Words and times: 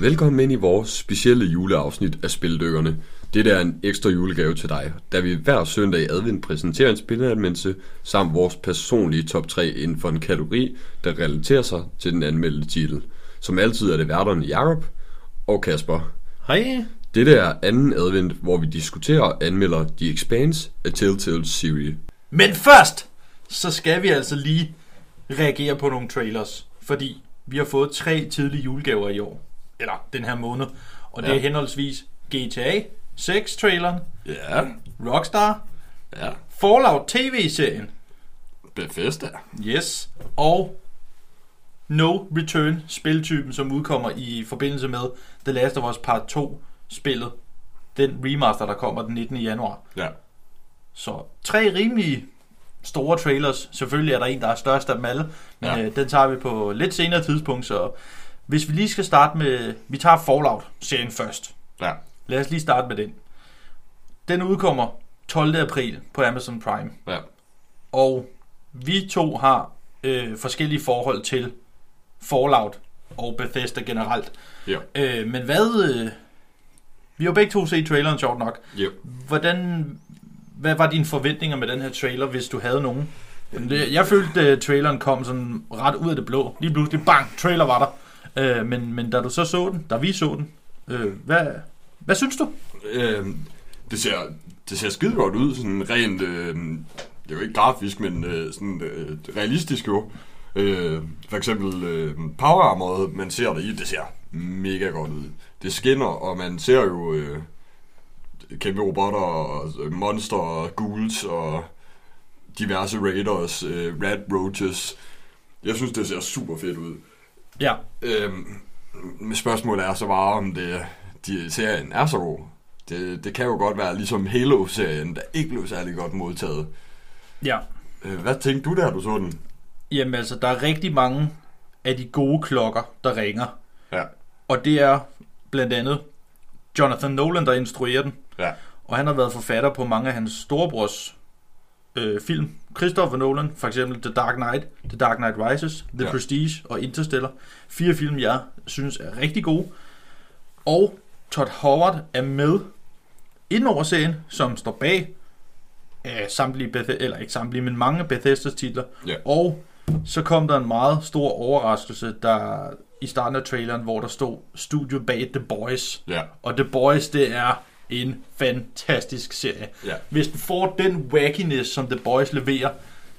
Velkommen 0.00 0.40
ind 0.40 0.52
i 0.52 0.54
vores 0.54 0.88
specielle 0.88 1.44
juleafsnit 1.44 2.18
af 2.22 2.30
Spildykkerne. 2.30 2.96
Det 3.34 3.46
er 3.46 3.60
en 3.60 3.80
ekstra 3.82 4.10
julegave 4.10 4.54
til 4.54 4.68
dig, 4.68 4.92
da 5.12 5.20
vi 5.20 5.34
hver 5.34 5.64
søndag 5.64 6.00
i 6.00 6.06
advent 6.10 6.44
præsenterer 6.44 6.90
en 6.90 6.96
spilanmeldelse 6.96 7.74
samt 8.02 8.34
vores 8.34 8.56
personlige 8.56 9.22
top 9.22 9.48
3 9.48 9.68
inden 9.68 10.00
for 10.00 10.08
en 10.08 10.20
kategori, 10.20 10.76
der 11.04 11.18
relaterer 11.18 11.62
sig 11.62 11.82
til 11.98 12.12
den 12.12 12.22
anmeldte 12.22 12.68
titel. 12.68 13.02
Som 13.40 13.58
altid 13.58 13.90
er 13.90 13.96
det 13.96 14.08
værterne 14.08 14.46
Jakob 14.46 14.84
og 15.46 15.62
Kasper. 15.62 16.12
Hej. 16.46 16.84
Dette 17.14 17.34
er 17.34 17.54
anden 17.62 17.92
advent, 17.92 18.32
hvor 18.32 18.56
vi 18.56 18.66
diskuterer 18.66 19.20
og 19.20 19.44
anmelder 19.44 19.84
The 19.96 20.12
Expanse 20.12 20.70
af 20.84 20.92
Telltale 20.92 21.46
serie. 21.46 21.96
Men 22.30 22.54
først, 22.54 23.08
så 23.48 23.70
skal 23.70 24.02
vi 24.02 24.08
altså 24.08 24.36
lige 24.36 24.74
reagere 25.30 25.76
på 25.76 25.88
nogle 25.88 26.08
trailers. 26.08 26.66
Fordi 26.82 27.22
vi 27.46 27.56
har 27.56 27.64
fået 27.64 27.90
tre 27.90 28.28
tidlige 28.30 28.62
julegaver 28.62 29.08
i 29.08 29.18
år. 29.18 29.49
Eller 29.80 30.06
den 30.12 30.24
her 30.24 30.34
måned. 30.34 30.66
Og 31.12 31.22
det 31.22 31.28
Ja. 31.28 31.34
er 31.36 31.40
henholdsvis 31.40 32.04
GTA 32.36 32.82
6-traileren, 33.16 33.98
Ja, 34.26 34.64
Rockstar, 35.06 35.60
ja. 36.16 36.30
Fallout 36.60 37.06
TV-serien, 37.08 37.90
Bethesda. 38.74 39.28
yes, 39.64 40.10
og 40.36 40.80
No 41.88 42.16
Return 42.36 42.82
spiltypen, 42.88 43.52
som 43.52 43.72
udkommer 43.72 44.10
i 44.16 44.44
forbindelse 44.48 44.88
med 44.88 45.00
The 45.44 45.52
Last 45.52 45.76
of 45.76 45.90
Us 45.90 45.98
Part 45.98 46.26
2 46.26 46.62
spillet. 46.88 47.32
Den 47.96 48.20
remaster, 48.24 48.66
der 48.66 48.74
kommer 48.74 49.02
den 49.02 49.14
19. 49.14 49.36
januar. 49.36 49.78
Ja. 49.96 50.06
Så 50.92 51.22
tre 51.44 51.74
rimelig 51.74 52.24
store 52.82 53.18
trailers. 53.18 53.68
Selvfølgelig 53.72 54.14
er 54.14 54.18
der 54.18 54.26
en, 54.26 54.40
der 54.40 54.48
er 54.48 54.54
størst 54.54 54.88
af 54.90 54.94
dem 54.96 55.04
alle, 55.04 55.22
men 55.60 55.70
ja. 55.70 55.82
øh, 55.82 55.96
den 55.96 56.08
tager 56.08 56.26
vi 56.26 56.36
på 56.36 56.72
lidt 56.72 56.94
senere 56.94 57.24
tidspunkt. 57.24 57.66
Så 57.66 57.90
hvis 58.50 58.68
vi 58.68 58.72
lige 58.72 58.88
skal 58.88 59.04
starte 59.04 59.38
med... 59.38 59.74
Vi 59.88 59.98
tager 59.98 60.18
Fallout-serien 60.18 61.10
først. 61.10 61.54
Ja. 61.80 61.92
Lad 62.26 62.40
os 62.40 62.50
lige 62.50 62.60
starte 62.60 62.88
med 62.88 62.96
den. 62.96 63.14
Den 64.28 64.42
udkommer 64.42 64.88
12. 65.28 65.56
april 65.56 66.00
på 66.14 66.22
Amazon 66.22 66.60
Prime. 66.60 66.90
Ja. 67.08 67.18
Og 67.92 68.30
vi 68.72 69.08
to 69.10 69.36
har 69.36 69.70
øh, 70.02 70.38
forskellige 70.38 70.80
forhold 70.80 71.22
til 71.22 71.52
Fallout 72.22 72.78
og 73.16 73.34
Bethesda 73.38 73.80
generelt. 73.80 74.32
Ja. 74.66 74.78
Øh, 74.94 75.26
men 75.26 75.42
hvad... 75.42 75.94
Øh, 75.94 76.10
vi 77.16 77.24
har 77.24 77.32
begge 77.32 77.52
to 77.52 77.66
set 77.66 77.86
traileren, 77.86 78.18
sjovt 78.18 78.38
nok. 78.38 78.58
Ja. 78.78 78.86
Hvordan, 79.28 79.86
hvad 80.56 80.74
var 80.74 80.90
dine 80.90 81.04
forventninger 81.04 81.56
med 81.56 81.68
den 81.68 81.82
her 81.82 81.90
trailer, 81.90 82.26
hvis 82.26 82.48
du 82.48 82.60
havde 82.60 82.80
nogen? 82.82 83.08
Jeg 83.70 84.06
følte, 84.06 84.40
at 84.40 84.60
traileren 84.60 84.98
kom 84.98 85.24
sådan 85.24 85.64
ret 85.72 85.94
ud 85.94 86.10
af 86.10 86.16
det 86.16 86.26
blå. 86.26 86.56
Lige 86.60 86.72
pludselig, 86.72 87.04
bang, 87.04 87.26
trailer 87.38 87.64
var 87.64 87.78
der. 87.78 87.86
Øh, 88.36 88.66
men, 88.66 88.92
men 88.94 89.10
da 89.10 89.20
du 89.20 89.30
så 89.30 89.44
så 89.44 89.70
den, 89.72 89.86
da 89.90 89.96
vi 89.96 90.12
så 90.12 90.36
den, 90.36 90.50
øh, 90.88 91.12
hvad, 91.24 91.46
hvad 91.98 92.14
synes 92.14 92.36
du? 92.36 92.48
Øh, 92.92 93.26
det 93.90 94.00
ser, 94.00 94.16
det 94.70 94.78
ser 94.78 94.88
skide 94.88 95.14
godt 95.14 95.34
ud, 95.34 95.54
sådan 95.54 95.90
rent, 95.90 96.22
øh, 96.22 96.54
det 97.24 97.30
er 97.30 97.34
jo 97.34 97.40
ikke 97.40 97.54
grafisk, 97.54 98.00
men 98.00 98.24
øh, 98.24 98.52
sådan 98.52 98.80
øh, 98.82 99.18
realistisk 99.36 99.86
jo. 99.86 100.10
Øh, 100.56 101.02
for 101.28 101.36
eksempel 101.36 101.84
øh, 101.84 102.14
power 102.38 102.62
armor, 102.62 103.10
man 103.14 103.30
ser 103.30 103.54
det 103.54 103.64
i, 103.64 103.76
det 103.76 103.88
ser 103.88 104.02
mega 104.32 104.86
godt 104.86 105.10
ud. 105.10 105.24
Det 105.62 105.72
skinner, 105.72 106.06
og 106.06 106.36
man 106.36 106.58
ser 106.58 106.80
jo 106.80 107.12
øh, 107.14 107.38
kæmpe 108.58 108.82
robotter, 108.82 109.18
og 109.18 109.72
øh, 109.84 109.92
monster, 109.92 110.36
og 110.36 110.70
ghouls, 110.76 111.24
og 111.24 111.64
diverse 112.58 112.98
raiders, 112.98 113.62
øh, 113.62 114.02
rat 114.02 114.20
roaches. 114.32 114.96
Jeg 115.64 115.76
synes, 115.76 115.92
det 115.92 116.08
ser 116.08 116.20
super 116.20 116.56
fedt 116.56 116.78
ud. 116.78 116.94
Ja, 117.60 117.74
Øhm, 118.02 119.34
spørgsmålet 119.34 119.86
er 119.86 119.94
så 119.94 120.06
bare, 120.06 120.32
om 120.32 120.54
det, 120.54 120.86
de, 121.26 121.50
serien 121.50 121.92
er 121.92 122.06
så 122.06 122.18
god. 122.18 122.38
Det, 122.88 123.24
det 123.24 123.34
kan 123.34 123.46
jo 123.46 123.56
godt 123.56 123.78
være 123.78 123.96
ligesom 123.96 124.26
Halo-serien, 124.26 125.16
der 125.16 125.22
ikke 125.32 125.48
blev 125.48 125.68
særlig 125.68 125.94
godt 125.94 126.12
modtaget. 126.12 126.66
ja. 127.44 127.58
Øh, 128.04 128.20
hvad 128.20 128.34
tænkte 128.40 128.70
du, 128.70 128.76
da 128.76 128.90
du 128.90 129.00
så 129.00 129.10
den? 129.18 129.40
Jamen 129.92 130.14
altså, 130.14 130.36
der 130.36 130.48
er 130.48 130.62
rigtig 130.62 130.92
mange 130.94 131.30
af 131.84 131.96
de 131.96 132.04
gode 132.04 132.42
klokker, 132.42 132.82
der 133.04 133.16
ringer. 133.16 133.46
Ja. 133.92 134.02
Og 134.48 134.64
det 134.64 134.80
er 134.80 135.00
blandt 135.50 135.72
andet 135.72 136.00
Jonathan 136.78 137.10
Nolan, 137.10 137.46
der 137.46 137.52
instruerer 137.52 138.02
den. 138.02 138.14
Ja. 138.38 138.52
Og 138.84 138.96
han 138.96 139.06
har 139.06 139.14
været 139.14 139.32
forfatter 139.32 139.70
på 139.74 139.84
mange 139.84 140.08
af 140.08 140.14
hans 140.14 140.32
storebrors 140.32 141.16
øh, 141.96 142.20
film. 142.20 142.50
Christopher 142.76 143.16
Nolan, 143.16 143.52
for 143.56 143.66
eksempel 143.66 144.00
The 144.00 144.12
Dark 144.12 144.34
Knight, 144.36 144.66
The 144.88 144.98
Dark 144.98 145.16
Knight 145.16 145.34
Rises, 145.38 145.84
The 145.98 146.04
Ja. 146.04 146.10
Prestige 146.10 146.62
og 146.64 146.80
Interstellar. 146.80 147.30
Fire 147.68 147.94
film, 147.94 148.18
jeg 148.18 148.40
synes 148.66 148.96
er 148.96 149.18
rigtig 149.18 149.44
gode. 149.44 149.68
Og 150.64 150.98
Todd 151.30 151.48
Howard 151.48 152.00
er 152.14 152.22
med 152.22 152.58
ind 153.50 153.66
over 153.66 153.82
serien, 153.82 154.14
som 154.28 154.56
står 154.56 154.72
bag 154.80 155.14
øh, 156.06 156.12
samtlige, 156.28 156.70
Beth- 156.76 156.96
eller 157.00 157.16
ikke 157.16 157.32
samtlige, 157.32 157.62
men 157.62 157.76
mange 157.76 158.04
Bethesdas 158.04 158.54
titler. 158.54 158.84
Ja. 159.06 159.14
Og 159.24 159.64
så 160.04 160.22
kom 160.22 160.48
der 160.48 160.56
en 160.56 160.68
meget 160.68 160.98
stor 161.04 161.28
overraskelse, 161.30 162.14
der 162.22 162.70
i 163.02 163.06
starten 163.06 163.36
af 163.36 163.42
traileren, 163.42 163.82
hvor 163.82 164.00
der 164.00 164.08
stod 164.08 164.38
studio 164.54 164.98
bag 165.06 165.30
The 165.34 165.40
Boys. 165.44 166.02
Ja. 166.08 166.22
Og 166.42 166.56
The 166.56 166.64
Boys, 166.64 167.08
det 167.08 167.34
er 167.34 167.62
en 167.90 168.24
fantastisk 168.36 169.32
serie. 169.32 169.68
Ja. 169.86 169.94
Hvis 170.08 170.28
den 170.28 170.38
får 170.38 170.74
den 170.78 170.96
wackiness, 170.96 171.70
som 171.70 171.86
The 171.86 171.96
Boys 171.96 172.32
leverer, 172.32 172.70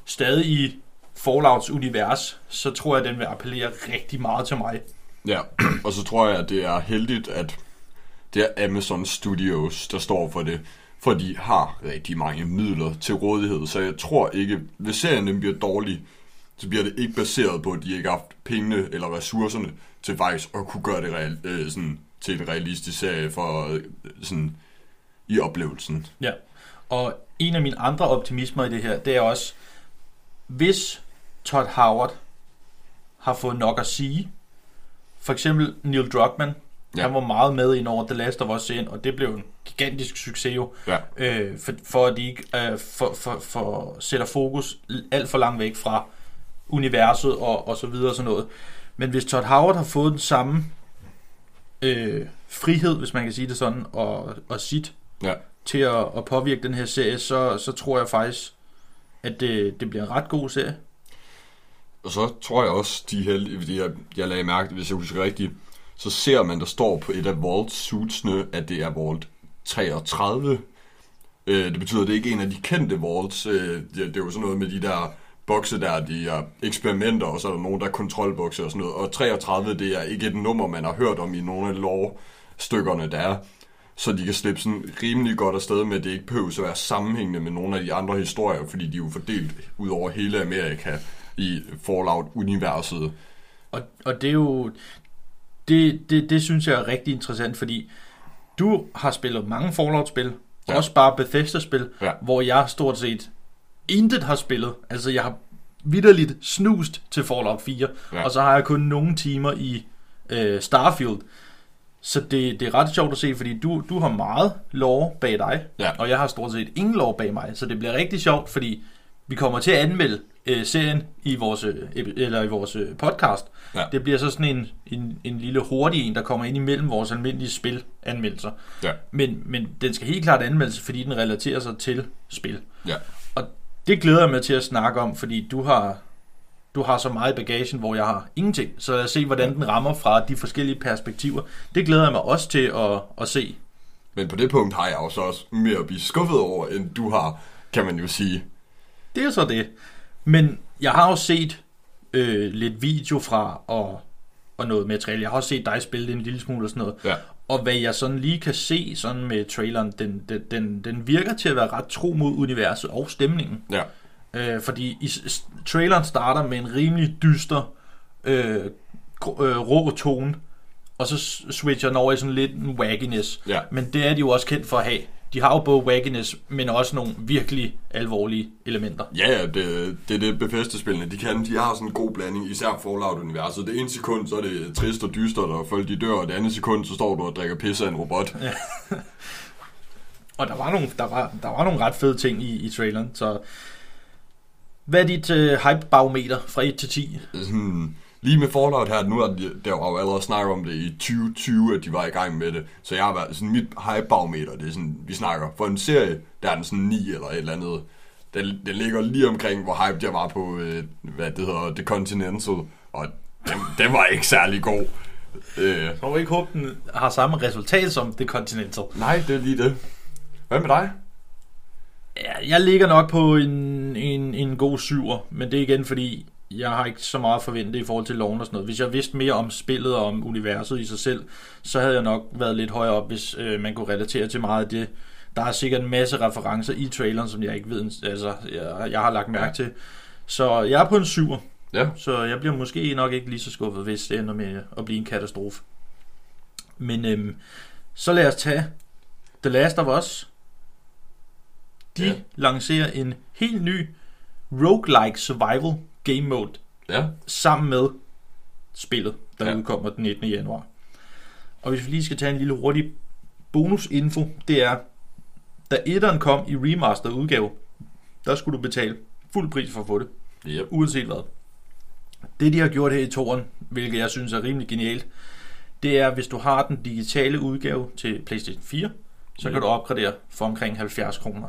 stadig 0.05 0.45
i 0.45 0.79
Fallouts 1.15 1.69
univers, 1.69 2.39
så 2.47 2.71
tror 2.71 2.97
jeg, 2.97 3.05
den 3.05 3.19
vil 3.19 3.25
appellere 3.25 3.71
rigtig 3.93 4.21
meget 4.21 4.47
til 4.47 4.57
mig. 4.57 4.81
Ja, 5.27 5.39
og 5.85 5.93
så 5.93 6.03
tror 6.03 6.27
jeg, 6.27 6.37
at 6.37 6.49
det 6.49 6.65
er 6.65 6.79
heldigt, 6.79 7.27
at 7.27 7.57
det 8.33 8.47
er 8.55 8.65
Amazon 8.65 9.05
Studios, 9.05 9.87
der 9.87 9.99
står 9.99 10.29
for 10.29 10.43
det, 10.43 10.61
for 10.99 11.13
de 11.13 11.37
har 11.37 11.79
rigtig 11.85 12.17
mange 12.17 12.45
midler 12.45 12.93
til 13.01 13.15
rådighed, 13.15 13.67
så 13.67 13.79
jeg 13.79 13.97
tror 13.97 14.29
ikke, 14.29 14.59
hvis 14.77 14.95
serien 14.95 15.39
bliver 15.39 15.55
dårlig, 15.55 16.01
så 16.57 16.69
bliver 16.69 16.83
det 16.83 16.93
ikke 16.97 17.13
baseret 17.13 17.61
på, 17.61 17.71
at 17.71 17.83
de 17.83 17.95
ikke 17.97 18.09
har 18.09 18.17
haft 18.17 18.43
pengene 18.43 18.89
eller 18.91 19.15
ressourcerne 19.15 19.71
til 20.01 20.17
faktisk 20.17 20.49
at 20.55 20.67
kunne 20.67 20.83
gøre 20.83 21.01
det 21.01 21.13
real, 21.13 21.37
øh, 21.43 21.69
sådan, 21.69 21.99
til 22.21 22.41
en 22.41 22.47
realistisk 22.47 22.99
serie 22.99 23.31
for 23.31 23.67
øh, 23.73 23.81
sådan, 24.23 24.55
i 25.27 25.39
oplevelsen. 25.39 26.07
Ja. 26.21 26.31
Og 26.89 27.13
en 27.39 27.55
af 27.55 27.61
mine 27.61 27.79
andre 27.79 28.07
optimismer 28.07 28.63
i 28.65 28.69
det 28.69 28.83
her, 28.83 28.99
det 28.99 29.15
er 29.15 29.21
også, 29.21 29.53
hvis 30.47 31.01
Todd 31.43 31.67
Howard 31.67 32.15
har 33.19 33.33
fået 33.33 33.59
nok 33.59 33.79
at 33.79 33.85
sige, 33.87 34.29
for 35.19 35.33
eksempel 35.33 35.75
Neil 35.83 36.11
Druckmann, 36.11 36.53
Ja. 36.97 37.01
han 37.01 37.13
var 37.13 37.19
meget 37.19 37.55
med 37.55 37.75
ind 37.75 37.87
over 37.87 38.05
The 38.07 38.15
Last 38.15 38.41
of 38.41 38.49
Us 38.55 38.61
serien, 38.61 38.87
og 38.87 39.03
det 39.03 39.15
blev 39.15 39.29
en 39.35 39.43
gigantisk 39.65 40.17
succes 40.17 40.55
jo, 40.55 40.73
Ja. 40.87 40.97
øh, 41.17 41.59
for, 41.59 41.71
for 41.83 42.07
at 42.07 42.17
de 42.17 42.27
ikke 42.27 42.43
øh, 42.55 42.79
for, 42.79 43.13
for, 43.13 43.39
for 43.39 43.95
sætter 43.99 44.25
fokus 44.25 44.77
alt 45.11 45.29
for 45.29 45.37
langt 45.37 45.59
væk 45.59 45.75
fra 45.75 46.05
universet 46.69 47.35
og, 47.35 47.67
og 47.67 47.77
så 47.77 47.87
videre 47.87 48.09
og 48.09 48.15
sådan 48.15 48.31
noget. 48.31 48.47
Men 48.97 49.09
hvis 49.09 49.25
Todd 49.25 49.45
Howard 49.45 49.75
har 49.75 49.83
fået 49.83 50.11
den 50.11 50.19
samme 50.19 50.63
øh, 51.81 52.25
frihed, 52.47 52.97
hvis 52.97 53.13
man 53.13 53.23
kan 53.23 53.33
sige 53.33 53.47
det 53.47 53.57
sådan, 53.57 53.85
og, 53.93 54.35
og 54.49 54.61
sit 54.61 54.93
Ja. 55.23 55.33
til 55.65 55.77
at, 55.77 56.05
at 56.17 56.25
påvirke 56.25 56.63
den 56.63 56.73
her 56.73 56.85
serie, 56.85 57.19
så, 57.19 57.57
så 57.57 57.71
tror 57.71 57.97
jeg 57.97 58.09
faktisk, 58.09 58.53
at 59.23 59.39
det, 59.39 59.79
det 59.79 59.89
bliver 59.89 60.03
en 60.03 60.11
ret 60.11 60.29
god 60.29 60.49
serie. 60.49 60.77
Og 62.03 62.11
så 62.11 62.33
tror 62.41 62.63
jeg 62.63 62.71
også, 62.71 63.03
de 63.11 63.21
heldige, 63.23 63.59
fordi 63.59 63.79
jeg, 63.79 63.91
jeg 64.17 64.27
lagde 64.27 64.43
mærke 64.43 64.73
hvis 64.73 64.89
jeg 64.89 64.95
husker 64.97 65.23
rigtigt, 65.23 65.51
så 65.95 66.09
ser 66.09 66.43
man, 66.43 66.59
der 66.59 66.65
står 66.65 66.97
på 66.97 67.11
et 67.11 67.25
af 67.27 67.41
Vault 67.41 67.71
suitsene, 67.71 68.47
at 68.53 68.69
det 68.69 68.81
er 68.81 68.89
Vault 68.89 69.27
33. 69.65 70.59
Øh, 71.47 71.71
det 71.71 71.79
betyder, 71.79 72.01
at 72.01 72.07
det 72.07 72.13
ikke 72.13 72.29
er 72.29 72.33
en 72.33 72.41
af 72.41 72.49
de 72.49 72.57
kendte 72.63 73.01
Vaults. 73.01 73.45
Øh, 73.45 73.81
det, 73.81 73.95
det 73.95 74.17
er 74.17 74.19
jo 74.25 74.29
sådan 74.29 74.41
noget 74.41 74.57
med 74.57 74.69
de 74.69 74.81
der 74.81 75.13
bokse 75.55 75.79
der, 75.79 76.05
de 76.05 76.27
er 76.29 76.43
eksperimenter, 76.63 77.27
og 77.27 77.41
så 77.41 77.47
er 77.47 77.51
der 77.51 77.59
nogen, 77.61 77.79
der 77.81 77.87
er 77.87 77.91
kontrolbokse 77.91 78.63
og 78.65 78.71
sådan 78.71 78.79
noget. 78.79 78.95
Og 78.95 79.11
33, 79.11 79.73
det 79.73 79.97
er 79.97 80.01
ikke 80.01 80.27
et 80.27 80.35
nummer, 80.35 80.67
man 80.67 80.83
har 80.83 80.93
hørt 80.93 81.19
om 81.19 81.33
i 81.33 81.41
nogle 81.41 81.69
af 81.69 81.81
lov-stykkerne, 81.81 83.11
der 83.11 83.17
er. 83.17 83.37
Så 83.95 84.11
de 84.11 84.25
kan 84.25 84.33
slippe 84.33 84.61
sådan 84.61 84.83
rimelig 85.03 85.37
godt 85.37 85.55
afsted 85.55 85.83
med, 85.83 85.97
at 85.97 86.03
det 86.03 86.09
ikke 86.11 86.25
behøver 86.25 86.47
at 86.47 86.63
være 86.63 86.75
sammenhængende 86.75 87.39
med 87.39 87.51
nogle 87.51 87.77
af 87.77 87.83
de 87.83 87.93
andre 87.93 88.17
historier, 88.17 88.67
fordi 88.67 88.87
de 88.87 88.93
er 88.93 88.97
jo 88.97 89.09
fordelt 89.11 89.51
ud 89.77 89.89
over 89.89 90.09
hele 90.09 90.41
Amerika 90.41 90.97
i 91.37 91.61
Fallout-universet. 91.83 93.11
Og, 93.71 93.81
og 94.05 94.21
det 94.21 94.27
er 94.27 94.33
jo... 94.33 94.71
Det, 95.67 96.09
det, 96.09 96.29
det 96.29 96.43
synes 96.43 96.67
jeg 96.67 96.75
er 96.75 96.87
rigtig 96.87 97.13
interessant, 97.13 97.57
fordi 97.57 97.91
du 98.59 98.85
har 98.95 99.11
spillet 99.11 99.47
mange 99.47 99.73
Fallout-spil, 99.73 100.33
Ja. 100.67 100.77
også 100.77 100.93
bare 100.93 101.13
Bethesda-spil, 101.17 101.89
Ja. 102.01 102.11
hvor 102.21 102.41
jeg 102.41 102.65
stort 102.67 102.97
set 102.97 103.29
intet 103.87 104.23
har 104.23 104.35
spillet. 104.35 104.73
Altså, 104.89 105.11
jeg 105.11 105.23
har 105.23 105.33
vidderligt 105.83 106.33
snust 106.41 107.01
til 107.11 107.23
Fallout 107.23 107.61
4, 107.61 107.87
Ja. 108.13 108.23
og 108.23 108.31
så 108.31 108.41
har 108.41 108.53
jeg 108.53 108.63
kun 108.63 108.79
nogle 108.79 109.15
timer 109.15 109.51
i 109.57 109.85
øh, 110.29 110.61
Starfield. 110.61 111.17
Så 112.01 112.19
det, 112.21 112.59
det 112.59 112.67
er 112.67 112.73
ret 112.73 112.93
sjovt 112.95 113.11
at 113.11 113.17
se, 113.17 113.35
fordi 113.35 113.59
du, 113.59 113.83
du 113.89 113.99
har 113.99 114.09
meget 114.09 114.53
lore 114.71 115.11
bag 115.21 115.37
dig, 115.39 115.63
Ja. 115.79 115.91
og 115.99 116.09
jeg 116.09 116.17
har 116.17 116.27
stort 116.27 116.51
set 116.51 116.69
ingen 116.75 116.95
lore 116.95 117.13
bag 117.17 117.33
mig. 117.33 117.51
Så 117.53 117.65
det 117.65 117.79
bliver 117.79 117.93
rigtig 117.93 118.21
sjovt, 118.21 118.49
fordi 118.49 118.83
vi 119.27 119.35
kommer 119.35 119.59
til 119.59 119.71
at 119.71 119.77
anmelde 119.77 120.21
øh, 120.45 120.65
serien 120.65 121.03
i 121.23 121.35
vores, 121.35 121.63
øh, 121.63 121.75
eller 121.95 122.43
i 122.43 122.47
vores 122.47 122.75
øh, 122.75 122.97
podcast. 122.97 123.45
Ja. 123.75 123.83
Det 123.91 124.03
bliver 124.03 124.17
så 124.17 124.29
sådan 124.29 124.45
en, 124.57 124.67
en, 124.87 125.19
en 125.23 125.37
lille 125.37 125.59
hurtig 125.59 126.07
en, 126.07 126.15
der 126.15 126.21
kommer 126.21 126.45
ind 126.45 126.57
imellem 126.57 126.89
vores 126.89 127.11
almindelige 127.11 127.49
spilanmeldelser. 127.49 128.51
Ja. 128.83 128.91
Men, 129.11 129.41
men 129.45 129.67
den 129.81 129.93
skal 129.93 130.07
helt 130.07 130.23
klart 130.23 130.41
anmeldes, 130.41 130.79
fordi 130.79 131.03
den 131.03 131.17
relaterer 131.17 131.59
sig 131.59 131.77
til 131.77 132.05
spil. 132.29 132.59
Ja. 132.87 132.95
Det 133.87 134.01
glæder 134.01 134.19
jeg 134.19 134.29
mig 134.29 134.41
til 134.41 134.53
at 134.53 134.63
snakke 134.63 135.01
om, 135.01 135.15
fordi 135.15 135.47
du 135.51 135.63
har, 135.63 135.97
du 136.75 136.83
har 136.83 136.97
så 136.97 137.09
meget 137.09 137.33
i 137.33 137.35
bagagen, 137.35 137.79
hvor 137.79 137.95
jeg 137.95 138.05
har 138.05 138.27
ingenting. 138.35 138.71
Så 138.77 138.95
lad 138.95 139.03
os 139.03 139.11
se, 139.11 139.25
hvordan 139.25 139.55
den 139.55 139.67
rammer 139.67 139.93
fra 139.93 140.25
de 140.25 140.35
forskellige 140.35 140.79
perspektiver. 140.79 141.41
Det 141.75 141.85
glæder 141.85 142.03
jeg 142.03 142.11
mig 142.11 142.21
også 142.21 142.49
til 142.49 142.71
at, 142.75 143.01
at 143.21 143.27
se. 143.27 143.55
Men 144.15 144.27
på 144.27 144.35
det 144.35 144.49
punkt 144.49 144.73
har 144.73 144.87
jeg 144.87 144.97
jo 145.03 145.09
så 145.09 145.21
også 145.21 145.45
mere 145.51 145.79
at 145.79 145.87
blive 145.87 145.99
skuffet 145.99 146.39
over, 146.39 146.67
end 146.67 146.89
du 146.89 147.09
har, 147.09 147.39
kan 147.73 147.85
man 147.85 147.99
jo 147.99 148.07
sige. 148.07 148.43
Det 149.15 149.23
er 149.23 149.29
så 149.31 149.45
det. 149.45 149.69
Men 150.25 150.59
jeg 150.81 150.91
har 150.91 151.07
også 151.07 151.25
set 151.25 151.63
øh, 152.13 152.53
lidt 152.53 152.81
video 152.81 153.19
fra 153.19 153.61
og, 153.67 154.01
og 154.57 154.67
noget 154.67 154.87
materiale. 154.87 155.21
Jeg 155.21 155.29
har 155.29 155.37
også 155.37 155.49
set 155.49 155.65
dig 155.65 155.81
spille 155.81 156.07
det 156.07 156.15
en 156.15 156.21
lille 156.21 156.39
smule 156.39 156.65
og 156.65 156.69
sådan 156.69 156.81
noget. 156.81 156.95
Ja. 157.05 157.15
Og 157.51 157.59
hvad 157.61 157.73
jeg 157.73 157.95
sådan 157.95 158.19
lige 158.19 158.39
kan 158.39 158.53
se 158.53 158.95
sådan 158.95 159.23
med 159.23 159.45
traileren, 159.45 159.93
den, 159.99 160.21
den, 160.29 160.41
den, 160.51 160.81
den 160.81 161.07
virker 161.07 161.35
til 161.35 161.49
at 161.49 161.55
være 161.55 161.67
ret 161.67 161.85
tro 161.85 162.13
mod 162.13 162.37
universet 162.37 162.89
og 162.89 163.09
stemningen. 163.09 163.63
Ja. 163.71 163.83
Øh, 164.33 164.61
fordi 164.61 164.97
i, 165.01 165.11
traileren 165.65 166.03
starter 166.03 166.47
med 166.47 166.57
en 166.57 166.75
rimelig 166.75 167.15
dyster, 167.23 167.73
øh, 168.23 168.65
øh, 169.39 169.57
rå 169.57 169.91
tone, 169.91 170.35
og 170.97 171.07
så 171.07 171.17
switcher 171.51 171.89
den 171.89 171.97
over 171.97 172.13
i 172.13 172.17
sådan 172.17 172.35
lidt 172.35 172.51
en 172.51 172.69
wagginess. 172.69 173.39
Ja. 173.47 173.59
Men 173.71 173.93
det 173.93 174.07
er 174.07 174.13
de 174.13 174.19
jo 174.19 174.29
også 174.29 174.45
kendt 174.45 174.65
for 174.65 174.77
at 174.77 174.85
have. 174.85 175.01
De 175.33 175.41
har 175.41 175.55
jo 175.55 175.59
både 175.59 175.83
wagginess, 175.83 176.35
men 176.47 176.69
også 176.69 176.95
nogle 176.95 177.15
virkelig 177.17 177.75
alvorlige 177.89 178.49
elementer. 178.65 179.05
Ja, 179.17 179.31
ja, 179.31 179.45
det, 179.45 179.97
det 180.07 180.15
er 180.15 180.19
det 180.19 180.39
Bethesda-spillene, 180.39 181.11
de 181.11 181.17
kan. 181.17 181.45
De 181.45 181.57
har 181.57 181.73
sådan 181.73 181.87
en 181.87 181.93
god 181.93 182.11
blanding, 182.11 182.51
især 182.51 182.79
Fallout-universet. 182.83 183.67
Det 183.67 183.79
ene 183.79 183.89
sekund, 183.89 184.27
så 184.27 184.35
er 184.35 184.41
det 184.41 184.75
trist 184.75 185.03
og 185.03 185.15
dystert, 185.15 185.49
og 185.49 185.67
folk 185.69 185.87
de 185.87 185.95
dør, 185.95 186.13
og 186.13 186.27
det 186.27 186.33
andet 186.33 186.53
sekund, 186.53 186.85
så 186.85 186.93
står 186.93 187.15
du 187.15 187.23
og 187.23 187.35
drikker 187.35 187.55
pisse 187.55 187.85
af 187.85 187.89
en 187.89 187.95
robot. 187.95 188.35
Ja. 188.41 188.51
Og 190.37 190.47
der 190.47 190.55
var 190.55 190.71
nogle, 190.71 190.89
der 190.97 191.07
var, 191.07 191.31
der 191.41 191.49
var 191.49 191.63
nogle 191.63 191.79
ret 191.79 191.95
fede 191.95 192.17
ting 192.17 192.43
i, 192.43 192.65
i 192.65 192.69
traileren, 192.69 193.11
så... 193.13 193.39
Hvad 194.85 195.01
er 195.01 195.07
dit 195.07 195.29
øh, 195.29 195.59
hype-barometer 195.59 196.39
fra 196.47 196.63
1 196.63 196.75
til 196.75 196.89
10? 196.89 197.19
Sådan, 197.33 197.95
lige 198.21 198.37
med 198.39 198.47
Fallout 198.47 198.87
her, 198.87 199.03
nu 199.07 199.19
er 199.19 199.27
de, 199.35 199.51
der 199.65 199.71
var 199.71 199.89
jo 199.89 199.97
allerede 199.97 200.21
snakket 200.21 200.53
om 200.53 200.63
det 200.63 200.73
i 200.73 200.89
2020, 200.89 201.75
at 201.75 201.83
de 201.83 201.93
var 201.93 202.05
i 202.05 202.09
gang 202.09 202.37
med 202.37 202.51
det. 202.51 202.65
Så 202.83 202.95
jeg 202.95 203.03
har 203.03 203.13
været, 203.13 203.35
sådan 203.35 203.51
mit 203.51 203.67
hype-barometer, 203.87 204.55
det 204.55 204.67
er 204.67 204.71
sådan, 204.71 204.97
vi 205.07 205.13
snakker, 205.13 205.47
for 205.57 205.65
en 205.65 205.77
serie, 205.77 206.21
der 206.43 206.49
er 206.49 206.55
den 206.55 206.63
sådan 206.63 206.79
9 206.79 207.11
eller 207.13 207.27
et 207.27 207.37
eller 207.37 207.53
andet. 207.53 207.81
Den, 208.33 208.45
den 208.65 208.75
ligger 208.75 209.01
lige 209.01 209.27
omkring, 209.29 209.63
hvor 209.63 209.87
hype 209.87 209.99
jeg 210.01 210.13
var 210.13 210.27
på, 210.27 210.57
øh, 210.57 210.83
hvad 211.01 211.31
det 211.31 211.45
hedder, 211.45 211.73
The 211.75 211.83
Continental, 211.83 212.53
og 212.93 213.07
den, 213.47 213.57
den 213.77 213.93
var 213.93 214.05
ikke 214.05 214.27
særlig 214.27 214.61
god. 214.61 214.85
Øh, 215.57 215.77
Jeg 215.83 215.99
tror 215.99 216.17
ikke 216.17 216.29
håbe, 216.29 216.49
den 216.53 216.77
har 216.93 217.09
samme 217.09 217.37
resultat 217.37 217.91
som 217.91 218.13
The 218.13 218.25
Continental. 218.25 218.83
nej, 218.95 219.23
det 219.27 219.35
er 219.35 219.39
lige 219.39 219.57
det. 219.57 219.75
Hvad 220.47 220.59
med 220.59 220.67
dig? 220.69 220.91
Ja, 222.17 222.49
jeg 222.49 222.61
ligger 222.61 222.87
nok 222.87 223.09
på 223.09 223.35
en, 223.35 223.49
en, 223.95 224.33
en 224.33 224.55
god 224.57 224.77
syver, 224.79 225.19
men 225.29 225.51
det 225.51 225.57
er 225.59 225.63
igen 225.63 225.85
fordi, 225.85 226.25
jeg 226.57 226.69
har 226.69 226.85
ikke 226.85 227.01
så 227.01 227.19
meget 227.19 227.41
forventet 227.43 227.79
i 227.79 227.83
forhold 227.83 228.05
til 228.05 228.15
loven 228.15 228.39
og 228.39 228.45
sådan 228.45 228.55
noget. 228.55 228.67
Hvis 228.67 228.79
jeg 228.79 228.93
vidste 228.93 229.17
mere 229.17 229.33
om 229.33 229.51
spillet 229.51 229.95
og 229.95 230.05
om 230.05 230.27
universet 230.27 230.79
i 230.79 230.85
sig 230.85 230.99
selv, 230.99 231.23
så 231.63 231.79
havde 231.79 231.93
jeg 231.93 232.03
nok 232.03 232.23
været 232.31 232.55
lidt 232.55 232.71
højere 232.71 232.93
op, 232.93 233.07
hvis 233.07 233.35
øh, 233.37 233.59
man 233.59 233.73
kunne 233.73 233.93
relatere 233.93 234.27
til 234.27 234.39
meget 234.41 234.63
af 234.63 234.69
det. 234.69 234.89
Der 235.35 235.45
er 235.45 235.51
sikkert 235.51 235.81
en 235.81 235.89
masse 235.89 236.17
referencer 236.17 236.73
i 236.77 236.87
traileren, 236.87 237.29
som 237.29 237.43
jeg 237.43 237.55
ikke 237.55 237.69
ved, 237.69 237.91
altså 238.03 238.35
jeg, 238.51 238.91
jeg 238.91 238.99
har 238.99 239.09
lagt 239.11 239.29
mærke 239.29 239.55
til. 239.55 239.71
Så 240.25 240.61
jeg 240.61 240.81
er 240.83 240.89
på 240.89 240.97
en 240.97 241.05
syver, 241.05 241.37
Ja. 241.73 241.89
så 241.95 242.23
jeg 242.23 242.39
bliver 242.39 242.55
måske 242.57 242.93
nok 242.95 243.13
ikke 243.13 243.29
lige 243.29 243.39
så 243.39 243.51
skuffet, 243.51 243.83
hvis 243.83 244.07
det 244.07 244.19
ender 244.19 244.33
med 244.33 244.61
at 244.77 244.85
blive 244.85 244.97
en 244.97 245.05
katastrofe. 245.05 245.61
Men 246.77 247.05
øhm, 247.05 247.35
så 247.93 248.13
lad 248.13 248.27
os 248.27 248.35
tage 248.35 248.65
The 249.43 249.49
Last 249.51 249.77
of 249.79 249.99
Us. 249.99 250.29
De 251.97 252.03
Ja. 252.03 252.09
ja. 252.09 252.15
lancerer 252.35 252.91
en 252.91 253.13
helt 253.33 253.61
ny 253.63 253.89
roguelike 254.51 255.19
survival 255.19 255.73
game 256.03 256.21
mode 256.21 256.51
Ja. 256.89 257.05
sammen 257.27 257.69
med 257.69 257.87
spillet, 258.73 259.15
der 259.39 259.49
Ja. 259.49 259.55
udkommer 259.55 259.89
den 259.89 260.03
19. 260.03 260.29
januar. 260.29 260.65
Og 261.61 261.69
hvis 261.71 261.85
vi 261.85 261.91
lige 261.91 262.03
skal 262.05 262.17
tage 262.17 262.31
en 262.31 262.37
lille 262.37 262.53
hurtig 262.53 262.91
bonusinfo, 263.51 264.27
det 264.47 264.63
er, 264.63 264.77
da 265.71 265.77
etteren 265.85 266.19
kom 266.19 266.45
i 266.47 266.55
remastered 266.55 267.13
udgave, 267.13 267.51
der 268.25 268.35
skulle 268.35 268.57
du 268.57 268.61
betale 268.61 268.97
fuld 269.33 269.51
pris 269.51 269.71
for 269.71 269.81
at 269.81 269.87
få 269.87 269.99
det 269.99 270.07
Yep. 270.47 270.67
uanset 270.69 271.05
hvad. 271.05 271.23
Det 272.39 272.53
de 272.53 272.59
har 272.59 272.67
gjort 272.67 272.91
her 272.93 272.99
i 272.99 273.07
toren, 273.07 273.45
hvilket 273.59 273.97
jeg 273.99 274.09
synes 274.09 274.33
er 274.33 274.43
rimelig 274.43 274.67
genialt, 274.67 275.07
det 275.83 275.99
er, 275.99 276.13
hvis 276.13 276.27
du 276.27 276.37
har 276.37 276.67
den 276.67 276.81
digitale 276.83 277.39
udgave 277.41 277.89
til 277.97 278.21
PlayStation 278.25 278.63
4, 278.63 278.89
så 279.39 279.47
Ja. 279.47 279.53
kan 279.53 279.61
du 279.61 279.67
opgradere 279.67 280.13
for 280.29 280.45
omkring 280.45 280.77
70 280.77 281.17
kroner. 281.17 281.47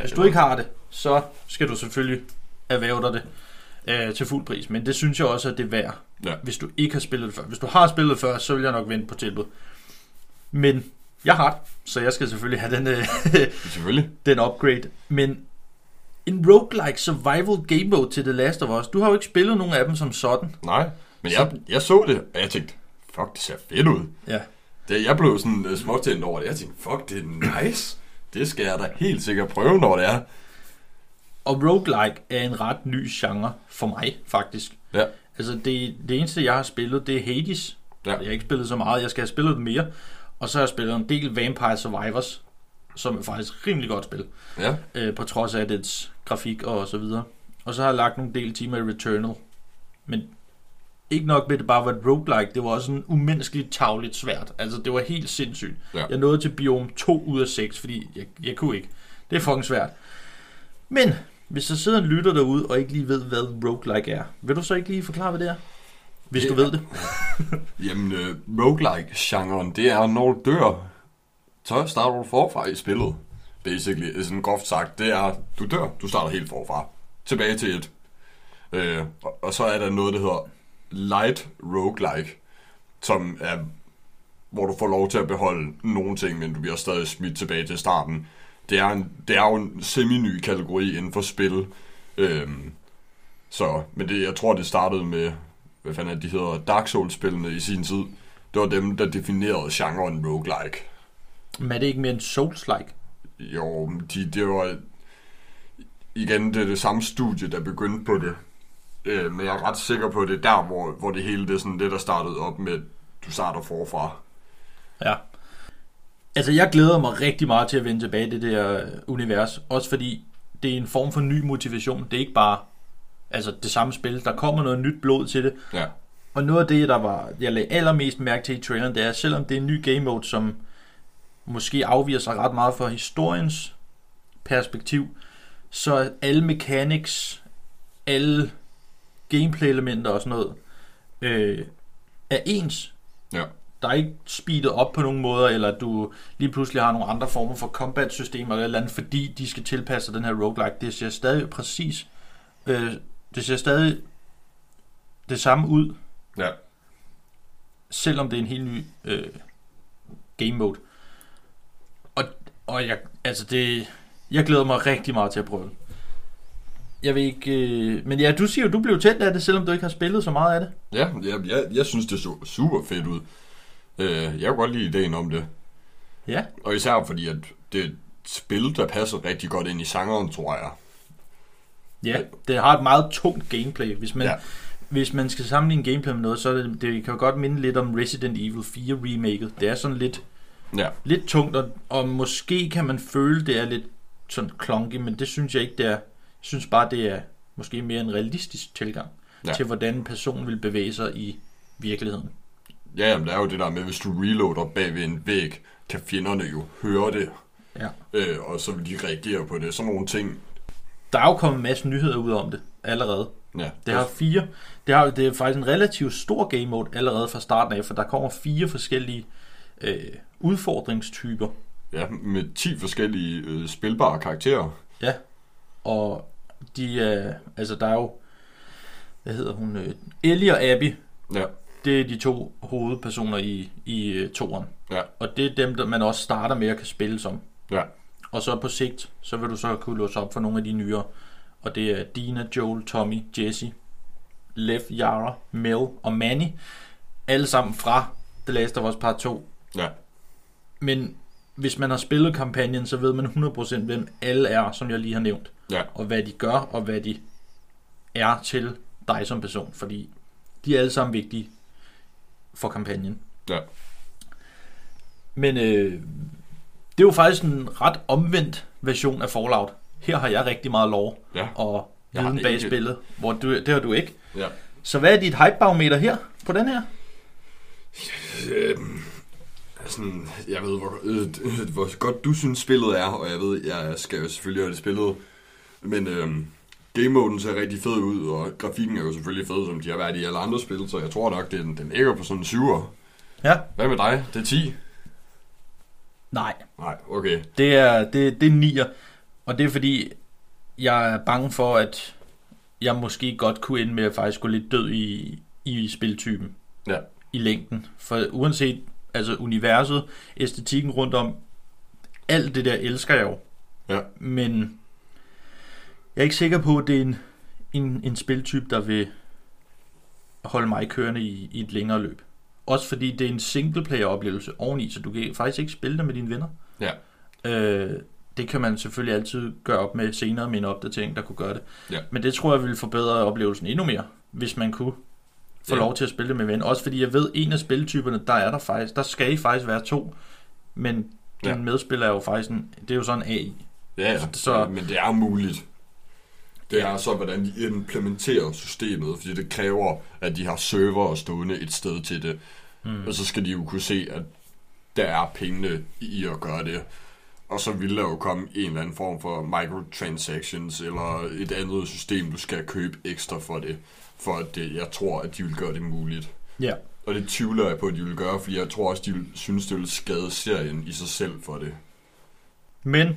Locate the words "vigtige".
261.12-261.50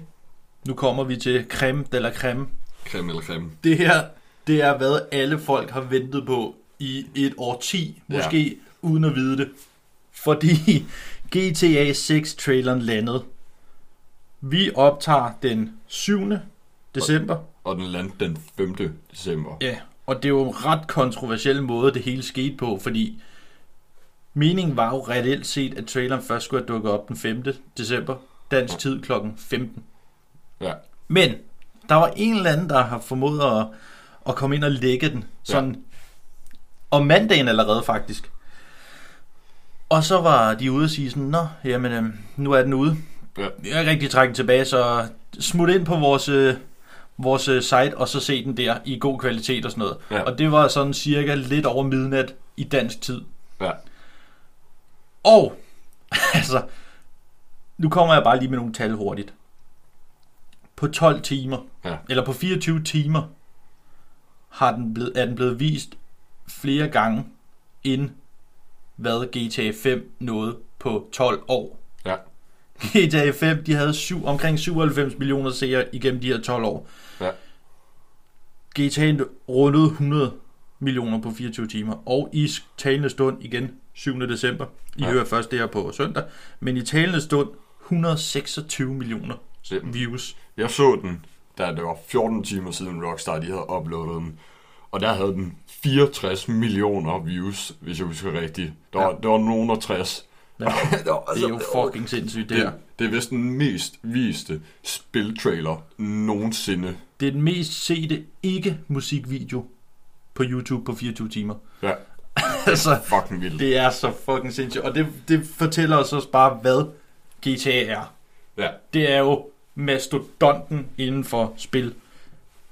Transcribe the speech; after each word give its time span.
nu 0.68 0.74
kommer 0.74 1.04
vi 1.04 1.18
til 1.18 1.46
creme 1.50 1.86
de 1.92 2.00
la 2.00 2.14
creme. 2.14 2.48
Creme 2.86 3.10
eller 3.10 3.22
creme. 3.22 3.52
Det 3.64 3.78
her, 3.78 4.04
det 4.48 4.62
er 4.62 4.78
hvad 4.78 5.00
alle 5.12 5.40
folk 5.40 5.70
har 5.70 5.82
ventet 5.82 6.26
på 6.26 6.56
i 6.80 7.06
et 7.16 7.34
årti, 7.38 8.02
Ja. 8.10 8.16
måske 8.16 8.44
ja. 8.50 8.54
uden 8.82 9.04
at 9.04 9.16
vide 9.16 9.38
det. 9.38 9.50
Fordi 10.12 10.86
GTA 11.36 11.92
6-traileren 11.92 12.82
landede. 12.82 13.24
Vi 14.42 14.72
optager 14.76 15.32
den 15.42 15.74
7. 15.88 16.32
december. 16.96 17.38
Og 17.64 17.76
den 17.76 17.86
landte 17.86 18.26
den 18.26 18.38
5. 18.58 18.76
december. 19.12 19.58
Ja, 19.62 19.78
og 20.06 20.16
det 20.16 20.26
er 20.26 20.30
jo 20.30 20.44
en 20.50 20.66
ret 20.66 20.88
kontroversiel 20.88 21.64
måde, 21.64 21.94
det 21.94 22.02
hele 22.02 22.24
skete 22.24 22.58
på, 22.58 22.80
fordi 22.82 23.22
meningen 24.34 24.78
var 24.78 24.90
jo 24.90 25.02
reelt 25.02 25.48
set, 25.48 25.78
at 25.78 25.86
traileren 25.86 26.24
først 26.24 26.46
skulle 26.46 26.62
have 26.64 26.68
dukket 26.74 26.92
op 26.92 27.08
den 27.08 27.18
5. 27.18 27.44
december, 27.78 28.16
dansk 28.52 28.78
tid 28.80 29.02
kl. 29.02 29.12
15. 29.38 29.84
Ja. 30.62 30.74
Men 31.08 31.36
der 31.90 31.96
var 31.96 32.12
en 32.16 32.36
eller 32.36 32.52
anden, 32.52 32.70
der 32.70 32.84
har 32.84 33.00
formået 33.00 33.60
at, 33.60 33.68
at 34.28 34.36
komme 34.36 34.56
ind 34.56 34.64
og 34.64 34.72
lægge 34.72 35.10
den, 35.10 35.24
sådan 35.44 35.72
ja. 35.72 35.80
om 36.92 37.06
mandagen 37.06 37.48
allerede 37.48 37.84
faktisk. 37.84 38.32
Og 39.90 40.04
så 40.04 40.22
var 40.22 40.54
de 40.54 40.72
ude 40.72 40.84
og 40.84 40.90
sige 40.90 41.10
sådan, 41.10 41.24
nå, 41.24 41.48
jamen, 41.64 41.92
øhm, 41.92 42.14
nu 42.36 42.52
er 42.52 42.62
den 42.62 42.74
ude. 42.74 42.98
Ja. 43.38 43.48
Jeg 43.64 43.86
er 43.86 43.90
rigtig 43.90 44.10
trækket 44.10 44.36
tilbage, 44.36 44.66
så 44.66 45.08
smut 45.40 45.70
ind 45.70 45.86
på 45.86 45.96
vores, 45.96 46.30
øh, 46.30 46.56
vores 47.18 47.48
øh, 47.48 47.62
site, 47.62 47.98
og 47.98 48.08
så 48.08 48.20
se 48.20 48.46
den 48.46 48.58
der 48.58 48.78
i 48.86 49.00
god 49.00 49.20
kvalitet 49.20 49.66
og 49.66 49.72
sådan 49.72 49.82
noget. 49.82 49.98
Ja. 50.12 50.22
Og 50.22 50.38
det 50.38 50.52
var 50.52 50.68
sådan 50.68 50.94
cirka 50.94 51.36
lidt 51.36 51.66
over 51.66 51.84
midnat 51.84 52.36
i 52.58 52.64
dansk 52.64 53.02
tid. 53.02 53.22
Ja. 53.62 53.72
Og, 55.24 55.56
altså, 56.34 56.62
nu 57.78 57.90
kommer 57.90 58.14
jeg 58.14 58.24
bare 58.24 58.40
lige 58.40 58.50
med 58.50 58.58
nogle 58.58 58.74
tal 58.74 58.92
hurtigt. 58.92 59.34
På 60.84 60.88
12 60.88 61.22
timer, 61.22 61.58
Ja. 61.86 61.98
eller 62.10 62.26
på 62.26 62.34
24 62.34 62.84
timer, 62.84 63.24
har 64.50 64.76
den 64.76 64.94
blevet, 64.94 65.12
er 65.16 65.26
den 65.26 65.36
blevet 65.36 65.60
vist 65.60 65.98
flere 66.50 66.88
gange, 66.88 67.26
end 67.84 68.10
hvad 68.96 69.28
GTA 69.28 69.72
5 69.84 70.12
nåede 70.20 70.58
på 70.80 71.10
12 71.12 71.42
år. 71.48 71.80
Ja. 72.06 72.16
GTA 72.80 73.32
5, 73.32 73.64
de 73.64 73.74
havde 73.74 73.94
syv, 73.94 74.26
omkring 74.26 74.60
97 74.60 75.18
millioner 75.18 75.50
seere 75.52 75.96
igennem 75.96 76.22
de 76.22 76.28
her 76.28 76.42
12 76.42 76.64
år. 76.64 76.88
Ja. 77.20 77.30
GTA 78.80 79.24
rundede 79.50 79.86
100 79.86 80.32
millioner 80.80 81.22
på 81.22 81.32
24 81.32 81.68
timer. 81.68 82.10
Og 82.10 82.30
i 82.34 82.50
talende 82.78 83.10
stund 83.10 83.38
igen 83.44 83.72
7. 83.94 84.20
december. 84.28 84.66
I 84.98 85.02
Ja. 85.02 85.12
hører 85.12 85.26
først 85.26 85.52
det 85.52 85.60
her 85.60 85.68
på 85.68 85.92
søndag. 85.94 86.24
Men 86.60 86.78
i 86.78 86.82
talende 86.82 87.22
stund 87.22 87.50
126 87.84 88.94
millioner 88.94 89.36
Det, 89.70 89.82
views. 89.94 90.38
jeg 90.58 90.70
så 90.72 91.00
den, 91.02 91.26
da 91.58 91.72
det 91.72 91.84
var 91.84 91.98
14 92.08 92.44
timer 92.44 92.72
siden 92.72 93.06
Rockstar 93.06 93.40
de 93.40 93.46
havde 93.46 93.66
uploadet 93.70 94.22
den. 94.22 94.40
Og 94.92 95.00
der 95.00 95.14
havde 95.14 95.34
den 95.34 95.58
64 95.68 96.48
millioner 96.48 97.20
views, 97.20 97.72
hvis 97.80 98.00
jeg 98.00 98.08
husker 98.08 98.42
rigtigt. 98.42 98.72
Der 98.94 99.00
var, 99.00 99.10
Ja. 99.10 99.16
der 99.24 99.30
var 99.30 99.38
nogen 99.38 99.70
og 99.70 99.82
60. 99.82 100.26
Ja. 100.60 100.66
det, 100.92 101.06
var, 101.06 101.34
Det 101.36 101.44
er 101.44 101.48
jo 101.50 101.60
fucking 101.76 102.10
sindssygt 102.10 102.50
det 102.50 102.58
her. 102.58 102.66
det, 102.72 102.74
det 103.00 103.08
er 103.08 103.12
vist 103.12 103.30
den 103.30 103.54
mest 103.58 104.00
viste 104.02 104.62
spiltrailer 104.84 105.84
nogensinde. 105.98 106.96
Det 107.20 107.28
er 107.28 107.32
den 107.32 107.42
mest 107.42 107.86
sete 107.86 108.24
ikke-musikvideo 108.44 109.66
på 110.34 110.44
YouTube 110.46 110.86
på 110.86 110.96
24 110.96 111.30
timer. 111.30 111.56
Ja, 111.82 111.92
altså, 112.68 113.00
fucking 113.04 113.42
vildt. 113.42 113.60
det 113.60 113.78
er 113.78 113.90
så 113.90 114.12
fucking 114.26 114.54
sindssygt. 114.54 114.84
Og 114.86 114.96
det, 114.96 115.08
det 115.28 115.48
fortæller 115.58 115.98
os 115.98 116.14
også 116.14 116.30
bare, 116.30 116.54
hvad 116.62 116.84
GTA 117.48 117.84
er. 117.94 118.14
Ja, 118.58 118.70
Det 118.94 119.12
er 119.12 119.18
jo 119.20 119.46
mastodonten 119.76 120.88
inden 120.98 121.24
for 121.24 121.54
spil. 121.58 121.94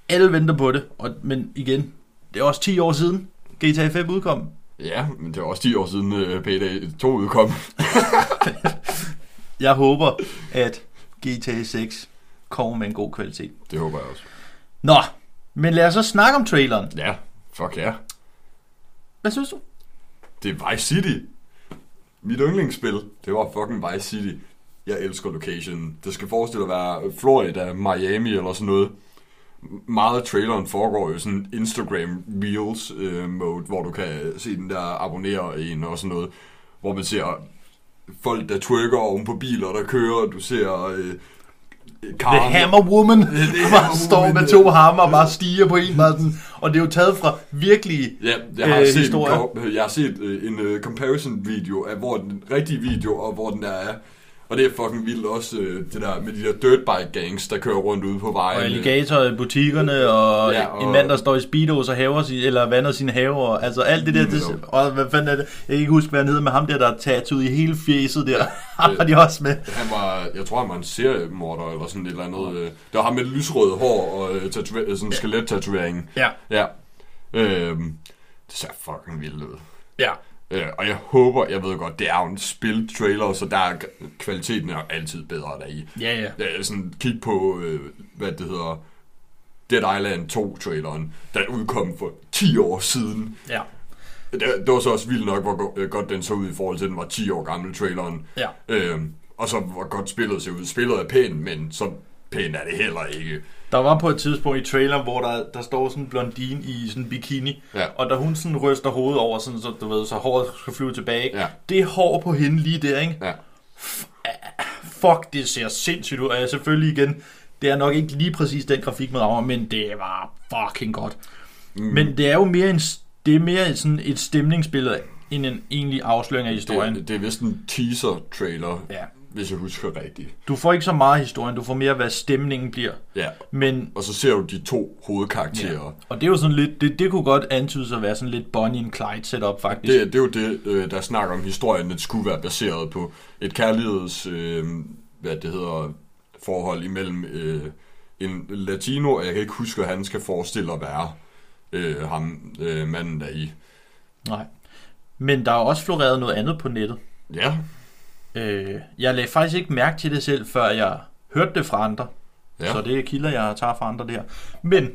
Alle 0.09 0.31
venter 0.31 0.57
på 0.57 0.71
det, 0.71 0.85
og, 0.97 1.15
men 1.21 1.51
igen, 1.55 1.93
det 2.33 2.39
er 2.39 2.43
også 2.43 2.61
10 2.61 2.79
år 2.79 2.91
siden 2.91 3.27
GTA 3.65 3.87
5 3.87 4.09
udkom. 4.09 4.49
ja, 4.79 5.07
men 5.19 5.33
det 5.33 5.41
var 5.41 5.47
også 5.47 5.61
10 5.61 5.75
år 5.75 5.85
siden 5.85 6.13
uh, 6.13 6.43
Payday 6.43 6.89
2 6.99 7.11
udkom. 7.11 7.51
Jeg 9.59 9.73
håber, 9.73 10.15
at 10.53 10.81
GTA 11.27 11.63
6 11.63 12.09
kommer 12.49 12.77
med 12.77 12.87
en 12.87 12.93
god 12.93 13.11
kvalitet. 13.11 13.51
Det 13.71 13.79
håber 13.79 13.97
jeg 13.99 14.07
også. 14.07 14.23
Nå, 14.81 14.95
men 15.53 15.73
lad 15.73 15.87
os 15.87 15.93
så 15.93 16.03
snakke 16.03 16.35
om 16.35 16.45
traileren. 16.45 16.91
Ja, 16.97 17.15
fuck 17.53 17.77
ja. 17.77 17.93
Hvad 19.21 19.31
synes 19.31 19.49
du? 19.49 19.59
Det 20.43 20.51
er 20.51 20.71
Vice 20.71 20.85
City. 20.85 21.25
Mit 22.21 22.39
yndlingsspil, 22.39 23.01
det 23.25 23.33
var 23.33 23.49
fucking 23.53 23.93
Vice 23.93 24.09
City. 24.09 24.35
Jeg 24.87 24.97
elsker 25.01 25.31
locationen. 25.31 25.95
Det 26.05 26.13
skal 26.13 26.27
forestille 26.27 26.63
at 26.63 26.69
være 26.69 27.01
Florida, 27.17 27.73
Miami 27.73 28.29
eller 28.29 28.53
sådan 28.53 28.67
noget. 28.67 28.89
Meget 29.87 30.19
af 30.19 30.23
traileren 30.25 30.67
foregår 30.67 31.11
jo 31.11 31.19
sådan 31.19 31.47
Instagram 31.53 32.23
Reels 32.43 32.91
øh, 32.97 33.29
mode, 33.29 33.63
hvor 33.67 33.83
du 33.83 33.91
kan 33.91 34.09
se 34.37 34.55
den 34.55 34.69
der 34.69 35.01
abonnere 35.03 35.61
en 35.61 35.83
og 35.83 35.97
sådan 35.97 36.15
noget. 36.15 36.29
Hvor 36.81 36.93
man 36.93 37.03
ser 37.03 37.25
folk, 38.23 38.49
der 38.49 38.59
twerker 38.59 38.97
oven 38.97 39.25
på 39.25 39.35
biler, 39.35 39.67
der 39.67 39.83
kører. 39.83 40.25
Du 40.25 40.39
ser 40.39 40.85
øh, 40.85 41.13
The 42.03 42.17
Karen, 42.19 42.51
Hammer 42.51 42.81
Woman, 42.89 43.21
The 43.21 43.29
der 43.63 43.69
bare 43.79 43.97
står 43.97 44.17
Woman, 44.19 44.33
med 44.33 44.47
to 44.47 44.69
hammer 44.69 45.03
og 45.03 45.11
bare 45.11 45.29
stiger 45.29 45.67
på 45.67 45.75
en. 45.75 45.97
Bare 45.97 46.11
sådan, 46.11 46.33
og 46.61 46.69
det 46.73 46.79
er 46.79 46.83
jo 46.83 46.89
taget 46.89 47.17
fra 47.17 47.35
virkelige 47.51 48.09
Ja, 48.23 48.33
jeg 48.57 48.67
har, 48.73 48.79
øh, 48.79 48.87
set 48.87 48.95
en, 48.95 49.01
historier. 49.01 49.35
ko- 49.37 49.57
jeg 49.73 49.81
har 49.81 49.89
set 49.89 50.17
øh, 50.21 50.47
en 50.47 50.59
uh, 50.59 50.79
comparison 50.81 51.39
video 51.45 51.83
af 51.83 51.97
hvor 51.97 52.17
den 52.17 52.43
rigtige 52.51 52.79
video 52.79 53.15
og 53.15 53.33
hvor 53.33 53.49
den 53.49 53.61
der 53.61 53.71
er. 53.71 53.93
Og 54.51 54.57
det 54.57 54.65
er 54.65 54.69
fucking 54.69 55.05
vildt 55.05 55.25
også 55.25 55.57
øh, 55.59 55.85
det 55.93 56.01
der 56.01 56.21
med 56.21 56.33
de 56.33 56.43
der 56.43 56.51
dirtbike 56.53 57.19
gangs, 57.21 57.47
der 57.47 57.57
kører 57.57 57.75
rundt 57.77 58.05
ude 58.05 58.19
på 58.19 58.27
Og 58.27 58.33
vejen. 58.33 58.63
alligator 58.63 59.23
i 59.23 59.35
butikkerne, 59.35 60.09
og, 60.09 60.53
Ja, 60.53 60.59
ja, 60.59 60.65
og- 60.67 60.77
og 60.77 60.83
en 60.85 60.91
mand, 60.91 61.09
der 61.09 61.15
står 61.17 61.35
i 61.35 61.41
speedos 61.41 61.89
og 61.89 61.95
haver 61.95 62.23
sin, 62.23 62.37
eller 62.37 62.69
vander 62.69 62.91
sine 62.91 63.11
haver. 63.11 63.57
Altså 63.57 63.81
alt 63.81 64.05
det 64.05 64.13
der, 64.13 64.25
det, 64.25 64.41
og 64.63 64.91
hvad 64.91 65.05
fanden 65.11 65.27
er 65.27 65.35
det? 65.35 65.45
Jeg 65.67 65.67
kan 65.67 65.75
ikke 65.79 65.91
huske, 65.91 66.09
hvad 66.09 66.19
han 66.19 66.27
hedder, 66.27 66.41
med 66.41 66.51
ham 66.51 66.67
der, 66.67 66.77
der 66.77 66.87
er 66.87 66.97
tattooet 66.97 67.43
i 67.43 67.47
hele 67.47 67.75
fjeset 67.85 68.27
der. 68.27 68.43
Ham 68.81 68.95
har 68.99 69.05
de 69.05 69.17
også 69.17 69.43
med. 69.43 69.55
Han 69.67 69.91
var, 69.91 70.27
jeg 70.35 70.45
tror 70.45 70.59
han 70.59 70.69
var 70.69 70.75
en 70.77 70.83
seriemorder 70.83 71.71
eller 71.71 71.87
sådan 71.87 72.05
et 72.05 72.11
eller 72.11 72.23
andet. 72.23 72.55
Øh, 72.55 72.63
det 72.65 72.71
var 72.93 73.01
ham 73.01 73.15
med 73.15 73.23
lysrødt 73.23 73.79
hår 73.79 74.11
og 74.21 74.35
øh, 74.35 74.41
tatua- 74.43 74.95
sådan 74.95 75.07
en 75.07 75.11
skelet-tatovering. 75.13 76.09
Ja. 76.15 76.27
Ja. 76.49 76.65
Øhm, 77.33 77.93
det 78.47 78.57
ser 78.57 78.67
fucking 78.81 79.21
vildt 79.21 79.43
ud. 79.43 79.57
Ja. 79.99 80.09
Øh, 80.51 80.65
og 80.77 80.87
jeg 80.87 80.95
håber, 80.95 81.45
jeg 81.49 81.63
ved 81.63 81.77
godt, 81.77 81.99
det 81.99 82.09
er 82.09 82.19
jo 82.19 82.25
en 82.25 82.37
spil-trailer, 82.37 83.33
så 83.33 83.45
der 83.45 83.57
er 83.57 83.77
kvaliteten 84.19 84.69
er 84.69 84.81
altid 84.89 85.25
bedre 85.25 85.51
deri. 85.59 85.89
Ja, 85.99 86.21
ja. 86.21 86.31
Ja, 86.39 86.63
sådan 86.63 86.93
kig 86.99 87.21
på, 87.21 87.59
øh, 87.63 87.79
hvad 88.15 88.31
det 88.31 88.45
hedder, 88.45 88.83
Dead 89.69 89.97
Island 89.97 90.31
2-traileren, 90.31 91.13
der 91.33 91.47
udkom 91.49 91.97
for 91.97 92.11
10 92.31 92.57
år 92.57 92.79
siden. 92.79 93.37
Ja. 93.49 93.61
Det, 94.31 94.41
det 94.41 94.73
var 94.73 94.79
så 94.79 94.89
også 94.89 95.07
vildt 95.07 95.25
nok, 95.25 95.43
hvor 95.43 95.73
øh, 95.77 95.89
godt 95.89 96.09
den 96.09 96.23
så 96.23 96.33
ud 96.33 96.49
i 96.49 96.53
forhold 96.53 96.77
til, 96.77 96.85
at 96.85 96.89
den 96.89 96.97
var 96.97 97.05
10 97.05 97.29
år 97.29 97.43
gammel, 97.43 97.73
traileren. 97.73 98.27
Ja. 98.37 98.47
Øhm, 98.67 99.13
og 99.37 99.49
så 99.49 99.59
hvor 99.59 99.87
godt 99.89 100.09
spillet 100.09 100.41
ser 100.41 100.51
ud. 100.51 100.65
Spillet 100.65 100.99
er 100.99 101.07
pænt, 101.07 101.37
men 101.37 101.71
så 101.71 101.91
pænt 102.31 102.55
er 102.55 102.59
det 102.71 102.77
heller 102.77 103.05
ikke. 103.05 103.41
Der 103.71 103.77
var 103.77 103.99
på 103.99 104.09
et 104.09 104.17
tidspunkt 104.17 104.67
i 104.67 104.71
traileren, 104.71 105.03
hvor 105.03 105.21
der, 105.21 105.43
der 105.53 105.61
står 105.61 105.89
sådan 105.89 106.03
en 106.03 106.09
blondine 106.09 106.61
i 106.63 106.87
sådan 106.87 107.03
en 107.03 107.09
bikini, 107.09 107.63
Ja. 107.75 107.85
og 107.97 108.09
da 108.09 108.15
hun 108.15 108.35
sådan 108.35 108.57
ryster 108.57 108.89
hovedet 108.89 109.19
over, 109.19 109.39
sådan, 109.39 109.61
så, 109.61 109.73
du 109.81 109.87
ved, 109.89 110.05
så 110.05 110.15
håret 110.15 110.47
skal 110.61 110.73
flyve 110.73 110.93
tilbage. 110.93 111.29
Ja. 111.39 111.47
Det 111.69 111.85
hår 111.85 112.19
på 112.21 112.33
hende 112.33 112.59
lige 112.59 112.77
der, 112.77 112.99
ikke? 112.99 113.17
Ja. 113.21 113.31
Fuck, 114.83 115.33
det 115.33 115.49
ser 115.49 115.67
sindssygt 115.67 116.19
ud. 116.19 116.27
Og 116.27 116.39
jeg 116.41 116.49
selvfølgelig 116.49 116.91
igen, 116.97 117.23
det 117.61 117.69
er 117.69 117.75
nok 117.75 117.95
ikke 117.95 118.13
lige 118.13 118.31
præcis 118.31 118.65
den 118.65 118.81
grafik, 118.81 119.11
man 119.11 119.21
rammer, 119.21 119.41
men 119.41 119.71
det 119.71 119.93
var 119.97 120.33
fucking 120.49 120.93
godt. 120.93 121.17
Mm. 121.73 121.83
Men 121.83 122.17
det 122.17 122.29
er 122.29 122.33
jo 122.33 122.45
mere 122.45 122.69
en, 122.69 122.79
det 123.25 123.35
er 123.35 123.39
mere 123.39 123.75
sådan 123.75 123.99
et 124.03 124.19
stemningsbillede, 124.19 124.99
end 125.31 125.45
en 125.45 125.61
egentlig 125.71 126.01
afsløring 126.03 126.47
af 126.47 126.53
historien. 126.53 126.95
Det, 126.95 127.07
det 127.07 127.15
er 127.15 127.19
vist 127.19 127.39
en 127.41 127.65
teaser-trailer, 127.67 128.85
Ja. 128.89 129.03
Hvis 129.33 129.51
jeg 129.51 129.59
husker 129.59 129.95
rigtigt. 130.03 130.29
Du 130.47 130.55
får 130.55 130.73
ikke 130.73 130.85
så 130.85 130.93
meget 130.93 131.19
historien, 131.19 131.55
du 131.55 131.63
får 131.63 131.73
mere, 131.73 131.93
hvad 131.93 132.09
stemningen 132.09 132.71
bliver. 132.71 132.91
Ja. 133.15 133.27
Men, 133.51 133.91
Og 133.95 134.03
så 134.03 134.13
ser 134.13 134.33
du 134.33 134.41
de 134.41 134.61
to 134.61 134.99
hovedkarakterer. 135.07 135.71
ja. 135.73 135.91
og 136.09 136.21
det 136.21 136.23
er 136.23 136.27
jo 136.27 136.37
sådan 136.37 136.55
lidt, 136.55 136.81
det, 136.81 136.99
det 136.99 137.11
kunne 137.11 137.23
godt 137.23 137.45
antydes 137.51 137.91
at 137.91 138.01
være 138.01 138.15
sådan 138.15 138.29
lidt 138.29 138.51
Bonnie 138.51 138.79
and 138.83 138.93
Clyde 138.93 139.25
setup, 139.27 139.61
faktisk. 139.61 139.93
Det, 139.99 140.13
det 140.13 140.15
er 140.15 140.23
jo 140.23 140.29
det, 140.29 140.59
øh, 140.65 140.91
der 140.91 141.01
snakker 141.01 141.35
om 141.35 141.43
historien, 141.43 141.89
det 141.89 142.01
skulle 142.01 142.29
være 142.29 142.41
baseret 142.41 142.89
på 142.89 143.11
et 143.41 143.53
kærligheds, 143.53 144.25
øh, 144.25 144.65
hvad 145.19 145.35
det 145.35 145.51
hedder, 145.51 145.93
forhold 146.45 146.83
imellem 146.83 147.25
øh, 147.25 147.61
en 148.19 148.45
latino, 148.49 149.13
og 149.13 149.25
jeg 149.25 149.33
kan 149.33 149.41
ikke 149.41 149.53
huske, 149.53 149.81
hvad 149.81 149.95
han 149.95 150.05
skal 150.05 150.21
forestille 150.21 150.73
at 150.73 150.81
være, 150.81 151.11
øh, 151.71 152.09
ham, 152.09 152.53
øh, 152.59 152.87
manden 152.87 153.21
der 153.21 153.29
i. 153.29 153.51
Nej. 154.27 154.45
Men 155.17 155.45
der 155.45 155.51
er 155.51 155.55
også 155.55 155.83
floreret 155.85 156.19
noget 156.19 156.33
andet 156.33 156.57
på 156.57 156.69
nettet. 156.69 156.97
Ja, 157.33 157.57
Øh, 158.35 158.79
jeg 158.97 159.15
lagde 159.15 159.29
faktisk 159.29 159.57
ikke 159.57 159.73
mærke 159.73 159.97
til 159.97 160.11
det 160.11 160.23
selv, 160.23 160.45
før 160.47 160.69
jeg 160.69 160.99
hørte 161.33 161.53
det 161.53 161.65
fra 161.65 161.83
andre. 161.85 162.07
ja. 162.59 162.71
Så 162.71 162.81
det 162.81 162.99
er 162.99 163.03
kilder, 163.03 163.29
jeg 163.29 163.55
tager 163.57 163.73
fra 163.75 163.87
andre 163.87 164.07
der. 164.07 164.23
Men 164.61 164.91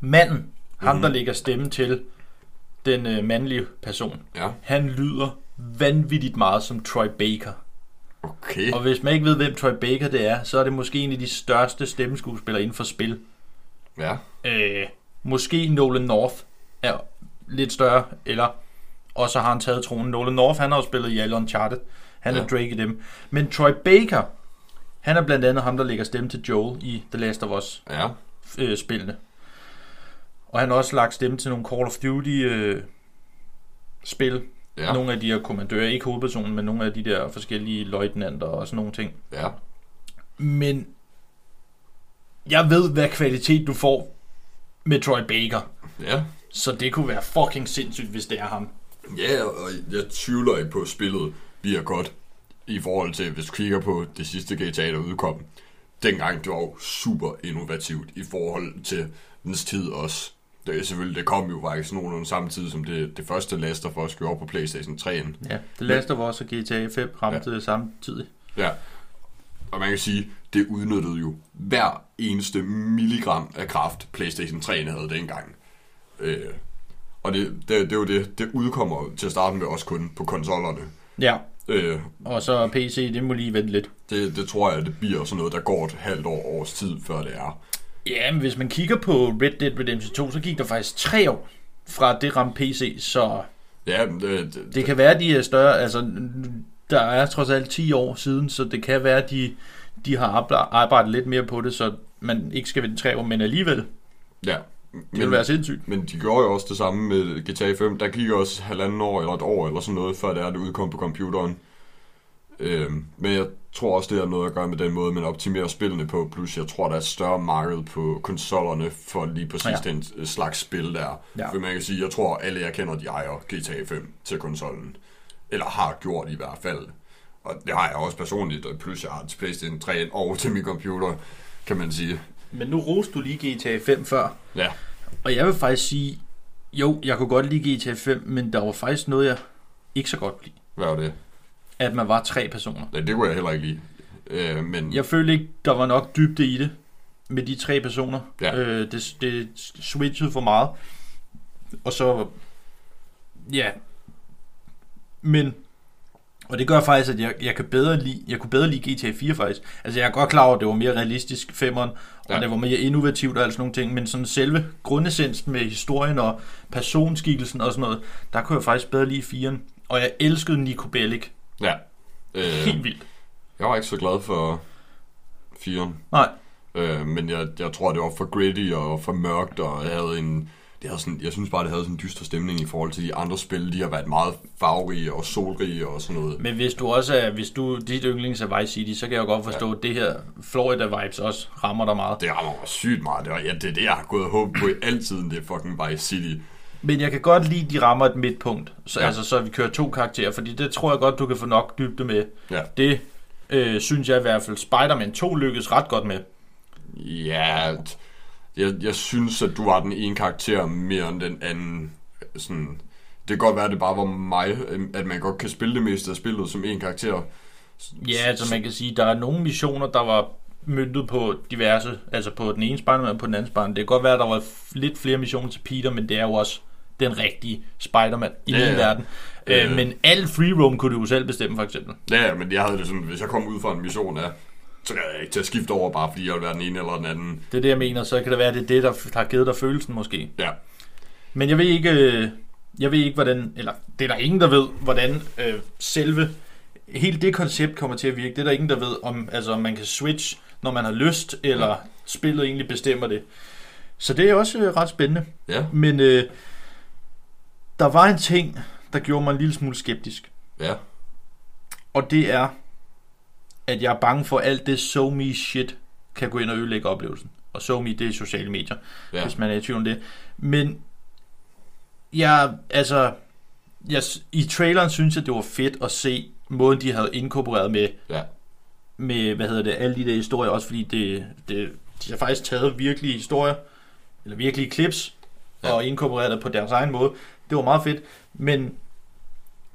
manden, 0.00 0.36
mm. 0.36 0.86
ham 0.86 1.02
der 1.02 1.08
lægger 1.08 1.32
stemme 1.32 1.70
til 1.70 2.02
den 2.84 3.06
øh, 3.06 3.24
mandlige 3.24 3.66
person, 3.82 4.20
ja, 4.34 4.48
han 4.62 4.88
lyder 4.88 5.38
vanvittigt 5.56 6.36
meget 6.36 6.62
som 6.62 6.82
Troy 6.82 7.06
Baker. 7.18 7.52
okay. 8.22 8.72
Og 8.72 8.80
hvis 8.80 9.02
man 9.02 9.12
ikke 9.14 9.24
ved, 9.24 9.36
hvem 9.36 9.54
Troy 9.54 9.72
Baker 9.80 10.08
det 10.08 10.26
er, 10.26 10.42
så 10.42 10.58
er 10.58 10.64
det 10.64 10.72
måske 10.72 10.98
en 10.98 11.12
af 11.12 11.18
de 11.18 11.26
største 11.28 11.86
stemmeskuespillere 11.86 12.62
inden 12.62 12.74
for 12.74 12.84
spil. 12.84 13.20
Ja, 13.98 14.16
Øh, 14.44 14.86
måske 15.22 15.68
Nolan 15.68 16.02
North 16.02 16.34
er 16.82 16.98
lidt 17.46 17.72
større, 17.72 18.04
eller 18.26 18.48
og 19.14 19.30
så 19.30 19.40
har 19.40 19.48
han 19.48 19.60
taget 19.60 19.84
tronen. 19.84 20.10
Nolan 20.10 20.34
North, 20.34 20.60
han 20.60 20.70
har 20.70 20.78
jo 20.78 20.84
spillet 20.84 21.10
i 21.10 21.18
alle 21.18 21.36
Uncharted. 21.36 21.78
Han 22.20 22.34
ja. 22.34 22.42
Er 22.42 22.46
Drake 22.46 22.68
i 22.68 22.74
dem. 22.74 23.02
Men 23.30 23.50
Troy 23.50 23.70
Baker, 23.84 24.22
han 25.00 25.16
er 25.16 25.22
blandt 25.22 25.44
andet 25.44 25.64
ham, 25.64 25.76
der 25.76 25.84
lægger 25.84 26.04
stemme 26.04 26.28
til 26.28 26.40
Joel 26.48 26.82
i 26.82 27.02
The 27.12 27.20
Last 27.20 27.42
of 27.42 27.50
Us 27.58 27.82
ja, 27.90 28.08
øh, 28.58 28.76
spillene. 28.78 29.16
Og 30.48 30.60
han 30.60 30.68
har 30.68 30.76
også 30.76 30.96
lagt 30.96 31.14
stemme 31.14 31.36
til 31.36 31.50
nogle 31.50 31.64
Call 31.68 31.82
of 31.82 31.96
Duty 32.02 32.28
øh, 32.28 32.82
spil. 34.04 34.42
Ja. 34.76 34.92
Nogle 34.92 35.12
af 35.12 35.20
de 35.20 35.26
her 35.32 35.38
kommandører, 35.38 35.88
ikke 35.88 36.04
hovedpersonen, 36.04 36.54
men 36.54 36.64
nogle 36.64 36.84
af 36.84 36.92
de 36.92 37.04
der 37.04 37.28
forskellige 37.28 37.84
løjtnanter 37.84 38.46
og 38.46 38.66
sådan 38.66 38.76
nogle 38.76 38.92
ting. 38.92 39.12
ja. 39.32 39.48
Men 40.38 40.86
jeg 42.50 42.70
ved, 42.70 42.92
hvad 42.92 43.08
kvalitet 43.08 43.66
du 43.66 43.72
får 43.72 44.16
med 44.84 45.00
Troy 45.00 45.20
Baker. 45.20 45.70
Ja, 46.02 46.22
Så 46.50 46.72
det 46.72 46.92
kunne 46.92 47.08
være 47.08 47.22
fucking 47.22 47.68
sindssygt, 47.68 48.08
hvis 48.08 48.26
det 48.26 48.40
er 48.40 48.44
ham. 48.46 48.68
Ja, 49.18 49.42
og 49.42 49.70
jeg 49.90 50.04
tvivler 50.10 50.58
ikke 50.58 50.70
på, 50.70 50.80
at 50.80 50.88
spillet 50.88 51.34
bliver 51.62 51.82
godt 51.82 52.12
i 52.66 52.80
forhold 52.80 53.14
til, 53.14 53.30
hvis 53.30 53.46
du 53.46 53.52
kigger 53.52 53.80
på 53.80 54.06
det 54.16 54.26
sidste 54.26 54.54
GTA, 54.54 54.92
der 54.92 54.98
udkom. 54.98 55.44
Dengang 56.02 56.44
det 56.44 56.52
var 56.52 56.60
jo 56.60 56.78
super 56.78 57.32
innovativt 57.44 58.08
i 58.14 58.22
forhold 58.30 58.82
til 58.82 59.06
dens 59.44 59.64
tid 59.64 59.88
også. 59.88 60.32
Det, 60.66 60.78
er 60.78 60.84
selvfølgelig, 60.84 61.16
det 61.16 61.24
kom 61.24 61.50
jo 61.50 61.60
faktisk 61.60 61.92
nogenlunde 61.92 62.26
samtidig 62.26 62.72
som 62.72 62.84
det, 62.84 63.16
det 63.16 63.26
første 63.26 63.56
Last 63.56 63.86
of 63.86 63.96
Us 63.96 64.16
gjorde 64.16 64.38
på 64.38 64.46
Playstation 64.46 64.98
3'en. 65.00 65.48
Ja, 65.50 65.58
The 65.76 65.86
Last 65.86 66.10
of 66.10 66.30
Us 66.30 66.40
og 66.40 66.46
GTA 66.46 66.88
5 66.94 67.16
ramte 67.22 67.50
ja. 67.50 67.60
samtidig. 67.60 68.26
Ja. 68.56 68.70
og 69.70 69.80
man 69.80 69.88
kan 69.88 69.98
sige, 69.98 70.30
det 70.52 70.66
udnyttede 70.66 71.14
jo 71.14 71.34
hver 71.52 72.02
eneste 72.18 72.62
milligram 72.62 73.54
af 73.56 73.68
kraft, 73.68 74.08
PlayStation 74.12 74.60
3 74.60 74.84
havde 74.84 75.08
dengang. 75.08 75.54
Øh, 76.20 76.46
og 77.24 77.32
det, 77.32 77.52
det, 77.68 77.68
det 77.68 77.92
er 77.92 77.96
jo 77.96 78.04
det, 78.04 78.38
det 78.38 78.50
udkommer 78.52 79.10
til 79.16 79.26
at 79.26 79.32
starte 79.32 79.56
med 79.56 79.66
også 79.66 79.84
kun 79.86 80.10
på 80.16 80.24
konsollerne. 80.24 80.80
Ja, 81.20 81.36
Øh, 81.68 81.98
og 82.24 82.42
så 82.42 82.68
PC, 82.72 83.12
det 83.12 83.24
må 83.24 83.32
lige 83.32 83.52
vente 83.52 83.72
lidt. 83.72 83.90
det, 84.10 84.36
det 84.36 84.48
tror 84.48 84.72
jeg, 84.72 84.86
det 84.86 84.94
bliver 85.00 85.24
sådan 85.24 85.36
noget, 85.38 85.52
der 85.52 85.60
går 85.60 85.84
et 85.86 85.92
halvt 85.92 86.26
år, 86.26 86.42
års 86.46 86.72
tid, 86.72 86.90
før 87.06 87.22
det 87.22 87.32
er. 87.36 87.58
Ja, 88.06 88.32
men 88.32 88.40
hvis 88.40 88.56
man 88.58 88.68
kigger 88.68 88.96
på 88.96 89.12
Red 89.42 89.50
Dead 89.60 89.78
Redemption 89.80 90.14
2, 90.14 90.30
så 90.30 90.40
gik 90.40 90.58
der 90.58 90.64
faktisk 90.64 90.96
tre 90.96 91.30
år 91.30 91.48
fra 91.88 92.18
det 92.18 92.36
ramte 92.36 92.54
PC, 92.56 92.96
så 92.98 93.40
Ja, 93.86 94.06
det, 94.20 94.54
det, 94.54 94.74
det 94.74 94.84
kan 94.84 94.96
være, 94.98 95.18
de 95.18 95.36
er 95.36 95.42
større, 95.42 95.78
altså 95.80 96.10
der 96.90 97.00
er 97.00 97.26
trods 97.26 97.50
alt 97.50 97.70
10 97.70 97.92
år 97.92 98.14
siden, 98.14 98.48
så 98.48 98.64
det 98.64 98.82
kan 98.82 99.04
være, 99.04 99.22
de, 99.30 99.52
de 100.06 100.16
har 100.16 100.26
arbejdet- 100.72 101.12
lidt 101.12 101.26
mere 101.26 101.42
på 101.46 101.60
det, 101.60 101.74
så 101.74 101.92
man 102.20 102.50
ikke 102.52 102.68
skal 102.68 102.82
vente 102.82 102.96
tre 103.02 103.16
år, 103.18 103.22
men 103.22 103.40
alligevel, 103.40 103.84
ja. 104.46 104.56
Det 105.10 105.20
vil 105.20 105.30
være 105.30 105.44
sindssygt. 105.44 105.88
Men 105.88 106.04
de 106.06 106.20
gjorde 106.20 106.44
jo 106.46 106.52
også 106.54 106.66
det 106.68 106.76
samme 106.76 107.08
med 107.08 107.42
GTA 107.52 107.72
5. 107.84 107.98
Der 107.98 108.08
gik 108.08 108.30
også 108.30 108.62
halvanden 108.62 109.00
år 109.00 109.20
eller 109.20 109.32
et 109.32 109.42
år 109.42 109.66
eller 109.68 109.80
sådan 109.80 109.94
noget, 109.94 110.16
før 110.16 110.34
det 110.34 110.42
er, 110.42 110.50
det 110.50 110.56
udkom 110.56 110.90
på 110.90 110.98
computeren. 110.98 111.56
Øhm, 112.60 113.04
men 113.18 113.32
jeg 113.32 113.46
tror 113.72 113.96
også, 113.96 114.08
det 114.14 114.18
har 114.22 114.26
noget 114.28 114.46
at 114.46 114.54
gøre 114.54 114.68
med 114.68 114.76
den 114.78 114.92
måde, 114.92 115.12
man 115.14 115.24
optimerer 115.24 115.66
spillene 115.68 116.06
på. 116.06 116.28
Plus 116.32 116.56
jeg 116.56 116.66
tror, 116.68 116.86
der 116.86 116.94
er 116.94 116.98
et 116.98 117.04
større 117.04 117.38
marked 117.38 117.82
på 117.82 118.20
konsollerne 118.22 118.90
for 118.90 119.26
lige 119.26 119.46
præcis 119.46 119.66
Ja. 119.84 119.90
den 119.90 120.26
slags 120.26 120.58
spil 120.58 120.94
der. 120.94 121.20
Ja. 121.38 121.50
For 121.50 121.58
man 121.58 121.72
kan 121.72 121.82
sige, 121.82 122.02
jeg 122.02 122.10
tror, 122.10 122.36
alle 122.36 122.60
jeg 122.60 122.72
kender, 122.72 122.94
de 122.98 123.06
ejer 123.06 123.38
GTA 123.54 123.84
5 123.94 124.12
til 124.24 124.38
konsollen. 124.38 124.96
Eller 125.50 125.66
har 125.66 125.98
gjort 126.00 126.28
i 126.30 126.36
hvert 126.36 126.58
fald. 126.62 126.86
Og 127.44 127.54
det 127.66 127.74
har 127.74 127.86
jeg 127.88 127.96
også 127.96 128.16
personligt, 128.16 128.66
plus 128.80 129.04
jeg 129.04 129.12
har 129.12 129.26
til 129.26 129.38
PlayStation 129.38 129.78
3 129.78 130.08
og 130.12 130.38
til 130.38 130.52
min 130.52 130.62
computer, 130.64 131.14
kan 131.66 131.76
man 131.76 131.92
sige. 131.92 132.20
Men 132.52 132.68
nu 132.68 132.80
roste 132.80 133.12
du 133.12 133.20
lige 133.20 133.54
GTA 133.54 133.78
5 133.86 134.04
før, 134.04 134.28
Ja, 134.56 134.68
og 135.24 135.34
jeg 135.36 135.46
vil 135.46 135.54
faktisk 135.54 135.88
sige, 135.88 136.18
jo, 136.72 137.00
jeg 137.04 137.16
kunne 137.18 137.28
godt 137.28 137.46
lide 137.46 137.76
GTA 137.76 137.92
5, 137.92 138.22
men 138.26 138.52
der 138.52 138.64
var 138.64 138.72
faktisk 138.72 139.08
noget, 139.08 139.26
jeg 139.26 139.36
ikke 139.94 140.10
så 140.10 140.16
godt 140.16 140.34
lide. 140.44 140.54
hvad 140.74 140.86
var 140.86 140.96
det? 140.96 141.12
At 141.78 141.94
man 141.94 142.08
var 142.08 142.22
tre 142.22 142.48
personer. 142.48 142.86
Nej, 142.92 143.00
det 143.00 143.14
kunne 143.14 143.26
jeg 143.26 143.34
heller 143.34 143.50
ikke 143.50 143.66
lide. 143.66 143.80
Øh, 144.26 144.64
men 144.64 144.94
Jeg 144.94 145.06
følte 145.06 145.32
ikke, 145.32 145.48
der 145.64 145.70
var 145.72 145.86
nok 145.86 146.16
dybde 146.16 146.46
i 146.46 146.58
det 146.58 146.70
med 147.28 147.42
de 147.42 147.54
tre 147.54 147.80
personer. 147.80 148.20
Ja. 148.40 148.56
Øh, 148.56 148.92
det, 148.92 149.16
det 149.20 149.48
switchede 149.80 150.30
for 150.32 150.40
meget. 150.40 150.68
Og 151.84 151.92
så, 151.92 152.26
ja. 153.52 153.70
Men, 155.22 155.54
og 156.48 156.58
det 156.58 156.66
gør 156.66 156.80
faktisk, 156.80 157.10
at 157.14 157.20
jeg, 157.20 157.34
jeg, 157.42 157.54
kan 157.54 157.64
bedre 157.64 158.00
lide, 158.00 158.22
jeg 158.28 158.38
kunne 158.38 158.50
bedre 158.50 158.68
lide 158.70 158.92
GTA 158.94 159.12
4 159.20 159.34
faktisk. 159.34 159.60
Altså 159.84 160.00
jeg 160.00 160.06
er 160.06 160.12
godt 160.12 160.30
klar 160.30 160.44
over, 160.44 160.54
at 160.54 160.60
det 160.60 160.68
var 160.68 160.74
mere 160.74 160.96
realistisk, 160.96 161.52
femmeren, 161.52 161.90
og 161.90 161.96
Ja. 162.34 162.40
det 162.40 162.50
var 162.50 162.56
mere 162.56 162.76
innovativt 162.78 163.38
og 163.38 163.44
alt 163.44 163.52
sådan 163.52 163.60
nogle 163.62 163.74
ting, 163.74 163.94
men 163.94 164.06
sådan 164.06 164.26
selve 164.26 164.64
grundessensen 164.82 165.52
med 165.52 165.60
historien 165.60 166.18
og 166.18 166.40
personskikkelsen 166.72 167.60
og 167.60 167.72
sådan 167.72 167.80
noget, 167.80 168.00
der 168.32 168.42
kunne 168.42 168.56
jeg 168.56 168.64
faktisk 168.64 168.90
bedre 168.90 169.06
lide 169.08 169.20
4'eren. 169.48 169.56
Og 169.88 169.98
jeg 170.00 170.12
elskede 170.20 170.58
Nico 170.64 170.88
Bellic. 170.88 171.26
ja. 171.60 171.74
Øh, 172.34 172.44
Helt 172.44 172.84
vildt. 172.84 173.02
jeg 173.58 173.66
var 173.68 173.74
ikke 173.76 173.86
så 173.88 173.96
glad 173.96 174.20
for 174.22 174.60
4'eren. 175.58 175.90
Nej, 176.12 176.28
Øh, 176.76 177.06
men 177.06 177.28
jeg, 177.28 177.46
jeg 177.58 177.72
tror, 177.72 177.92
det 177.92 178.00
var 178.02 178.12
for 178.18 178.24
gritty 178.30 178.70
og 178.74 179.02
for 179.02 179.12
mørkt, 179.12 179.60
og 179.60 179.84
jeg 179.84 179.92
havde 179.92 180.18
en... 180.18 180.50
Det 180.84 180.90
havde 180.90 181.00
sådan, 181.00 181.20
jeg 181.22 181.32
synes 181.32 181.50
bare, 181.50 181.62
det 181.62 181.70
havde 181.70 181.82
sådan 181.82 181.94
en 181.94 182.00
dyster 182.02 182.24
stemning 182.24 182.60
i 182.60 182.66
forhold 182.66 182.90
til 182.92 183.04
de 183.04 183.14
andre 183.14 183.38
spil. 183.38 183.72
De 183.72 183.80
har 183.80 183.88
været 183.88 184.06
meget 184.08 184.34
farverige 184.60 185.12
og 185.12 185.24
solrige 185.24 185.86
og 185.86 186.02
sådan 186.02 186.22
noget. 186.22 186.40
Men 186.40 186.54
hvis 186.54 186.74
du 186.74 186.86
også 186.86 187.14
er, 187.14 187.30
hvis 187.30 187.50
du, 187.50 187.78
dit 187.78 188.02
yndlings 188.04 188.40
er 188.40 188.58
Vice 188.60 188.72
City, 188.72 188.98
så 189.00 189.06
kan 189.06 189.12
jeg 189.14 189.20
jo 189.20 189.26
godt 189.26 189.44
forstå, 189.44 189.72
at 189.72 189.78
det 189.82 189.94
her 189.94 190.14
Florida 190.42 190.84
vibes 190.84 191.18
også 191.18 191.48
rammer 191.64 191.84
dig 191.84 191.96
meget. 191.96 192.20
Det 192.20 192.30
rammer 192.30 192.52
mig 192.52 192.68
sygt 192.68 193.02
meget. 193.02 193.24
Det, 193.24 193.32
var, 193.32 193.38
ja, 193.38 193.54
det 193.54 193.64
er 193.64 193.72
det, 193.72 193.82
jeg 193.84 193.92
har 193.92 194.04
gået 194.08 194.24
og 194.24 194.30
håbet 194.30 194.60
på 194.60 194.68
i 194.68 194.72
altid, 194.82 195.16
det 195.16 195.38
er 195.38 195.42
fucking 195.42 195.80
Vice 195.88 196.06
City. 196.06 196.34
Men 196.82 197.00
jeg 197.00 197.10
kan 197.10 197.20
godt 197.20 197.48
lide, 197.48 197.64
at 197.64 197.70
de 197.70 197.82
rammer 197.82 198.06
et 198.06 198.16
midtpunkt, 198.16 198.72
så, 198.86 199.00
ja. 199.00 199.04
Ja. 199.04 199.06
altså, 199.06 199.24
så 199.24 199.40
vi 199.40 199.50
kører 199.50 199.70
to 199.70 199.90
karakterer, 199.90 200.32
fordi 200.32 200.54
det 200.54 200.70
tror 200.72 200.90
jeg 200.92 201.00
godt, 201.00 201.18
du 201.18 201.26
kan 201.26 201.36
få 201.36 201.46
nok 201.46 201.78
dybde 201.78 202.04
med. 202.04 202.24
Ja. 202.50 202.60
Det 202.76 203.00
øh, 203.50 203.80
synes 203.80 204.08
jeg 204.08 204.18
i 204.18 204.22
hvert 204.22 204.42
fald, 204.42 204.56
Spider-Man 204.56 205.12
2 205.12 205.34
lykkedes 205.34 205.72
ret 205.72 205.88
godt 205.88 206.06
med. 206.06 206.18
Ja, 206.96 207.72
t- 207.74 207.96
jeg, 208.56 208.74
jeg 208.80 208.94
synes, 208.94 209.42
at 209.42 209.50
du 209.56 209.64
var 209.64 209.80
den 209.80 209.92
ene 209.92 210.14
karakter 210.16 210.66
mere 210.66 211.08
end 211.08 211.20
den 211.20 211.38
anden. 211.42 211.92
Sådan, 212.36 212.68
det 213.28 213.28
kan 213.28 213.38
godt 213.38 213.56
være, 213.56 213.64
at 213.64 213.70
det 213.70 213.78
bare 213.78 213.96
var 213.96 214.04
mig, 214.04 214.56
at 214.94 215.06
man 215.06 215.20
godt 215.20 215.38
kan 215.38 215.48
spille 215.48 215.74
det 215.74 215.82
meste 215.82 216.10
af 216.10 216.16
spillet 216.16 216.50
som 216.50 216.64
en 216.64 216.80
karakter. 216.80 217.22
Ja, 218.08 218.16
altså 218.26 218.54
man 218.54 218.62
kan 218.62 218.72
sige, 218.72 218.96
der 218.96 219.04
er 219.06 219.18
nogle 219.18 219.40
missioner, 219.42 219.86
der 219.86 220.00
var 220.00 220.28
myndet 220.66 221.06
på 221.08 221.34
diverse, 221.50 221.98
altså 222.12 222.30
på 222.30 222.52
den 222.52 222.62
ene 222.62 222.78
Spider-Man 222.78 223.08
og 223.10 223.18
på 223.18 223.26
den 223.26 223.34
anden 223.34 223.46
Spider-Man. 223.46 223.70
Det 223.70 223.76
kan 223.76 223.86
godt 223.86 224.02
være, 224.04 224.12
at 224.12 224.18
der 224.18 224.28
var 224.28 224.42
lidt 224.72 224.98
flere 224.98 225.18
missioner 225.18 225.48
til 225.48 225.60
Peter, 225.64 225.90
men 225.90 226.08
det 226.08 226.18
er 226.18 226.22
jo 226.22 226.32
også 226.32 226.60
den 227.00 227.18
rigtige 227.18 227.64
Spider-Man 227.78 228.30
i 228.46 228.52
Ja, 228.52 228.58
ja. 228.58 228.74
verden. 228.74 229.04
Øh, 229.46 229.70
Øh. 229.70 229.76
men 229.76 229.92
al 230.02 230.26
free 230.28 230.62
roam 230.62 230.78
kunne 230.78 230.94
du 230.94 231.00
jo 231.00 231.06
selv 231.06 231.24
bestemme, 231.26 231.56
for 231.56 231.62
eksempel. 231.62 231.94
Ja, 232.10 232.26
ja, 232.26 232.34
men 232.34 232.52
jeg 232.52 232.62
havde 232.62 232.78
det 232.78 232.86
sådan, 232.86 233.02
hvis 233.02 233.20
jeg 233.20 233.28
kom 233.28 233.46
ud 233.46 233.60
fra 233.60 233.72
en 233.72 233.82
mission 233.82 234.18
af, 234.18 234.30
så 234.84 234.94
kan 234.94 235.02
jeg 235.14 235.20
ikke 235.22 235.32
til 235.32 235.40
at 235.40 235.46
skifte 235.46 235.70
over, 235.70 235.90
bare 235.90 236.10
fordi 236.12 236.26
jeg 236.26 236.34
vil 236.34 236.42
være 236.42 236.52
den 236.54 236.62
ene 236.62 236.78
eller 236.78 236.96
den 236.96 237.06
anden. 237.06 237.44
Det 237.52 237.58
er 237.58 237.62
det, 237.62 237.68
jeg 237.68 237.78
mener. 237.78 238.02
Så 238.04 238.22
kan 238.22 238.30
det 238.30 238.38
være, 238.38 238.48
at 238.48 238.54
det 238.54 238.62
er 238.62 238.66
det, 238.66 238.82
der 238.82 238.92
der 238.92 239.18
har 239.18 239.24
givet 239.24 239.46
dig 239.46 239.56
følelsen 239.56 239.94
måske. 239.94 240.30
Ja, 240.38 240.50
Men 241.34 241.48
jeg 241.48 241.58
ved 241.58 241.64
ikke, 241.64 241.90
øh, 241.90 242.28
jeg 242.78 242.90
ved 242.92 242.98
ikke 242.98 243.14
hvordan, 243.14 243.52
eller 243.56 243.72
det 243.98 244.04
er 244.04 244.08
der 244.08 244.14
ingen, 244.16 244.40
der 244.40 244.46
ved, 244.46 244.68
hvordan 244.80 245.22
øh, 245.38 245.54
selve, 245.78 246.30
hele 246.88 247.20
det 247.20 247.34
koncept 247.34 247.76
kommer 247.76 247.96
til 247.96 248.08
at 248.08 248.16
virke. 248.16 248.30
Det 248.30 248.38
er 248.38 248.44
der 248.44 248.50
ingen, 248.50 248.68
der 248.68 248.76
ved, 248.78 248.96
om, 249.02 249.28
altså, 249.32 249.52
om 249.52 249.60
man 249.60 249.76
kan 249.76 249.84
switch, 249.84 250.38
når 250.62 250.70
man 250.70 250.84
har 250.84 250.92
lyst, 250.92 251.36
eller 251.42 251.68
ja. 251.68 251.74
spillet 252.04 252.44
egentlig 252.44 252.68
bestemmer 252.68 253.06
det. 253.06 253.22
Så 253.98 254.14
det 254.14 254.30
er 254.30 254.34
også 254.34 254.58
øh, 254.58 254.76
ret 254.76 254.88
spændende. 254.88 255.24
ja, 255.48 255.66
Men 255.72 256.00
øh, 256.00 256.24
der 257.78 257.86
var 257.86 258.04
en 258.04 258.18
ting, 258.18 258.58
der 258.92 258.98
gjorde 258.98 259.24
mig 259.24 259.32
en 259.32 259.38
lille 259.38 259.54
smule 259.54 259.74
skeptisk. 259.76 260.30
ja. 260.60 260.74
Og 261.94 262.10
det 262.10 262.32
er, 262.32 262.48
at 263.66 263.82
jeg 263.82 263.92
er 263.94 264.00
bange 264.00 264.24
for, 264.24 264.38
alt 264.38 264.66
det 264.66 264.80
so 264.80 265.10
me 265.10 265.34
shit 265.34 265.76
kan 266.14 266.30
gå 266.30 266.38
ind 266.38 266.50
og 266.50 266.56
ødelægge 266.56 266.88
oplevelsen. 266.88 267.30
Og 267.52 267.62
so 267.62 267.80
me, 267.80 267.92
det 267.94 268.06
er 268.08 268.12
sociale 268.12 268.50
medier, 268.50 268.76
ja. 269.12 269.22
Hvis 269.22 269.38
man 269.38 269.50
er 269.50 269.54
i 269.54 269.60
tvivl 269.60 269.78
om 269.78 269.84
det. 269.84 270.02
Men 270.38 270.80
jeg, 272.12 272.54
altså, 272.70 273.12
jeg, 273.88 274.02
i 274.32 274.44
traileren 274.44 274.90
synes 274.90 275.16
jeg, 275.16 275.26
det 275.26 275.34
var 275.34 275.42
fedt 275.42 275.76
at 275.82 275.90
se 275.90 276.30
måden, 276.48 276.80
de 276.80 276.92
havde 276.92 277.10
inkorporeret 277.12 277.70
med, 277.70 277.88
Ja. 278.08 278.22
med 278.96 279.34
hvad 279.34 279.48
hedder 279.48 279.62
det, 279.62 279.74
alle 279.78 279.94
de 279.96 280.04
der 280.04 280.14
historier, 280.14 280.50
også 280.50 280.66
fordi 280.66 280.82
det, 280.82 281.26
det, 281.48 281.72
de 282.04 282.10
har 282.10 282.16
faktisk 282.18 282.44
taget 282.44 282.78
virkelige 282.78 283.12
historier, 283.14 283.54
eller 284.24 284.36
virkelige 284.36 284.70
clips. 284.70 285.14
Ja. 285.62 285.72
og 285.72 285.84
inkorporeret 285.84 286.30
det 286.30 286.40
på 286.40 286.48
deres 286.48 286.70
egen 286.70 286.92
måde. 286.92 287.12
Det 287.50 287.56
var 287.56 287.62
meget 287.62 287.82
fedt, 287.82 288.02
men 288.34 288.74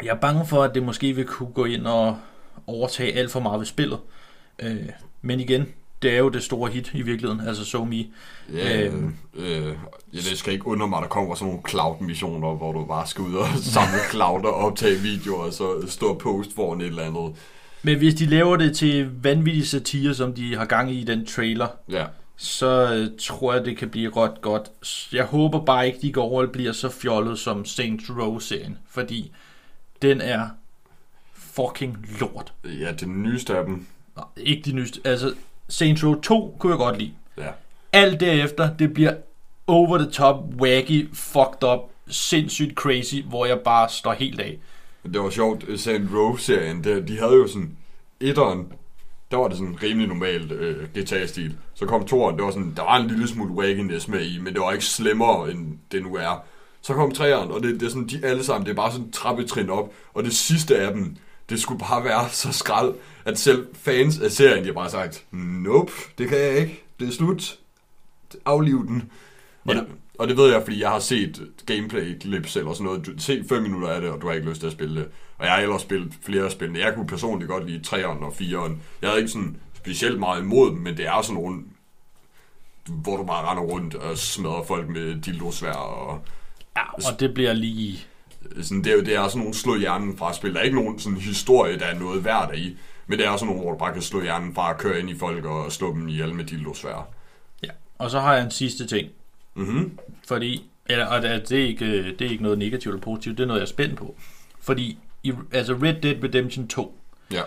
jeg 0.03 0.09
er 0.09 0.15
bange 0.19 0.45
for, 0.47 0.63
at 0.63 0.75
det 0.75 0.83
måske 0.83 1.13
vil 1.13 1.25
kunne 1.25 1.51
gå 1.51 1.65
ind 1.65 1.87
og 1.87 2.19
overtage 2.67 3.13
alt 3.15 3.31
for 3.31 3.39
meget 3.39 3.59
ved 3.59 3.65
spillet. 3.65 3.99
Øh, 4.59 4.77
men 5.21 5.39
igen, 5.39 5.65
det 6.01 6.13
er 6.13 6.17
jo 6.17 6.29
det 6.29 6.43
store 6.43 6.71
hit 6.71 6.91
i 6.93 7.01
virkeligheden, 7.01 7.47
altså 7.47 7.65
So 7.65 7.83
Me. 7.85 8.03
Ja, 8.53 8.81
øh, 8.81 8.93
Øhm. 8.93 9.15
øh, 9.35 9.67
ja, 10.13 10.17
det 10.29 10.37
skal 10.37 10.53
ikke 10.53 10.67
undre 10.67 10.87
mig, 10.87 10.97
at 10.97 11.01
der 11.03 11.09
kommer 11.09 11.35
sådan 11.35 11.47
nogle 11.47 11.69
cloud-missioner, 11.69 12.55
hvor 12.55 12.71
du 12.71 12.85
bare 12.85 13.07
skal 13.07 13.23
ud 13.23 13.33
og 13.35 13.47
samle 13.73 13.99
cloud 14.11 14.45
og 14.45 14.53
optage 14.53 14.99
videoer, 14.99 15.43
og 15.45 15.53
så 15.53 15.85
stå 15.87 16.05
og 16.07 16.17
post 16.17 16.55
foran 16.55 16.81
et 16.81 16.87
eller 16.87 17.03
andet. 17.03 17.35
Men 17.83 17.97
hvis 17.97 18.13
de 18.13 18.25
laver 18.25 18.55
det 18.55 18.75
til 18.77 19.09
vanvittig 19.23 19.67
satire, 19.67 20.13
som 20.13 20.33
de 20.33 20.55
har 20.55 20.65
gang 20.65 20.91
i 20.91 20.99
i 21.01 21.03
den 21.03 21.25
trailer, 21.25 21.67
Ja, 21.89 22.05
så 22.37 22.93
øh, 22.93 23.07
tror 23.19 23.53
jeg, 23.53 23.65
det 23.65 23.77
kan 23.77 23.89
blive 23.89 24.11
ret 24.17 24.41
godt. 24.41 24.71
Jeg 25.13 25.25
håber 25.25 25.65
bare 25.65 25.87
ikke, 25.87 25.99
de 26.01 26.11
går 26.11 26.23
over 26.23 26.41
og 26.43 26.51
bliver 26.51 26.71
så 26.71 26.89
fjollet 26.89 27.39
som 27.39 27.65
Saints 27.65 28.09
Row-serien, 28.09 28.77
fordi 28.89 29.31
den 30.01 30.21
er 30.21 30.49
fucking 31.65 31.97
lort. 32.19 32.53
ja 32.65 32.91
den 32.91 33.23
nyeste 33.23 33.57
af 33.57 33.65
dem. 33.65 33.85
Nej, 34.15 34.25
ikke 34.37 34.61
de 34.71 34.75
nyeste. 34.75 34.99
Altså, 35.03 35.33
Saints 35.69 36.03
Row 36.05 36.21
2 36.21 36.55
kunne 36.59 36.71
jeg 36.71 36.77
godt 36.77 36.97
lide. 36.97 37.11
Ja, 37.37 37.47
Alt 37.93 38.19
derefter, 38.19 38.73
det 38.77 38.93
bliver 38.93 39.13
over 39.67 39.97
the 39.97 40.09
top, 40.09 40.35
wacky, 40.61 41.09
fucked 41.13 41.63
up, 41.73 41.79
sindssygt 42.07 42.73
crazy, 42.75 43.15
hvor 43.25 43.45
jeg 43.45 43.59
bare 43.59 43.89
står 43.89 44.13
helt 44.13 44.39
af. 44.41 44.57
det 45.13 45.21
var 45.21 45.29
sjovt, 45.29 45.65
Saint 45.79 46.09
Row-serien, 46.13 46.83
det- 46.83 47.07
de 47.07 47.19
havde 47.19 47.31
jo 47.33 47.47
sådan, 47.47 47.77
etteren, 48.19 48.71
der 49.31 49.37
var 49.37 49.47
det 49.47 49.57
sådan 49.57 49.77
rimelig 49.83 50.07
normalt 50.07 50.51
øh, 50.51 50.87
GTA-stil. 50.97 51.55
Så 51.73 51.85
kom 51.85 52.05
toeren, 52.05 52.35
det 52.37 52.45
var 52.45 52.51
sådan, 52.51 52.73
der 52.75 52.83
var 52.83 52.97
en 52.97 53.07
lille 53.07 53.27
smule 53.27 53.51
wackiness 53.53 54.07
med 54.07 54.25
i, 54.25 54.39
men 54.39 54.53
det 54.53 54.61
var 54.61 54.71
ikke 54.71 54.85
slemmere, 54.85 55.51
end 55.51 55.77
det 55.91 56.03
nu 56.03 56.15
er. 56.15 56.43
Så 56.81 56.93
kom 56.93 57.11
treeren, 57.11 57.51
og 57.51 57.63
det, 57.63 57.79
det 57.79 57.85
er 57.85 57.89
sådan, 57.89 58.07
de 58.07 58.19
alle 58.25 58.43
sammen, 58.43 58.65
det 58.65 58.71
er 58.71 58.75
bare 58.75 58.91
sådan 58.91 59.11
trappetrin 59.11 59.69
op, 59.69 59.93
og 60.13 60.23
det 60.23 60.33
sidste 60.33 60.77
af 60.79 60.93
dem, 60.93 61.15
det 61.49 61.61
skulle 61.61 61.79
bare 61.79 62.03
være 62.03 62.29
så 62.29 62.51
skrald, 62.51 62.93
at 63.25 63.39
selv 63.39 63.67
fans 63.73 64.19
af 64.19 64.31
serien, 64.31 64.59
de 64.63 64.65
har 64.67 64.73
bare 64.73 64.89
sagt, 64.89 65.25
nope, 65.31 65.91
det 66.17 66.29
kan 66.29 66.37
jeg 66.37 66.57
ikke, 66.57 66.83
det 66.99 67.07
er 67.07 67.11
slut, 67.11 67.57
afliv 68.45 68.87
den. 68.87 69.11
Og, 69.65 69.73
Ja. 69.73 69.79
det, 69.79 69.87
og 70.19 70.27
det 70.27 70.37
ved 70.37 70.51
jeg, 70.51 70.63
fordi 70.63 70.81
jeg 70.81 70.89
har 70.89 70.99
set 70.99 71.41
gameplay-clips 71.71 72.57
eller 72.59 72.73
sådan 72.73 72.85
noget. 72.85 73.05
Du 73.05 73.11
se 73.17 73.43
fem 73.49 73.61
minutter 73.63 73.87
af 73.87 74.01
det, 74.01 74.09
og 74.09 74.21
du 74.21 74.27
har 74.27 74.33
ikke 74.33 74.49
lyst 74.49 74.59
til 74.59 74.67
at 74.67 74.73
spille 74.73 74.95
det. 74.99 75.07
Og 75.37 75.45
jeg 75.45 75.53
har 75.53 75.61
ellers 75.61 75.81
spillet 75.81 76.13
flere 76.21 76.51
spillene. 76.51 76.79
Jeg 76.79 76.95
kunne 76.95 77.07
personligt 77.07 77.49
godt 77.49 77.69
lide 77.69 77.81
3'eren 77.87 78.23
og 78.25 78.33
4'eren. 78.39 78.73
Jeg 79.01 79.09
havde 79.09 79.17
ikke 79.17 79.31
sådan 79.31 79.57
specielt 79.75 80.19
meget 80.19 80.41
imod 80.41 80.69
dem, 80.71 80.77
men 80.79 80.97
det 80.97 81.05
er 81.07 81.21
sådan 81.21 81.35
nogle, 81.41 81.63
hvor 82.87 83.17
du 83.17 83.23
bare 83.23 83.49
render 83.51 83.63
rundt 83.63 83.95
og 83.95 84.17
smadrer 84.17 84.63
folk 84.63 84.89
med 84.89 85.21
dildosvær 85.21 85.71
og 85.73 86.21
Ja, 86.77 87.11
og 87.11 87.19
det 87.19 87.33
bliver 87.33 87.53
lige... 87.53 87.99
sådan, 88.61 88.83
det, 88.83 88.93
er, 88.93 89.03
det 89.03 89.15
er 89.15 89.27
sådan 89.27 89.39
nogle 89.39 89.53
slå 89.53 89.75
hjernen 89.77 90.17
fra 90.17 90.33
spil. 90.33 90.53
Der 90.53 90.59
er 90.59 90.63
ikke 90.63 90.75
nogen 90.81 90.99
sådan 90.99 91.17
historie, 91.17 91.79
der 91.79 91.85
er 91.85 91.99
noget 91.99 92.25
værd 92.25 92.55
i, 92.57 92.77
men 93.07 93.19
det 93.19 93.27
er 93.27 93.35
sådan 93.37 93.47
nogle, 93.47 93.61
hvor 93.61 93.71
du 93.71 93.77
bare 93.77 93.93
kan 93.93 94.01
slå 94.01 94.21
hjernen 94.21 94.55
fra 94.55 94.73
og 94.73 94.79
køre 94.79 94.99
ind 94.99 95.09
i 95.09 95.17
folk 95.17 95.45
og 95.45 95.71
slå 95.71 95.93
dem 95.93 96.07
ihjel 96.07 96.33
med 96.35 96.45
dildosvær. 96.45 97.07
Ja. 97.63 97.69
Og 97.97 98.11
så 98.11 98.19
har 98.19 98.33
jeg 98.35 98.43
en 98.45 98.51
sidste 98.51 98.87
ting. 98.87 99.09
Mhm. 99.55 99.99
Fordi, 100.27 100.63
eller, 100.85 101.05
og 101.05 101.21
det, 101.21 101.31
er- 101.31 101.39
det, 101.45 101.51
ikke, 101.57 102.03
det 102.11 102.21
er 102.21 102.29
ikke 102.29 102.43
noget 102.43 102.57
negativt 102.57 102.93
eller 102.93 103.03
positivt, 103.03 103.37
det 103.37 103.43
er 103.43 103.47
noget, 103.47 103.59
jeg 103.59 103.65
er 103.65 103.69
spændt 103.69 103.97
på. 103.97 104.15
Fordi, 104.61 104.97
i, 105.23 105.33
altså 105.51 105.73
Red 105.73 105.93
Dead 106.01 106.23
Redemption 106.23 106.67
2, 106.67 106.97
Ja. 107.31 107.41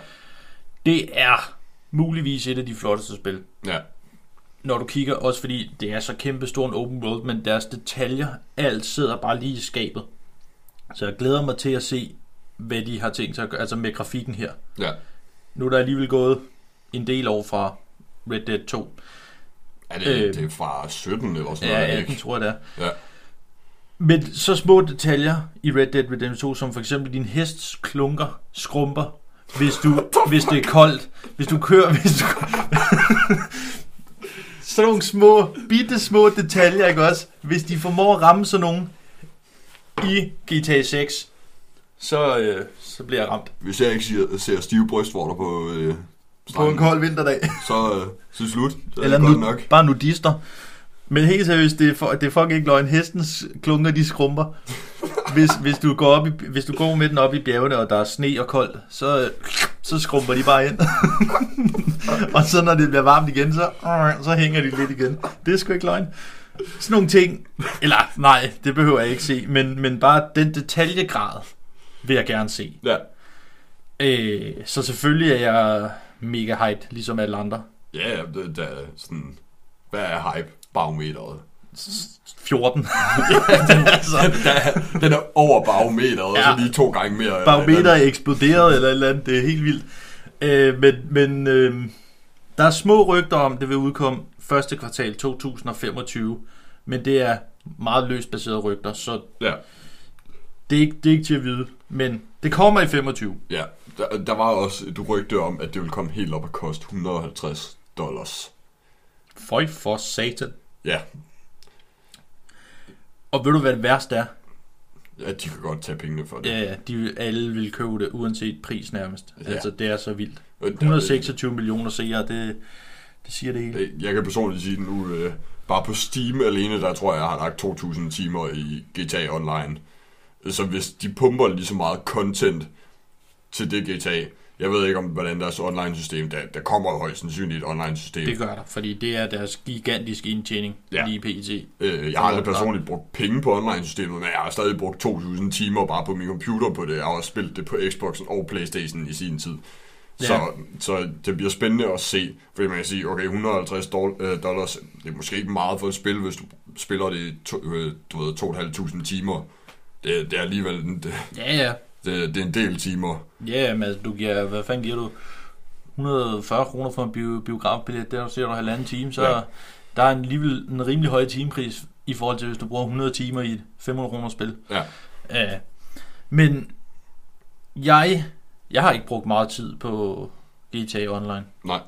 det 0.85 1.09
er 1.19 1.53
muligvis 1.91 2.47
et 2.47 2.57
af 2.57 2.65
de 2.65 2.75
flotteste 2.75 3.15
spil. 3.15 3.43
Ja. 3.65 3.79
Når 4.63 4.77
du 4.77 4.85
kigger, 4.85 5.13
også 5.15 5.39
fordi 5.41 5.75
det 5.79 5.91
er 5.93 5.99
så 5.99 6.13
kæmpe 6.19 6.47
stor 6.47 6.67
en 6.67 6.73
open 6.73 7.03
world, 7.03 7.23
men 7.23 7.45
deres 7.45 7.65
detaljer, 7.65 8.27
alt 8.57 8.85
sidder 8.85 9.17
bare 9.17 9.39
lige 9.39 9.57
i 9.57 9.59
skabet. 9.59 10.03
Så 10.93 11.05
jeg 11.05 11.15
glæder 11.19 11.41
mig 11.41 11.57
til 11.57 11.69
at 11.69 11.83
se, 11.83 12.15
hvad 12.57 12.81
de 12.81 13.01
har 13.01 13.09
tænkt 13.09 13.35
sig 13.35 13.43
at 13.43 13.49
gøre, 13.49 13.61
altså 13.61 13.75
med 13.75 13.93
grafikken 13.93 14.35
her. 14.35 14.51
Ja. 14.79 14.91
Nu 15.55 15.65
er 15.65 15.69
der 15.69 15.77
alligevel 15.77 16.07
gået 16.07 16.39
en 16.93 17.07
del 17.07 17.27
år 17.27 17.43
fra 17.43 17.75
Red 18.31 18.41
Dead 18.45 18.65
2. 18.67 18.93
Er 19.89 19.99
det, 19.99 20.07
Øh. 20.07 20.33
det 20.33 20.43
er 20.43 20.49
fra 20.49 20.89
17 20.89 21.35
eller 21.35 21.55
sådan 21.55 21.69
Ja, 21.69 21.73
noget, 21.75 21.89
det 21.89 21.95
18 21.97 22.11
ikke? 22.11 22.21
tror 22.21 22.37
jeg 22.37 22.41
det 22.41 22.49
er. 22.77 22.83
Ja. 22.85 22.89
Men 23.97 24.33
så 24.33 24.55
små 24.55 24.81
detaljer 24.81 25.35
i 25.63 25.71
Red 25.71 25.87
Dead 25.87 26.05
Redemption 26.11 26.35
2, 26.35 26.55
som 26.55 26.73
for 26.73 26.79
eksempel 26.79 27.13
din 27.13 27.23
hest 27.25 27.81
klunker, 27.81 28.39
skrumper, 28.51 29.19
hvis, 29.57 29.75
du, 29.75 30.09
hvis 30.29 30.43
det 30.45 30.57
er 30.57 30.63
koldt, 30.69 31.09
hvis 31.35 31.47
du 31.47 31.57
kører, 31.57 31.93
hvis 31.93 32.19
du... 32.19 32.25
sådan 34.61 34.87
nogle 34.87 35.01
små, 35.01 35.55
bitte 35.69 35.99
små 35.99 36.29
detaljer, 36.29 36.87
ikke 36.87 37.07
også? 37.07 37.27
Hvis 37.41 37.63
de 37.63 37.77
formår 37.77 38.15
at 38.15 38.21
ramme 38.21 38.45
sådan 38.45 38.61
nogle 38.61 38.89
i 40.09 40.31
GTA 40.53 40.81
6, 40.81 41.27
så, 41.99 42.37
øh, 42.37 42.65
så 42.81 43.03
bliver 43.03 43.21
jeg 43.21 43.31
ramt. 43.31 43.51
Hvis 43.59 43.81
jeg 43.81 43.91
ikke 43.91 44.05
ser, 44.05 44.37
ser 44.37 44.61
stive 44.61 44.87
brystvorter 44.87 45.35
på 45.35 45.69
øh, 45.75 45.95
På 46.55 46.69
en 46.69 46.77
kold 46.77 46.99
vinterdag. 46.99 47.49
så, 47.67 47.93
øh, 47.95 48.07
så 48.31 48.51
slut. 48.51 48.71
Så 48.71 49.01
er 49.01 49.03
Eller 49.03 49.17
det 49.17 49.27
godt 49.27 49.39
nu, 49.39 49.45
nok. 49.45 49.67
bare 49.69 49.83
nudister. 49.83 50.33
Men 51.09 51.25
helt 51.25 51.45
seriøst, 51.45 51.79
det 51.79 51.89
er, 51.89 51.95
for, 51.95 52.11
det 52.11 52.27
er 52.27 52.31
fucking 52.31 52.51
ikke 52.51 52.67
løgn. 52.67 52.87
Hestens 52.87 53.45
klunker, 53.61 53.91
de 53.91 54.05
skrumper. 54.05 54.45
Hvis, 55.33 55.49
hvis, 55.61 55.77
du 55.77 55.93
går 55.93 56.07
op 56.07 56.27
i, 56.27 56.31
hvis 56.49 56.65
du 56.65 56.73
går 56.73 56.95
med 56.95 57.09
den 57.09 57.17
op 57.17 57.33
i 57.33 57.39
bjergene, 57.39 57.77
og 57.77 57.89
der 57.89 57.95
er 57.95 58.03
sne 58.03 58.35
og 58.39 58.47
koldt, 58.47 58.77
så, 58.89 59.29
så 59.81 59.99
skrumper 59.99 60.33
de 60.33 60.43
bare 60.43 60.67
ind. 60.67 60.79
og 62.35 62.43
så 62.43 62.61
når 62.61 62.75
det 62.75 62.89
bliver 62.89 63.01
varmt 63.01 63.29
igen, 63.29 63.53
så, 63.53 63.69
så 64.23 64.35
hænger 64.35 64.61
de 64.61 64.69
lidt 64.77 64.91
igen. 64.91 65.17
Det 65.45 65.53
er 65.53 65.57
sgu 65.57 65.73
ikke 65.73 65.85
løgn. 65.85 66.05
Sådan 66.79 66.93
nogle 66.93 67.07
ting. 67.07 67.47
Eller 67.81 68.11
nej, 68.17 68.51
det 68.63 68.75
behøver 68.75 68.99
jeg 68.99 69.09
ikke 69.09 69.23
se. 69.23 69.45
Men, 69.47 69.81
men 69.81 69.99
bare 69.99 70.23
den 70.35 70.53
detaljegrad 70.53 71.41
vil 72.03 72.15
jeg 72.15 72.25
gerne 72.25 72.49
se. 72.49 72.73
Ja. 72.83 72.97
Øh, 73.99 74.53
så 74.65 74.81
selvfølgelig 74.81 75.31
er 75.31 75.51
jeg 75.53 75.89
mega 76.19 76.55
hyped, 76.55 76.81
ligesom 76.91 77.19
alle 77.19 77.37
andre. 77.37 77.63
Ja, 77.93 78.09
ja, 78.17 78.21
det, 78.33 78.55
der 78.55 78.63
er 78.63 78.75
sådan... 78.97 79.37
Hvad 79.89 79.99
er 80.01 80.33
hype? 80.35 80.49
Barometeret. 80.73 81.39
14. 82.37 82.79
altså, 83.87 84.17
den, 84.23 84.47
er, 84.47 84.99
den 84.99 85.13
er 85.13 85.37
over 85.37 85.63
barometeret, 85.65 86.15
ja. 86.17 86.23
og 86.23 86.35
Ja. 86.37 86.43
så 86.43 86.55
lige 86.59 86.71
to 86.73 86.89
gange 86.89 87.17
mere. 87.17 87.45
barometer 87.45 87.91
er 87.91 88.01
eksploderet 88.03 88.75
eller 88.75 88.87
et 88.87 88.91
eller 88.93 89.09
andet. 89.09 89.25
Det 89.25 89.37
er 89.37 89.41
helt 89.41 89.63
vildt. 89.63 89.85
Øh, 90.41 90.79
men 90.79 90.95
men 91.09 91.47
øh, 91.47 91.75
der 92.57 92.63
er 92.63 92.71
små 92.71 93.03
rygter 93.03 93.37
om, 93.37 93.57
det 93.57 93.69
vil 93.69 93.77
udkomme 93.77 94.19
første 94.43 94.77
kvartal 94.77 95.15
2025. 95.15 96.41
Men 96.85 97.05
det 97.05 97.21
er 97.21 97.37
meget 97.79 98.09
løst 98.09 98.31
baserede 98.31 98.59
rygter, 98.59 98.93
så 98.93 99.21
Ja, 99.41 99.53
det 100.69 100.75
er, 100.75 100.79
ikke, 100.81 100.97
det 101.03 101.09
er 101.09 101.13
ikke 101.13 101.23
til 101.23 101.35
at 101.35 101.43
vide. 101.43 101.67
Men 101.89 102.21
det 102.43 102.51
kommer 102.51 102.81
i 102.81 102.87
25. 102.87 103.37
ja. 103.49 103.63
Der, 103.97 104.23
der 104.23 104.33
var 104.33 104.49
også 104.49 104.85
et 104.87 105.09
rygte 105.09 105.39
om, 105.39 105.61
at 105.61 105.73
det 105.73 105.81
ville 105.81 105.91
komme 105.91 106.11
helt 106.11 106.33
op 106.33 106.43
og 106.43 106.51
koste 106.51 106.83
150 106.83 107.77
dollars. 107.97 108.51
Føj 109.37 109.67
for 109.67 109.97
satan. 109.97 110.53
Ja, 110.85 111.01
Og 113.31 113.45
ved 113.45 113.51
du, 113.51 113.59
hvad 113.59 113.73
det 113.73 113.83
værste 113.83 114.15
er? 114.15 114.25
ja 115.19 115.29
de 115.33 115.49
kan 115.49 115.59
godt 115.61 115.81
tage 115.81 115.97
pengene 115.97 116.27
for 116.27 116.37
det. 116.39 116.49
Ja, 116.49 116.59
ja, 116.59 116.75
de 116.87 117.13
alle 117.17 117.53
vil 117.53 117.71
købe 117.71 117.99
det, 117.99 118.09
uanset 118.13 118.61
pris 118.63 118.93
nærmest. 118.93 119.33
Ja. 119.45 119.51
Altså, 119.51 119.69
det 119.69 119.87
er 119.87 119.97
så 119.97 120.13
vildt. 120.13 120.41
Og 120.59 120.67
der- 120.67 120.73
126 120.73 121.51
millioner 121.53 121.89
seere, 121.89 122.27
det, 122.27 122.55
det 123.25 123.33
siger 123.33 123.53
det 123.53 123.61
hele. 123.61 123.79
Øh, 123.79 124.03
Jeg 124.03 124.13
kan 124.13 124.23
personligt 124.23 124.63
sige 124.63 124.81
nu, 124.81 125.07
øh, 125.13 125.33
bare 125.67 125.83
på 125.85 125.93
Steam 125.93 126.41
alene, 126.41 126.81
der 126.81 126.93
tror 126.93 127.13
jeg, 127.13 127.21
jeg 127.21 127.29
har 127.29 127.37
lagt 127.37 127.63
2.000 127.63 128.09
timer 128.11 128.47
i 128.53 128.85
GTA 129.01 129.27
Online. 129.35 129.77
Så 130.49 130.65
hvis 130.65 130.89
de 130.91 131.09
pumper 131.09 131.47
lige 131.47 131.65
så 131.65 131.73
meget 131.75 131.99
content 132.05 132.67
til 133.51 133.71
det 133.71 133.83
GTA, 133.83 134.23
jeg 134.59 134.69
ved 134.71 134.85
ikke 134.85 134.97
om, 134.97 135.05
hvordan 135.05 135.39
deres 135.39 135.59
online-system, 135.59 136.29
der, 136.29 136.37
der 136.53 136.59
kommer 136.59 136.91
jo 136.91 136.97
højst 136.97 137.19
sandsynligt 137.19 137.57
et 137.57 137.63
online-system. 137.69 138.25
Det 138.25 138.37
gør 138.37 138.55
der, 138.55 138.63
fordi 138.67 138.93
det 138.93 139.15
er 139.17 139.29
deres 139.29 139.57
gigantiske 139.65 140.29
indtjening 140.29 140.75
Ja. 140.91 140.97
ja. 140.97 141.05
lige 141.07 141.19
pt. 141.19 141.49
Øh, 141.79 142.11
jeg 142.11 142.19
har 142.19 142.27
aldrig 142.27 142.43
personligt 142.45 142.85
brugt 142.85 143.11
penge 143.11 143.41
på 143.41 143.57
online-systemet, 143.57 144.13
men 144.13 144.23
jeg 144.23 144.39
har 144.43 144.49
stadig 144.49 144.77
brugt 144.77 145.05
2.000 145.05 145.51
timer 145.51 145.85
bare 145.85 146.05
på 146.05 146.15
min 146.15 146.27
computer 146.27 146.69
på 146.69 146.85
det. 146.85 146.95
Jeg 146.95 147.03
har 147.03 147.11
også 147.11 147.27
spillet 147.27 147.55
det 147.55 147.65
på 147.65 147.77
Xboxen 147.89 148.25
og 148.29 148.45
Playstation 148.49 149.07
i 149.09 149.13
sin 149.13 149.39
tid. 149.39 149.53
Så, 150.19 150.33
Ja. 150.33 150.39
så 150.79 151.09
det 151.25 151.37
bliver 151.37 151.49
spændende 151.49 151.93
at 151.93 151.99
se, 151.99 152.35
fordi 152.55 152.67
man 152.67 152.77
kan 152.77 152.85
sige, 152.85 153.09
okay, 153.09 153.23
150 153.23 153.85
dol- 153.87 154.23
øh, 154.23 154.43
dollars, 154.43 154.77
det 155.03 155.09
er 155.11 155.15
måske 155.15 155.35
ikke 155.37 155.51
meget 155.51 155.79
for 155.79 155.87
et 155.87 155.93
spil, 155.95 156.19
hvis 156.19 156.35
du 156.35 156.43
spiller 156.77 157.09
det 157.09 157.17
i 157.17 157.35
to, 157.45 157.57
øh, 157.63 157.93
du 158.11 158.23
ved, 158.23 158.33
2.500 158.33 159.03
timer. 159.03 159.45
Det, 160.03 160.31
det 160.31 160.37
er 160.39 160.41
alligevel 160.41 160.75
en, 160.75 160.99
det, 160.99 161.13
Ja, 161.37 161.55
ja. 161.55 161.73
det, 162.05 162.35
det 162.35 162.41
er 162.41 162.45
en 162.45 162.53
del 162.53 162.77
timer. 162.77 163.23
Ja, 163.47 163.73
men 163.73 163.83
altså, 163.83 164.01
du 164.03 164.13
giver, 164.13 164.43
hvad 164.45 164.63
fanden 164.63 164.83
giver 164.83 164.95
du? 164.95 165.09
140 165.95 166.65
kroner 166.65 166.91
for 166.91 167.03
en 167.03 167.11
bio, 167.11 167.41
biografbillet, 167.45 168.11
der 168.11 168.27
ser 168.27 168.45
du 168.45 168.51
halvanden 168.51 168.85
time, 168.85 169.13
så 169.13 169.23
ja. 169.27 169.39
der 169.95 170.03
er 170.03 170.11
en, 170.11 170.19
alligevel 170.23 170.67
en 170.71 170.87
rimelig 170.87 171.11
høj 171.11 171.25
timepris 171.25 171.81
i 172.07 172.13
forhold 172.13 172.37
til, 172.37 172.47
hvis 172.47 172.57
du 172.57 172.65
bruger 172.67 172.83
100 172.83 173.11
timer 173.11 173.41
i 173.41 173.51
et 173.51 173.61
500 173.79 174.09
kroner 174.09 174.29
spil. 174.29 174.55
Ja. 174.69 174.81
Uh, 175.29 175.59
men 176.29 176.71
jeg, 177.75 178.25
jeg 178.73 178.81
har 178.81 178.91
ikke 178.91 179.05
brugt 179.05 179.25
meget 179.25 179.49
tid 179.49 179.75
på 179.75 180.31
GTA 180.75 181.07
Online. 181.07 181.43
Nej. 181.65 181.79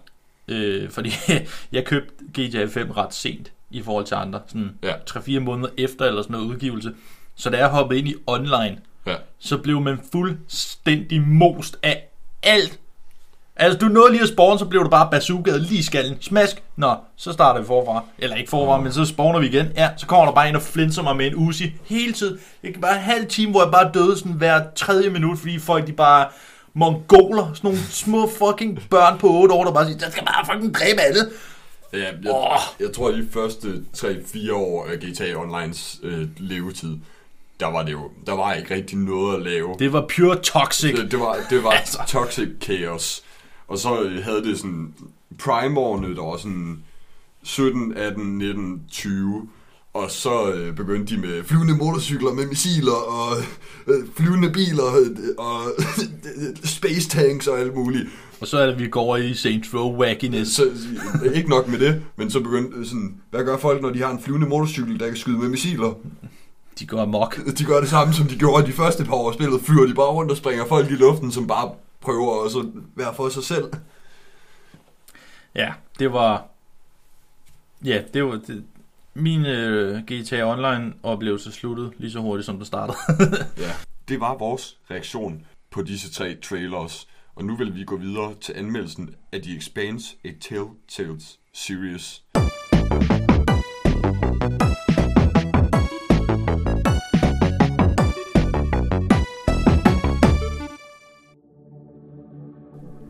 Øh, 0.48 0.90
fordi 0.92 1.12
jeg 1.72 1.86
købte 1.86 2.14
GTA 2.40 2.66
5 2.66 2.92
ret 2.92 3.14
sent 3.14 3.52
i 3.72 3.82
forhold 3.82 4.06
til 4.06 4.16
andre. 4.16 4.42
Sådan 4.48 4.72
Ja. 4.84 4.94
3-4 5.10 5.40
måneder 5.40 5.70
efter 5.78 6.06
eller 6.06 6.22
sådan 6.22 6.34
noget 6.34 6.46
udgivelse. 6.54 6.94
Så 7.36 7.50
da 7.50 7.58
jeg 7.58 7.68
hoppede 7.70 8.00
ind 8.00 8.08
i 8.08 8.16
online, 8.28 8.78
Ja. 9.08 9.16
så 9.40 9.58
blev 9.58 9.82
man 9.82 10.00
fuldstændig 10.12 11.22
most 11.22 11.78
af 11.84 12.04
alt. 12.44 12.80
Altså, 13.56 13.80
du 13.80 13.86
nåede 13.86 14.12
lige 14.12 14.22
at 14.24 14.30
spawne, 14.30 14.60
så 14.60 14.66
blev 14.66 14.84
du 14.84 14.90
bare 14.90 15.08
bazookaet 15.12 15.62
lige 15.62 15.80
i 15.80 15.82
skallen. 15.82 16.22
Smask. 16.22 16.64
Nå, 16.76 16.96
så 17.16 17.32
starter 17.34 17.60
vi 17.62 17.66
forfra. 17.68 18.04
Eller 18.18 18.36
ikke 18.36 18.50
forfra, 18.50 18.82
men 18.82 18.92
så 18.94 19.06
spawner 19.06 19.40
vi 19.40 19.48
igen. 19.48 19.68
Ja, 19.76 19.90
så 19.98 20.08
kommer 20.08 20.26
der 20.26 20.32
bare 20.34 20.50
en 20.50 20.56
og 20.56 20.62
flinser 20.62 21.02
mig 21.04 21.16
med 21.16 21.28
en 21.28 21.36
Uzi. 21.36 21.74
Hele 21.86 22.14
tiden. 22.14 22.40
Det 22.62 22.74
kan 22.74 22.82
bare 22.82 22.96
en 22.96 23.02
halv 23.04 23.26
time, 23.28 23.52
hvor 23.52 23.64
jeg 23.64 23.72
bare 23.72 23.92
døde 23.94 24.18
sådan 24.18 24.32
hver 24.32 24.64
tredje 24.76 25.10
minut, 25.10 25.38
fordi 25.40 25.60
folk 25.60 25.88
de 25.88 25.94
bare 25.94 26.28
mongoler, 26.76 27.54
sådan 27.54 27.68
nogle 27.68 27.80
små 27.90 28.30
fucking 28.30 28.80
børn 28.90 29.18
på 29.20 29.30
8 29.30 29.56
år, 29.56 29.64
der 29.64 29.72
bare 29.72 29.86
siger, 29.86 29.98
jeg 30.02 30.12
skal 30.12 30.26
bare 30.26 30.46
fucking 30.54 30.74
dræbe 30.76 31.02
alle. 31.02 31.22
Ja, 31.94 32.00
jeg, 32.24 32.34
Åh. 32.34 32.58
jeg 32.80 32.94
tror, 32.94 33.10
at 33.10 33.14
de 33.16 33.28
første 33.32 33.84
3-4 33.98 34.54
år 34.54 34.86
af 34.86 34.98
GTA 34.98 35.36
Onlines 35.36 36.00
øh, 36.04 36.28
levetid, 36.38 36.98
der 37.60 37.68
var 37.68 37.84
det 37.84 37.92
jo, 37.92 38.12
der 38.26 38.34
var 38.34 38.54
ikke 38.54 38.76
rigtig 38.76 38.98
noget 38.98 39.36
at 39.36 39.42
lave. 39.42 39.76
Det 39.80 39.94
var 39.94 40.06
pure 40.16 40.36
toxic. 40.36 40.96
Det, 40.96 41.12
det 41.12 41.20
var, 41.20 41.38
det 41.50 41.64
var 41.64 41.70
Altså. 41.80 42.00
toxic 42.08 42.50
chaos. 42.62 43.22
Og 43.68 43.78
så 43.78 44.20
havde 44.24 44.44
det 44.44 44.58
sådan 44.58 44.94
prime-årene, 45.40 46.16
der 46.16 46.22
var 46.22 46.38
sådan 46.38 46.84
17, 47.44 47.98
18, 47.98 48.38
19, 48.38 48.84
20. 48.92 49.50
Og 49.96 50.12
så 50.12 50.52
øh, 50.52 50.76
begyndte 50.76 51.16
de 51.16 51.22
med 51.22 51.44
flyvende 51.44 51.76
motorcykler 51.76 52.34
med 52.34 52.46
missiler 52.46 52.92
og 52.92 53.38
øh, 53.88 54.08
flyvende 54.16 54.50
biler 54.50 54.86
øh, 54.86 55.18
og 55.38 55.62
space 56.78 57.10
tanks 57.10 57.48
og 57.48 57.60
alt 57.60 57.76
muligt. 57.76 58.10
Og 58.42 58.48
så 58.48 58.58
er 58.58 58.66
det, 58.66 58.80
vi 58.80 58.88
går 58.88 59.02
over 59.02 59.18
i 59.18 59.34
Saints 59.34 59.74
Row 59.74 59.98
wackiness. 59.98 60.52
Så, 60.52 60.70
ikke 61.34 61.50
nok 61.50 61.68
med 61.68 61.80
det, 61.80 62.04
men 62.16 62.32
så 62.32 62.40
begyndte 62.40 62.78
øh, 62.78 62.86
sådan, 62.86 63.22
hvad 63.30 63.46
gør 63.46 63.58
folk, 63.58 63.82
når 63.82 63.90
de 63.90 64.02
har 64.02 64.12
en 64.12 64.22
flyvende 64.22 64.48
motorcykel, 64.48 65.00
der 65.00 65.08
kan 65.08 65.18
skyde 65.18 65.38
med 65.38 65.50
missiler? 65.50 65.94
De 66.80 66.86
går 66.86 67.02
amok. 67.02 67.40
De 67.58 67.66
gør 67.66 67.80
det 67.80 67.90
samme, 67.90 68.14
som 68.14 68.28
de 68.28 68.36
gjorde 68.36 68.68
de 68.68 68.72
første 68.72 69.06
par 69.06 69.16
år 69.16 69.32
spillet. 69.32 69.62
Flyver 69.62 69.86
de 69.86 69.94
bare 69.94 70.12
rundt 70.12 70.32
og 70.32 70.38
springer 70.38 70.66
folk 70.66 70.92
i 70.92 70.96
luften, 70.96 71.32
som 71.32 71.48
bare 71.48 71.72
prøver 72.02 72.46
at 72.46 72.52
så 72.52 72.66
være 72.96 73.14
for 73.16 73.30
sig 73.30 73.44
selv. 73.44 73.66
Ja, 75.56 75.74
det 76.00 76.14
var... 76.14 76.46
Ja, 77.86 78.02
det 78.14 78.24
var... 78.24 78.40
Det, 78.48 78.64
min 79.16 79.46
øh, 79.46 80.00
GTA 80.00 80.52
Online 80.52 80.94
oplevelse 81.04 81.52
sluttede 81.52 81.92
lige 81.98 82.12
så 82.12 82.20
hurtigt, 82.20 82.46
som 82.46 82.58
det 82.58 82.68
startede. 82.68 82.98
Ja. 83.58 83.72
Det 84.08 84.20
var 84.20 84.38
vores 84.38 84.78
reaktion 84.92 85.46
på 85.72 85.82
disse 85.82 86.12
tre 86.12 86.36
trailers. 86.36 87.08
Og 87.36 87.46
nu 87.46 87.56
vil 87.56 87.76
vi 87.76 87.84
gå 87.84 87.98
videre 87.98 88.34
til 88.42 88.54
anmeldelsen 88.58 89.16
af 89.32 89.42
The 89.42 89.58
Expanse, 89.58 90.16
a 90.26 90.30
Telltales 90.42 91.40
series. 91.54 92.24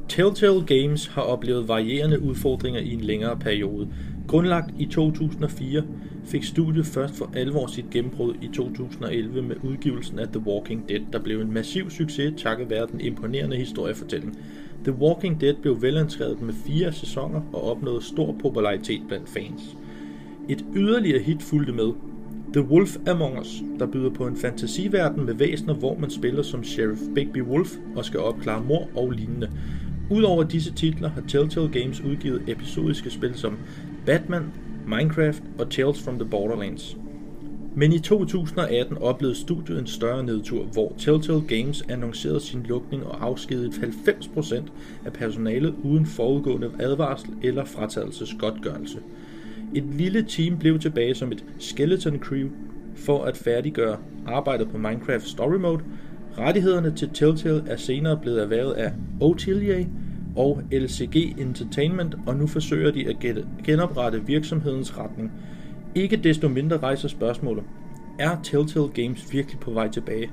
Telltale 0.10 0.66
Games 0.66 1.08
har 1.08 1.22
oplevet 1.22 1.68
varierende 1.68 2.22
udfordringer 2.22 2.80
i 2.80 2.94
en 2.94 3.02
længere 3.02 3.40
periode. 3.40 3.90
Grundlagt 4.28 4.74
i 4.80 4.86
2004 4.86 5.84
fik 6.26 6.44
studiet 6.44 6.86
først 6.86 7.16
for 7.16 7.32
alvor 7.36 7.68
sit 7.68 7.90
gennembrud 7.92 8.34
i 8.42 8.48
2011 8.48 9.42
med 9.42 9.56
udgivelsen 9.64 10.20
af 10.20 10.28
The 10.28 10.48
Walking 10.48 10.90
Dead, 10.90 11.02
der 11.14 11.20
blev 11.20 11.42
en 11.42 11.54
massiv 11.54 11.90
succes 11.90 12.34
takket 12.38 12.70
være 12.70 12.88
den 12.92 13.02
imponerende 13.02 13.58
historiefortælling. 13.58 14.38
The 14.84 14.94
Walking 14.94 15.42
Dead 15.42 15.54
blev 15.62 15.82
velanskrevet 15.82 16.42
med 16.42 16.54
fire 16.54 16.94
sæsoner 16.94 17.42
og 17.54 17.64
opnåede 17.64 18.04
stor 18.04 18.36
popularitet 18.42 19.02
blandt 19.08 19.30
fans. 19.30 19.78
Et 20.50 20.66
yderligere 20.76 21.24
hit 21.24 21.44
fulgte 21.44 21.74
med, 21.74 21.92
The 22.54 22.64
Wolf 22.64 22.98
Among 23.08 23.40
Us, 23.40 23.64
der 23.80 23.86
byder 23.88 24.10
på 24.10 24.28
en 24.28 24.38
fantasiverden 24.38 25.26
med 25.26 25.34
væsener, 25.34 25.74
hvor 25.74 25.98
man 25.98 26.10
spiller 26.10 26.44
som 26.44 26.64
Sheriff 26.64 27.02
Bigby 27.16 27.42
Wolf 27.42 27.76
og 27.96 28.06
skal 28.06 28.20
opklare 28.20 28.64
mor 28.64 28.90
og 28.96 29.12
lignende. 29.12 29.50
Udover 30.12 30.44
disse 30.44 30.74
titler 30.74 31.10
har 31.10 31.22
Telltale 31.28 31.70
Games 31.70 32.02
udgivet 32.02 32.42
episodiske 32.48 33.10
spil 33.10 33.34
som 33.36 33.58
Batman, 34.06 34.52
Minecraft 34.88 35.44
og 35.60 35.70
Tales 35.70 36.04
from 36.04 36.20
the 36.20 36.30
Borderlands. 36.30 36.98
Men 37.76 37.94
i 37.94 38.00
2018 38.00 38.98
oplevede 38.98 39.38
studiet 39.38 39.80
en 39.80 39.88
større 39.88 40.24
nedtur, 40.24 40.64
hvor 40.64 40.94
Telltale 40.98 41.42
Games 41.42 41.84
annoncerede 41.90 42.40
sin 42.40 42.64
lukning 42.64 43.06
og 43.06 43.26
afskedede 43.26 43.70
90% 43.70 44.56
af 45.06 45.14
personalet 45.14 45.76
uden 45.84 46.06
forudgående 46.06 46.72
advarsel 46.80 47.30
eller 47.44 47.66
fratagelsesgodtgørelse. 47.66 49.00
Et 49.76 49.84
lille 49.84 50.26
team 50.30 50.58
blev 50.58 50.80
tilbage 50.80 51.16
som 51.16 51.32
et 51.32 51.46
skeleton 51.60 52.20
crew 52.20 52.48
for 52.96 53.24
at 53.24 53.38
færdiggøre 53.38 53.98
arbejdet 54.28 54.70
på 54.70 54.78
Minecraft 54.78 55.28
Story 55.28 55.58
Mode. 55.58 55.84
Rettighederne 56.38 56.96
til 56.96 57.10
Telltale 57.14 57.64
er 57.68 57.78
senere 57.78 58.20
blevet 58.22 58.42
erhvervet 58.42 58.74
af 58.74 58.92
Otilier 59.22 59.86
og 60.36 60.62
LCG 60.72 61.16
Entertainment, 61.16 62.16
og 62.28 62.36
nu 62.36 62.48
forsøger 62.48 62.92
de 62.92 63.08
at 63.10 63.16
genoprette 63.64 64.26
virksomhedens 64.26 64.98
retning. 64.98 65.32
Ikke 65.96 66.18
desto 66.18 66.48
mindre 66.48 66.78
rejser 66.78 67.08
spørgsmålet, 67.08 67.64
er 68.20 68.38
Telltale 68.44 68.88
Games 68.88 69.34
virkelig 69.34 69.60
på 69.60 69.72
vej 69.72 69.90
tilbage? 69.90 70.32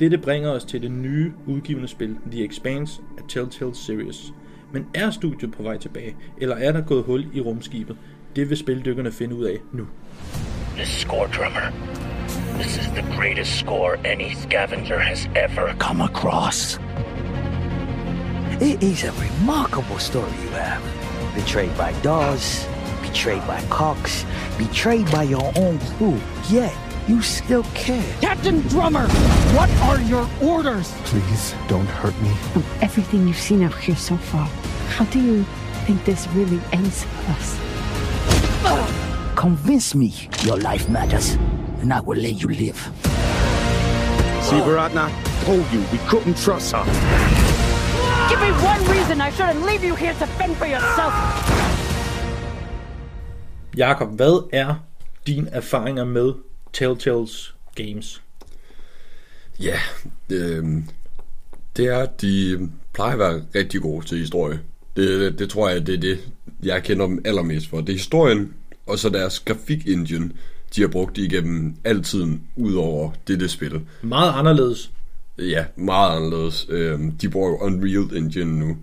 Dette 0.00 0.18
bringer 0.18 0.50
os 0.50 0.64
til 0.64 0.82
det 0.82 0.90
nye 0.90 1.32
udgivende 1.46 1.88
spil, 1.88 2.16
The 2.30 2.44
Expanse 2.44 3.02
af 3.18 3.22
Telltale 3.28 3.74
Series. 3.74 4.32
Men 4.72 4.86
er 4.94 5.10
studiet 5.10 5.52
på 5.52 5.62
vej 5.62 5.78
tilbage, 5.78 6.16
eller 6.38 6.56
er 6.56 6.72
der 6.72 6.80
gået 6.80 7.04
hul 7.04 7.26
i 7.34 7.40
rumskibet? 7.40 7.96
Det 8.36 8.50
vil 8.50 8.56
spildykkerne 8.56 9.12
finde 9.12 9.34
ud 9.34 9.44
af 9.44 9.56
nu. 9.72 9.86
The 10.76 10.86
score 10.86 11.28
drummer. 11.36 11.72
This 12.60 12.76
is 12.76 12.86
the 12.86 13.04
greatest 13.16 13.58
score 13.58 13.96
any 14.04 14.34
scavenger 14.34 14.98
has 14.98 15.26
ever 15.36 15.74
come 15.78 16.04
across. 16.04 16.80
It 18.60 18.82
is 18.82 19.04
a 19.04 19.12
remarkable 19.12 19.98
story 19.98 20.30
you 20.42 20.50
have. 20.50 20.84
Betrayed 21.34 21.74
by 21.78 21.98
Dawes, 22.02 22.66
betrayed 23.00 23.40
by 23.46 23.58
Cox, 23.70 24.26
betrayed 24.58 25.10
by 25.10 25.22
your 25.22 25.50
own 25.56 25.78
crew, 25.96 26.20
yet 26.50 26.76
you 27.08 27.22
still 27.22 27.62
care. 27.72 28.04
Captain 28.20 28.60
Drummer, 28.68 29.08
what 29.56 29.70
are 29.88 29.98
your 30.02 30.28
orders? 30.42 30.92
Please 31.04 31.54
don't 31.68 31.86
hurt 31.86 32.14
me. 32.20 32.34
From 32.52 32.62
everything 32.82 33.26
you've 33.26 33.38
seen 33.38 33.62
out 33.62 33.74
here 33.76 33.96
so 33.96 34.18
far, 34.18 34.44
how 34.90 35.06
do 35.06 35.20
you 35.20 35.42
think 35.86 36.04
this 36.04 36.28
really 36.28 36.60
ends 36.70 37.04
for 37.04 37.32
us? 37.32 37.58
Convince 39.36 39.94
me 39.94 40.12
your 40.42 40.58
life 40.58 40.86
matters, 40.90 41.36
and 41.80 41.94
I 41.94 42.00
will 42.00 42.18
let 42.18 42.42
you 42.42 42.48
live. 42.48 42.76
Sivaratna 44.42 45.10
told 45.46 45.64
you 45.72 45.80
we 45.90 45.98
couldn't 46.10 46.36
trust 46.36 46.72
her. 46.72 47.49
Give 48.30 48.40
me 48.40 48.52
one 48.72 48.82
reason 48.94 49.20
I 49.20 49.30
shouldn't 49.30 49.64
leave 49.70 49.84
you 49.88 49.94
here 49.96 50.14
to 50.14 50.26
fend 50.26 50.56
for 50.56 50.66
yourself. 50.66 51.12
Jakob, 53.76 54.08
hvad 54.16 54.48
er 54.52 54.74
din 55.26 55.48
erfaringer 55.52 56.04
med 56.04 56.32
Telltales 56.72 57.54
Games? 57.74 58.22
Ja, 59.60 59.78
øh, 60.30 60.64
det 61.76 61.86
er, 61.86 61.98
at 61.98 62.20
de 62.20 62.58
plejer 62.92 63.12
at 63.12 63.18
være 63.18 63.42
rigtig 63.54 63.80
gode 63.80 64.06
til 64.06 64.18
historie. 64.18 64.60
Det, 64.96 65.20
det, 65.20 65.38
det 65.38 65.50
tror 65.50 65.68
jeg, 65.68 65.86
det 65.86 65.94
er 65.94 66.00
det, 66.00 66.18
jeg 66.62 66.82
kender 66.82 67.06
dem 67.06 67.22
allermest 67.24 67.68
for. 67.70 67.80
Det 67.80 67.88
er 67.88 67.92
historien, 67.92 68.54
og 68.86 68.98
så 68.98 69.08
deres 69.08 69.40
grafik-engine, 69.40 70.30
de 70.76 70.80
har 70.80 70.88
brugt 70.88 71.18
igennem 71.18 71.74
altiden, 71.84 72.42
ud 72.56 72.74
over 72.74 73.10
dette 73.28 73.48
spil. 73.48 73.80
Meget 74.02 74.32
anderledes. 74.36 74.90
Ja, 75.38 75.64
meget 75.76 76.16
anderledes. 76.16 76.66
Øhm, 76.68 77.10
de 77.10 77.28
bruger 77.28 77.62
Unreal 77.62 78.16
Engine 78.16 78.58
nu. 78.58 78.76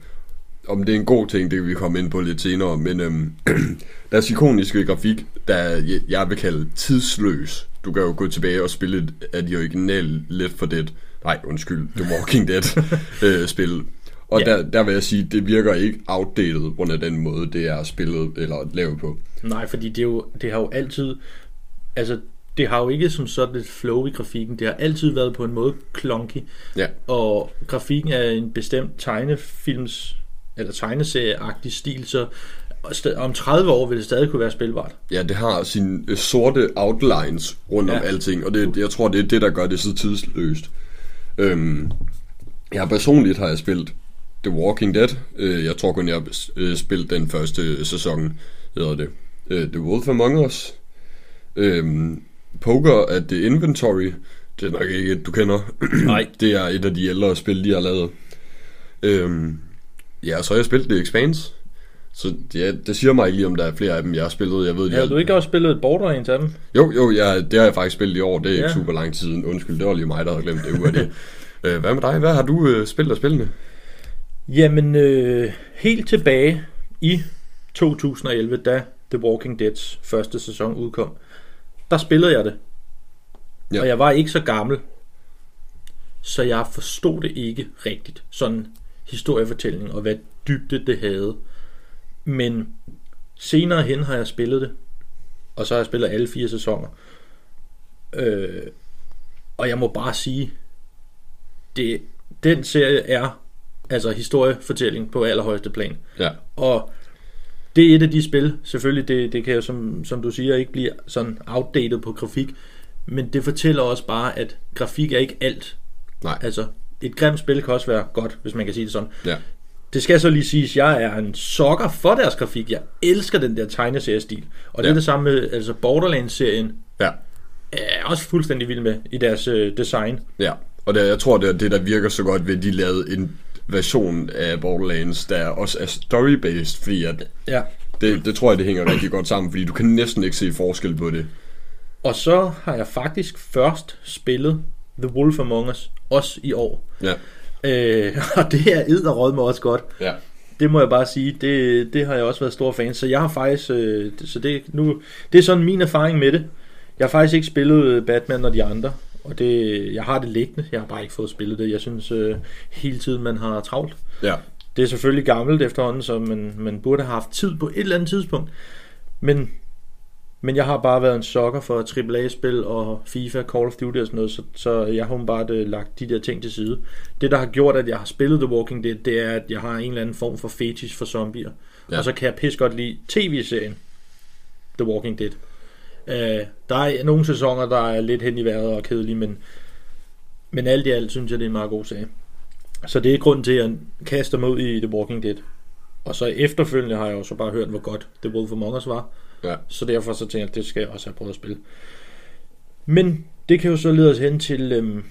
Om 0.68 0.84
det 0.84 0.96
er 0.96 1.00
en 1.00 1.06
god 1.06 1.28
ting, 1.28 1.52
det 1.52 1.60
kan 1.60 1.68
vi 1.68 1.74
komme 1.74 2.00
ind 2.00 2.12
på 2.12 2.22
lidt 2.22 2.42
senere, 2.42 2.78
men 2.78 3.00
øhm, 3.00 3.34
deres 4.12 4.30
ikoniske 4.30 4.86
grafik, 4.86 5.26
der 5.48 5.82
jeg 6.10 6.30
vil 6.30 6.38
kalde 6.38 6.70
tidsløs. 6.76 7.70
Du 7.86 7.92
kan 7.92 8.02
jo 8.04 8.14
gå 8.18 8.28
tilbage 8.28 8.64
og 8.64 8.70
spille 8.70 8.98
et 8.98 9.14
af 9.34 9.46
de 9.46 9.56
originale 9.56 10.24
Left 10.30 10.60
4 10.60 10.70
Dead, 10.70 10.86
nej 11.24 11.40
undskyld, 11.44 11.88
The 11.96 12.06
Walking 12.14 12.48
Dead 12.48 12.64
øh, 13.42 13.48
spil. 13.48 13.82
Og 14.28 14.40
Ja. 14.40 14.46
der, 14.46 14.70
der 14.70 14.84
vil 14.84 14.94
jeg 14.94 15.04
sige, 15.04 15.24
det 15.32 15.48
virker 15.48 15.74
ikke 15.74 16.00
outdated 16.08 16.72
af 16.92 17.00
den 17.00 17.18
måde, 17.18 17.52
det 17.52 17.68
er 17.68 17.84
spillet 17.84 18.32
eller 18.38 18.70
lavet 18.74 19.00
på. 19.00 19.18
Nej, 19.44 19.68
fordi 19.68 19.90
det, 19.90 19.98
er 19.98 20.04
jo, 20.04 20.26
det 20.42 20.52
har 20.52 20.60
jo 20.60 20.70
altid... 20.74 21.16
Altså, 21.96 22.20
det 22.58 22.68
har 22.68 22.82
jo 22.82 22.90
ikke 22.90 23.10
som 23.10 23.28
sådan 23.28 23.56
et 23.56 23.68
flow 23.68 24.06
i 24.08 24.10
grafikken. 24.12 24.60
Det 24.60 24.68
har 24.68 24.74
altid 24.74 25.14
været 25.14 25.34
på 25.34 25.44
en 25.44 25.54
måde 25.54 25.74
clunky. 26.00 26.38
Ja. 26.78 26.88
Og 27.08 27.52
grafikken 27.68 28.12
er 28.12 28.24
en 28.30 28.52
bestemt 28.52 28.92
tegnefilms 28.98 30.16
eller 30.58 30.74
tegneserieagtig 30.74 31.74
stil, 31.74 32.06
så 32.08 32.28
om 33.18 33.34
30 33.34 33.72
år 33.72 33.88
vil 33.88 33.98
det 33.98 34.06
stadig 34.06 34.30
kunne 34.30 34.40
være 34.40 34.52
spilbart. 34.52 34.96
Ja, 35.12 35.24
det 35.24 35.36
har 35.36 35.64
sine 35.64 36.04
øh, 36.08 36.18
sorte 36.18 36.70
outlines 36.76 37.58
rundt 37.72 37.90
ja. 37.92 37.98
om 37.98 38.04
Ja. 38.04 38.08
alting, 38.08 38.46
og 38.46 38.54
det, 38.54 38.78
jeg 38.78 38.90
tror, 38.90 39.08
det 39.08 39.20
er 39.20 39.28
det, 39.28 39.42
der 39.42 39.50
gør 39.50 39.68
det 39.68 39.80
så 39.80 39.96
tidsløst. 39.96 40.70
Øhm, 41.38 41.92
jeg 42.74 42.82
har 42.82 42.88
personligt 42.88 43.38
har 43.38 43.48
jeg 43.48 43.58
spillet 43.58 43.94
The 44.44 44.52
Walking 44.52 44.96
Dead. 44.96 45.10
Øh, 45.38 45.66
jeg 45.66 45.78
tror 45.78 45.92
kun, 45.92 46.08
jeg 46.08 46.16
har 46.16 46.28
øh, 46.56 46.78
spillet 46.78 47.10
den 47.10 47.30
første 47.30 47.86
sæson, 47.86 48.40
hedder 48.76 48.96
det. 48.96 49.10
Øh, 49.50 49.68
The 49.72 49.82
Wolf 49.82 50.08
Among 50.08 50.46
Us. 50.46 50.74
Øhm, 51.56 52.24
Poker 52.62 53.06
at 53.10 53.28
the 53.28 53.42
Inventory. 53.42 54.14
Det 54.60 54.68
er 54.68 54.72
nok 54.72 54.90
ikke 54.90 55.12
et, 55.12 55.26
du 55.26 55.32
kender. 55.32 55.60
Nej. 56.06 56.28
det 56.40 56.52
er 56.52 56.62
et 56.64 56.86
af 56.86 56.94
de 56.94 57.06
ældre 57.08 57.36
spil, 57.36 57.64
de 57.64 57.74
har 57.74 57.80
lavet. 57.80 58.10
Øhm, 59.04 59.60
ja, 60.24 60.42
så 60.42 60.54
har 60.54 60.58
jeg 60.58 60.66
spillet 60.66 60.90
The 60.90 61.02
Expanse. 61.02 61.52
Så 62.14 62.34
ja, 62.56 62.72
det 62.72 62.96
siger 62.96 63.14
mig 63.14 63.26
ikke 63.28 63.36
lige, 63.36 63.48
om 63.48 63.56
der 63.56 63.64
er 63.64 63.76
flere 63.76 63.98
af 63.98 64.04
dem, 64.04 64.14
jeg 64.14 64.22
har 64.22 64.30
spillet. 64.30 64.68
Jeg 64.68 64.76
ved, 64.78 64.86
de 64.90 64.96
Har 64.96 65.06
du 65.06 65.18
ikke 65.18 65.34
også 65.34 65.48
spillet 65.48 65.72
et 65.72 65.82
Borderlands 65.82 66.30
af 66.30 66.40
dem? 66.40 66.50
jo, 66.76 66.92
jo, 66.92 67.12
ja, 67.12 67.40
det 67.42 67.54
har 67.54 67.64
jeg 67.66 67.74
faktisk 67.74 67.94
spillet 67.96 68.18
i 68.18 68.22
år. 68.22 68.40
Det 68.40 68.48
er 68.50 68.54
ikke 68.54 68.68
Ja. 68.68 68.74
super 68.74 68.94
lang 68.94 69.14
tid 69.14 69.20
siden. 69.28 69.46
Undskyld, 69.46 69.78
det 69.80 69.86
var 69.88 69.94
lige 69.94 70.06
mig, 70.06 70.26
der 70.26 70.32
havde 70.32 70.44
glemt 70.44 70.62
det. 70.66 70.80
Ude 70.80 70.88
af 70.88 70.94
det. 70.94 71.12
Øh, 71.64 71.80
Hvad 71.80 71.94
med 71.94 72.02
dig? 72.02 72.20
Hvad 72.20 72.34
har 72.34 72.42
du 72.42 72.68
øh, 72.68 72.88
spillet 72.88 73.12
af 73.12 73.18
spillene? 73.18 73.50
Jamen, 74.48 74.96
øh, 74.96 75.52
helt 75.76 76.08
tilbage 76.08 76.62
i 77.02 77.22
2011, 77.74 78.58
da 78.58 78.82
The 79.12 79.24
Walking 79.24 79.60
Deads 79.60 80.00
første 80.04 80.40
sæson 80.40 80.74
udkom, 80.74 81.10
der 81.92 81.98
spillede 81.98 82.38
jeg 82.38 82.46
det. 82.46 82.58
Ja. 83.74 83.82
Og 83.82 83.88
jeg 83.88 84.00
var 84.00 84.12
ikke 84.12 84.30
så 84.30 84.40
gammel, 84.40 84.80
så 86.22 86.44
jeg 86.44 86.68
forstod 86.72 87.22
det 87.22 87.32
ikke 87.32 87.68
rigtigt. 87.86 88.24
Sådan 88.30 88.68
historiefortælling 89.04 89.94
og 89.94 90.02
hvad 90.02 90.16
dybde 90.48 90.86
det 90.86 91.00
havde. 91.00 91.36
Men 92.26 92.76
senere 93.36 93.82
hen 93.84 94.04
har 94.04 94.16
jeg 94.16 94.28
spillet 94.28 94.62
det, 94.62 94.72
og 95.56 95.68
så 95.68 95.74
har 95.74 95.80
jeg 95.80 95.86
spillet 95.86 96.08
alle 96.08 96.28
fire 96.28 96.50
sæsoner. 96.50 96.88
Øh, 98.14 98.68
og 99.58 99.70
jeg 99.70 99.78
må 99.78 99.88
bare 99.88 100.14
sige, 100.14 100.54
det, 101.76 102.02
den 102.44 102.64
serie 102.64 103.00
er 103.00 103.42
altså 103.90 104.12
historiefortælling 104.12 105.12
på 105.12 105.24
allerhøjeste 105.24 105.70
plan. 105.70 105.98
Ja, 106.20 106.30
Og 106.56 106.94
det 107.78 107.92
er 107.92 107.96
et 107.96 108.04
af 108.04 108.12
de 108.12 108.24
spil, 108.24 108.54
selvfølgelig, 108.64 109.08
det, 109.08 109.34
det 109.34 109.44
kan 109.44 109.54
jo, 109.56 109.62
som, 109.62 110.06
som 110.06 110.22
du 110.22 110.32
siger, 110.32 110.56
ikke 110.56 110.72
blive 110.72 110.90
sådan 111.08 111.38
outdated 111.48 111.98
på 112.00 112.12
grafik, 112.12 112.48
men 113.06 113.28
det 113.34 113.44
fortæller 113.44 113.82
også 113.84 114.06
bare, 114.06 114.40
at 114.40 114.58
grafik 114.76 115.14
er 115.14 115.18
ikke 115.18 115.38
alt. 115.42 115.78
nej, 116.24 116.38
Altså, 116.42 116.66
et 117.02 117.16
grimt 117.16 117.40
spil 117.40 117.62
kan 117.64 117.74
også 117.74 117.88
være 117.88 118.04
godt, 118.14 118.38
hvis 118.42 118.56
man 118.56 118.66
kan 118.66 118.74
sige 118.74 118.84
det 118.84 118.94
sådan. 118.94 119.08
ja, 119.26 119.36
Det 119.94 120.04
skal 120.04 120.20
så 120.20 120.30
lige 120.30 120.44
siges, 120.46 120.72
at 120.72 120.76
jeg 120.76 121.04
er 121.04 121.16
en 121.18 121.34
sokker 121.34 121.90
for 121.90 122.16
deres 122.16 122.36
grafik. 122.36 122.72
Jeg 122.72 122.80
elsker 123.02 123.40
den 123.40 123.58
der 123.58 123.66
tegneseriestil. 123.68 124.44
Og 124.74 124.84
det 124.84 124.88
Ja. 124.88 124.92
er 124.92 124.94
det 124.96 125.04
samme 125.04 125.24
med 125.32 125.50
altså 125.52 125.74
Borderlands-serien. 125.74 126.72
ja, 127.00 127.06
Er 127.72 127.78
jeg 127.98 128.06
også 128.06 128.24
fuldstændig 128.24 128.68
vild 128.68 128.82
med 128.82 128.96
i 129.12 129.18
deres 129.18 129.48
øh, 129.48 129.78
design. 129.78 130.20
ja. 130.40 130.52
Og 130.86 130.94
det, 130.96 131.08
jeg 131.08 131.20
tror, 131.20 131.38
det 131.38 131.50
er 131.50 131.54
det, 131.54 131.72
der 131.72 131.80
virker 131.82 132.10
så 132.10 132.24
godt 132.24 132.48
ved, 132.48 132.58
at 132.58 132.64
de 132.64 132.72
lavede 132.72 133.14
en 133.18 133.38
version 133.68 134.30
af 134.36 134.62
Borderlands, 134.62 135.26
der 135.26 135.48
også 135.48 135.78
er 135.82 135.86
story-based, 135.86 136.84
fordi 136.84 137.04
at 137.06 137.28
Ja. 137.48 137.62
det, 138.02 138.26
det 138.26 138.36
tror 138.36 138.52
jeg, 138.52 138.58
det 138.58 138.66
hænger 138.66 138.92
rigtig 138.92 139.12
godt 139.12 139.28
sammen, 139.28 139.52
fordi 139.52 139.66
du 139.66 139.74
kan 139.74 139.86
næsten 139.86 140.24
ikke 140.24 140.36
se 140.36 140.54
forskel 140.54 140.96
på 140.96 141.10
det. 141.10 141.26
Og 142.04 142.16
så 142.16 142.52
har 142.64 142.76
jeg 142.76 142.88
faktisk 142.88 143.38
først 143.38 143.98
spillet 144.04 144.62
The 145.02 145.12
Wolf 145.16 145.40
Among 145.40 145.70
Us, 145.70 145.92
også 146.10 146.40
i 146.44 146.54
år. 146.54 146.84
Ja. 147.04 147.14
Øh, 147.64 148.18
og 148.38 148.52
det 148.52 148.74
er 148.74 148.84
edderråd 148.88 149.34
med 149.34 149.44
også 149.44 149.62
godt. 149.62 149.82
Ja. 150.02 150.14
Det 150.60 150.72
må 150.72 150.80
jeg 150.80 150.90
bare 150.90 151.06
sige, 151.06 151.38
det, 151.42 151.94
det 151.94 152.06
har 152.06 152.14
jeg 152.14 152.24
også 152.24 152.40
været 152.40 152.54
stor 152.54 152.72
fan. 152.72 152.94
Så 152.94 153.08
jeg 153.08 153.20
har 153.22 153.28
faktisk, 153.28 153.70
øh, 153.70 154.12
så 154.26 154.40
det, 154.40 154.62
nu, 154.68 155.02
det 155.34 155.40
er 155.40 155.44
sådan 155.44 155.64
min 155.64 155.82
erfaring 155.82 156.20
med 156.20 156.32
det. 156.32 156.46
Jeg 157.00 157.06
har 157.06 157.10
faktisk 157.10 157.34
ikke 157.34 157.48
spillet 157.48 158.06
Batman 158.06 158.46
og 158.46 158.54
de 158.54 158.64
andre. 158.64 158.94
Og 159.28 159.40
det, 159.40 159.94
jeg 159.94 160.04
har 160.04 160.20
det 160.20 160.30
liggende, 160.30 160.66
jeg 160.72 160.80
har 160.80 160.88
bare 160.88 161.02
ikke 161.02 161.14
fået 161.14 161.30
spillet 161.30 161.60
det. 161.60 161.72
Jeg 161.72 161.82
synes 161.82 162.12
øh, 162.12 162.36
hele 162.72 163.00
tiden, 163.00 163.24
man 163.24 163.38
har 163.38 163.62
travlt. 163.62 163.96
Ja. 164.24 164.36
Det 164.78 164.84
er 164.84 164.88
selvfølgelig 164.88 165.26
gammelt 165.26 165.62
efterhånden, 165.62 166.02
så 166.02 166.20
man, 166.20 166.54
man 166.58 166.82
burde 166.82 167.04
have 167.04 167.14
haft 167.14 167.32
tid 167.32 167.58
på 167.58 167.68
et 167.68 167.78
eller 167.78 167.96
andet 167.96 168.10
tidspunkt. 168.10 168.52
Men, 169.20 169.52
men 170.42 170.56
jeg 170.56 170.66
har 170.66 170.78
bare 170.78 171.02
været 171.02 171.16
en 171.16 171.24
sokker 171.24 171.62
for 171.62 171.80
AAA-spil 171.98 172.64
og 172.64 173.02
FIFA, 173.06 173.44
Call 173.44 173.66
of 173.66 173.76
Duty 173.76 173.98
og 174.00 174.08
sådan 174.08 174.16
noget, 174.16 174.32
så, 174.32 174.44
så 174.56 174.86
jeg 174.86 175.06
har 175.06 175.18
bare 175.18 175.46
øh, 175.50 175.68
lagt 175.68 176.00
de 176.00 176.10
der 176.10 176.20
ting 176.20 176.42
til 176.42 176.52
side. 176.52 176.80
Det, 177.22 177.32
der 177.32 177.38
har 177.38 177.46
gjort, 177.46 177.76
at 177.76 177.88
jeg 177.88 177.98
har 177.98 178.06
spillet 178.06 178.40
The 178.40 178.50
Walking 178.50 178.84
Dead, 178.84 178.96
det 178.96 179.20
er, 179.20 179.32
at 179.32 179.44
jeg 179.50 179.60
har 179.60 179.78
en 179.78 179.90
eller 179.90 180.02
anden 180.02 180.16
form 180.16 180.38
for 180.38 180.48
fetish 180.48 180.98
for 180.98 181.06
zombier. 181.06 181.52
Ja. 181.92 181.98
Og 181.98 182.04
så 182.04 182.12
kan 182.12 182.26
jeg 182.26 182.36
pisse 182.36 182.60
godt 182.60 182.76
lide 182.76 182.98
tv-serien 183.08 183.76
The 184.78 184.88
Walking 184.88 185.20
Dead. 185.20 185.32
Uh, 186.08 186.48
der 186.70 186.76
er 186.76 187.04
nogle 187.04 187.26
sæsoner, 187.26 187.66
der 187.66 187.90
er 187.90 188.02
lidt 188.02 188.22
hen 188.22 188.38
i 188.38 188.46
vejret 188.46 188.74
og 188.74 188.84
kedelige, 188.84 189.16
men, 189.16 189.38
men 190.52 190.68
alt 190.68 190.88
i 190.88 190.92
alt 190.92 191.12
synes 191.12 191.32
jeg, 191.32 191.40
det 191.40 191.46
er 191.46 191.50
en 191.50 191.54
meget 191.54 191.70
god 191.70 191.86
serie. 191.86 192.08
Så 192.88 193.00
det 193.00 193.14
er 193.14 193.18
grunden 193.18 193.44
til, 193.44 193.52
at 193.52 193.58
jeg 193.58 193.76
kaster 194.06 194.38
mig 194.38 194.50
ud 194.50 194.60
i 194.60 194.80
The 194.80 194.94
Walking 194.94 195.24
Dead. 195.24 195.36
Og 196.06 196.16
så 196.16 196.26
efterfølgende 196.26 196.96
har 196.96 197.06
jeg 197.06 197.14
jo 197.14 197.24
så 197.24 197.36
bare 197.36 197.52
hørt, 197.52 197.68
hvor 197.68 197.80
godt 197.80 198.08
The 198.22 198.34
Wolf 198.34 198.52
Among 198.52 198.76
Us 198.76 198.88
var. 198.88 199.10
Ja. 199.44 199.56
Så 199.68 199.86
derfor 199.86 200.14
så 200.14 200.20
tænkte 200.20 200.38
jeg, 200.38 200.48
at 200.48 200.56
det 200.56 200.66
skal 200.66 200.80
jeg 200.80 200.90
også 200.90 201.08
have 201.10 201.16
prøvet 201.16 201.30
at 201.30 201.36
spille. 201.36 201.58
Men 202.86 203.26
det 203.50 203.60
kan 203.60 203.72
jo 203.72 203.78
så 203.78 203.92
lede 203.92 204.12
os 204.12 204.18
hen 204.18 204.40
til 204.40 204.72
øhm, 204.72 205.04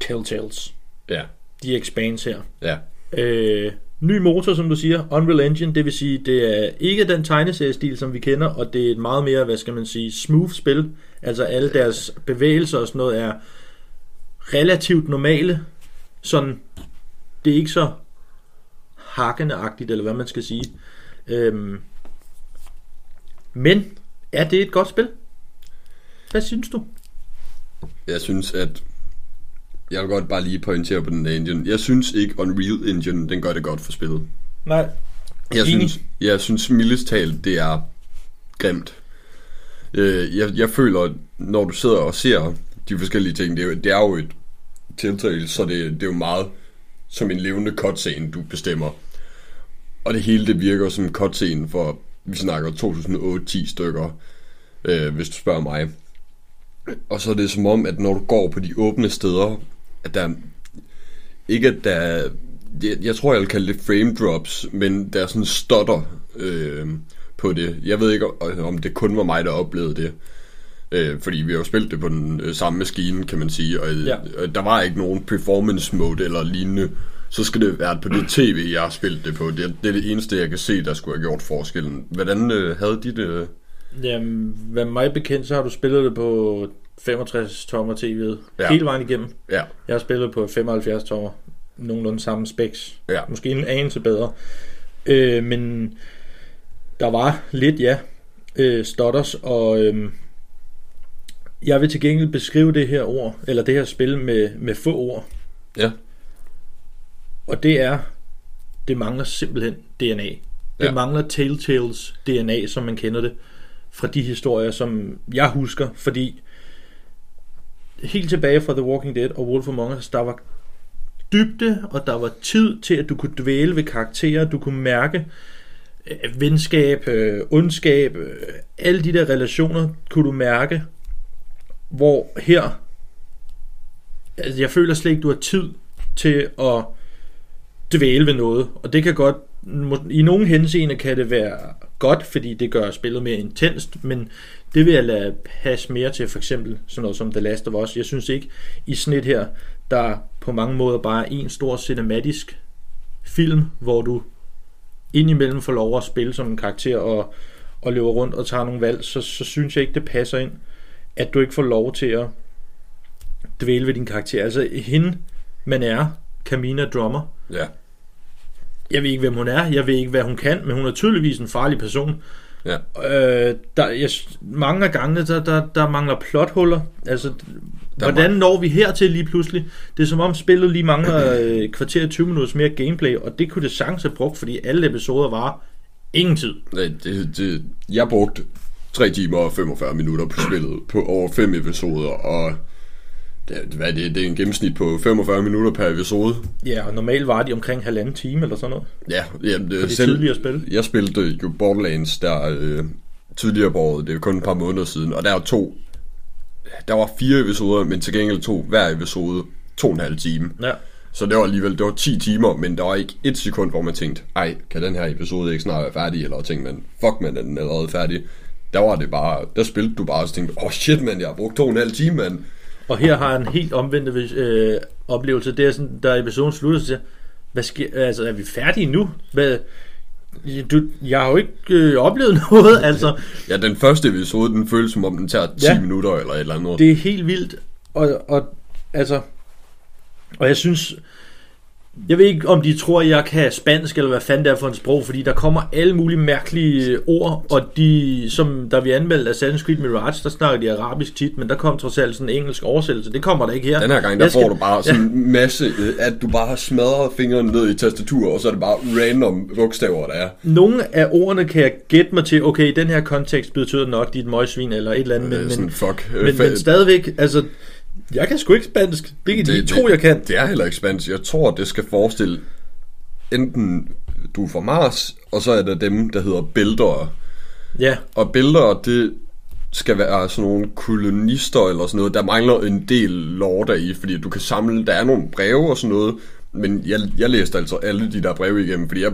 Telltales. 0.00 0.74
Ja. 1.10 1.22
De 1.62 1.76
expands 1.76 2.24
her. 2.24 2.40
Ja. 2.62 2.78
Øh, 3.12 3.72
ny 4.02 4.18
motor, 4.18 4.54
som 4.54 4.68
du 4.68 4.76
siger, 4.76 5.04
Unreal 5.10 5.40
Engine, 5.40 5.74
det 5.74 5.84
vil 5.84 5.92
sige, 5.92 6.18
det 6.18 6.58
er 6.58 6.70
ikke 6.80 7.04
den 7.04 7.24
tegneseriestil, 7.24 7.98
som 7.98 8.12
vi 8.12 8.18
kender, 8.18 8.46
og 8.46 8.72
det 8.72 8.86
er 8.86 8.90
et 8.90 8.98
meget 8.98 9.24
mere, 9.24 9.44
hvad 9.44 9.56
skal 9.56 9.74
man 9.74 9.86
sige, 9.86 10.12
smooth 10.12 10.52
spil. 10.52 10.90
Altså 11.22 11.44
alle 11.44 11.72
deres 11.72 12.14
bevægelser 12.26 12.78
og 12.78 12.88
sådan 12.88 12.98
noget 12.98 13.20
er 13.20 13.32
relativt 14.54 15.08
normale. 15.08 15.64
Sådan, 16.20 16.60
det 17.44 17.52
er 17.52 17.56
ikke 17.56 17.70
så 17.70 17.92
hakkende-agtigt, 18.96 19.90
eller 19.90 20.02
hvad 20.02 20.14
man 20.14 20.26
skal 20.26 20.42
sige. 20.42 20.64
Øhm, 21.26 21.80
men, 23.52 23.98
er 24.32 24.48
det 24.48 24.62
et 24.62 24.72
godt 24.72 24.88
spil? 24.88 25.08
Hvad 26.30 26.40
synes 26.40 26.68
du? 26.68 26.84
Jeg 28.06 28.20
synes, 28.20 28.54
at... 28.54 28.82
Jeg 29.92 30.02
vil 30.02 30.08
godt 30.08 30.28
bare 30.28 30.44
lige 30.44 30.58
pointere 30.58 31.02
på 31.02 31.10
den 31.10 31.24
der 31.24 31.36
engine. 31.36 31.70
Jeg 31.70 31.80
synes 31.80 32.12
ikke, 32.12 32.38
Unreal 32.38 32.88
Engine, 32.88 33.28
den 33.28 33.42
gør 33.42 33.52
det 33.52 33.62
godt 33.62 33.80
for 33.80 33.92
spillet. 33.92 34.22
Nej. 34.66 34.88
Jeg 35.54 35.60
Enig. 35.60 35.90
synes, 35.90 36.00
jeg 36.20 36.40
synes 36.40 36.70
mildest 36.70 37.06
talt, 37.06 37.44
det 37.44 37.58
er 37.58 37.80
grimt. 38.58 38.94
Øh, 39.94 40.36
jeg, 40.36 40.50
jeg 40.54 40.70
føler, 40.70 41.14
når 41.38 41.64
du 41.64 41.72
sidder 41.72 41.96
og 41.96 42.14
ser 42.14 42.54
de 42.88 42.98
forskellige 42.98 43.34
ting, 43.34 43.56
det 43.56 43.62
er 43.62 43.66
jo, 43.66 43.74
det 43.74 43.92
er 43.92 43.98
jo 43.98 44.16
et 44.16 44.30
tiltale, 44.98 45.48
så 45.48 45.64
det, 45.64 45.92
det 45.92 46.02
er 46.02 46.06
jo 46.06 46.12
meget 46.12 46.46
som 47.08 47.30
en 47.30 47.40
levende 47.40 47.72
cutscene, 47.76 48.30
du 48.30 48.42
bestemmer. 48.42 48.90
Og 50.04 50.14
det 50.14 50.22
hele, 50.22 50.46
det 50.46 50.60
virker 50.60 50.88
som 50.88 51.04
en 51.04 51.12
cutscene 51.12 51.68
for, 51.68 51.98
vi 52.24 52.36
snakker 52.36 52.70
2008-10 52.70 53.70
stykker, 53.70 54.18
øh, 54.84 55.14
hvis 55.14 55.28
du 55.28 55.34
spørger 55.34 55.60
mig. 55.60 55.90
Og 57.08 57.20
så 57.20 57.30
er 57.30 57.34
det 57.34 57.50
som 57.50 57.66
om, 57.66 57.86
at 57.86 58.00
når 58.00 58.14
du 58.14 58.24
går 58.24 58.48
på 58.48 58.60
de 58.60 58.74
åbne 58.76 59.10
steder, 59.10 59.60
at 60.04 60.14
der 60.14 60.30
ikke 61.48 61.68
at 61.68 61.84
der 61.84 61.90
er, 61.90 62.28
jeg, 62.82 62.96
jeg 63.02 63.16
tror, 63.16 63.32
jeg 63.32 63.40
vil 63.40 63.48
kalde 63.48 63.72
det 63.72 63.80
frame 63.80 64.14
drops, 64.14 64.66
men 64.72 65.08
der 65.08 65.22
er 65.22 65.26
sådan 65.26 65.44
stotter 65.44 66.02
øh, 66.36 66.86
på 67.36 67.52
det. 67.52 67.76
Jeg 67.84 68.00
ved 68.00 68.12
ikke, 68.12 68.40
om 68.64 68.78
det 68.78 68.94
kun 68.94 69.16
var 69.16 69.22
mig, 69.22 69.44
der 69.44 69.50
oplevede 69.50 69.94
det. 69.94 70.12
Øh, 70.92 71.20
fordi 71.20 71.36
vi 71.36 71.52
har 71.52 71.58
jo 71.58 71.64
spillet 71.64 71.90
det 71.90 72.00
på 72.00 72.08
den 72.08 72.40
øh, 72.40 72.54
samme 72.54 72.78
maskine, 72.78 73.24
kan 73.24 73.38
man 73.38 73.50
sige, 73.50 73.80
og 73.82 73.94
Ja. 73.94 74.16
ja. 74.40 74.46
der 74.46 74.62
var 74.62 74.82
ikke 74.82 74.98
nogen 74.98 75.22
performance 75.22 75.96
mode 75.96 76.24
eller 76.24 76.42
lignende. 76.42 76.90
Så 77.30 77.44
skal 77.44 77.60
det 77.60 77.78
være 77.78 77.98
på 78.02 78.08
det 78.08 78.28
tv, 78.28 78.68
jeg 78.72 78.82
har 78.82 78.90
spillet 78.90 79.24
det 79.24 79.34
på. 79.34 79.50
Det, 79.50 79.76
det 79.82 79.88
er 79.88 79.92
det 79.92 80.10
eneste, 80.10 80.36
jeg 80.36 80.48
kan 80.48 80.58
se, 80.58 80.84
der 80.84 80.94
skulle 80.94 81.18
have 81.18 81.28
gjort 81.28 81.42
forskellen. 81.42 82.04
Hvordan 82.10 82.50
øh, 82.50 82.76
havde 82.76 83.00
de 83.02 83.16
det? 83.16 83.48
Jamen, 84.02 84.56
hvad 84.70 84.84
mig 84.84 85.12
bekendt, 85.12 85.46
så 85.46 85.54
har 85.54 85.62
du 85.62 85.70
spillet 85.70 86.04
det 86.04 86.14
på 86.14 86.68
65 87.04 87.66
tommer 87.66 87.94
tv'et. 87.94 88.38
Ja. 88.58 88.68
Hele 88.72 88.84
vejen 88.84 89.02
igennem. 89.02 89.34
Ja, 89.50 89.62
Jeg 89.88 89.94
har 89.94 89.98
spillet 89.98 90.32
på 90.32 90.46
75 90.46 91.04
tommer. 91.04 91.30
Nogenlunde 91.76 92.20
samme 92.20 92.46
specs. 92.46 93.00
Ja. 93.08 93.20
Måske 93.28 93.50
en 93.50 93.64
anelse 93.66 94.00
bedre. 94.00 94.32
Øh, 95.06 95.44
men 95.44 95.94
der 97.00 97.06
var 97.10 97.42
lidt, 97.50 97.80
ja, 97.80 97.98
øh, 98.56 98.84
stotters, 98.84 99.34
og 99.34 99.82
øh, 99.84 100.10
jeg 101.62 101.80
vil 101.80 101.88
til 101.88 102.00
gengæld 102.00 102.28
beskrive 102.28 102.72
det 102.72 102.88
her 102.88 103.02
ord, 103.02 103.36
eller 103.48 103.62
det 103.62 103.74
her 103.74 103.84
spil 103.84 104.18
med, 104.18 104.50
med 104.58 104.74
få 104.74 104.96
ord. 104.96 105.26
ja, 105.76 105.90
Og 107.46 107.62
det 107.62 107.80
er, 107.80 107.98
det 108.88 108.96
mangler 108.96 109.24
simpelthen 109.24 109.74
DNA. 110.00 110.28
Det 110.80 110.86
ja. 110.88 110.92
mangler 110.92 111.28
Telltales 111.28 112.14
DNA, 112.26 112.66
som 112.66 112.82
man 112.82 112.96
kender 112.96 113.20
det, 113.20 113.32
fra 113.90 114.06
de 114.06 114.22
historier, 114.22 114.70
som 114.70 115.18
jeg 115.34 115.48
husker. 115.48 115.88
Fordi 115.94 116.42
helt 118.02 118.28
tilbage 118.28 118.60
fra 118.60 118.72
The 118.72 118.82
Walking 118.82 119.16
Dead 119.16 119.30
og 119.30 119.48
Wolf 119.48 119.68
Among 119.68 119.94
Us, 119.94 120.08
der 120.08 120.18
var 120.18 120.38
dybde, 121.32 121.88
og 121.90 122.06
der 122.06 122.14
var 122.14 122.30
tid 122.42 122.80
til, 122.80 122.94
at 122.94 123.08
du 123.08 123.14
kunne 123.14 123.32
dvæle 123.38 123.76
ved 123.76 123.84
karakterer, 123.84 124.44
du 124.44 124.58
kunne 124.58 124.80
mærke 124.80 125.26
øh, 126.06 126.40
venskab, 126.40 127.08
øh, 127.08 127.40
ondskab, 127.50 128.16
øh, 128.16 128.36
alle 128.78 129.04
de 129.04 129.12
der 129.12 129.28
relationer 129.28 129.88
kunne 130.10 130.24
du 130.24 130.32
mærke, 130.32 130.82
hvor 131.88 132.30
her, 132.40 132.80
altså 134.36 134.60
jeg 134.60 134.70
føler 134.70 134.94
slet 134.94 135.10
ikke, 135.10 135.22
du 135.22 135.28
har 135.28 135.40
tid 135.40 135.70
til 136.16 136.48
at 136.58 136.84
dvæle 137.92 138.26
ved 138.26 138.34
noget, 138.34 138.68
og 138.74 138.92
det 138.92 139.02
kan 139.02 139.14
godt, 139.14 139.36
i 140.10 140.22
nogle 140.22 140.46
henseende 140.46 140.96
kan 140.96 141.16
det 141.16 141.30
være 141.30 141.58
godt, 141.98 142.26
fordi 142.26 142.54
det 142.54 142.70
gør 142.70 142.90
spillet 142.90 143.22
mere 143.22 143.36
intenst, 143.36 144.04
men 144.04 144.28
det 144.74 144.86
vil 144.86 144.94
jeg 144.94 145.04
lade 145.04 145.34
passe 145.62 145.92
mere 145.92 146.10
til, 146.10 146.28
for 146.28 146.38
eksempel 146.38 146.78
sådan 146.86 147.02
noget 147.02 147.16
som 147.16 147.32
The 147.32 147.40
Last 147.40 147.68
of 147.68 147.74
Us. 147.74 147.96
Jeg 147.96 148.04
synes 148.04 148.28
ikke, 148.28 148.48
i 148.86 148.94
snit 148.94 149.24
her, 149.24 149.46
der 149.90 150.18
på 150.40 150.52
mange 150.52 150.76
måder 150.76 150.98
bare 150.98 151.22
er 151.26 151.28
en 151.30 151.48
stor 151.48 151.76
cinematisk 151.76 152.58
film, 153.22 153.62
hvor 153.80 154.02
du 154.02 154.22
indimellem 155.12 155.60
får 155.60 155.72
lov 155.72 155.96
at 155.96 156.04
spille 156.04 156.32
som 156.32 156.50
en 156.50 156.56
karakter 156.56 156.98
og, 156.98 157.34
og 157.82 157.92
løber 157.92 158.10
rundt 158.10 158.34
og 158.34 158.46
tager 158.46 158.64
nogle 158.64 158.80
valg, 158.80 159.04
så, 159.04 159.20
så 159.20 159.44
synes 159.44 159.76
jeg 159.76 159.82
ikke, 159.82 159.94
det 159.94 160.04
passer 160.04 160.38
ind, 160.38 160.52
at 161.16 161.34
du 161.34 161.40
ikke 161.40 161.54
får 161.54 161.62
lov 161.62 161.92
til 161.92 162.06
at 162.06 162.26
dvæle 163.60 163.86
ved 163.86 163.94
din 163.94 164.06
karakter. 164.06 164.44
Altså 164.44 164.68
hende, 164.72 165.18
man 165.64 165.82
er, 165.82 166.06
Camina 166.44 166.84
Drummer, 166.84 167.34
ja, 167.50 167.66
jeg 168.92 169.02
ved 169.02 169.10
ikke, 169.10 169.20
hvem 169.20 169.34
hun 169.34 169.48
er, 169.48 169.64
jeg 169.66 169.86
ved 169.86 169.94
ikke, 169.94 170.10
hvad 170.10 170.22
hun 170.22 170.36
kan, 170.36 170.60
men 170.64 170.76
hun 170.76 170.86
er 170.86 170.92
tydeligvis 170.92 171.38
en 171.38 171.48
farlig 171.48 171.78
person. 171.78 172.22
ja. 172.64 172.76
Øh, 173.48 173.54
der, 173.76 173.88
jeg, 173.88 174.10
mange 174.40 174.86
af 174.86 174.92
gangene, 174.92 175.26
der, 175.26 175.44
der, 175.44 175.66
der 175.74 175.88
mangler 175.90 176.16
plothuller. 176.30 176.80
Altså, 177.06 177.28
Der 177.28 177.34
hvordan 177.98 178.30
mangler- 178.30 178.38
når 178.38 178.60
vi 178.60 178.68
hertil 178.68 179.10
lige 179.10 179.24
pludselig? 179.24 179.64
Det 179.96 180.02
er 180.02 180.06
som 180.06 180.20
om 180.20 180.34
spillet 180.34 180.70
lige 180.72 180.84
mangler 180.84 181.40
øh, 181.40 181.68
kvarter 181.70 182.08
20 182.08 182.26
minutter 182.26 182.56
mere 182.58 182.68
gameplay, 182.68 183.16
og 183.16 183.38
det 183.38 183.50
kunne 183.50 183.62
det 183.62 183.70
sagtens 183.72 184.02
have 184.02 184.14
brugt, 184.14 184.38
fordi 184.38 184.58
alle 184.64 184.86
episoder 184.86 185.30
var 185.30 185.64
ingen 186.12 186.36
tid. 186.36 186.54
Nej, 186.72 186.90
det, 187.04 187.36
det, 187.36 187.62
jeg 187.92 188.08
brugte 188.08 188.42
3 188.92 189.10
timer 189.10 189.38
og 189.38 189.52
45 189.52 189.94
minutter 189.94 190.26
på 190.26 190.40
spillet 190.40 190.80
på 190.88 191.02
over 191.04 191.28
5 191.32 191.54
episoder, 191.54 192.08
og 192.10 192.52
det, 193.60 193.74
hvad 193.74 193.88
er 193.88 193.92
det, 193.92 194.14
det 194.14 194.22
er 194.22 194.26
en 194.26 194.36
gennemsnit 194.36 194.74
på 194.74 194.98
45 195.02 195.42
minutter 195.42 195.70
per 195.70 195.88
episode. 195.88 196.34
Ja, 196.66 196.86
og 196.86 196.94
normalt 196.94 197.26
var 197.26 197.42
de 197.42 197.52
omkring 197.52 197.84
halvanden 197.84 198.14
time 198.14 198.42
eller 198.42 198.56
sådan 198.56 198.70
noget. 198.70 198.86
Ja, 199.10 199.24
jamen, 199.42 199.70
det, 199.70 199.88
de 199.88 199.94
tidligere 199.94 200.34
spil. 200.34 200.64
Jeg 200.70 200.84
spillede 200.84 201.38
jo 201.42 201.52
Borderlands 201.58 202.18
der 202.18 202.56
øh, 202.60 202.84
tidligere 203.36 203.70
på 203.70 203.78
året, 203.78 204.06
det 204.06 204.14
er 204.14 204.18
kun 204.18 204.36
et 204.36 204.44
par 204.44 204.54
måneder 204.54 204.84
siden, 204.84 205.12
og 205.12 205.24
der 205.24 205.34
er 205.34 205.38
to, 205.38 205.76
der 206.88 206.94
var 206.94 207.10
fire 207.18 207.40
episoder, 207.40 207.84
men 207.84 208.00
til 208.00 208.12
gengæld 208.12 208.40
to 208.40 208.62
hver 208.68 208.90
episode 208.90 209.44
to 209.76 209.88
og 209.88 209.94
en 209.94 210.00
halv 210.00 210.16
time. 210.16 210.50
Ja. 210.62 210.72
Så 211.12 211.26
det 211.26 211.36
var 211.36 211.44
alligevel, 211.44 211.78
det 211.78 211.86
var 211.86 211.94
10 211.96 212.18
timer, 212.18 212.56
men 212.56 212.78
der 212.78 212.84
var 212.84 212.94
ikke 212.94 213.14
et 213.24 213.38
sekund, 213.38 213.70
hvor 213.70 213.82
man 213.82 213.94
tænkte, 213.94 214.22
ej, 214.36 214.56
kan 214.70 214.82
den 214.82 214.94
her 214.94 215.06
episode 215.06 215.52
ikke 215.52 215.62
snart 215.62 215.82
være 215.82 215.92
færdig, 215.92 216.24
eller 216.24 216.42
tænkte 216.42 216.72
man, 216.72 216.84
fuck 217.00 217.20
man, 217.20 217.36
er 217.36 217.42
den 217.42 217.58
allerede 217.58 217.88
færdig. 217.88 218.22
Der 218.72 218.78
var 218.78 218.96
det 218.96 219.10
bare, 219.10 219.44
der 219.56 219.62
spillede 219.62 219.94
du 219.94 220.04
bare 220.04 220.22
og 220.22 220.28
tænkte, 220.28 220.54
åh 220.58 220.64
oh 220.64 220.70
shit 220.70 221.02
man, 221.02 221.20
jeg 221.20 221.28
har 221.28 221.34
brugt 221.34 221.56
to 221.56 221.64
og 221.64 221.70
en 221.70 221.76
halv 221.76 221.92
time, 221.92 222.16
mand. 222.16 222.38
Og 222.92 222.98
her 222.98 223.16
har 223.16 223.36
en 223.36 223.46
helt 223.46 223.72
omvendt 223.72 224.32
øh, 224.32 224.76
oplevelse. 225.08 225.52
Det 225.52 225.64
er 225.66 225.72
sådan, 225.72 225.98
da 226.02 226.18
episoden 226.18 226.52
slutter, 226.52 226.80
så 226.80 226.86
siger 226.86 226.98
Hvad 227.52 227.62
sker, 227.62 227.86
altså, 227.94 228.24
er 228.28 228.32
vi 228.32 228.44
færdige 228.44 228.86
nu? 228.86 229.10
Hvad, 229.32 229.58
du, 230.70 230.82
jeg 231.02 231.20
har 231.20 231.30
jo 231.30 231.36
ikke 231.36 231.52
øh, 231.70 231.96
oplevet 231.96 232.40
noget, 232.50 232.84
altså. 232.84 233.20
Ja, 233.48 233.56
den 233.56 233.76
første 233.76 234.08
episode, 234.08 234.52
den 234.52 234.68
føles 234.68 234.92
som 234.92 235.04
om, 235.04 235.16
den 235.16 235.28
tager 235.28 235.46
10 235.46 235.52
Ja. 235.66 235.72
ja. 235.72 235.80
minutter 235.80 236.16
eller 236.16 236.32
et 236.32 236.40
eller 236.40 236.54
andet. 236.54 236.78
Det 236.78 236.90
er 236.90 236.94
helt 236.94 237.26
vildt. 237.26 237.54
Og, 237.94 238.24
og 238.28 238.54
altså... 238.92 239.20
Og 240.38 240.48
jeg 240.48 240.56
synes... 240.56 240.94
Jeg 242.08 242.18
ved 242.18 242.24
ikke, 242.26 242.48
om 242.48 242.62
de 242.62 242.76
tror, 242.78 243.02
jeg 243.02 243.24
kan 243.24 243.52
spansk, 243.52 243.96
eller 243.98 244.08
hvad 244.08 244.20
fanden 244.20 244.44
det 244.44 244.50
er 244.52 244.56
for 244.56 244.68
en 244.68 244.74
sprog, 244.74 245.04
fordi 245.06 245.22
der 245.22 245.32
kommer 245.32 245.62
alle 245.72 245.94
mulige 245.96 246.18
mærkelige 246.18 246.90
øh, 246.90 246.98
ord, 247.06 247.46
og 247.50 247.60
de, 247.76 248.26
som 248.30 248.68
da 248.70 248.78
vi 248.80 248.90
anmeldte 248.90 249.30
Assassin's 249.30 249.64
Creed 249.64 249.76
Mirage, 249.78 250.20
der 250.24 250.28
snakker 250.28 250.60
de 250.60 250.72
arabisk 250.78 251.16
tit, 251.16 251.38
men 251.38 251.48
der 251.48 251.54
kom 251.54 251.78
trods 251.78 251.98
alt 251.98 252.16
sådan 252.16 252.28
en 252.28 252.36
engelsk 252.36 252.62
oversættelse. 252.62 253.12
Det 253.12 253.22
kommer 253.22 253.46
der 253.46 253.52
ikke 253.52 253.66
her. 253.68 253.80
Den 253.80 253.90
her 253.90 254.00
gang, 254.00 254.18
der 254.20 254.24
Jeg 254.24 254.30
skal- 254.32 254.42
får 254.42 254.48
du 254.48 254.54
bare 254.54 254.82
sådan 254.82 255.00
en 255.00 255.32
masse, 255.32 255.64
øh, 255.64 255.94
at 255.98 256.12
du 256.22 256.28
bare 256.28 256.46
har 256.46 256.56
smadret 256.56 257.10
fingrene 257.16 257.52
ned 257.52 257.70
i 257.70 257.74
tastaturet, 257.74 258.32
og 258.32 258.40
så 258.40 258.48
er 258.48 258.52
det 258.52 258.60
bare 258.60 258.76
random 259.00 259.50
bogstaver, 259.56 260.06
der 260.06 260.12
er. 260.14 260.28
Nogle 260.42 260.96
af 260.96 261.08
ordene 261.10 261.44
kan 261.44 261.62
jeg 261.62 261.72
gætte 261.88 262.14
mig 262.14 262.24
til, 262.24 262.44
okay, 262.44 262.68
i 262.68 262.74
den 262.74 262.86
her 262.86 263.00
kontekst 263.00 263.52
betyder 263.52 263.86
nok 263.86 264.14
dit 264.14 264.26
møgsvin, 264.26 264.72
eller 264.72 264.92
et 264.92 265.00
eller 265.00 265.14
andet, 265.14 265.30
Men, 265.30 265.38
men, 265.38 265.44
Øh, 265.46 265.50
sådan, 265.50 265.64
men, 265.64 265.72
fuck. 265.72 266.10
men, 266.24 266.38
men 266.38 266.56
stadigvæk, 266.58 267.14
altså, 267.18 267.42
jeg 268.14 268.28
kan 268.28 268.38
sgu 268.38 268.52
ikke 268.52 268.66
spansk. 268.66 269.14
Det 269.26 269.36
kan 269.36 269.46
de 269.46 269.56
ikke 269.56 269.66
tro, 269.66 269.88
jeg 269.88 270.00
kan. 270.00 270.20
Det 270.26 270.38
er 270.38 270.46
heller 270.46 270.64
ikke 270.64 270.76
spansk. 270.76 271.08
Jeg 271.08 271.22
tror, 271.22 271.50
det 271.50 271.68
skal 271.68 271.84
forestille 271.90 272.40
enten 273.32 273.88
du 274.36 274.44
er 274.44 274.48
fra 274.48 274.60
Mars, 274.60 275.16
og 275.32 275.42
så 275.42 275.52
er 275.52 275.62
der 275.62 275.74
dem, 275.74 276.10
der 276.10 276.22
hedder 276.22 276.42
bæltere. 276.42 277.08
Ja, 277.78 277.96
Og 278.14 278.32
bæltere, 278.32 278.78
det 278.84 279.14
skal 279.72 279.98
være 279.98 280.28
sådan 280.28 280.50
nogle 280.50 280.70
kolonister 280.74 281.68
eller 281.68 281.86
sådan 281.86 281.98
noget. 281.98 282.14
Der 282.14 282.22
mangler 282.22 282.60
en 282.60 282.84
del 282.88 283.38
der 283.40 283.74
i, 283.74 283.94
fordi 283.94 284.18
du 284.18 284.28
kan 284.28 284.40
samle, 284.40 284.86
der 284.86 284.92
er 284.92 285.04
nogle 285.04 285.28
breve 285.32 285.70
og 285.70 285.78
sådan 285.78 285.96
noget, 285.96 286.14
men 286.52 286.82
jeg, 286.86 287.00
jeg 287.18 287.30
læste 287.30 287.58
altså 287.58 287.76
alle 287.76 288.12
de 288.12 288.22
der 288.22 288.34
breve 288.34 288.64
igennem, 288.64 288.88
fordi 288.88 289.02
jeg, 289.02 289.12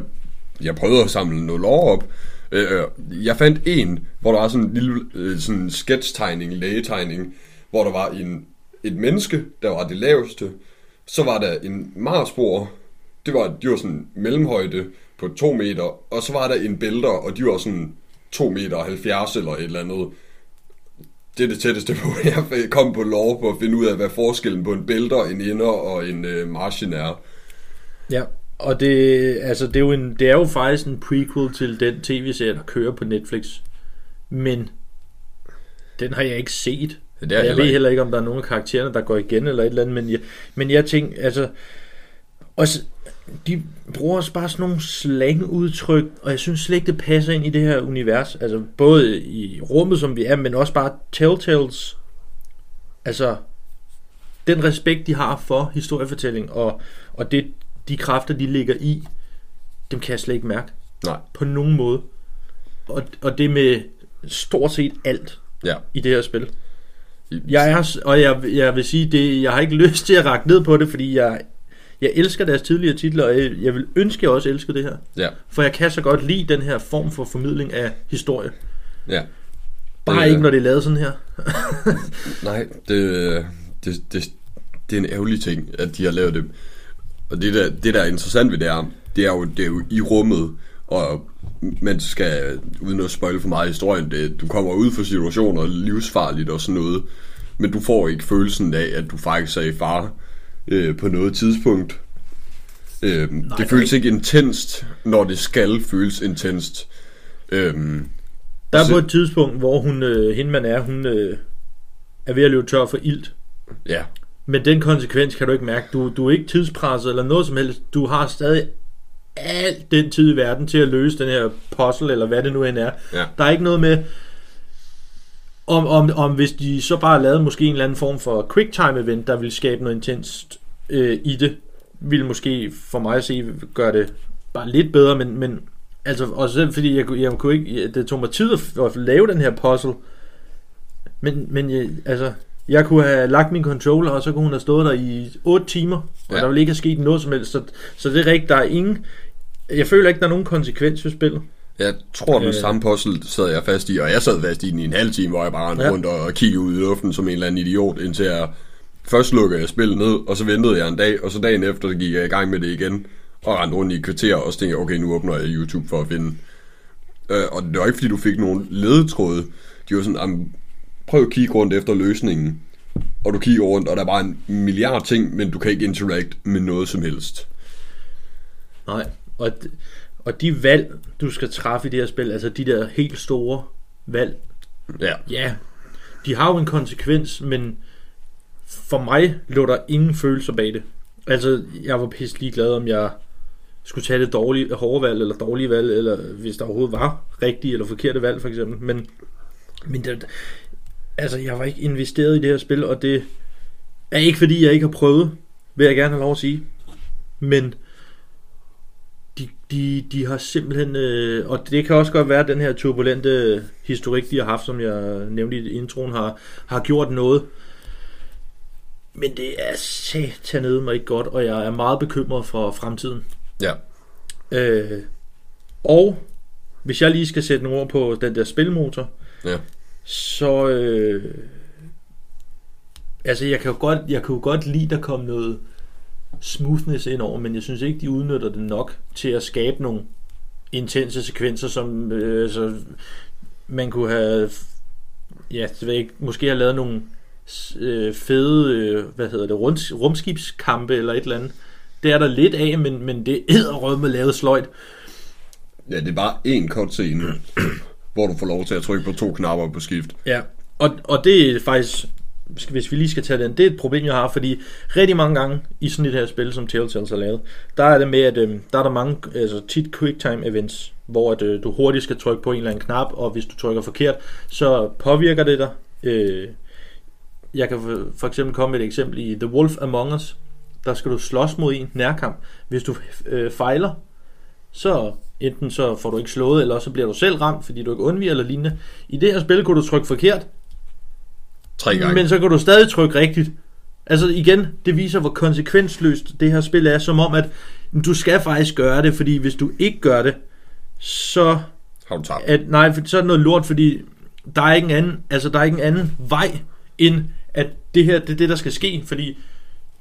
jeg 0.61 0.74
prøvede 0.74 1.03
at 1.03 1.11
samle 1.11 1.46
noget 1.46 1.61
lore 1.61 1.92
op. 1.92 2.05
Øh, 2.53 2.66
øh, 2.72 3.26
jeg 3.26 3.36
fandt 3.36 3.61
en, 3.66 4.07
hvor 4.20 4.32
der 4.32 4.40
var 4.40 4.49
sådan 4.49 4.66
en 4.66 4.74
lille 4.74 5.01
øh, 5.14 5.38
sådan 5.38 5.70
sketchtegning, 5.70 6.55
lægetegning, 6.55 7.34
hvor 7.70 7.84
der 7.84 7.92
var 7.92 8.09
en, 8.09 8.44
et 8.83 8.97
menneske, 8.97 9.45
der 9.62 9.68
var 9.68 9.89
det 9.89 9.97
laveste. 9.97 10.51
Så 11.07 11.22
var 11.24 11.39
der 11.39 11.61
en 11.61 11.93
Marsbor, 11.97 12.70
det 13.26 13.35
var, 13.35 13.57
de 13.62 13.70
var 13.70 13.76
sådan 13.76 14.07
mellemhøjde 14.14 14.87
på 15.18 15.29
2 15.29 15.53
meter, 15.53 16.14
og 16.14 16.22
så 16.22 16.33
var 16.33 16.49
der 16.49 16.55
en 16.55 16.79
bælter, 16.79 17.09
og 17.09 17.37
de 17.37 17.45
var 17.45 17.59
sådan 17.59 17.93
2 18.33 18.51
meter 18.51 18.85
70 18.85 19.37
eller 19.37 19.53
et 19.53 19.64
eller 19.64 19.81
andet. 19.81 20.09
Det 21.39 21.45
er 21.45 21.49
det 21.49 21.61
tætteste 21.61 21.95
på, 21.95 22.09
jeg 22.24 22.70
kom 22.70 22.93
på 22.93 23.03
lov 23.03 23.41
på 23.41 23.51
at 23.51 23.57
finde 23.61 23.76
ud 23.76 23.87
af, 23.87 23.97
hvad 23.97 24.11
forskellen 24.11 24.64
på 24.64 24.72
en 24.72 24.87
bælter, 24.87 25.24
en 25.24 25.41
inder 25.41 25.66
og 25.66 26.09
en 26.09 26.24
øh, 26.24 26.49
margin 26.49 26.93
er. 26.93 27.20
Ja, 28.11 28.22
og 28.59 28.81
det, 28.81 29.39
altså, 29.43 29.66
det, 29.66 29.76
er 29.76 29.81
jo 29.81 29.93
en, 29.93 30.14
det 30.14 30.31
er 30.31 30.37
jo 30.37 30.45
faktisk 30.45 30.87
en 30.87 31.01
prequel 31.01 31.55
til 31.55 31.81
den 31.81 32.01
tv-serie, 32.01 32.55
der 32.55 32.62
kører 32.62 32.93
på 32.93 33.05
Netflix. 33.05 33.47
Men 34.31 34.70
den 36.01 36.12
har 36.12 36.22
jeg 36.22 36.37
ikke 36.37 36.53
set. 36.53 36.99
Det 37.21 37.33
er 37.33 37.37
jeg 37.37 37.47
heller 37.47 37.64
ved 37.64 37.73
heller 37.73 37.91
ikke, 37.91 38.03
om 38.03 38.11
der 38.11 38.19
er 38.19 38.23
nogen 38.23 38.39
af 38.39 38.45
karaktererne, 38.45 38.95
der 38.95 39.01
går 39.01 39.16
igen 39.16 39.47
eller 39.47 39.62
et 39.62 39.69
eller 39.69 39.83
andet. 39.83 39.95
Men 39.95 40.11
jeg, 40.11 40.21
men 40.55 40.71
jeg 40.71 40.87
tænker, 40.87 41.23
altså... 41.23 41.49
Også, 42.57 42.83
de 43.47 43.62
bruger 43.95 44.16
også 44.16 44.33
bare 44.33 44.49
sådan 44.49 44.66
nogle 44.66 44.83
slangudtryk, 44.83 46.05
og 46.23 46.31
jeg 46.31 46.39
synes 46.39 46.61
slet 46.61 46.77
ikke, 46.77 46.87
det 46.87 46.99
passer 46.99 47.33
ind 47.33 47.47
i 47.47 47.51
det 47.51 47.61
her 47.61 47.81
univers. 47.81 48.37
Altså 48.37 48.62
både 48.77 49.21
i 49.21 49.61
rummet, 49.61 50.01
som 50.01 50.16
vi 50.16 50.25
er, 50.25 50.37
men 50.37 50.55
også 50.55 50.73
bare 50.73 50.93
Telltales. 51.12 51.99
Altså, 53.05 53.37
den 54.47 54.64
respekt, 54.64 55.07
de 55.07 55.14
har 55.14 55.43
for 55.47 55.71
historiefortælling, 55.75 56.53
og, 56.53 56.81
og 57.12 57.33
det, 57.33 57.47
de 57.89 57.97
kræfter, 57.97 58.35
de 58.35 58.47
ligger 58.47 58.75
i, 58.81 59.03
dem 59.91 60.01
kan 60.01 60.11
jeg 60.12 60.21
slet 60.21 60.35
ikke 60.35 60.47
mærke 60.47 60.73
Nej, 61.05 61.16
på 61.35 61.45
nogen 61.45 61.77
måde. 61.77 62.03
Og, 62.89 63.03
og 63.23 63.39
det 63.39 63.51
med 63.51 63.83
stort 64.27 64.73
set 64.73 64.93
alt 65.05 65.41
ja. 65.64 65.75
i 65.95 66.01
det 66.01 66.12
her 66.12 66.23
spil. 66.23 66.51
Jeg 67.49 67.70
er, 67.70 67.99
og 68.05 68.20
jeg, 68.20 68.41
jeg 68.53 68.76
vil 68.76 68.85
sige, 68.85 69.07
det, 69.07 69.43
jeg 69.43 69.53
har 69.53 69.61
ikke 69.61 69.74
lyst 69.85 70.07
til 70.07 70.14
at 70.14 70.24
række 70.24 70.49
ned 70.49 70.61
på 70.64 70.76
det, 70.76 70.89
fordi 70.89 71.16
jeg, 71.16 71.41
jeg 72.01 72.11
elsker 72.14 72.45
deres 72.45 72.62
tidligere 72.62 72.97
titler, 72.97 73.24
og 73.24 73.39
jeg, 73.39 73.53
jeg 73.62 73.74
vil 73.74 73.87
ønske, 73.97 74.18
at 74.18 74.22
jeg 74.22 74.31
også 74.31 74.49
elsker 74.49 74.72
det 74.72 74.83
her. 74.85 74.97
Ja, 75.16 75.29
For 75.51 75.62
jeg 75.62 75.72
kan 75.72 75.91
så 75.91 76.01
godt 76.01 76.26
lide 76.26 76.55
den 76.55 76.62
her 76.62 76.79
form 76.79 77.11
for 77.11 77.24
formidling 77.24 77.72
af 77.72 77.93
historie. 78.07 78.51
ja. 79.09 79.22
Bare 80.05 80.22
Øh. 80.24 80.29
ikke, 80.29 80.43
når 80.43 80.51
det 80.51 80.57
er 80.59 80.62
lavet 80.62 80.83
sådan 80.83 80.97
her. 80.99 81.11
Nej, 82.45 82.66
det, 82.89 83.47
det, 83.85 84.03
det, 84.12 84.24
det 84.91 84.97
er 84.97 85.01
en 85.01 85.07
ærgerlig 85.12 85.43
ting, 85.43 85.68
at 85.79 85.97
de 85.97 86.05
har 86.05 86.12
lavet 86.12 86.35
det. 86.35 86.45
Og 87.31 87.43
det 87.43 87.55
der, 87.55 87.70
det 87.70 87.95
der 87.95 88.01
er 88.01 88.07
interessant 88.07 88.51
ved 88.53 88.59
det 88.59 88.66
er, 88.68 88.91
det 89.16 89.24
er 89.26 89.29
jo, 89.29 89.45
det 89.45 89.62
er 89.62 89.66
jo 89.66 89.83
i 89.91 90.01
rummet, 90.01 90.51
og 90.89 91.30
man 91.82 92.01
skal, 92.01 92.61
uden 92.80 93.01
at 93.01 93.11
spoil 93.11 93.41
for 93.41 93.49
meget 93.49 93.66
i 93.66 93.70
historien, 93.70 94.11
det, 94.11 94.41
du 94.41 94.47
kommer 94.47 94.72
ud 94.72 94.91
for 94.91 95.03
situationer 95.03 95.66
livsfarligt 95.66 96.51
og 96.51 96.61
sådan 96.61 96.74
noget, 96.82 97.03
men 97.59 97.70
du 97.72 97.80
får 97.80 98.09
ikke 98.09 98.24
følelsen 98.24 98.74
af, 98.74 98.86
at 98.95 99.11
du 99.11 99.16
faktisk 99.16 99.57
er 99.57 99.62
i 99.62 99.72
fare 99.74 100.11
øh, 100.68 100.97
på 100.97 101.09
noget 101.09 101.34
tidspunkt. 101.34 102.01
Øh, 103.03 103.28
det 103.59 103.68
føles 103.70 103.93
ikke 103.93 104.09
intenst, 104.09 104.86
når 105.05 105.24
det 105.24 105.39
skal 105.39 105.80
føles 105.80 106.20
intenst. 106.20 106.89
Øh, 107.53 107.74
Der 108.72 108.78
er 108.78 108.84
Så- 108.84 108.93
på 108.93 108.99
et 108.99 109.09
tidspunkt, 109.09 109.59
hvor 109.59 109.80
hun, 109.80 110.03
øh, 110.03 110.36
hende 110.36 110.51
man 110.51 110.64
er, 110.64 110.80
hun 110.80 111.07
øh, 111.07 111.36
er 112.26 112.32
ved 112.32 112.43
at 112.45 112.51
løbe 112.51 112.66
tør 112.66 112.86
for 112.86 112.99
ilt. 113.03 113.34
ja, 113.89 114.03
Men 114.47 114.64
den 114.64 114.80
konsekvens 114.80 115.34
kan 115.34 115.47
du 115.47 115.53
ikke 115.53 115.64
mærke. 115.64 115.86
Du, 115.93 116.12
du 116.16 116.26
er 116.26 116.30
ikke 116.30 116.47
tidspresset 116.47 117.11
eller 117.11 117.22
noget 117.22 117.47
som 117.47 117.57
helst. 117.57 117.82
Du 117.95 118.07
har 118.07 118.26
stadig 118.26 118.68
alt 119.43 119.91
den 119.91 120.11
tid 120.11 120.32
i 120.32 120.36
verden 120.36 120.66
til 120.66 120.78
at 120.78 120.89
løse 120.89 121.18
den 121.18 121.28
her 121.28 121.49
puzzle, 121.76 122.12
eller 122.12 122.26
hvad 122.26 122.43
det 122.43 122.53
nu 122.53 122.64
end 122.64 122.78
er. 122.78 122.91
Ja. 123.12 123.24
Der 123.39 123.45
er 123.45 123.51
ikke 123.51 123.64
noget 123.64 123.80
med, 123.80 123.99
om, 125.66 125.86
om, 125.86 126.11
om 126.16 126.32
hvis 126.32 126.53
de 126.53 126.82
så 126.82 126.97
bare 126.97 127.22
lavede 127.22 127.43
måske 127.43 127.64
en 127.64 127.72
eller 127.72 127.84
anden 127.84 127.97
form 127.97 128.18
for 128.18 128.51
quick 128.55 128.72
time 128.72 129.01
event, 129.01 129.26
der 129.26 129.36
ville 129.36 129.51
skabe 129.51 129.82
noget 129.82 129.97
intenst 129.97 130.59
øh, 130.91 131.18
i 131.24 131.36
det, 131.36 131.57
ville 132.01 132.26
måske 132.26 132.72
for 132.84 132.99
mig 132.99 133.16
at 133.16 133.24
se 133.24 133.45
gøre 133.74 133.93
det 133.93 134.12
bare 134.53 134.68
lidt 134.70 134.93
bedre, 134.93 135.16
men, 135.18 135.39
men 135.39 135.61
altså, 136.05 136.24
også 136.24 136.55
selv 136.55 136.72
fordi 136.72 136.97
jeg, 136.97 137.07
kunne- 137.07 137.20
jeg 137.20 137.32
kunne 137.32 137.55
ikke, 137.55 137.89
det 137.93 138.07
tog 138.07 138.20
mig 138.20 138.30
tid 138.30 138.53
at, 138.53 138.84
at 138.84 138.97
lave 138.97 139.26
den 139.26 139.41
her 139.41 139.51
puzzle, 139.51 139.93
men, 141.20 141.47
men 141.51 141.70
jeg, 141.70 141.89
altså, 142.05 142.32
jeg 142.68 142.86
kunne 142.86 143.03
have 143.03 143.28
lagt 143.28 143.53
min 143.53 143.64
controller, 143.64 144.11
og 144.11 144.22
så 144.22 144.32
kunne 144.32 144.43
hun 144.45 144.53
have 144.53 144.61
stået 144.61 144.86
der 144.86 144.93
i 144.93 145.30
8 145.45 145.66
timer, 145.66 145.97
og 146.28 146.34
Ja. 146.34 146.36
der 146.36 146.47
ville 146.47 146.61
ikke 146.61 146.70
have 146.70 146.76
sket 146.76 146.99
noget 146.99 147.22
som 147.22 147.32
helst, 147.32 147.51
så, 147.53 147.62
så 147.97 148.09
det 148.11 148.20
er 148.20 148.26
rigtigt, 148.26 148.49
der 148.49 148.57
er 148.57 148.62
ingen, 148.62 149.07
jeg 149.71 149.87
føler 149.87 150.09
ikke, 150.09 150.21
der 150.21 150.27
er 150.27 150.31
nogen 150.31 150.45
konsekvens 150.45 151.05
ved 151.05 151.12
spillet. 151.12 151.43
Jeg 151.79 151.95
tror, 152.14 152.39
den 152.39 152.49
Øh. 152.49 152.55
samme 152.55 152.81
puzzle 152.81 153.19
sad 153.23 153.47
jeg 153.51 153.62
fast 153.64 153.89
i, 153.91 153.99
og 153.99 154.11
jeg 154.11 154.23
sad 154.23 154.41
fast 154.41 154.62
i 154.62 154.71
den 154.71 154.79
i 154.79 154.85
en 154.85 154.93
halv 154.93 155.11
time, 155.12 155.29
hvor 155.29 155.43
jeg 155.43 155.53
bare 155.53 155.71
rendte 155.71 155.85
Ja. 155.85 155.91
rundt 155.91 156.07
og 156.07 156.35
kiggede 156.35 156.61
ud 156.61 156.75
i 156.75 156.79
luften 156.81 157.12
som 157.12 157.29
en 157.29 157.33
eller 157.35 157.47
anden 157.47 157.59
idiot, 157.66 158.01
indtil 158.01 158.25
jeg 158.27 158.49
først 159.05 159.33
lukkede 159.33 159.61
jeg 159.61 159.69
spillet 159.69 159.99
ned, 159.99 160.29
og 160.29 160.37
så 160.37 160.45
ventede 160.45 160.79
jeg 160.79 160.89
en 160.89 160.97
dag, 160.97 161.25
og 161.25 161.31
så 161.31 161.39
dagen 161.41 161.62
efter, 161.64 161.89
gik 161.93 162.12
jeg 162.14 162.25
i 162.25 162.29
gang 162.29 162.51
med 162.51 162.61
det 162.61 162.66
igen, 162.66 163.07
og 163.45 163.59
rendte 163.59 163.77
rundt 163.77 163.93
i 163.93 163.97
et 163.97 164.05
kvarter, 164.05 164.35
og 164.35 164.53
så 164.53 164.59
tænkte 164.59 164.71
jeg, 164.71 164.79
okay, 164.79 164.95
nu 164.97 165.14
åbner 165.14 165.37
jeg 165.37 165.47
YouTube 165.49 165.89
for 165.89 166.01
at 166.01 166.09
finde. 166.09 166.37
Øh, 167.31 167.45
og 167.53 167.62
det 167.62 167.79
var 167.79 167.87
ikke, 167.87 167.97
fordi 167.99 168.09
du 168.09 168.16
fik 168.16 168.39
nogen 168.39 168.66
ledetråde. 168.71 169.45
De 169.89 169.97
var 169.97 170.03
sådan, 170.03 170.16
"Jamen, 170.21 170.53
prøv 171.07 171.23
at 171.23 171.31
kigge 171.31 171.55
rundt 171.55 171.75
efter 171.75 171.95
løsningen. 171.95 172.61
Og 173.25 173.35
du 173.35 173.39
kigger 173.39 173.62
rundt, 173.64 173.89
og 173.89 173.97
der 173.97 174.03
er 174.03 174.07
bare 174.07 174.21
en 174.21 174.39
milliard 174.47 175.07
ting, 175.07 175.37
men 175.37 175.51
du 175.51 175.59
kan 175.59 175.71
ikke 175.71 175.85
interact 175.85 176.29
med 176.45 176.61
noget 176.61 176.89
som 176.89 177.03
helst. 177.03 177.49
Nej, 178.87 179.07
og, 179.39 179.53
og 180.18 180.41
de 180.41 180.62
valg, 180.62 180.95
du 181.20 181.30
skal 181.30 181.51
træffe 181.51 181.89
i 181.89 181.91
det 181.91 182.01
her 182.01 182.07
spil, 182.07 182.32
altså 182.32 182.49
de 182.49 182.64
der 182.64 182.89
helt 182.89 183.18
store 183.18 183.62
valg, 184.07 184.36
Ja, 185.01 185.14
ja, 185.30 185.55
de 186.26 186.34
har 186.34 186.53
jo 186.53 186.59
en 186.59 186.66
konsekvens, 186.66 187.41
men 187.41 187.78
for 188.66 189.05
mig 189.05 189.34
lå 189.49 189.66
der 189.66 189.78
ingen 189.89 190.14
følelser 190.14 190.53
bag 190.53 190.74
det. 190.74 190.82
Altså, 191.26 191.62
jeg 191.82 192.01
var 192.01 192.07
pisse 192.07 192.41
ligeglad, 192.41 192.72
om 192.72 192.89
jeg 192.89 193.11
skulle 193.84 194.05
tage 194.05 194.20
det 194.20 194.32
dårlige, 194.32 194.74
hårde 194.74 195.03
valg, 195.03 195.20
eller 195.20 195.34
dårlige 195.36 195.70
valg, 195.70 195.91
eller 195.91 196.16
hvis 196.16 196.57
der 196.57 196.64
overhovedet 196.64 196.93
var 196.93 197.24
rigtige 197.43 197.72
eller 197.72 197.86
forkerte 197.86 198.22
valg, 198.22 198.41
for 198.41 198.49
eksempel. 198.49 198.78
Men, 198.78 199.07
men 199.86 200.05
det, 200.05 200.26
altså, 201.16 201.39
jeg 201.39 201.59
var 201.59 201.64
ikke 201.64 201.80
investeret 201.80 202.36
i 202.36 202.41
det 202.41 202.51
her 202.51 202.59
spil, 202.59 202.84
og 202.84 203.03
det 203.03 203.22
er 204.11 204.18
ikke 204.18 204.39
fordi, 204.39 204.64
jeg 204.64 204.72
ikke 204.72 204.86
har 204.86 204.93
prøvet, 204.93 205.32
vil 205.74 205.86
jeg 205.86 205.97
gerne 205.97 206.11
have 206.11 206.20
lov 206.20 206.32
at 206.32 206.39
sige. 206.39 206.64
Men 207.41 207.74
de, 209.39 209.49
de, 209.70 210.05
de 210.12 210.26
har 210.26 210.39
simpelthen, 210.39 210.97
øh, 210.97 211.51
og 211.51 211.70
det 211.70 211.86
kan 211.86 211.97
også 211.97 212.12
godt 212.12 212.28
være, 212.28 212.41
at 212.41 212.49
den 212.49 212.61
her 212.61 212.72
turbulente 212.72 213.64
historik, 213.82 214.30
de 214.30 214.39
har 214.39 214.45
haft, 214.45 214.64
som 214.64 214.80
jeg 214.80 215.26
nævnte 215.30 215.57
i 215.57 215.72
introen, 215.72 216.12
har, 216.12 216.39
har 216.66 216.80
gjort 216.80 217.11
noget. 217.11 217.43
Men 219.14 219.36
det 219.36 219.55
er 219.59 219.76
satanede 219.76 220.82
mig 220.82 220.95
ikke 220.95 221.07
godt, 221.07 221.26
og 221.26 221.45
jeg 221.45 221.66
er 221.66 221.70
meget 221.70 221.99
bekymret 221.99 222.47
for 222.47 222.70
fremtiden. 222.72 223.24
ja, 223.61 223.72
Øh, 224.51 225.03
og 225.84 226.18
hvis 226.82 227.03
jeg 227.03 227.11
lige 227.11 227.26
skal 227.26 227.43
sætte 227.43 227.64
nogle 227.64 227.80
ord 227.80 227.89
på 227.89 228.18
den 228.20 228.34
der 228.34 228.45
spilmotor, 228.45 229.11
ja. 229.45 229.59
så 230.05 230.68
øh, 230.68 231.34
altså 233.24 233.47
jeg 233.47 233.61
kan 233.61 233.70
jo 233.70 233.76
godt 233.80 233.99
jeg 234.09 234.22
kan 234.22 234.34
jo 234.34 234.41
godt 234.43 234.66
lide 234.66 234.95
der 234.95 235.01
kom 235.01 235.20
noget 235.20 235.59
smoothness 236.41 237.07
indover, 237.07 237.41
men 237.41 237.55
jeg 237.55 237.62
synes 237.62 237.82
ikke, 237.82 238.01
de 238.01 238.11
udnytter 238.11 238.49
det 238.49 238.62
nok 238.62 238.97
til 239.14 239.28
at 239.28 239.43
skabe 239.43 239.82
nogle 239.82 240.01
intense 240.72 241.22
sekvenser, 241.22 241.68
som 241.68 242.12
øh, 242.12 242.43
altså, 242.43 242.74
man 243.68 243.91
kunne 243.91 244.11
have 244.11 244.51
ja, 245.51 245.66
det 245.80 245.86
ved 245.86 245.93
jeg 245.93 246.03
ikke, 246.03 246.14
måske 246.18 246.47
have 246.47 246.59
lavet 246.59 246.74
nogle 246.74 247.03
øh, 247.78 248.14
fede, 248.14 248.76
øh, 248.76 249.05
hvad 249.16 249.30
hedder 249.30 249.47
det, 249.47 249.57
rums, 249.57 249.93
rumskibskampe 249.95 250.97
eller 250.97 251.12
et 251.12 251.22
eller 251.22 251.36
andet. 251.36 251.53
Det 252.03 252.12
er 252.12 252.18
der 252.18 252.28
lidt 252.28 252.55
af, 252.55 252.78
men, 252.78 253.03
men 253.07 253.26
det 253.26 253.45
er 253.49 253.97
med 253.97 254.11
lavet 254.11 254.34
sløjt. 254.34 254.68
Ja, 255.91 256.01
det 256.01 256.09
er 256.09 256.12
bare 256.12 256.36
én 256.47 256.68
cutscene, 256.68 257.24
hvor 258.14 258.26
du 258.26 258.36
får 258.39 258.47
lov 258.47 258.64
til 258.64 258.74
at 258.74 258.82
trykke 258.82 259.05
på 259.05 259.12
to 259.12 259.32
knapper 259.32 259.68
på 259.68 259.80
skift. 259.80 260.11
Ja, 260.26 260.41
og, 260.78 260.91
og 261.05 261.24
det 261.24 261.51
er 261.51 261.61
faktisk, 261.61 262.07
hvis 262.49 262.92
vi 262.92 262.96
lige 262.96 263.11
skal 263.11 263.22
tage 263.22 263.42
den, 263.42 263.53
det 263.57 263.66
er 263.66 263.70
et 263.70 263.76
problem, 263.76 264.05
jeg 264.05 264.14
har, 264.14 264.28
fordi 264.28 264.61
rigtig 264.96 265.16
mange 265.16 265.40
gange 265.40 265.61
i 265.80 265.88
sådan 265.88 266.07
et 266.07 266.12
her 266.12 266.26
spil, 266.26 266.53
som 266.53 266.66
Telltale 266.66 267.09
har 267.09 267.16
lavet, 267.16 267.40
der 267.76 267.84
er 267.84 267.99
det 267.99 268.09
med, 268.09 268.20
at 268.20 268.38
øh, 268.38 268.59
der 268.72 268.78
er 268.78 268.82
der 268.82 268.90
mange, 268.90 269.16
altså 269.34 269.62
tit 269.68 269.96
quick 269.99 270.20
time 270.20 270.46
events, 270.46 270.92
hvor 271.07 271.32
at, 271.32 271.42
øh, 271.42 271.62
du 271.62 271.72
hurtigt 271.72 272.05
skal 272.05 272.18
trykke 272.18 272.42
på 272.42 272.53
en 272.53 272.57
eller 272.57 272.70
anden 272.70 272.84
knap, 272.84 273.12
og 273.12 273.30
hvis 273.30 273.46
du 273.46 273.57
trykker 273.57 273.82
forkert, 273.82 274.14
så 274.49 274.90
påvirker 274.99 275.44
det 275.44 275.59
dig. 275.59 275.70
Øh, 276.03 276.49
jeg 277.55 277.68
kan 277.68 277.80
for, 277.80 278.07
for 278.16 278.26
eksempel 278.26 278.55
komme 278.55 278.72
med 278.72 278.80
et 278.80 278.86
eksempel 278.86 279.18
i 279.18 279.34
The 279.34 279.46
Wolf 279.46 279.76
Among 279.80 280.14
Us, 280.14 280.36
der 280.84 280.94
skal 280.94 281.11
du 281.11 281.18
slås 281.18 281.59
mod 281.59 281.74
en 281.74 281.90
nærkamp. 281.94 282.36
Hvis 282.68 282.82
du 282.82 282.96
øh, 283.26 283.51
fejler, 283.51 283.90
så 284.72 285.12
enten 285.40 285.70
så 285.70 285.96
får 285.96 286.11
du 286.11 286.18
ikke 286.18 286.30
slået, 286.30 286.62
eller 286.62 286.78
så 286.78 286.90
bliver 286.90 287.07
du 287.07 287.14
selv 287.14 287.36
ramt, 287.36 287.64
fordi 287.64 287.82
du 287.82 287.90
ikke 287.90 288.03
undviger 288.03 288.30
eller 288.30 288.44
lignende. 288.44 288.78
I 289.09 289.16
det 289.16 289.32
her 289.32 289.40
spil 289.40 289.64
kunne 289.64 289.80
du 289.82 289.86
trykke 289.86 290.07
forkert, 290.07 290.46
Tre 291.79 291.97
gange. 291.97 292.14
men 292.14 292.29
så 292.29 292.39
kan 292.39 292.51
du 292.51 292.59
stadig 292.59 292.91
trykke 292.91 293.18
rigtigt. 293.18 293.51
Altså 294.07 294.26
igen, 294.29 294.66
det 294.87 294.97
viser, 294.97 295.20
hvor 295.20 295.31
konsekvensløst 295.31 296.41
det 296.41 296.53
her 296.53 296.61
spil 296.61 296.87
er, 296.87 296.99
som 296.99 297.20
om, 297.20 297.35
at 297.35 297.49
du 298.05 298.14
skal 298.14 298.41
faktisk 298.41 298.74
gøre 298.74 299.03
det, 299.03 299.14
fordi 299.14 299.37
hvis 299.37 299.55
du 299.55 299.70
ikke 299.79 300.01
gør 300.01 300.22
det, 300.22 300.35
så... 300.99 301.59
Har 302.09 302.16
du 302.16 302.22
tabt? 302.22 302.45
At, 302.45 302.61
nej, 302.68 302.93
for, 302.93 303.01
så 303.05 303.16
er 303.16 303.20
det 303.20 303.26
noget 303.26 303.41
lort, 303.41 303.66
fordi 303.66 304.01
der 304.57 304.62
er 304.62 304.74
ikke 304.74 304.85
en 304.85 304.91
anden, 304.91 305.16
altså, 305.31 305.49
der 305.49 305.59
er 305.59 305.64
ikke 305.64 305.79
en 305.79 305.85
anden 305.85 306.16
vej, 306.18 306.59
end 306.99 307.24
at 307.55 307.66
det 307.95 308.05
her, 308.05 308.18
det 308.18 308.31
er 308.31 308.37
det, 308.37 308.49
der 308.49 308.57
skal 308.57 308.72
ske, 308.72 309.03
fordi 309.07 309.39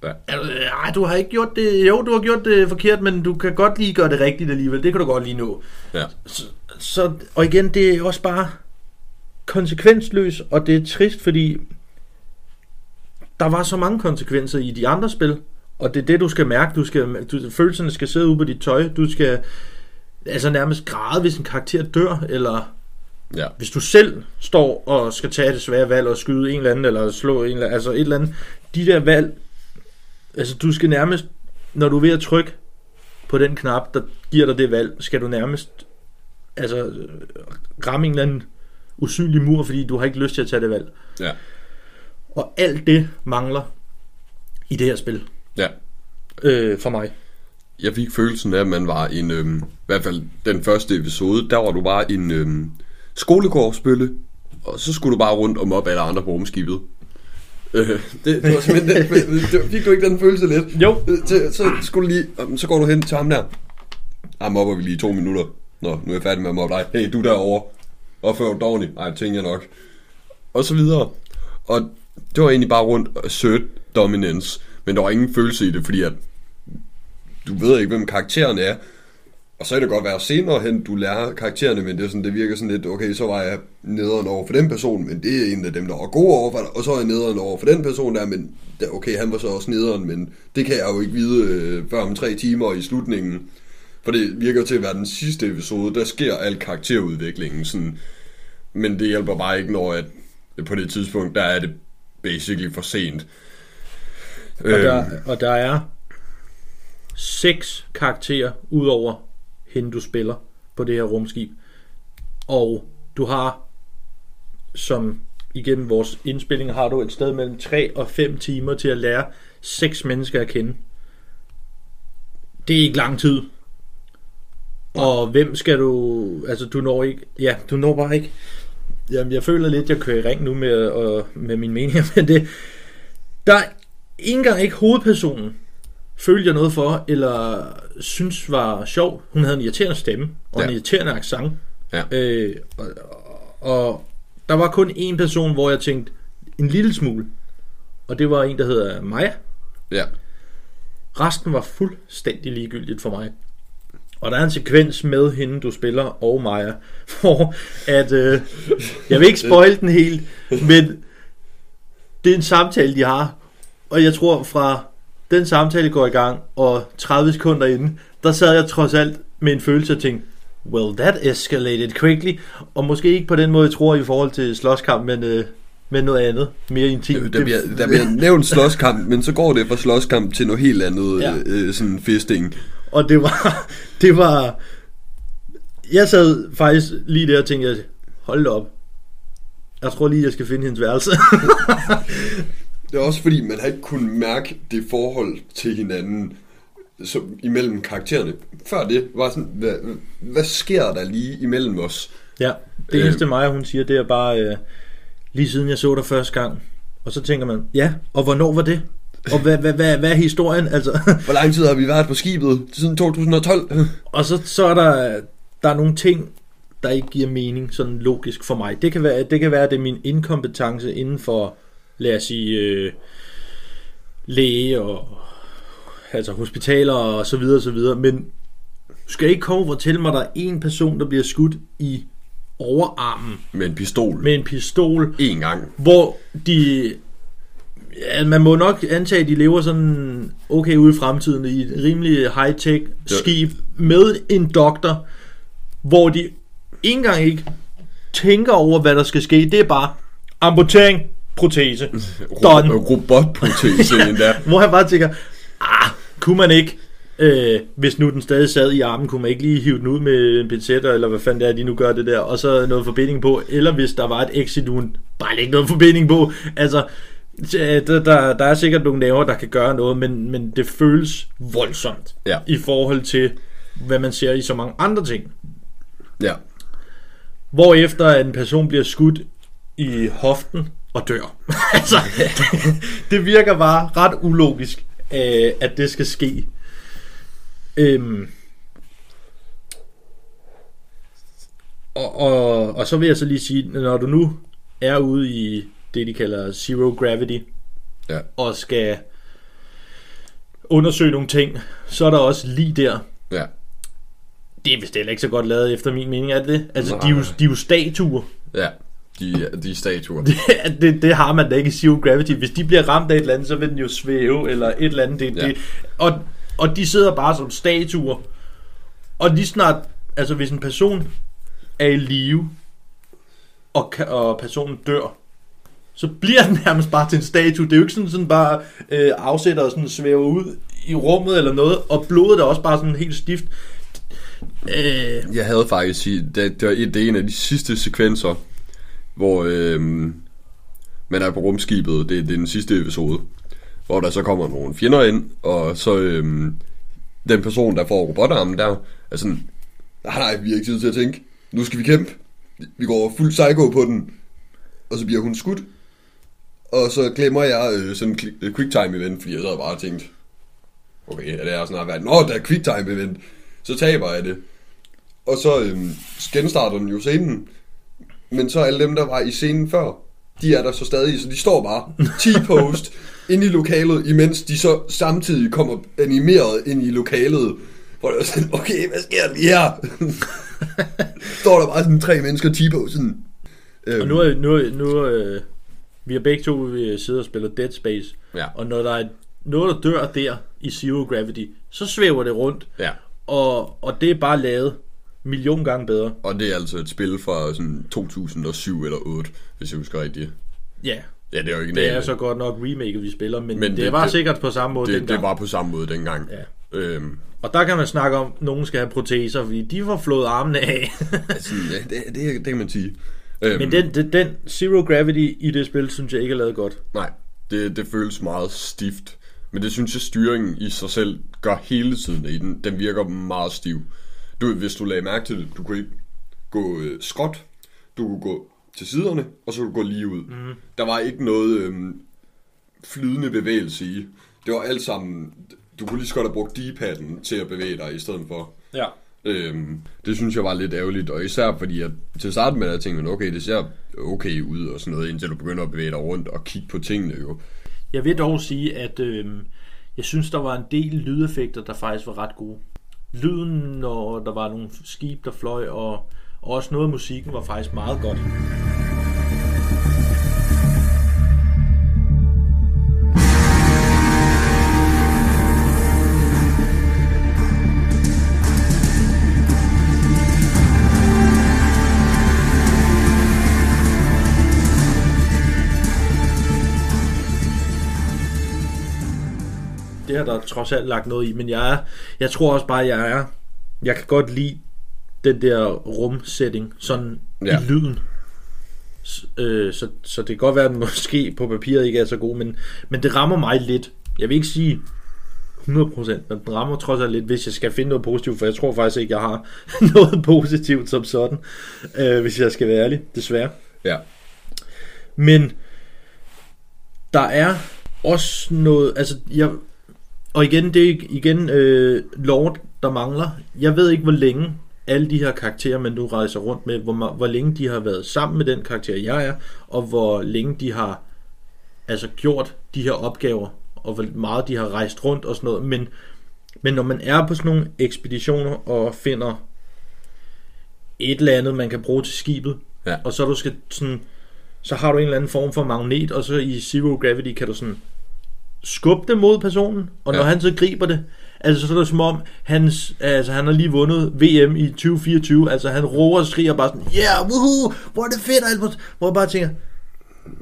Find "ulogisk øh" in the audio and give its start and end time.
284.22-285.52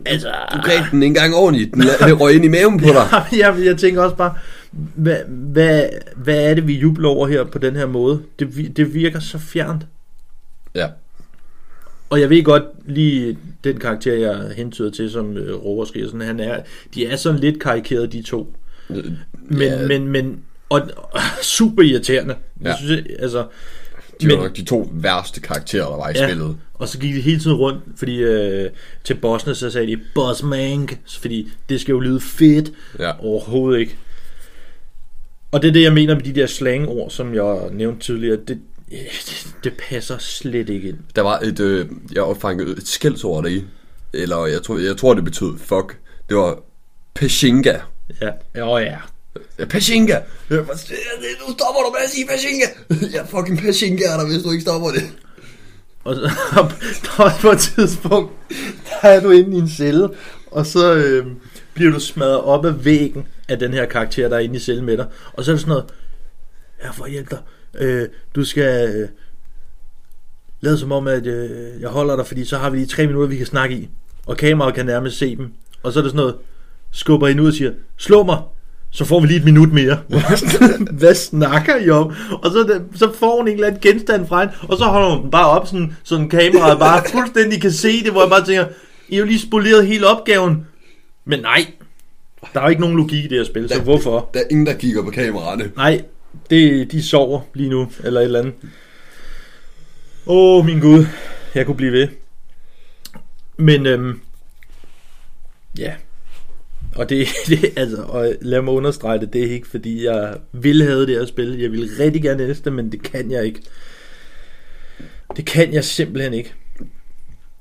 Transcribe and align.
altså, 0.06 0.32
Du 0.52 0.58
greb 0.58 0.92
den 0.92 1.04
ikke 1.04 1.10
engang 1.18 1.36
ordentligt. 1.36 1.74
Den 1.74 1.82
den 1.82 2.14
røg 2.14 2.36
ind 2.36 2.46
i 2.46 2.48
maven 2.48 2.80
på 2.80 2.86
dig. 2.98 3.24
jeg, 3.40 3.56
jeg 3.66 3.78
tænker 3.78 4.02
også 4.02 4.16
bare, 4.16 4.34
hvad, 4.72 5.18
hvad, 5.28 5.84
hvad 6.16 6.50
er 6.50 6.54
det, 6.54 6.68
vi 6.68 6.74
jubler 6.80 7.10
over 7.10 7.28
her 7.28 7.44
på 7.44 7.58
den 7.58 7.76
her 7.76 7.86
måde? 7.86 8.22
Det, 8.40 8.72
det 8.78 8.94
virker 8.94 9.20
så 9.20 9.38
fjernt. 9.40 9.86
Ja. 10.76 10.88
Og 12.10 12.22
jeg 12.22 12.30
ved 12.30 12.44
godt 12.44 12.64
lige 12.86 13.38
den 13.66 13.80
karakter, 13.80 14.14
jeg 14.14 14.54
hentyder 14.56 14.92
til, 14.92 15.12
som 15.12 15.38
øh, 15.38 15.88
skriger, 15.88 16.06
sådan, 16.06 16.22
han 16.22 16.40
er, 16.40 16.62
de 16.96 17.06
er 17.06 17.16
sådan 17.16 17.40
lidt 17.40 17.60
karikeret, 17.60 18.14
de 18.14 18.22
to. 18.22 18.56
Men, 18.90 19.62
Ja. 19.62 19.88
men, 19.88 20.08
men, 20.08 20.40
og, 20.70 20.82
og 21.12 21.20
super 21.58 21.84
irriterende. 21.84 22.36
Ja. 22.64 22.68
Jeg 22.68 22.78
synes, 22.80 23.02
altså, 23.20 23.46
De 24.22 24.28
var 24.28 24.36
men- 24.36 24.44
nok 24.44 24.56
de 24.58 24.64
to 24.66 24.90
værste 24.94 25.42
karakterer, 25.42 25.90
der 25.90 25.96
var 25.98 26.10
i 26.10 26.14
Ja. 26.16 26.28
spillet. 26.28 26.58
Og 26.74 26.88
så 26.90 27.00
gik 27.00 27.16
de 27.16 27.22
hele 27.22 27.40
tiden 27.40 27.56
rundt, 27.56 27.80
fordi 27.98 28.18
øh, 28.18 28.70
til 29.04 29.14
bossene, 29.14 29.56
så 29.56 29.70
sagde 29.70 29.88
de, 29.88 30.02
Boss 30.16 30.44
Mank, 30.44 31.00
fordi 31.22 31.50
det 31.70 31.82
skal 31.82 31.92
jo 31.94 32.00
lyde 32.00 32.20
fedt. 32.20 32.72
Ja. 33.00 33.12
Overhovedet 33.26 33.80
ikke. 33.80 33.96
Og 35.52 35.62
det 35.62 35.68
er 35.68 35.72
det, 35.74 35.84
jeg 35.84 35.94
mener 35.94 36.16
med 36.16 36.24
de 36.24 36.34
der 36.36 36.46
slangord, 36.48 37.10
som 37.10 37.34
jeg 37.34 37.58
nævnte 37.72 38.00
tidligere. 38.06 38.36
Det, 38.48 38.50
øh, 38.52 38.58
det, 38.90 39.56
det 39.64 39.74
passer 39.90 40.18
slet 40.18 40.70
ikke 40.70 40.90
ind. 40.90 40.98
Der 41.16 41.22
var 41.22 41.40
et, 41.40 41.60
øh, 41.60 41.88
jeg 42.12 42.24
opfangede 42.24 42.72
et 42.72 42.88
skældsord 42.88 43.44
deri. 43.44 43.64
Eller 44.14 44.46
jeg 44.46 44.64
tror, 44.64 44.78
jeg 44.78 44.98
tror 44.98 45.14
det 45.14 45.24
betød 45.24 45.58
fuck. 45.58 46.00
Det 46.30 46.38
var 46.38 46.60
Peshinga. 47.14 47.80
Ja, 48.22 48.32
ja, 48.56 48.78
ja. 48.78 48.98
Ja, 49.60 49.66
der? 49.66 50.22
Nu 51.48 51.54
stopper 51.54 51.82
du 51.86 51.92
med 51.92 52.00
at 52.04 52.10
sige 52.10 52.28
Peshinga! 52.28 52.66
Ja, 53.14 53.24
fucking 53.24 53.60
Peshinga 53.60 54.04
er 54.04 54.18
der, 54.18 54.28
hvis 54.28 54.44
du 54.44 54.52
ikke 54.52 54.62
stopper 54.62 54.92
det. 54.92 55.04
Og 56.04 56.16
så, 56.16 56.22
der 57.04 57.24
var 57.24 57.38
på 57.42 57.52
et 57.52 57.60
tidspunkt, 57.60 58.34
der 58.90 59.10
er 59.10 59.20
du 59.20 59.32
inde 59.32 59.58
i 59.58 59.60
en 59.60 59.70
celle, 59.70 60.10
og 60.52 60.66
så 60.66 60.94
øh, 60.94 61.26
bliver 61.74 61.92
du 61.92 62.00
smadret 62.00 62.42
op 62.42 62.66
af 62.66 62.86
væggen 62.86 63.28
af 63.50 63.60
den 63.60 63.74
her 63.74 63.86
karakter, 63.86 64.30
der 64.30 64.36
er 64.36 64.40
inde 64.40 64.56
i 64.56 64.60
cellen 64.60 64.86
med 64.86 64.98
dig. 64.98 65.06
Og 65.34 65.46
så 65.46 65.52
er 65.52 65.54
det 65.54 65.62
sådan 65.62 65.70
noget, 65.70 65.86
jeg 66.84 66.96
får 66.96 67.08
hjælp 67.08 67.32
dig. 67.32 67.40
Øh, 67.80 68.08
du 68.36 68.46
skal 68.46 68.96
øh, 68.96 69.08
lade 70.62 70.78
som 70.78 70.92
om, 70.92 71.08
at 71.08 71.28
øh, 71.28 71.82
jeg 71.82 71.90
holder 71.90 72.16
dig, 72.16 72.28
fordi 72.28 72.46
så 72.46 72.58
har 72.58 72.70
vi 72.70 72.78
lige 72.78 72.88
tre 72.88 73.08
minutter, 73.08 73.30
vi 73.30 73.38
kan 73.38 73.46
snakke 73.46 73.76
i. 73.76 73.90
Og 74.26 74.38
kameraet 74.38 74.76
kan 74.76 74.86
nærmest 74.86 75.18
se 75.18 75.36
dem. 75.36 75.52
Og 75.84 75.94
så 75.94 76.00
er 76.00 76.04
det 76.04 76.12
sådan 76.12 76.22
noget, 76.22 76.36
skubber 76.92 77.28
hende 77.28 77.44
ud 77.44 77.48
og 77.48 77.54
siger, 77.54 77.72
slå 77.98 78.24
mig, 78.24 78.38
så 78.92 79.06
får 79.06 79.20
vi 79.20 79.28
lige 79.28 79.38
et 79.38 79.46
minut 79.46 79.74
mere. 79.74 80.00
Hvad 80.92 81.16
snakker 81.30 81.76
I 81.76 81.90
om? 81.90 82.14
Og 82.44 82.52
så, 82.52 82.82
så 82.96 83.14
får 83.14 83.38
hun 83.38 83.48
en 83.48 83.54
eller 83.54 83.68
anden 83.68 83.82
genstand 83.82 84.28
fra 84.28 84.40
hende, 84.40 84.54
og 84.70 84.78
så 84.78 84.84
holder 84.84 85.10
hun 85.10 85.22
den 85.22 85.32
bare 85.32 85.48
op, 85.48 85.68
sådan, 85.68 85.96
sådan 86.04 86.30
kameraet 86.30 86.80
bare 86.80 87.04
fuldstændig 87.14 87.62
kan 87.62 87.72
se 87.72 88.04
det, 88.04 88.12
hvor 88.12 88.22
jeg 88.22 88.30
bare 88.30 88.46
tænker, 88.46 88.66
I 89.10 89.16
har 89.16 89.20
jo 89.20 89.26
lige 89.26 89.40
spoleret 89.40 89.88
hele 89.88 90.08
opgaven. 90.08 90.68
Men 91.26 91.40
nej, 91.40 91.66
der 92.54 92.60
er 92.60 92.64
jo 92.64 92.70
ikke 92.70 92.82
nogen 92.82 92.98
logik 92.98 93.26
i 93.26 93.28
det 93.28 93.38
her 93.38 93.46
spil, 93.46 93.70
så 93.70 93.82
hvorfor? 93.82 94.30
Der 94.34 94.40
er 94.40 94.44
ingen, 94.52 94.66
der 94.66 94.74
kigger 94.74 95.04
på 95.04 95.10
kameraerne. 95.10 95.72
Nej, 95.76 96.02
det, 96.50 96.92
de 96.92 97.04
sover 97.04 97.42
lige 97.54 97.70
nu, 97.70 97.92
eller 98.04 98.20
et 98.22 98.26
eller 98.26 98.40
andet. 98.40 98.54
Åh, 100.28 100.60
oh, 100.60 100.66
min 100.66 100.80
Gud, 100.80 101.06
jeg 101.56 101.66
kunne 101.66 101.78
blive 101.78 101.92
ved. 101.92 102.08
Men, 103.58 103.86
øhm, 103.86 104.22
ja. 105.78 105.96
Og 106.96 107.10
det, 107.10 107.28
det 107.48 107.74
altså, 107.76 108.04
og 108.04 108.36
lad 108.42 108.62
mig 108.62 108.74
understrege 108.74 109.20
det, 109.20 109.34
det 109.34 109.44
er 109.44 109.52
ikke 109.52 109.68
fordi, 109.68 110.06
jeg 110.06 110.38
vil 110.52 110.84
have 110.84 111.06
det 111.06 111.18
her 111.20 111.26
spil. 111.26 111.60
Jeg 111.60 111.72
vil 111.72 111.90
rigtig 112.00 112.22
gerne 112.22 112.48
næste, 112.48 112.72
men 112.72 112.92
det 112.92 113.04
kan 113.04 113.32
jeg 113.32 113.46
ikke. 113.46 113.62
Det 115.38 115.46
kan 115.46 115.74
jeg 115.74 115.84
simpelthen 115.84 116.34
ikke. 116.34 116.54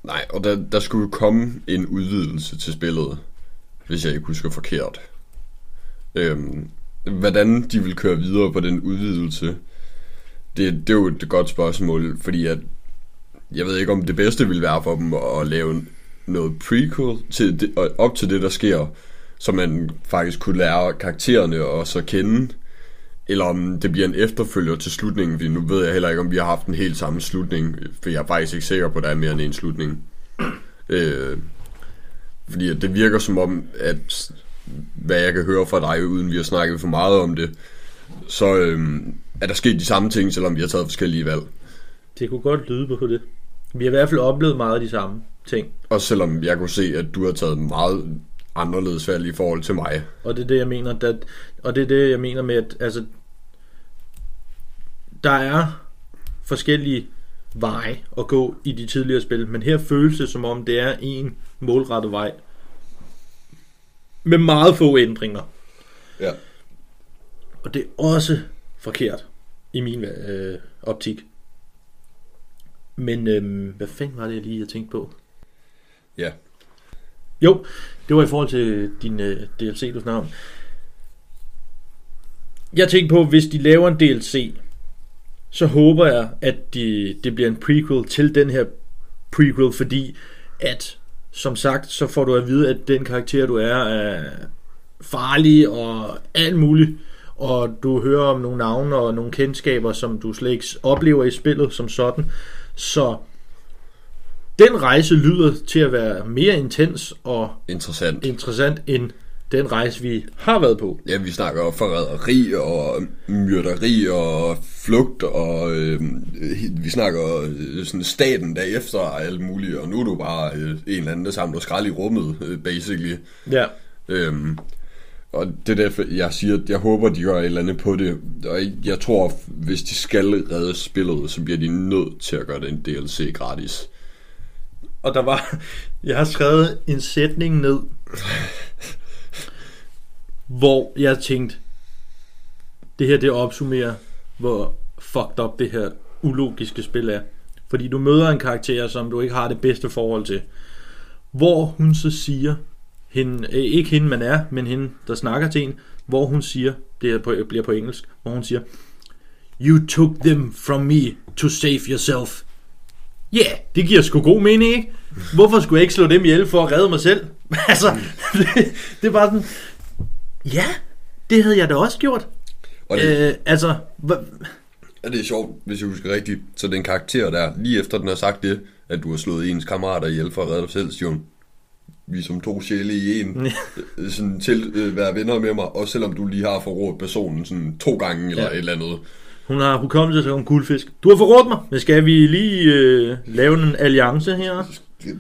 Nej, 0.03 0.24
og 0.30 0.45
der, 0.45 0.64
der 0.72 0.80
skulle 0.80 1.03
jo 1.03 1.11
komme 1.11 1.62
en 1.66 1.87
udvidelse 1.87 2.59
til 2.59 2.72
spillet, 2.72 3.18
hvis 3.87 4.05
jeg 4.05 4.14
ikke 4.14 4.26
husker 4.26 4.51
forkert. 4.51 5.01
Øhm, 6.14 6.70
hvordan 7.05 7.63
de 7.63 7.83
vil 7.83 7.97
køre 7.97 8.19
videre 8.19 8.53
på 8.53 8.61
den 8.61 8.81
udvidelse, 8.81 9.57
det, 10.57 10.73
det 10.87 10.91
er 10.91 10.95
jo 10.95 11.07
et 11.07 11.29
godt 11.29 11.49
spørgsmål, 11.49 12.19
fordi 12.21 12.47
at, 12.47 12.59
jeg 13.53 13.67
ved 13.67 13.77
ikke 13.77 13.93
om 13.93 14.03
det 14.03 14.17
bedste 14.17 14.49
vil 14.49 14.63
være 14.63 14.83
for 14.83 14.97
dem 14.97 15.15
at 15.15 15.47
lave 15.47 15.85
noget 16.27 16.59
prequel 16.59 17.19
til 17.31 17.61
det, 17.61 17.73
og 17.77 17.91
op 17.99 18.15
til 18.15 18.31
det, 18.31 18.43
der 18.43 18.49
sker, 18.49 18.87
så 19.39 19.53
man 19.53 19.91
faktisk 20.05 20.41
kunne 20.41 20.59
lære 20.59 20.93
karaktererne 20.93 21.65
og 21.65 21.87
så 21.87 22.03
kende, 22.03 22.55
eller 23.29 23.45
om 23.45 23.81
det 23.81 23.93
bliver 23.93 24.09
en 24.09 24.15
efterfølger 24.15 24.77
til 24.77 24.93
slutningen, 24.93 25.39
fordi 25.39 25.49
nu 25.49 25.61
ved 25.61 25.85
jeg 25.85 25.93
heller 25.93 26.09
ikke, 26.09 26.21
om 26.21 26.31
vi 26.31 26.37
har 26.37 26.45
haft 26.45 26.67
en 26.67 26.75
helt 26.75 26.97
samme 26.97 27.21
slutning, 27.21 27.77
for 28.03 28.11
jeg 28.11 28.23
er 28.23 28.27
faktisk 28.27 28.55
ikke 28.55 28.67
sikker 28.67 28.89
på, 28.89 28.99
at 28.99 29.05
der 29.05 29.11
er 29.11 29.15
mere 29.15 29.33
end 29.33 29.41
en 29.41 29.53
slutning. 29.53 30.05
Øh, 30.89 31.39
fordi 32.49 32.75
det 32.75 32.95
virker 32.95 33.19
som 33.19 33.39
om, 33.39 33.65
at 33.81 34.33
hvad 34.95 35.21
jeg 35.21 35.33
kan 35.33 35.45
høre 35.45 35.67
fra 35.67 35.95
dig, 35.95 36.07
uden 36.07 36.31
vi 36.31 36.37
har 36.37 36.43
snakket 36.43 36.81
for 36.81 36.89
meget 36.89 37.21
om 37.21 37.37
det, 37.37 37.51
så 38.29 38.57
øhm, 38.57 39.15
er 39.41 39.47
der 39.47 39.55
sket 39.55 39.81
de 39.81 39.85
samme 39.85 40.11
ting, 40.11 40.33
selvom 40.33 40.57
vi 40.57 40.61
har 40.61 40.69
taget 40.69 40.87
forskellige 40.87 41.25
valg. 41.25 41.43
Det 42.19 42.31
kunne 42.31 42.41
godt 42.41 42.69
lyde 42.69 42.97
på 42.99 43.07
det. 43.07 43.21
Vi 43.75 43.85
har 43.85 43.91
i 43.91 43.97
hvert 43.97 44.09
fald 44.09 44.21
oplevet 44.21 44.57
meget 44.57 44.75
af 44.75 44.81
de 44.81 44.89
samme 44.89 45.23
ting. 45.47 45.69
Også 45.89 46.07
selvom 46.07 46.43
jeg 46.43 46.59
kunne 46.59 46.69
se, 46.69 46.93
at 46.97 47.07
du 47.15 47.25
har 47.25 47.33
taget 47.33 47.59
meget 47.59 48.21
anderledes 48.55 49.09
valg 49.09 49.27
i 49.27 49.33
forhold 49.33 49.62
til 49.62 49.75
mig. 49.75 50.03
Og 50.25 50.37
det 50.37 50.43
er 50.43 50.47
det, 50.47 50.59
jeg 50.59 50.69
mener, 50.69 50.93
der, 50.93 51.15
og 51.62 51.75
det 51.75 51.83
er 51.83 51.87
det, 51.87 52.11
jeg 52.11 52.21
mener 52.21 52.43
med, 52.43 52.55
at 52.55 52.77
altså, 52.81 53.05
der 55.25 55.31
er 55.31 55.85
forskellige 56.45 57.07
veje 57.55 57.99
at 58.19 58.27
gå 58.27 58.55
i 58.65 58.73
de 58.73 58.87
tidligere 58.87 59.21
spil, 59.21 59.49
men 59.49 59.62
her 59.62 59.79
føles 59.79 60.19
det 60.19 60.29
som 60.29 60.45
om, 60.45 60.65
det 60.65 60.81
er 60.81 60.97
en 61.01 61.37
målrettet 61.61 62.12
vej. 62.12 62.33
Med 64.25 64.39
meget 64.39 64.77
få 64.77 64.99
ændringer. 64.99 65.51
Ja. 66.20 66.33
Og 67.62 67.75
det 67.75 67.83
er 67.83 68.03
også 68.03 68.39
forkert 68.79 69.27
i 69.72 69.81
min 69.81 70.05
øh, 70.05 70.59
optik. 70.83 71.25
Men 72.97 73.29
øh, 73.29 73.75
hvad 73.77 73.87
fanden 73.87 74.16
var 74.16 74.27
det, 74.27 74.35
jeg 74.35 74.43
lige 74.43 74.57
havde 74.57 74.70
tænkt 74.70 74.91
på? 74.91 75.14
Ja. 76.18 76.33
Jo, 77.41 77.64
det 78.09 78.16
var 78.16 78.22
i 78.22 78.27
forhold 78.27 78.49
til 78.49 78.93
din 79.03 79.20
øh, 79.20 79.49
DLC, 79.61 79.93
du 79.95 80.01
snakker 80.01 80.20
om. 80.20 80.29
Jeg 82.77 82.89
tænkte 82.89 83.12
på, 83.12 83.25
hvis 83.25 83.47
de 83.47 83.59
laver 83.59 83.89
en 83.89 83.97
DLC, 83.97 84.55
så 85.51 85.66
håber 85.66 86.07
jeg, 86.07 86.31
at 86.41 86.75
de, 86.75 87.16
det 87.25 87.35
bliver 87.35 87.51
en 87.51 87.57
prequel 87.57 88.05
til 88.05 88.35
den 88.35 88.51
her 88.51 88.64
prequel, 89.33 89.72
fordi 89.72 90.16
at, 90.61 90.99
som 91.35 91.57
sagt, 91.57 91.91
så 91.91 92.07
får 92.07 92.24
du 92.24 92.35
at 92.35 92.47
vide, 92.47 92.68
at 92.68 92.89
den 92.89 93.05
karakter, 93.05 93.47
du 93.47 93.57
er, 93.57 93.74
er 93.74 94.24
farlig 95.01 95.68
og 95.68 96.18
alt 96.35 96.57
muligt. 96.57 96.91
Og 97.37 97.78
du 97.82 98.03
hører 98.03 98.24
om 98.24 98.41
nogle 98.41 98.59
navne 98.59 98.97
og 98.97 99.14
nogle 99.14 99.30
kendskaber, 99.30 99.93
som 99.93 100.18
du 100.18 100.32
slet 100.32 100.51
ikke 100.51 100.66
oplever 100.82 101.24
i 101.24 101.30
spillet 101.30 101.72
som 101.72 101.89
sådan. 101.89 102.30
Så 102.74 103.16
den 104.59 104.82
rejse 104.82 105.14
lyder 105.14 105.55
til 105.66 105.78
at 105.78 105.93
være 105.93 106.26
mere 106.26 106.59
intens 106.59 107.14
og 107.24 107.51
Interessant. 107.68 108.24
interessant 108.24 108.82
end 108.87 109.11
den 109.53 109.72
rejse, 109.72 110.03
vi 110.03 110.24
har 110.36 110.59
været 110.59 110.78
på. 110.78 111.01
Ja, 111.09 111.16
vi 111.18 111.30
snakker 111.30 111.62
om 111.62 111.72
forræderi 111.72 112.55
og 112.55 113.03
myrderi 113.26 114.09
og 114.09 114.59
flugt, 114.76 115.22
og 115.22 115.76
øh, 115.76 116.01
vi 116.82 116.90
snakker 116.90 117.40
øh, 117.42 117.84
sådan 117.84 118.05
staten 118.05 118.57
derefter 118.57 118.99
og 118.99 119.24
alt 119.24 119.40
muligt, 119.40 119.76
og 119.76 119.88
nu 119.88 120.01
er 120.01 120.05
du 120.05 120.14
bare 120.14 120.51
øh, 120.55 120.70
en 120.70 120.78
eller 120.86 121.12
anden, 121.12 121.24
der 121.24 121.32
samler 121.32 121.61
skrald 121.61 121.86
i 121.86 121.90
rummet, 121.90 122.36
øh, 122.40 122.59
basically. 122.59 123.16
Ja. 123.51 123.64
Øhm, 124.09 124.59
og 125.32 125.47
det 125.66 125.72
er 125.72 125.82
derfor, 125.84 126.03
jeg 126.11 126.32
siger, 126.32 126.55
at 126.55 126.70
jeg 126.70 126.78
håber, 126.78 127.09
de 127.09 127.22
gør 127.22 127.38
et 127.38 127.45
eller 127.45 127.61
andet 127.61 127.78
på 127.78 127.97
det. 127.97 128.20
Og 128.47 128.59
jeg 128.84 129.01
tror, 129.01 129.32
hvis 129.47 129.82
de 129.82 129.95
skal 129.95 130.45
redde 130.51 130.74
spillet, 130.74 131.30
så 131.30 131.42
bliver 131.42 131.59
de 131.59 131.88
nødt 131.88 132.20
til 132.20 132.36
at 132.36 132.47
gøre 132.47 132.61
den 132.61 132.82
DLC 132.82 133.32
gratis. 133.34 133.88
Og 135.03 135.14
der 135.14 135.22
var... 135.22 135.59
Jeg 136.05 136.16
har 136.16 136.24
skrevet 136.24 136.78
en 136.86 137.01
sætning 137.01 137.61
ned, 137.61 137.78
hvor 140.59 140.93
jeg 140.97 141.19
tænkte, 141.19 141.57
det 142.99 143.07
her 143.07 143.17
det 143.17 143.31
opsummerer, 143.31 143.95
hvor 144.39 144.75
fucked 144.99 145.45
up 145.45 145.59
det 145.59 145.71
her 145.71 145.91
ulogiske 146.23 146.83
spil 146.83 147.09
er. 147.09 147.21
Fordi 147.69 147.89
du 147.89 147.99
møder 147.99 148.29
en 148.29 148.39
karakter, 148.39 148.89
som 148.89 149.11
du 149.11 149.21
ikke 149.21 149.35
har 149.35 149.49
det 149.49 149.61
bedste 149.61 149.91
forhold 149.91 150.25
til. 150.25 150.43
Hvor 151.31 151.65
hun 151.65 151.95
så 151.95 152.11
siger, 152.11 152.55
hende, 153.09 153.49
øh, 153.53 153.65
ikke 153.65 153.91
hende 153.91 154.09
man 154.09 154.23
er, 154.23 154.41
men 154.51 154.67
hende, 154.67 154.91
der 155.07 155.15
snakker 155.15 155.51
til 155.51 155.63
en, 155.63 155.75
hvor 156.07 156.27
hun 156.27 156.43
siger, 156.43 156.73
det 157.01 157.11
er 157.11 157.19
på, 157.19 157.35
bliver 157.49 157.65
på 157.65 157.73
engelsk, 157.73 158.05
hvor 158.23 158.33
hun 158.33 158.45
siger, 158.45 158.61
You 159.61 159.87
took 159.87 160.11
them 160.25 160.53
from 160.53 160.81
me 160.81 161.03
to 161.37 161.49
save 161.49 161.81
yourself. 161.89 162.43
Ja, 163.33 163.39
yeah, 163.39 163.59
det 163.75 163.87
giver 163.87 164.03
sgu 164.03 164.21
god 164.21 164.41
mening, 164.41 164.75
ikke? 164.77 164.93
Hvorfor 165.35 165.61
skulle 165.61 165.79
jeg 165.79 165.83
ikke 165.83 165.95
slå 165.95 166.07
dem 166.07 166.25
ihjel 166.25 166.47
for 166.47 166.67
at 166.67 166.73
redde 166.73 166.89
mig 166.89 167.01
selv? 167.01 167.27
altså, 167.69 167.97
det, 168.33 168.49
det 169.01 169.09
er 169.09 169.13
bare 169.13 169.27
sådan, 169.27 169.45
ja, 170.45 170.64
det 171.30 171.42
havde 171.42 171.59
jeg 171.59 171.68
da 171.68 171.74
også 171.74 171.99
gjort. 171.99 172.28
Og 172.88 172.99
det, 172.99 173.28
Øh, 173.28 173.34
altså, 173.47 173.74
hva, 173.97 174.14
Ja, 175.05 175.09
det 175.09 175.20
er 175.20 175.24
sjovt, 175.24 175.57
hvis 175.64 175.80
jeg 175.80 175.88
husker 175.88 176.12
rigtigt. 176.14 176.40
Så 176.57 176.68
den 176.68 176.82
karakter 176.82 177.30
der, 177.30 177.53
lige 177.59 177.80
efter 177.80 177.99
den 177.99 178.09
har 178.09 178.14
sagt 178.14 178.42
det, 178.42 178.61
at 178.88 179.03
du 179.03 179.11
har 179.11 179.16
slået 179.16 179.51
ens 179.51 179.64
kammerater 179.64 180.09
ihjel 180.09 180.30
for 180.32 180.42
at 180.42 180.49
redde 180.51 180.62
dig 180.62 180.70
selv, 180.70 180.90
hun, 181.09 181.22
vi 182.07 182.22
som 182.22 182.40
to 182.40 182.61
sjæle 182.61 182.92
i 182.95 183.20
en, 183.20 183.47
øh, 183.99 184.11
sådan 184.11 184.40
til 184.40 184.72
øh, 184.74 184.97
være 184.97 185.14
venner 185.14 185.38
med 185.38 185.55
mig, 185.55 185.76
også 185.76 185.92
selvom 185.92 186.12
du 186.12 186.26
lige 186.26 186.45
har 186.45 186.61
forrådt 186.61 186.99
personen 186.99 187.45
sådan 187.45 187.78
to 187.78 187.97
gange 187.97 188.30
eller 188.30 188.42
Ja. 188.42 188.49
et 188.51 188.59
eller 188.59 188.72
andet. 188.72 188.99
hun 189.47 189.61
har 189.61 189.76
hukommelse 189.76 190.22
til 190.22 190.30
en 190.32 190.45
guldfisk. 190.45 190.86
Du 191.03 191.09
har 191.09 191.16
forrådt 191.16 191.49
mig, 191.49 191.59
men 191.70 191.80
skal 191.80 192.05
vi 192.05 192.26
lige 192.26 192.72
øh, 192.72 193.16
lave 193.26 193.62
en 193.62 193.76
alliance 193.78 194.36
her? 194.36 194.55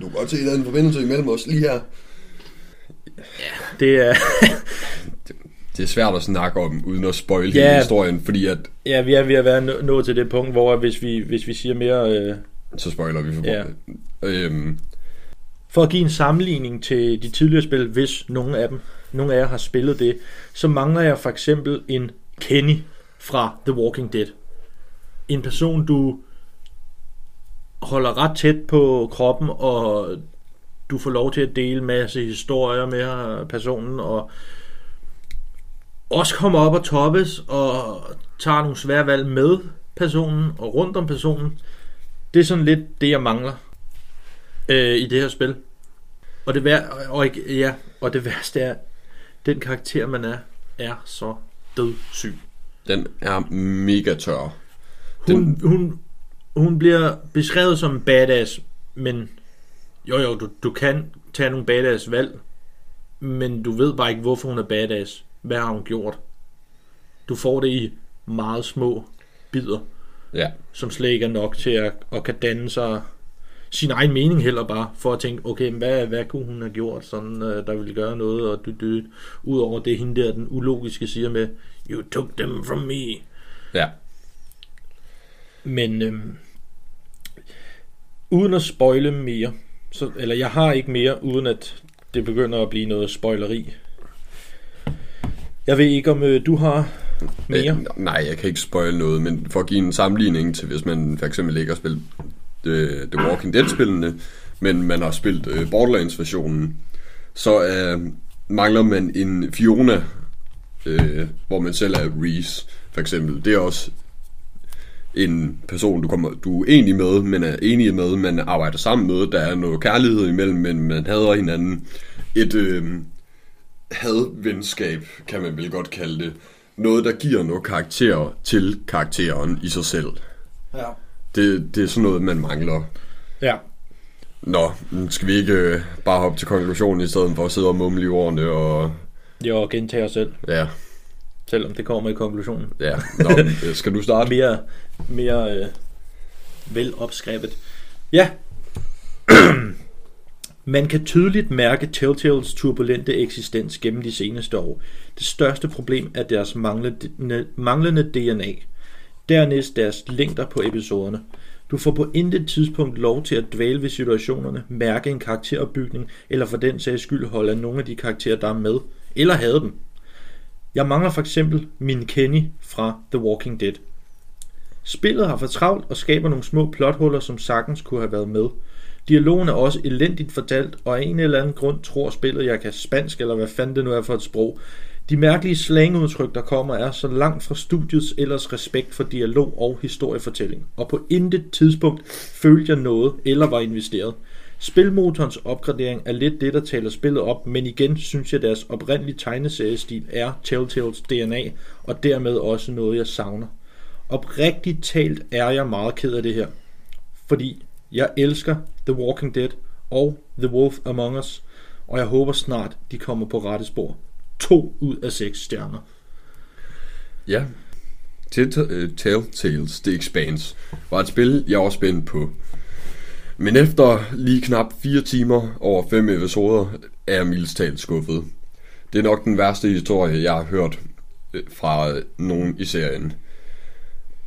Du 0.00 0.06
kan 0.06 0.10
godt 0.14 0.30
se, 0.30 0.44
der 0.44 0.50
er 0.52 0.56
en 0.56 0.64
forbindelse 0.64 1.02
imellem 1.02 1.28
os 1.28 1.46
lige 1.46 1.58
her. 1.60 1.80
Det 3.80 3.96
er, 4.06 4.14
Det 5.76 5.82
er 5.82 5.86
svært 5.86 6.14
at 6.14 6.22
snakke 6.22 6.60
om, 6.60 6.82
uden 6.86 7.04
at 7.04 7.14
spoil 7.14 7.54
Ja. 7.54 7.66
hele 7.68 7.76
historien, 7.80 8.20
fordi 8.24 8.46
at, 8.46 8.58
ja, 8.86 9.02
vi 9.02 9.14
er 9.14 9.22
ved 9.22 9.34
at 9.34 9.44
være 9.44 9.60
nå- 9.60 9.80
nået 9.82 10.04
til 10.04 10.16
det 10.16 10.28
punkt, 10.28 10.52
hvor 10.52 10.76
hvis 10.76 11.02
vi, 11.02 11.18
hvis 11.26 11.46
vi 11.46 11.54
siger 11.54 11.74
mere... 11.74 12.18
Øh, 12.18 12.36
så 12.76 12.90
spoiler 12.90 13.22
vi 13.22 13.34
for 13.34 13.42
Ja. 13.44 13.64
øhm, 14.22 14.78
For 15.68 15.82
at 15.82 15.90
give 15.90 16.02
en 16.02 16.10
sammenligning 16.10 16.82
til 16.82 17.22
de 17.22 17.30
tidligere 17.30 17.62
spil, 17.62 17.88
hvis 17.88 18.24
nogle 18.28 18.58
af 18.58 18.68
dem, 18.68 18.80
nogle 19.12 19.34
af 19.34 19.38
jer 19.38 19.46
har 19.46 19.56
spillet 19.56 19.98
det, 19.98 20.16
så 20.54 20.68
mangler 20.68 21.00
jeg 21.00 21.18
for 21.18 21.30
eksempel 21.30 21.82
en 21.88 22.10
Kenny 22.40 22.76
fra 23.18 23.56
The 23.66 23.74
Walking 23.74 24.12
Dead. 24.12 24.26
En 25.28 25.42
person, 25.42 25.86
du 25.86 26.18
holder 27.82 28.18
ret 28.18 28.36
tæt 28.36 28.56
på 28.68 29.08
kroppen, 29.12 29.48
og 29.52 30.08
du 30.90 30.98
får 30.98 31.10
lov 31.10 31.32
til 31.32 31.40
at 31.40 31.56
dele 31.56 31.80
masse 31.84 32.24
historier 32.24 32.86
med 32.86 33.46
personen, 33.46 34.00
og 34.00 34.30
også 36.10 36.34
kommer 36.34 36.58
op 36.58 36.72
og 36.74 36.84
toppes, 36.84 37.38
og 37.48 38.00
tager 38.38 38.60
nogle 38.62 38.76
svære 38.76 39.06
valg 39.06 39.26
med 39.26 39.58
personen, 39.96 40.52
og 40.58 40.74
rundt 40.74 40.96
om 40.96 41.06
personen. 41.06 41.58
Det 42.34 42.40
er 42.40 42.44
sådan 42.44 42.64
lidt 42.64 43.00
det, 43.00 43.10
jeg 43.10 43.22
mangler 43.22 43.52
øh, 44.68 44.96
i 44.96 45.06
det 45.06 45.20
her 45.20 45.28
spil. 45.28 45.54
Og 46.46 46.54
det, 46.54 46.64
vær, 46.64 46.80
og, 47.08 47.24
ikke- 47.24 47.56
ja, 47.58 47.74
og 48.00 48.12
det 48.12 48.24
værste 48.24 48.60
er, 48.60 48.74
den 49.46 49.60
karakter, 49.60 50.06
man 50.06 50.24
er, 50.24 50.38
er 50.78 50.94
så 51.04 51.34
dødssyg. 51.76 52.38
den 52.88 53.06
er 53.20 53.40
mega 53.54 54.14
tør. 54.14 54.56
Hun, 55.26 55.60
hun, 55.62 56.00
hun 56.56 56.78
bliver 56.78 57.16
beskrevet 57.32 57.78
som 57.78 58.00
badass, 58.00 58.60
men 58.94 59.30
jo 60.04 60.18
jo, 60.18 60.34
du, 60.34 60.48
du 60.62 60.70
kan 60.70 61.10
tage 61.32 61.50
nogle 61.50 61.66
badass 61.66 62.10
valg, 62.10 62.38
men 63.20 63.62
du 63.62 63.72
ved 63.72 63.94
bare 63.96 64.10
ikke, 64.10 64.22
hvorfor 64.22 64.48
hun 64.48 64.58
er 64.58 64.62
badass. 64.62 65.24
Hvad 65.44 65.58
har 65.58 65.72
hun 65.72 65.84
gjort? 65.84 66.18
Du 67.28 67.34
får 67.34 67.60
det 67.60 67.68
i 67.68 67.92
meget 68.26 68.64
små 68.64 69.04
bidder, 69.50 69.78
Ja. 70.34 70.50
som 70.72 70.90
slet 70.90 71.08
ikke 71.08 71.24
er 71.24 71.30
nok 71.30 71.56
til 71.56 71.70
at, 71.70 71.92
at 72.12 72.24
kan 72.24 72.34
danne 72.34 72.70
sig 72.70 73.02
sin 73.70 73.90
egen 73.90 74.12
mening 74.12 74.42
heller 74.42 74.64
bare, 74.64 74.90
for 74.96 75.12
at 75.12 75.20
tænke, 75.20 75.46
okay, 75.46 75.70
hvad, 75.72 76.06
hvad 76.06 76.24
kunne 76.24 76.44
hun 76.44 76.62
have 76.62 76.72
gjort, 76.72 77.04
sådan, 77.04 77.42
øh, 77.42 77.66
der 77.66 77.74
ville 77.74 77.94
gøre 77.94 78.16
noget, 78.16 78.50
og 78.50 78.64
du, 78.66 78.72
du, 78.80 79.02
ud 79.42 79.60
over 79.60 79.80
det 79.80 79.98
hende 79.98 80.22
der, 80.22 80.32
den 80.32 80.46
ulogiske 80.50 81.06
siger 81.06 81.28
med, 81.30 81.48
you 81.90 82.02
took 82.12 82.36
them 82.36 82.64
from 82.64 82.78
me. 82.78 83.04
Ja. 83.74 83.88
Men 85.64 86.02
øhm, 86.02 86.36
uden 88.30 88.54
at 88.54 88.62
spoile 88.62 89.10
mere, 89.10 89.52
så, 89.92 90.10
eller 90.16 90.34
jeg 90.34 90.50
har 90.50 90.72
ikke 90.72 90.90
mere, 90.90 91.24
uden 91.24 91.46
at 91.46 91.82
det 92.14 92.24
begynder 92.24 92.62
at 92.62 92.70
blive 92.70 92.86
noget 92.86 93.10
spoileri. 93.10 93.74
Jeg 95.66 95.78
ved 95.78 95.84
ikke, 95.84 96.10
om 96.10 96.22
øh, 96.22 96.46
du 96.46 96.56
har 96.56 96.88
mere. 97.48 97.70
Øh, 97.70 98.04
nej, 98.04 98.24
jeg 98.28 98.36
kan 98.36 98.48
ikke 98.48 98.60
spoil 98.60 98.98
noget, 98.98 99.22
men 99.22 99.46
for 99.50 99.60
at 99.60 99.66
give 99.66 99.78
en 99.78 99.92
sammenligning 99.92 100.54
til, 100.54 100.68
hvis 100.68 100.84
man 100.84 101.18
for 101.18 101.26
eksempel 101.26 101.56
ikke 101.56 101.70
har 101.70 101.76
spillet 101.76 102.02
øh, 102.64 103.08
The 103.12 103.28
Walking 103.28 103.54
Dead-spillene, 103.54 104.14
men 104.60 104.82
man 104.82 105.02
har 105.02 105.10
spillet 105.10 105.46
øh, 105.46 105.70
Borderlands-versionen, 105.70 106.76
så 107.34 107.64
øh, 107.66 108.00
mangler 108.48 108.82
man 108.82 109.12
en 109.14 109.52
Fiona, 109.52 110.02
øh, 110.86 111.26
hvor 111.48 111.60
man 111.60 111.74
selv 111.74 111.94
er 111.94 112.08
Reese, 112.22 112.66
for 112.92 113.00
eksempel. 113.00 113.44
Det 113.44 113.54
er 113.54 113.58
også 113.58 113.90
en 115.14 115.58
person, 115.68 116.02
du, 116.02 116.08
kommer, 116.08 116.30
du 116.30 116.62
er 116.62 116.66
enig 116.68 116.96
med, 116.96 117.22
men 117.22 117.44
er 117.44 117.56
enig 117.62 117.94
med, 117.94 118.16
man 118.16 118.38
arbejder 118.38 118.78
sammen 118.78 119.06
med. 119.06 119.26
Der 119.26 119.40
er 119.40 119.54
noget 119.54 119.80
kærlighed 119.80 120.28
imellem, 120.28 120.56
men 120.56 120.80
man 120.82 121.06
hader 121.06 121.34
hinanden. 121.34 121.86
Et 122.34 122.54
øh, 122.54 122.84
hadvenskab, 123.90 125.02
kan 125.28 125.42
man 125.42 125.56
vel 125.56 125.70
godt 125.70 125.90
kalde 125.90 126.24
det. 126.24 126.32
Noget, 126.76 127.04
der 127.04 127.12
giver 127.12 127.42
noget 127.42 127.64
karakter 127.64 128.36
til 128.44 128.80
karakteren 128.88 129.58
i 129.62 129.68
sig 129.68 129.84
selv. 129.84 130.08
Ja. 130.74 130.84
Det, 131.34 131.74
det 131.74 131.82
er 131.82 131.86
sådan 131.88 132.02
noget, 132.02 132.22
man 132.22 132.38
mangler. 132.38 132.82
ja. 133.42 133.56
Nå, 134.42 134.72
skal 135.10 135.28
vi 135.28 135.32
ikke 135.32 135.52
øh, 135.52 135.80
bare 136.04 136.20
hoppe 136.20 136.38
til 136.38 136.46
konklusionen 136.46 137.00
i 137.00 137.06
stedet 137.08 137.36
for 137.36 137.44
at 137.44 137.52
sidde 137.52 137.68
og 137.68 137.76
mumle 137.76 138.04
i 138.04 138.08
ordene 138.08 138.48
og... 138.50 138.92
Jeg 139.44 139.66
gentager 139.70 140.04
os 140.04 140.12
selv, 140.12 140.32
Ja, 140.48 140.66
selvom 141.50 141.74
det 141.74 141.84
kommer 141.84 142.10
i 142.10 142.12
konklusionen. 142.12 142.66
ja. 142.80 142.96
Nå, 143.18 143.30
øh, 143.66 143.74
skal 143.74 143.94
du 143.94 144.02
starte? 144.02 144.30
Mere, 144.36 144.58
mere 145.08 145.56
øh, 145.58 145.66
velopskrevet. 146.70 147.56
Ja. 148.12 148.30
Man 150.64 150.88
kan 150.88 151.04
tydeligt 151.04 151.50
mærke 151.50 151.86
Telltales 151.86 152.54
turbulente 152.54 153.14
eksistens 153.14 153.78
gennem 153.78 154.02
de 154.02 154.12
seneste 154.12 154.58
år. 154.58 154.82
Det 155.18 155.26
største 155.26 155.68
problem 155.68 156.10
er 156.14 156.22
deres 156.22 156.54
manglende, 156.54 157.46
manglende 157.56 158.02
DNA. 158.02 158.52
Dernæst 159.28 159.76
deres 159.76 160.04
længder 160.08 160.46
på 160.46 160.62
episoderne. 160.64 161.20
Du 161.70 161.76
får 161.76 161.90
på 161.90 162.10
intet 162.14 162.48
tidspunkt 162.48 162.98
lov 162.98 163.22
til 163.22 163.34
at 163.34 163.52
dvæle 163.52 163.82
ved 163.82 163.88
situationerne, 163.88 164.64
mærke 164.68 165.10
en 165.10 165.18
karakteropbygning, 165.18 166.10
eller 166.30 166.46
for 166.46 166.56
den 166.56 166.78
sags 166.78 167.02
skyld 167.02 167.26
holde 167.26 167.52
af 167.52 167.58
nogle 167.58 167.78
af 167.78 167.84
de 167.84 167.96
karakterer, 167.96 168.36
der 168.36 168.48
er 168.48 168.58
med, 168.58 168.78
eller 169.16 169.34
have 169.34 169.60
dem. 169.60 169.72
Jeg 170.74 170.86
mangler 170.86 171.10
for 171.10 171.20
eksempel 171.20 171.66
min 171.78 172.06
Kenny 172.06 172.42
fra 172.60 172.98
The 173.12 173.20
Walking 173.20 173.60
Dead. 173.60 173.72
Spillet 174.82 175.28
har 175.28 175.36
for 175.36 175.46
travlt 175.46 175.84
og 175.88 175.96
skaber 175.96 176.28
nogle 176.28 176.44
små 176.44 176.70
plothuller, 176.70 177.20
som 177.20 177.38
sagtens 177.38 177.82
kunne 177.82 178.00
have 178.00 178.12
været 178.12 178.28
med. 178.28 178.48
Dialogen 179.08 179.48
er 179.48 179.52
også 179.52 179.80
elendigt 179.84 180.32
fortalt, 180.32 180.76
og 180.84 180.98
af 180.98 181.02
en 181.02 181.20
eller 181.20 181.40
anden 181.40 181.54
grund 181.54 181.80
tror 181.82 182.10
spillet, 182.10 182.46
jeg 182.46 182.60
kan 182.60 182.72
spansk, 182.72 183.20
eller 183.20 183.34
hvad 183.34 183.48
fanden 183.48 183.76
det 183.76 183.84
nu 183.84 183.92
er 183.92 184.02
for 184.02 184.14
et 184.14 184.22
sprog. 184.22 184.58
De 185.10 185.16
mærkelige 185.16 185.56
slangudtryk, 185.56 186.34
der 186.34 186.40
kommer, 186.40 186.74
er 186.74 186.90
så 186.90 187.08
langt 187.08 187.42
fra 187.42 187.54
studiets 187.54 188.14
ellers 188.18 188.52
respekt 188.52 188.94
for 188.94 189.04
dialog 189.04 189.62
og 189.62 189.78
historiefortælling, 189.82 190.66
og 190.76 190.88
på 190.88 191.06
intet 191.10 191.50
tidspunkt 191.52 192.08
følte 192.12 192.72
jeg 192.72 192.82
noget 192.82 193.12
eller 193.24 193.46
var 193.46 193.60
investeret. 193.60 194.14
Spilmotorens 194.58 195.38
opgradering 195.44 196.02
er 196.04 196.12
lidt 196.12 196.40
det, 196.40 196.54
der 196.54 196.60
taler 196.60 196.90
spillet 196.90 197.22
op, 197.22 197.46
men 197.46 197.66
igen 197.66 197.96
synes 197.96 198.32
jeg, 198.32 198.42
deres 198.42 198.66
oprindelige 198.68 199.16
tegneseriestil 199.18 200.04
er 200.12 200.32
Telltales 200.42 201.00
DNA, 201.00 201.42
og 201.82 202.02
dermed 202.02 202.34
også 202.36 202.72
noget, 202.72 202.98
jeg 202.98 203.06
savner. 203.06 203.46
Oprigtigt 204.08 204.84
talt 204.84 205.22
er 205.30 205.50
jeg 205.50 205.66
meget 205.66 205.94
ked 205.94 206.12
af 206.12 206.22
det 206.22 206.34
her, 206.34 206.46
fordi 207.28 207.64
jeg 207.92 208.10
elsker 208.16 208.56
The 208.86 208.94
Walking 208.94 209.34
Dead 209.34 209.48
og 209.90 210.18
The 210.38 210.48
Wolf 210.48 210.78
Among 210.84 211.18
Us, 211.18 211.42
og 211.86 211.98
jeg 211.98 212.06
håber 212.06 212.32
snart, 212.32 212.76
de 212.90 212.98
kommer 212.98 213.26
på 213.26 213.38
rette 213.38 213.64
spor. 213.64 213.96
To 214.38 214.76
ud 214.80 214.96
af 214.96 215.12
seks 215.12 215.38
stjerner. 215.38 215.86
Ja. 217.28 217.44
Øh, 218.36 218.90
Telltales 218.96 219.80
The 219.80 219.94
Expanse 219.94 220.56
var 220.90 221.00
et 221.00 221.08
spil, 221.08 221.44
jeg 221.48 221.58
var 221.58 221.70
spændt 221.70 222.06
på. 222.06 222.30
Men 223.36 223.56
efter 223.56 224.04
lige 224.12 224.40
knap 224.40 224.72
4 224.82 225.02
timer 225.02 225.56
over 225.60 225.88
5 225.90 226.08
episoder, 226.08 226.66
er 227.06 227.14
jeg 227.14 227.26
mildest 227.26 227.56
talt 227.56 227.80
skuffet. 227.80 228.24
Det 228.92 228.98
er 228.98 229.02
nok 229.02 229.24
den 229.24 229.38
værste 229.38 229.68
historie, 229.68 230.22
jeg 230.22 230.32
har 230.32 230.44
hørt 230.44 230.78
øh, 231.34 231.42
fra 231.52 232.00
nogen 232.18 232.56
i 232.58 232.64
serien. 232.64 233.12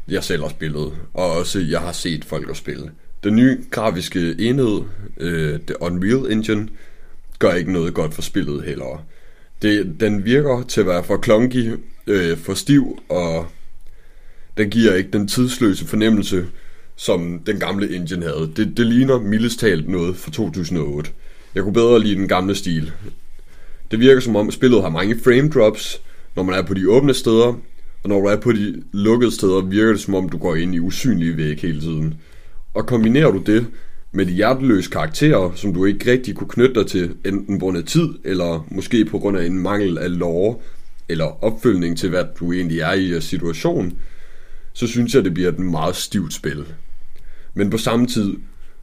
Jeg 0.07 0.23
selv 0.23 0.41
har 0.41 0.49
spillet, 0.49 0.93
og 1.13 1.31
også 1.31 1.59
jeg 1.59 1.79
har 1.79 1.91
set 1.91 2.25
folk 2.25 2.49
at 2.49 2.57
spille. 2.57 2.91
Den 3.23 3.35
nye 3.35 3.57
grafiske 3.71 4.35
enhed, 4.39 4.81
øh, 5.17 5.59
The 5.59 5.81
Unreal 5.81 6.31
Engine, 6.31 6.67
gør 7.39 7.53
ikke 7.53 7.71
noget 7.71 7.93
godt 7.93 8.13
for 8.13 8.21
spillet 8.21 8.63
heller. 8.63 9.05
Det, 9.61 9.95
den 9.99 10.25
virker 10.25 10.63
til 10.63 10.81
at 10.81 10.87
være 10.87 11.03
for 11.03 11.17
klonky, 11.17 11.73
øh, 12.07 12.37
for 12.37 12.53
stiv, 12.53 12.99
og 13.09 13.47
den 14.57 14.69
giver 14.69 14.93
ikke 14.93 15.09
den 15.13 15.27
tidsløse 15.27 15.87
fornemmelse, 15.87 16.45
som 16.95 17.41
den 17.45 17.59
gamle 17.59 17.95
engine 17.95 18.25
havde. 18.25 18.51
Det, 18.55 18.77
det 18.77 18.85
ligner 18.85 19.19
mildest 19.19 19.59
talt 19.59 19.89
noget 19.89 20.15
fra 20.15 20.31
2008. 20.31 21.11
Jeg 21.55 21.63
kunne 21.63 21.73
bedre 21.73 21.99
lide 21.99 22.15
den 22.15 22.27
gamle 22.27 22.55
stil. 22.55 22.91
Det 23.91 23.99
virker 23.99 24.21
som 24.21 24.35
om 24.35 24.51
spillet 24.51 24.81
har 24.81 24.89
mange 24.89 25.19
frame 25.23 25.49
drops, 25.49 26.01
når 26.35 26.43
man 26.43 26.55
er 26.55 26.61
på 26.61 26.73
de 26.73 26.89
åbne 26.89 27.13
steder, 27.13 27.59
og 28.03 28.09
når 28.09 28.21
du 28.21 28.27
er 28.27 28.35
på 28.35 28.51
de 28.51 28.83
lukkede 28.91 29.31
steder, 29.31 29.61
virker 29.61 29.91
det 29.91 30.01
som 30.01 30.15
om 30.15 30.29
du 30.29 30.37
går 30.37 30.55
ind 30.55 30.75
i 30.75 30.79
usynlige 30.79 31.37
væg 31.37 31.59
hele 31.59 31.81
tiden. 31.81 32.15
Og 32.77 32.87
kombinerer 32.87 33.31
du 33.31 33.37
det 33.45 33.67
med 34.11 34.25
de 34.25 34.31
hjerteløse 34.31 34.89
karakterer, 34.89 35.51
som 35.55 35.73
du 35.73 35.85
ikke 35.85 36.11
rigtig 36.11 36.35
kunne 36.35 36.49
knytte 36.49 36.75
dig 36.75 36.87
til, 36.87 37.15
enten 37.25 37.59
på 37.59 37.65
grund 37.65 37.77
af 37.77 37.83
tid, 37.83 38.09
eller 38.23 38.67
måske 38.71 39.05
på 39.05 39.19
grund 39.19 39.37
af 39.37 39.45
en 39.45 39.59
mangel 39.59 39.97
af 39.97 40.19
lore, 40.19 40.55
eller 41.09 41.43
opfølgning 41.43 41.97
til, 41.97 42.09
hvad 42.09 42.25
du 42.39 42.51
egentlig 42.51 42.79
er 42.79 42.93
i 42.93 43.21
situation, 43.21 43.93
så 44.73 44.87
synes 44.87 45.15
jeg, 45.15 45.23
det 45.23 45.33
bliver 45.33 45.49
et 45.49 45.59
meget 45.59 45.95
stivt 45.95 46.33
spil. 46.33 46.65
Men 47.53 47.69
på 47.69 47.77
samme 47.77 48.07
tid, 48.07 48.33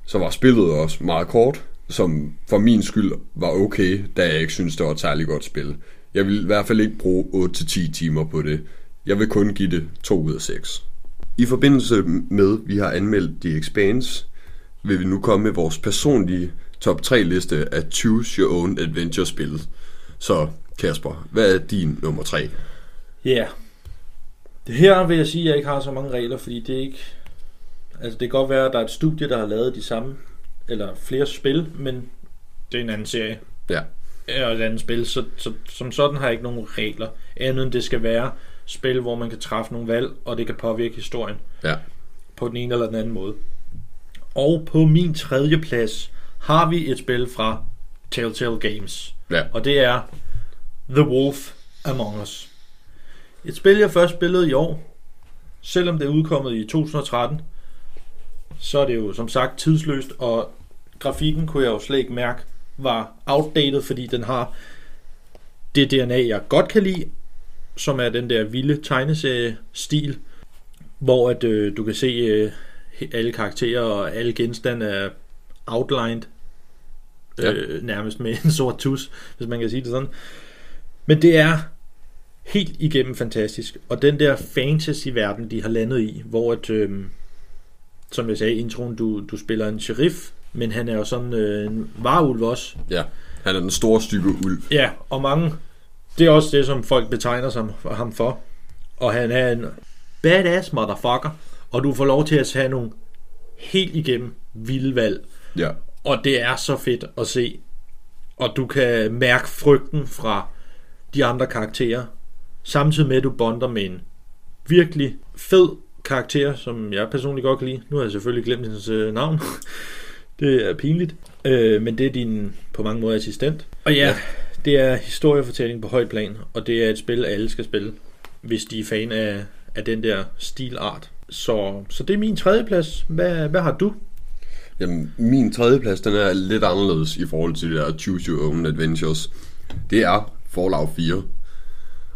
så 0.06 0.18
var 0.18 0.30
spillet 0.30 0.70
også 0.70 1.04
meget 1.04 1.28
kort, 1.28 1.64
som 1.88 2.32
for 2.48 2.58
min 2.58 2.82
skyld 2.82 3.12
var 3.34 3.50
okay, 3.50 4.00
da 4.16 4.28
jeg 4.32 4.40
ikke 4.40 4.52
synes, 4.52 4.76
det 4.76 4.86
var 4.86 4.92
et 4.92 5.00
særlig 5.00 5.26
godt 5.26 5.44
spil. 5.44 5.76
Jeg 6.14 6.26
vil 6.26 6.42
i 6.42 6.46
hvert 6.46 6.66
fald 6.66 6.80
ikke 6.80 6.98
bruge 6.98 7.48
8-10 7.56 7.92
timer 7.92 8.24
på 8.24 8.42
det. 8.42 8.60
Jeg 9.06 9.18
vil 9.18 9.28
kun 9.28 9.54
give 9.54 9.70
det 9.70 9.88
2 10.02 10.22
ud 10.22 10.34
af 10.34 10.40
6. 10.40 10.84
I 11.38 11.46
forbindelse 11.46 12.02
med, 12.30 12.52
at 12.52 12.68
vi 12.68 12.78
har 12.78 12.90
anmeldt 12.90 13.40
The 13.40 13.58
Expanse, 13.58 14.26
vil 14.82 15.00
vi 15.00 15.04
nu 15.04 15.20
komme 15.20 15.44
med 15.44 15.52
vores 15.52 15.78
personlige 15.78 16.52
top 16.80 17.02
3 17.02 17.22
liste 17.22 17.74
af 17.74 17.82
Choose 17.90 18.40
Your 18.40 18.62
Own 18.62 18.78
Adventure 18.78 19.26
spil. 19.26 19.62
Så 20.18 20.48
Kasper, 20.78 21.26
hvad 21.30 21.54
er 21.54 21.58
din 21.58 21.98
nummer 22.02 22.22
3? 22.22 22.50
Ja. 23.24 23.30
Yeah. 23.30 23.48
Det 24.66 24.74
her 24.74 25.06
vil 25.06 25.16
jeg 25.16 25.26
sige, 25.26 25.42
at 25.42 25.48
jeg 25.48 25.56
ikke 25.56 25.68
har 25.68 25.80
så 25.80 25.92
mange 25.92 26.10
regler, 26.10 26.36
fordi 26.36 26.60
det 26.60 26.74
er 26.74 26.80
ikke... 26.80 26.98
Altså 28.00 28.18
det 28.18 28.30
kan 28.30 28.38
godt 28.38 28.50
være, 28.50 28.66
at 28.66 28.72
der 28.72 28.78
er 28.78 28.84
et 28.84 28.90
studie, 28.90 29.28
der 29.28 29.38
har 29.38 29.46
lavet 29.46 29.74
de 29.74 29.82
samme, 29.82 30.16
eller 30.68 30.94
flere 30.94 31.26
spil, 31.26 31.66
men 31.78 32.10
det 32.72 32.78
er 32.78 32.84
en 32.84 32.90
anden 32.90 33.06
serie. 33.06 33.38
Ja. 33.70 33.80
Og 34.46 34.52
et 34.52 34.60
andet 34.60 34.80
spil, 34.80 35.06
så, 35.06 35.24
så 35.36 35.52
som 35.68 35.92
sådan 35.92 36.16
har 36.16 36.24
jeg 36.24 36.32
ikke 36.32 36.42
nogen 36.42 36.66
regler. 36.78 37.08
Andet 37.36 37.62
end 37.64 37.72
det 37.72 37.84
skal 37.84 38.02
være 38.02 38.30
spil, 38.66 39.00
hvor 39.00 39.14
man 39.14 39.30
kan 39.30 39.40
træffe 39.40 39.72
nogle 39.72 39.88
valg, 39.88 40.10
og 40.24 40.36
det 40.36 40.46
kan 40.46 40.54
påvirke 40.54 40.94
historien 40.94 41.36
Ja. 41.64 41.74
på 42.36 42.48
den 42.48 42.56
ene 42.56 42.74
eller 42.74 42.86
den 42.86 42.94
anden 42.94 43.12
måde. 43.12 43.34
Og 44.34 44.62
på 44.66 44.78
min 44.84 45.14
tredje 45.14 45.58
plads 45.58 46.12
har 46.38 46.70
vi 46.70 46.90
et 46.90 46.98
spil 46.98 47.28
fra 47.36 47.64
Telltale 48.10 48.58
Games. 48.58 49.14
Ja. 49.30 49.42
Og 49.52 49.64
det 49.64 49.78
er 49.78 50.00
The 50.90 51.02
Wolf 51.08 51.52
Among 51.84 52.22
Us. 52.22 52.48
Et 53.44 53.56
spil, 53.56 53.76
jeg 53.78 53.90
først 53.90 54.14
spillede 54.14 54.48
i 54.48 54.52
år. 54.52 54.96
Selvom 55.60 55.98
det 55.98 56.06
er 56.06 56.10
udkommet 56.10 56.54
i 56.54 56.66
2013, 56.66 57.40
så 58.58 58.78
er 58.78 58.86
det 58.86 58.94
jo 58.96 59.12
som 59.12 59.28
sagt 59.28 59.58
tidsløst, 59.58 60.08
og 60.18 60.50
grafikken 60.98 61.46
kunne 61.46 61.64
jeg 61.64 61.70
jo 61.70 61.78
slet 61.80 61.98
ikke 61.98 62.12
mærke 62.12 62.42
var 62.76 63.12
outdated, 63.26 63.82
fordi 63.82 64.06
den 64.06 64.24
har 64.24 64.52
det 65.74 65.90
DNA, 65.90 66.26
jeg 66.26 66.40
godt 66.48 66.68
kan 66.68 66.82
lide, 66.82 67.04
som 67.76 68.00
er 68.00 68.08
den 68.08 68.30
der 68.30 68.44
vilde 68.44 68.78
tegneserie-stil, 68.82 70.18
hvor 70.98 71.30
at, 71.30 71.44
øh, 71.44 71.76
du 71.76 71.84
kan 71.84 71.94
se 71.94 72.06
øh, 72.06 72.52
alle 73.12 73.32
karakterer 73.32 73.80
og 73.80 74.14
alle 74.16 74.32
genstande 74.32 74.86
er 74.86 75.08
outlined, 75.66 76.22
Ja. 77.38 77.52
øh, 77.52 77.82
nærmest 77.82 78.20
med 78.20 78.36
en 78.44 78.50
sort 78.50 78.78
tus, 78.78 79.10
hvis 79.38 79.48
man 79.48 79.60
kan 79.60 79.70
sige 79.70 79.80
det 79.80 79.90
sådan. 79.90 80.08
Men 81.06 81.22
det 81.22 81.36
er 81.36 81.58
helt 82.42 82.76
igennem 82.78 83.14
fantastisk. 83.14 83.76
Og 83.88 84.02
den 84.02 84.18
der 84.18 84.36
fantasy-verden, 84.36 85.50
de 85.50 85.62
har 85.62 85.68
landet 85.68 86.00
i, 86.00 86.22
hvor 86.24 86.52
at, 86.52 86.70
øh, 86.70 86.90
som 88.12 88.28
jeg 88.28 88.38
sagde 88.38 88.52
i 88.54 88.58
introen, 88.58 88.96
du, 88.96 89.20
du 89.30 89.36
spiller 89.36 89.68
en 89.68 89.80
sheriff, 89.80 90.30
men 90.52 90.72
han 90.72 90.88
er 90.88 90.94
jo 90.94 91.04
sådan 91.04 91.32
øh, 91.32 91.66
en 91.66 91.90
varulv 91.98 92.42
også. 92.42 92.76
Ja. 92.90 93.02
Han 93.44 93.56
er 93.56 93.60
den 93.60 93.70
store 93.70 94.00
stykke 94.02 94.28
ulv. 94.44 94.62
Ja, 94.70 94.90
og 95.10 95.22
mange, 95.22 95.54
det 96.18 96.26
er 96.26 96.30
også 96.30 96.56
det, 96.56 96.66
som 96.66 96.84
folk 96.84 97.10
betegner 97.10 97.50
som, 97.50 97.70
ham 97.90 98.12
for. 98.12 98.38
Og 98.96 99.12
han 99.12 99.30
er 99.30 99.52
en 99.52 99.66
badass 100.22 100.72
motherfucker, 100.72 101.30
og 101.70 101.84
du 101.84 101.94
får 101.94 102.04
lov 102.04 102.24
til 102.24 102.36
at 102.36 102.52
have 102.52 102.68
nogle 102.68 102.90
helt 103.58 103.96
igennem 103.96 104.34
vilde 104.54 104.94
valg. 104.94 105.24
Ja. 105.58 105.70
Og 106.04 106.20
det 106.24 106.42
er 106.42 106.56
så 106.56 106.76
fedt 106.76 107.04
at 107.18 107.26
se. 107.26 107.60
Og 108.36 108.52
du 108.56 108.66
kan 108.66 109.12
mærke 109.12 109.48
frygten 109.48 110.06
fra 110.06 110.46
de 111.14 111.24
andre 111.24 111.46
karakterer. 111.46 112.04
Samtidig 112.62 113.08
med, 113.08 113.16
at 113.16 113.22
du 113.22 113.30
bonder 113.30 113.68
med 113.68 113.84
en 113.84 114.00
virkelig 114.68 115.16
fed 115.36 115.68
karakter, 116.04 116.54
som 116.54 116.92
jeg 116.92 117.10
personligt 117.10 117.44
godt 117.44 117.58
kan 117.58 117.68
lide. 117.68 117.82
Nu 117.88 117.96
har 117.96 118.04
jeg 118.04 118.12
selvfølgelig 118.12 118.44
glemt 118.44 118.66
hendes 118.66 118.88
øh, 118.88 119.14
navn. 119.14 119.40
det 120.40 120.68
er 120.68 120.74
pinligt. 120.74 121.14
Øh, 121.44 121.82
men 121.82 121.98
det 121.98 122.06
er 122.06 122.10
din 122.10 122.54
på 122.72 122.82
mange 122.82 123.00
måder 123.00 123.16
assistent. 123.16 123.66
Og 123.84 123.94
ja, 123.94 124.08
ja, 124.08 124.16
det 124.64 124.80
er 124.80 124.96
historiefortælling 124.96 125.82
på 125.82 125.88
højt 125.88 126.08
plan. 126.08 126.36
Og 126.52 126.66
det 126.66 126.84
er 126.84 126.90
et 126.90 126.98
spil, 126.98 127.24
alle 127.24 127.48
skal 127.48 127.64
spille, 127.64 127.92
hvis 128.40 128.64
de 128.64 128.80
er 128.80 128.84
fan 128.84 129.12
af, 129.12 129.44
af 129.74 129.84
den 129.84 130.02
der 130.02 130.24
stilart. 130.38 131.10
Så, 131.30 131.84
så 131.88 132.02
det 132.02 132.14
er 132.14 132.18
min 132.18 132.36
tredje 132.36 132.64
plads. 132.64 133.04
Hvad, 133.08 133.48
hvad 133.48 133.60
har 133.60 133.76
du? 133.76 133.92
Jamen, 134.80 135.12
min 135.18 135.52
tredje 135.52 135.80
plads, 135.80 136.00
den 136.00 136.14
er 136.14 136.32
lidt 136.32 136.64
anderledes 136.64 137.16
i 137.16 137.26
forhold 137.26 137.54
til 137.54 137.70
det 137.70 137.76
der 137.76 137.96
Choose 137.96 138.30
Your 138.30 138.48
Own 138.48 138.66
Adventures. 138.66 139.30
Det 139.90 140.02
er 140.02 140.34
Fallout 140.48 140.88
4. 140.96 141.22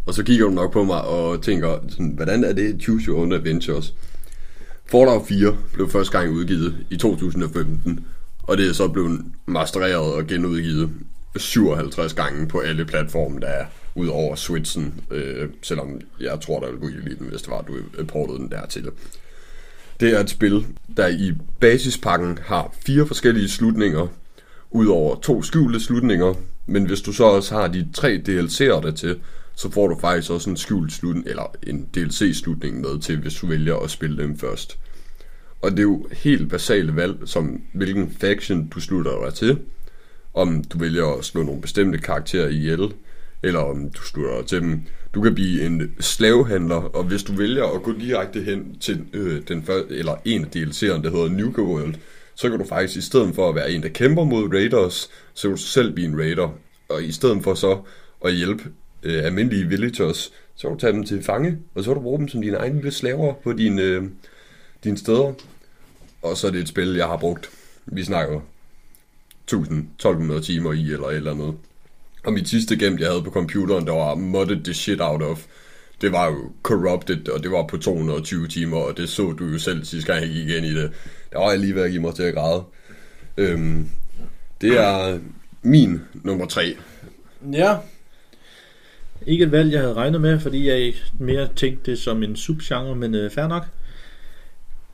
Og 0.07 0.14
så 0.14 0.22
kigger 0.22 0.46
du 0.46 0.53
nok 0.53 0.72
på 0.72 0.84
mig 0.84 1.03
og 1.03 1.42
tænker, 1.42 1.78
sådan, 1.88 2.12
hvordan 2.16 2.44
er 2.44 2.53
det 2.53 2.82
Choose 2.82 3.07
Your 3.07 3.20
Own 3.20 3.32
Adventures? 3.32 3.94
Fallout 4.86 5.26
4 5.28 5.57
blev 5.72 5.90
første 5.90 6.18
gang 6.18 6.30
udgivet 6.30 6.86
i 6.90 6.96
2015, 6.96 8.07
og 8.42 8.59
det 8.59 8.68
er 8.68 8.72
så 8.72 8.88
blevet 8.88 9.20
mastereret 9.46 10.14
og 10.14 10.26
genudgivet 10.26 10.90
57 11.39 12.14
gange 12.14 12.49
på 12.49 12.59
alle 12.61 12.84
platforme, 12.84 13.41
der 13.41 13.47
er 13.47 13.66
ud 13.95 14.07
over 14.07 14.34
Switchen, 14.34 14.95
øh, 15.11 15.49
selvom 15.62 16.01
jeg 16.20 16.41
tror, 16.41 16.61
der 16.61 16.66
ville 16.66 16.80
kunne 16.80 17.05
lide 17.05 17.18
den, 17.18 17.28
hvis 17.28 17.43
det 17.43 17.51
var, 17.51 17.59
at 17.59 17.66
du 17.68 17.76
øh, 17.99 18.07
portede 18.07 18.39
den 18.39 18.51
dertil. 18.51 18.91
Det 20.01 20.14
er 20.16 20.20
et 20.20 20.30
spil, 20.30 20.66
der 20.97 21.07
i 21.07 21.32
basispakken 21.61 22.39
har 22.43 22.74
fire 22.86 23.07
forskellige 23.07 23.49
slutninger, 23.49 24.07
udover 24.70 25.20
to 25.20 25.43
skjulte 25.43 25.80
slutninger, 25.80 26.34
men 26.66 26.86
hvis 26.86 27.01
du 27.01 27.12
så 27.12 27.24
også 27.24 27.55
har 27.55 27.68
de 27.68 27.89
tre 27.95 28.22
DLC'er 28.28 28.80
der 28.80 28.93
til, 28.97 29.20
så 29.55 29.70
får 29.70 29.89
du 29.89 29.99
faktisk 30.01 30.30
også 30.30 30.51
en 30.51 30.57
skjult 30.57 30.93
slutning, 30.93 31.26
eller 31.26 31.57
en 31.66 31.89
DLC-slutning 31.95 32.80
med 32.80 33.01
til, 33.01 33.20
hvis 33.20 33.34
du 33.34 33.47
vælger 33.47 33.76
at 33.76 33.91
spille 33.91 34.22
dem 34.22 34.39
først. 34.39 34.78
Og 35.62 35.70
det 35.70 35.78
er 35.78 35.82
jo 35.82 36.07
helt 36.12 36.51
basale 36.51 36.97
valg, 36.97 37.16
som 37.24 37.62
hvilken 37.72 38.16
faction 38.20 38.68
du 38.68 38.80
slutter 38.80 39.24
dig 39.24 39.34
til, 39.34 39.59
om 40.35 40.64
du 40.64 40.79
vælger 40.79 41.18
at 41.18 41.24
slå 41.24 41.43
nogle 41.43 41.61
bestemte 41.61 41.99
karakterer 41.99 42.49
ihjel, 42.49 42.93
eller 43.43 43.61
om 43.61 43.91
du 43.91 44.03
slutter 44.03 44.42
til 44.42 44.61
dem. 44.61 44.83
Du 45.14 45.22
kan 45.22 45.34
blive 45.34 45.67
en 45.67 45.95
slavehandler, 46.00 46.76
og 46.76 47.05
hvis 47.05 47.22
du 47.22 47.33
vælger 47.33 47.64
at 47.64 47.83
gå 47.83 47.92
direkte 47.92 48.41
hen 48.41 48.79
til 48.80 49.05
øh, 49.13 49.42
den 49.49 49.63
første, 49.63 49.96
eller 49.96 50.14
en 50.25 50.45
af 50.45 50.49
DLC'erne, 50.57 51.03
der 51.03 51.11
hedder 51.11 51.29
Nuka 51.29 51.61
World, 51.61 51.95
så 52.34 52.50
kan 52.50 52.59
du 52.59 52.64
faktisk 52.64 52.99
i 52.99 53.00
stedet 53.00 53.34
for 53.34 53.49
at 53.49 53.55
være 53.55 53.71
en, 53.71 53.83
der 53.83 53.88
kæmper 53.88 54.25
mod 54.25 54.55
raiders, 54.55 55.11
så 55.34 55.49
kan 55.49 55.57
du 55.57 55.63
selv 55.63 55.92
blive 55.92 56.09
en 56.09 56.18
raider. 56.18 56.59
Og 56.88 57.05
i 57.05 57.13
stedet 57.13 57.42
for 57.42 57.55
så 57.55 57.80
at 58.25 58.34
hjælpe 58.34 58.63
øh, 59.03 59.25
almindelige 59.25 59.68
villagers, 59.68 60.33
så 60.57 60.68
kan 60.68 60.71
du 60.71 60.80
tage 60.80 60.92
dem 60.92 61.05
til 61.05 61.22
fange, 61.22 61.59
og 61.75 61.84
så 61.84 61.91
kan 61.91 61.96
du 61.96 62.03
bruge 62.03 62.18
dem 62.18 62.29
som 62.29 62.42
dine 62.42 62.57
egne 62.57 62.75
lille 62.75 62.91
slaver 62.91 63.34
på 63.34 63.53
dine, 63.53 63.83
øh, 63.83 64.03
dine 64.84 64.99
steder. 64.99 65.33
Og 66.22 66.37
så 66.37 66.46
er 66.46 66.50
det 66.50 66.61
et 66.61 66.68
spil, 66.68 66.95
jeg 66.95 67.07
har 67.07 67.17
brugt, 67.17 67.50
vi 67.87 68.05
snakker 68.05 68.41
1200 69.53 70.41
timer 70.41 70.72
i, 70.72 70.92
eller 70.92 71.08
et 71.08 71.16
eller 71.16 71.33
andet. 71.33 71.54
Og 72.25 72.33
mit 72.33 72.49
sidste 72.49 72.76
game, 72.76 72.96
jeg 73.00 73.08
havde 73.08 73.22
på 73.22 73.30
computeren, 73.30 73.87
der 73.87 73.92
var 73.92 74.14
modded 74.14 74.64
the 74.64 74.75
shit 74.75 75.00
out 75.00 75.22
of, 75.22 75.46
det 76.00 76.12
var 76.12 76.26
jo 76.26 76.53
corrupted, 76.62 77.29
og 77.29 77.42
det 77.42 77.50
var 77.50 77.66
på 77.66 77.76
220 77.76 78.49
timer, 78.49 78.76
og 78.76 78.96
det 78.96 79.08
så 79.08 79.33
du 79.33 79.45
jo 79.45 79.58
selv 79.58 79.84
sidste 79.84 80.12
gang, 80.12 80.25
jeg 80.25 80.33
gik 80.33 80.49
ind 80.49 80.66
i 80.66 80.75
det. 80.75 80.92
Der 81.33 81.38
var 81.38 81.50
jeg 81.50 81.58
lige 81.58 81.75
ved 81.75 81.83
at 81.83 81.91
give 81.91 82.03
mig 82.03 82.14
til 82.14 82.22
at 82.22 82.34
græde. 82.34 82.64
Øhm, 83.37 83.91
det 84.61 84.80
er 84.80 85.18
min 85.62 86.00
nummer 86.25 86.46
tre. 86.46 86.76
Ja. 87.53 87.76
Ikke 89.26 89.45
et 89.45 89.53
valg, 89.53 89.72
jeg 89.72 89.80
havde 89.80 89.95
regnet 89.95 90.20
med, 90.20 90.41
fordi 90.41 90.68
jeg 90.68 90.95
mere 91.18 91.49
tænkte 91.57 91.91
det 91.91 91.99
som 91.99 92.22
en 92.22 92.37
subgenre, 92.37 92.95
men 92.95 93.14
øh, 93.14 93.30
fair 93.30 93.46
nok. 93.46 93.64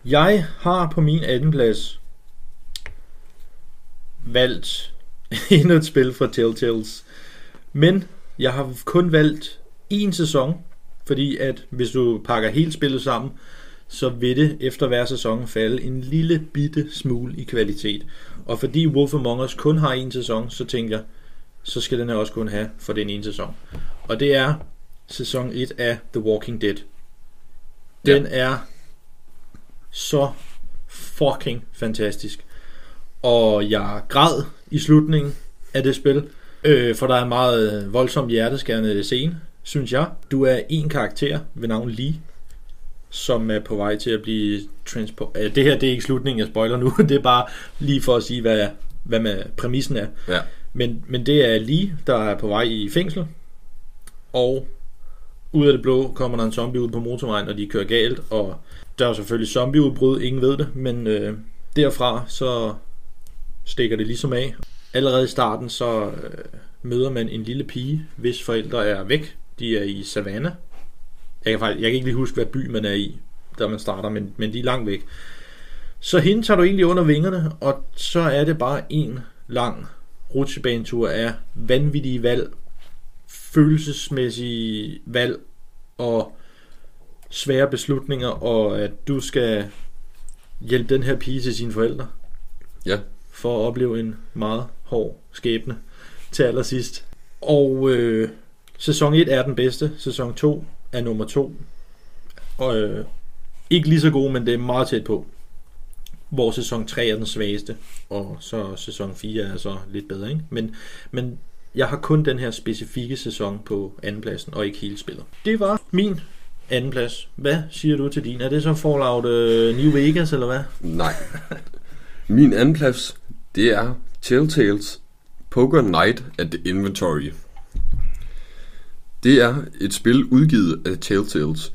Jeg 0.05 0.47
har 0.59 0.91
på 0.95 1.01
min 1.01 1.25
anden 1.25 1.51
plads 1.51 2.01
valgt 4.27 4.95
endnu 5.51 5.75
et 5.75 5.85
spil 5.85 6.13
fra 6.13 6.29
Telltales. 6.33 7.05
Men 7.73 8.05
jeg 8.39 8.53
har 8.53 8.75
kun 8.85 9.13
valgt 9.13 9.61
en 9.91 10.13
sæson, 10.13 10.55
fordi 11.07 11.37
at 11.37 11.65
hvis 11.71 11.91
du 11.91 12.21
pakker 12.25 12.51
hele 12.51 12.73
spillet 12.73 13.03
sammen, 13.03 13.33
så 13.89 14.09
vil 14.09 14.37
det 14.37 14.57
efter 14.61 14.87
hver 14.87 15.05
sæson 15.05 15.47
falde 15.47 15.83
en 15.83 16.01
lille 16.01 16.47
bitte 16.53 16.87
smule 16.91 17.37
i 17.37 17.45
kvalitet. 17.45 18.07
Og 18.47 18.61
fordi 18.61 18.87
Wolf 18.87 19.15
Among 19.15 19.41
Us 19.41 19.55
kun 19.55 19.79
har 19.79 19.93
en 19.93 20.13
sæson, 20.13 20.51
så 20.51 20.65
tænker 20.65 20.97
jeg, 20.97 21.05
så 21.63 21.81
skal 21.81 21.99
den 21.99 22.09
her 22.09 22.17
også 22.17 22.33
kun 22.33 22.49
have 22.49 22.71
for 22.79 22.93
den 22.93 23.11
ene 23.11 23.25
sæson. 23.25 23.57
Og 24.03 24.21
det 24.21 24.35
er 24.35 24.55
sæson 25.07 25.51
1 25.53 25.73
af 25.79 25.99
The 26.13 26.23
Walking 26.23 26.61
Dead. 26.61 26.77
Den 28.07 28.23
ja. 28.23 28.29
er 28.31 28.59
så 29.91 30.33
fucking 30.87 31.65
fantastisk. 31.73 32.44
Og 33.25 33.71
jeg 33.71 34.03
græd 34.09 34.43
i 34.71 34.79
slutningen 34.79 35.35
af 35.75 35.83
det 35.83 35.95
spil. 35.95 36.25
Øh, 36.65 36.95
for 36.95 37.07
der 37.07 37.15
er 37.15 37.23
en 37.23 37.29
meget 37.29 37.85
øh, 37.85 37.93
voldsom 37.93 38.29
hjerteskærende 38.29 39.05
scene, 39.05 39.41
synes 39.63 39.93
jeg. 39.93 40.07
Du 40.31 40.45
er 40.45 40.61
en 40.69 40.89
karakter 40.89 41.39
ved 41.55 41.69
navn 41.69 41.91
Lee, 41.91 42.15
som 43.11 43.51
er 43.51 43.61
på 43.61 43.77
vej 43.77 43.97
til 43.97 44.11
at 44.11 44.23
blive 44.23 44.61
transport... 44.87 45.29
Øh, 45.37 45.55
det 45.55 45.65
her 45.65 45.79
det 45.79 45.87
er 45.87 45.91
ikke 45.91 46.05
slutningen, 46.05 46.39
jeg 46.39 46.49
spoiler 46.49 46.77
nu. 46.77 46.93
det 47.09 47.11
er 47.11 47.23
bare 47.23 47.47
lige 47.79 48.03
for 48.03 48.17
at 48.17 48.23
sige, 48.23 48.41
hvad, 48.41 48.69
hvad 49.03 49.21
med 49.21 49.43
præmissen 49.57 49.97
er. 49.97 50.07
Ja. 50.29 50.41
Men, 50.73 51.05
men 51.09 51.27
det 51.27 51.55
er 51.55 51.59
Lee, 51.59 51.99
der 52.07 52.17
er 52.17 52.39
på 52.39 52.49
vej 52.49 52.63
i 52.63 52.91
fængsel. 52.95 53.27
Og 54.33 54.69
ud 55.53 55.67
af 55.67 55.73
det 55.73 55.83
blå 55.83 56.13
kommer 56.15 56.39
der 56.39 56.45
en 56.45 56.53
zombie 56.53 56.81
ud 56.81 56.89
på 56.89 57.01
motorvejen, 57.01 57.49
og 57.49 57.57
de 57.57 57.67
kører 57.67 57.85
galt. 57.85 58.21
Og 58.31 58.55
der 58.99 59.09
er 59.09 59.13
selvfølgelig 59.13 59.49
zombieudbrud, 59.49 60.21
ingen 60.21 60.43
ved 60.43 60.57
det. 60.57 60.69
Men 60.75 61.07
øh, 61.07 61.39
derfra 61.77 62.25
så 62.29 62.75
stikker 63.65 63.97
det 63.97 64.07
ligesom 64.07 64.33
af. 64.33 64.55
Allerede 64.93 65.25
i 65.25 65.29
starten 65.29 65.69
så 65.69 66.11
øh, 66.11 66.45
møder 66.83 67.11
man 67.11 67.29
en 67.29 67.43
lille 67.43 67.65
pige, 67.65 68.07
hvis 68.17 68.43
forældre 68.43 68.87
er 68.87 69.03
væk. 69.05 69.37
De 69.59 69.79
er 69.79 69.83
i 69.83 70.03
Savannah. 70.03 70.53
Jeg 71.45 71.53
kan, 71.53 71.61
faktisk, 71.61 71.83
jeg 71.83 71.91
kan 71.91 71.95
ikke 71.95 72.07
lige 72.07 72.17
huske, 72.17 72.35
hvad 72.35 72.47
by 72.47 72.67
man 72.67 72.85
er 72.85 72.93
i, 72.93 73.19
da 73.59 73.67
man 73.67 73.79
starter, 73.79 74.09
men, 74.09 74.35
men 74.37 74.53
de 74.53 74.59
er 74.59 74.65
langt 74.65 74.87
væk. 74.87 75.07
Så 76.01 76.19
hende 76.19 76.43
tager 76.43 76.57
du 76.57 76.63
egentlig 76.63 76.87
under 76.87 77.03
vingerne, 77.03 77.53
og 77.61 77.85
så 77.97 78.21
er 78.21 78.45
det 78.45 78.59
bare 78.59 78.83
en 78.89 79.19
lang 79.49 79.87
rutsjebanetur 80.35 81.09
af 81.09 81.33
vanvittige 81.55 82.23
valg, 82.23 82.53
følelsesmæssige 83.29 85.01
valg 85.07 85.39
og 85.99 86.37
svære 87.31 87.71
beslutninger, 87.71 88.29
og 88.29 88.81
at 88.81 89.09
du 89.09 89.21
skal 89.21 89.71
hjælpe 90.61 90.95
den 90.95 91.03
her 91.03 91.17
pige 91.17 91.41
til 91.41 91.55
sine 91.55 91.73
forældre 91.73 92.07
Ja 92.87 92.99
for 93.35 93.61
at 93.61 93.67
opleve 93.67 94.01
en 94.01 94.17
meget 94.35 94.67
hård 94.83 95.21
skæbne 95.33 95.77
til 96.33 96.43
allersidst. 96.43 97.05
Og 97.41 97.91
øh, 97.91 98.29
sæson 98.79 99.15
1 99.15 99.29
er 99.29 99.43
den 99.43 99.55
bedste, 99.55 99.93
sæson 99.99 100.35
2 100.35 100.65
er 100.93 101.01
nummer 101.01 101.25
2. 101.25 101.57
Og 102.59 102.77
øh, 102.77 103.05
ikke 103.71 103.89
lige 103.89 104.01
så 104.01 104.11
god, 104.11 104.31
men 104.31 104.47
det 104.47 104.55
er 104.55 104.59
meget 104.59 104.89
tæt 104.89 105.05
på. 105.05 105.27
Hvor 106.29 106.51
sæson 106.51 106.87
3 106.87 107.09
er 107.09 107.17
den 107.17 107.27
svageste, 107.27 107.77
og 108.11 108.37
så 108.41 108.77
sæson 108.77 109.15
4 109.15 109.43
er 109.43 109.57
så 109.57 109.77
lidt 109.91 110.09
bedre. 110.09 110.29
Ikke? 110.31 110.43
Men, 110.51 110.75
men 111.11 111.39
jeg 111.75 111.89
har 111.89 111.97
kun 111.97 112.25
den 112.25 112.39
her 112.39 112.51
specifikke 112.51 113.17
sæson 113.17 113.61
på 113.65 114.01
andenpladsen, 114.03 114.55
og 114.55 114.67
ikke 114.67 114.79
hele 114.79 114.99
spillet. 114.99 115.25
Det 115.45 115.61
var 115.61 115.83
min 115.91 116.21
andenplads. 116.71 117.29
Hvad 117.37 117.57
siger 117.71 117.97
du 117.97 118.09
til 118.09 118.25
din? 118.25 118.41
Er 118.41 118.49
det 118.49 118.63
så 118.63 118.75
Fallout 118.75 119.25
øh, 119.25 119.77
New 119.77 119.93
Vegas, 119.93 120.33
eller 120.33 120.47
hvad? 120.47 120.61
Nej. 120.81 121.13
Min 122.29 122.53
andenplads 122.53 123.17
det 123.55 123.73
er 123.73 123.95
Telltales 124.23 125.01
Poker 125.51 125.83
Night 125.83 126.25
at 126.39 126.51
the 126.51 126.61
Inventory. 126.65 127.31
Det 129.23 129.43
er 129.43 129.57
et 129.81 129.95
spil 129.95 130.25
udgivet 130.25 130.83
af 130.87 130.99
Telltales 131.01 131.73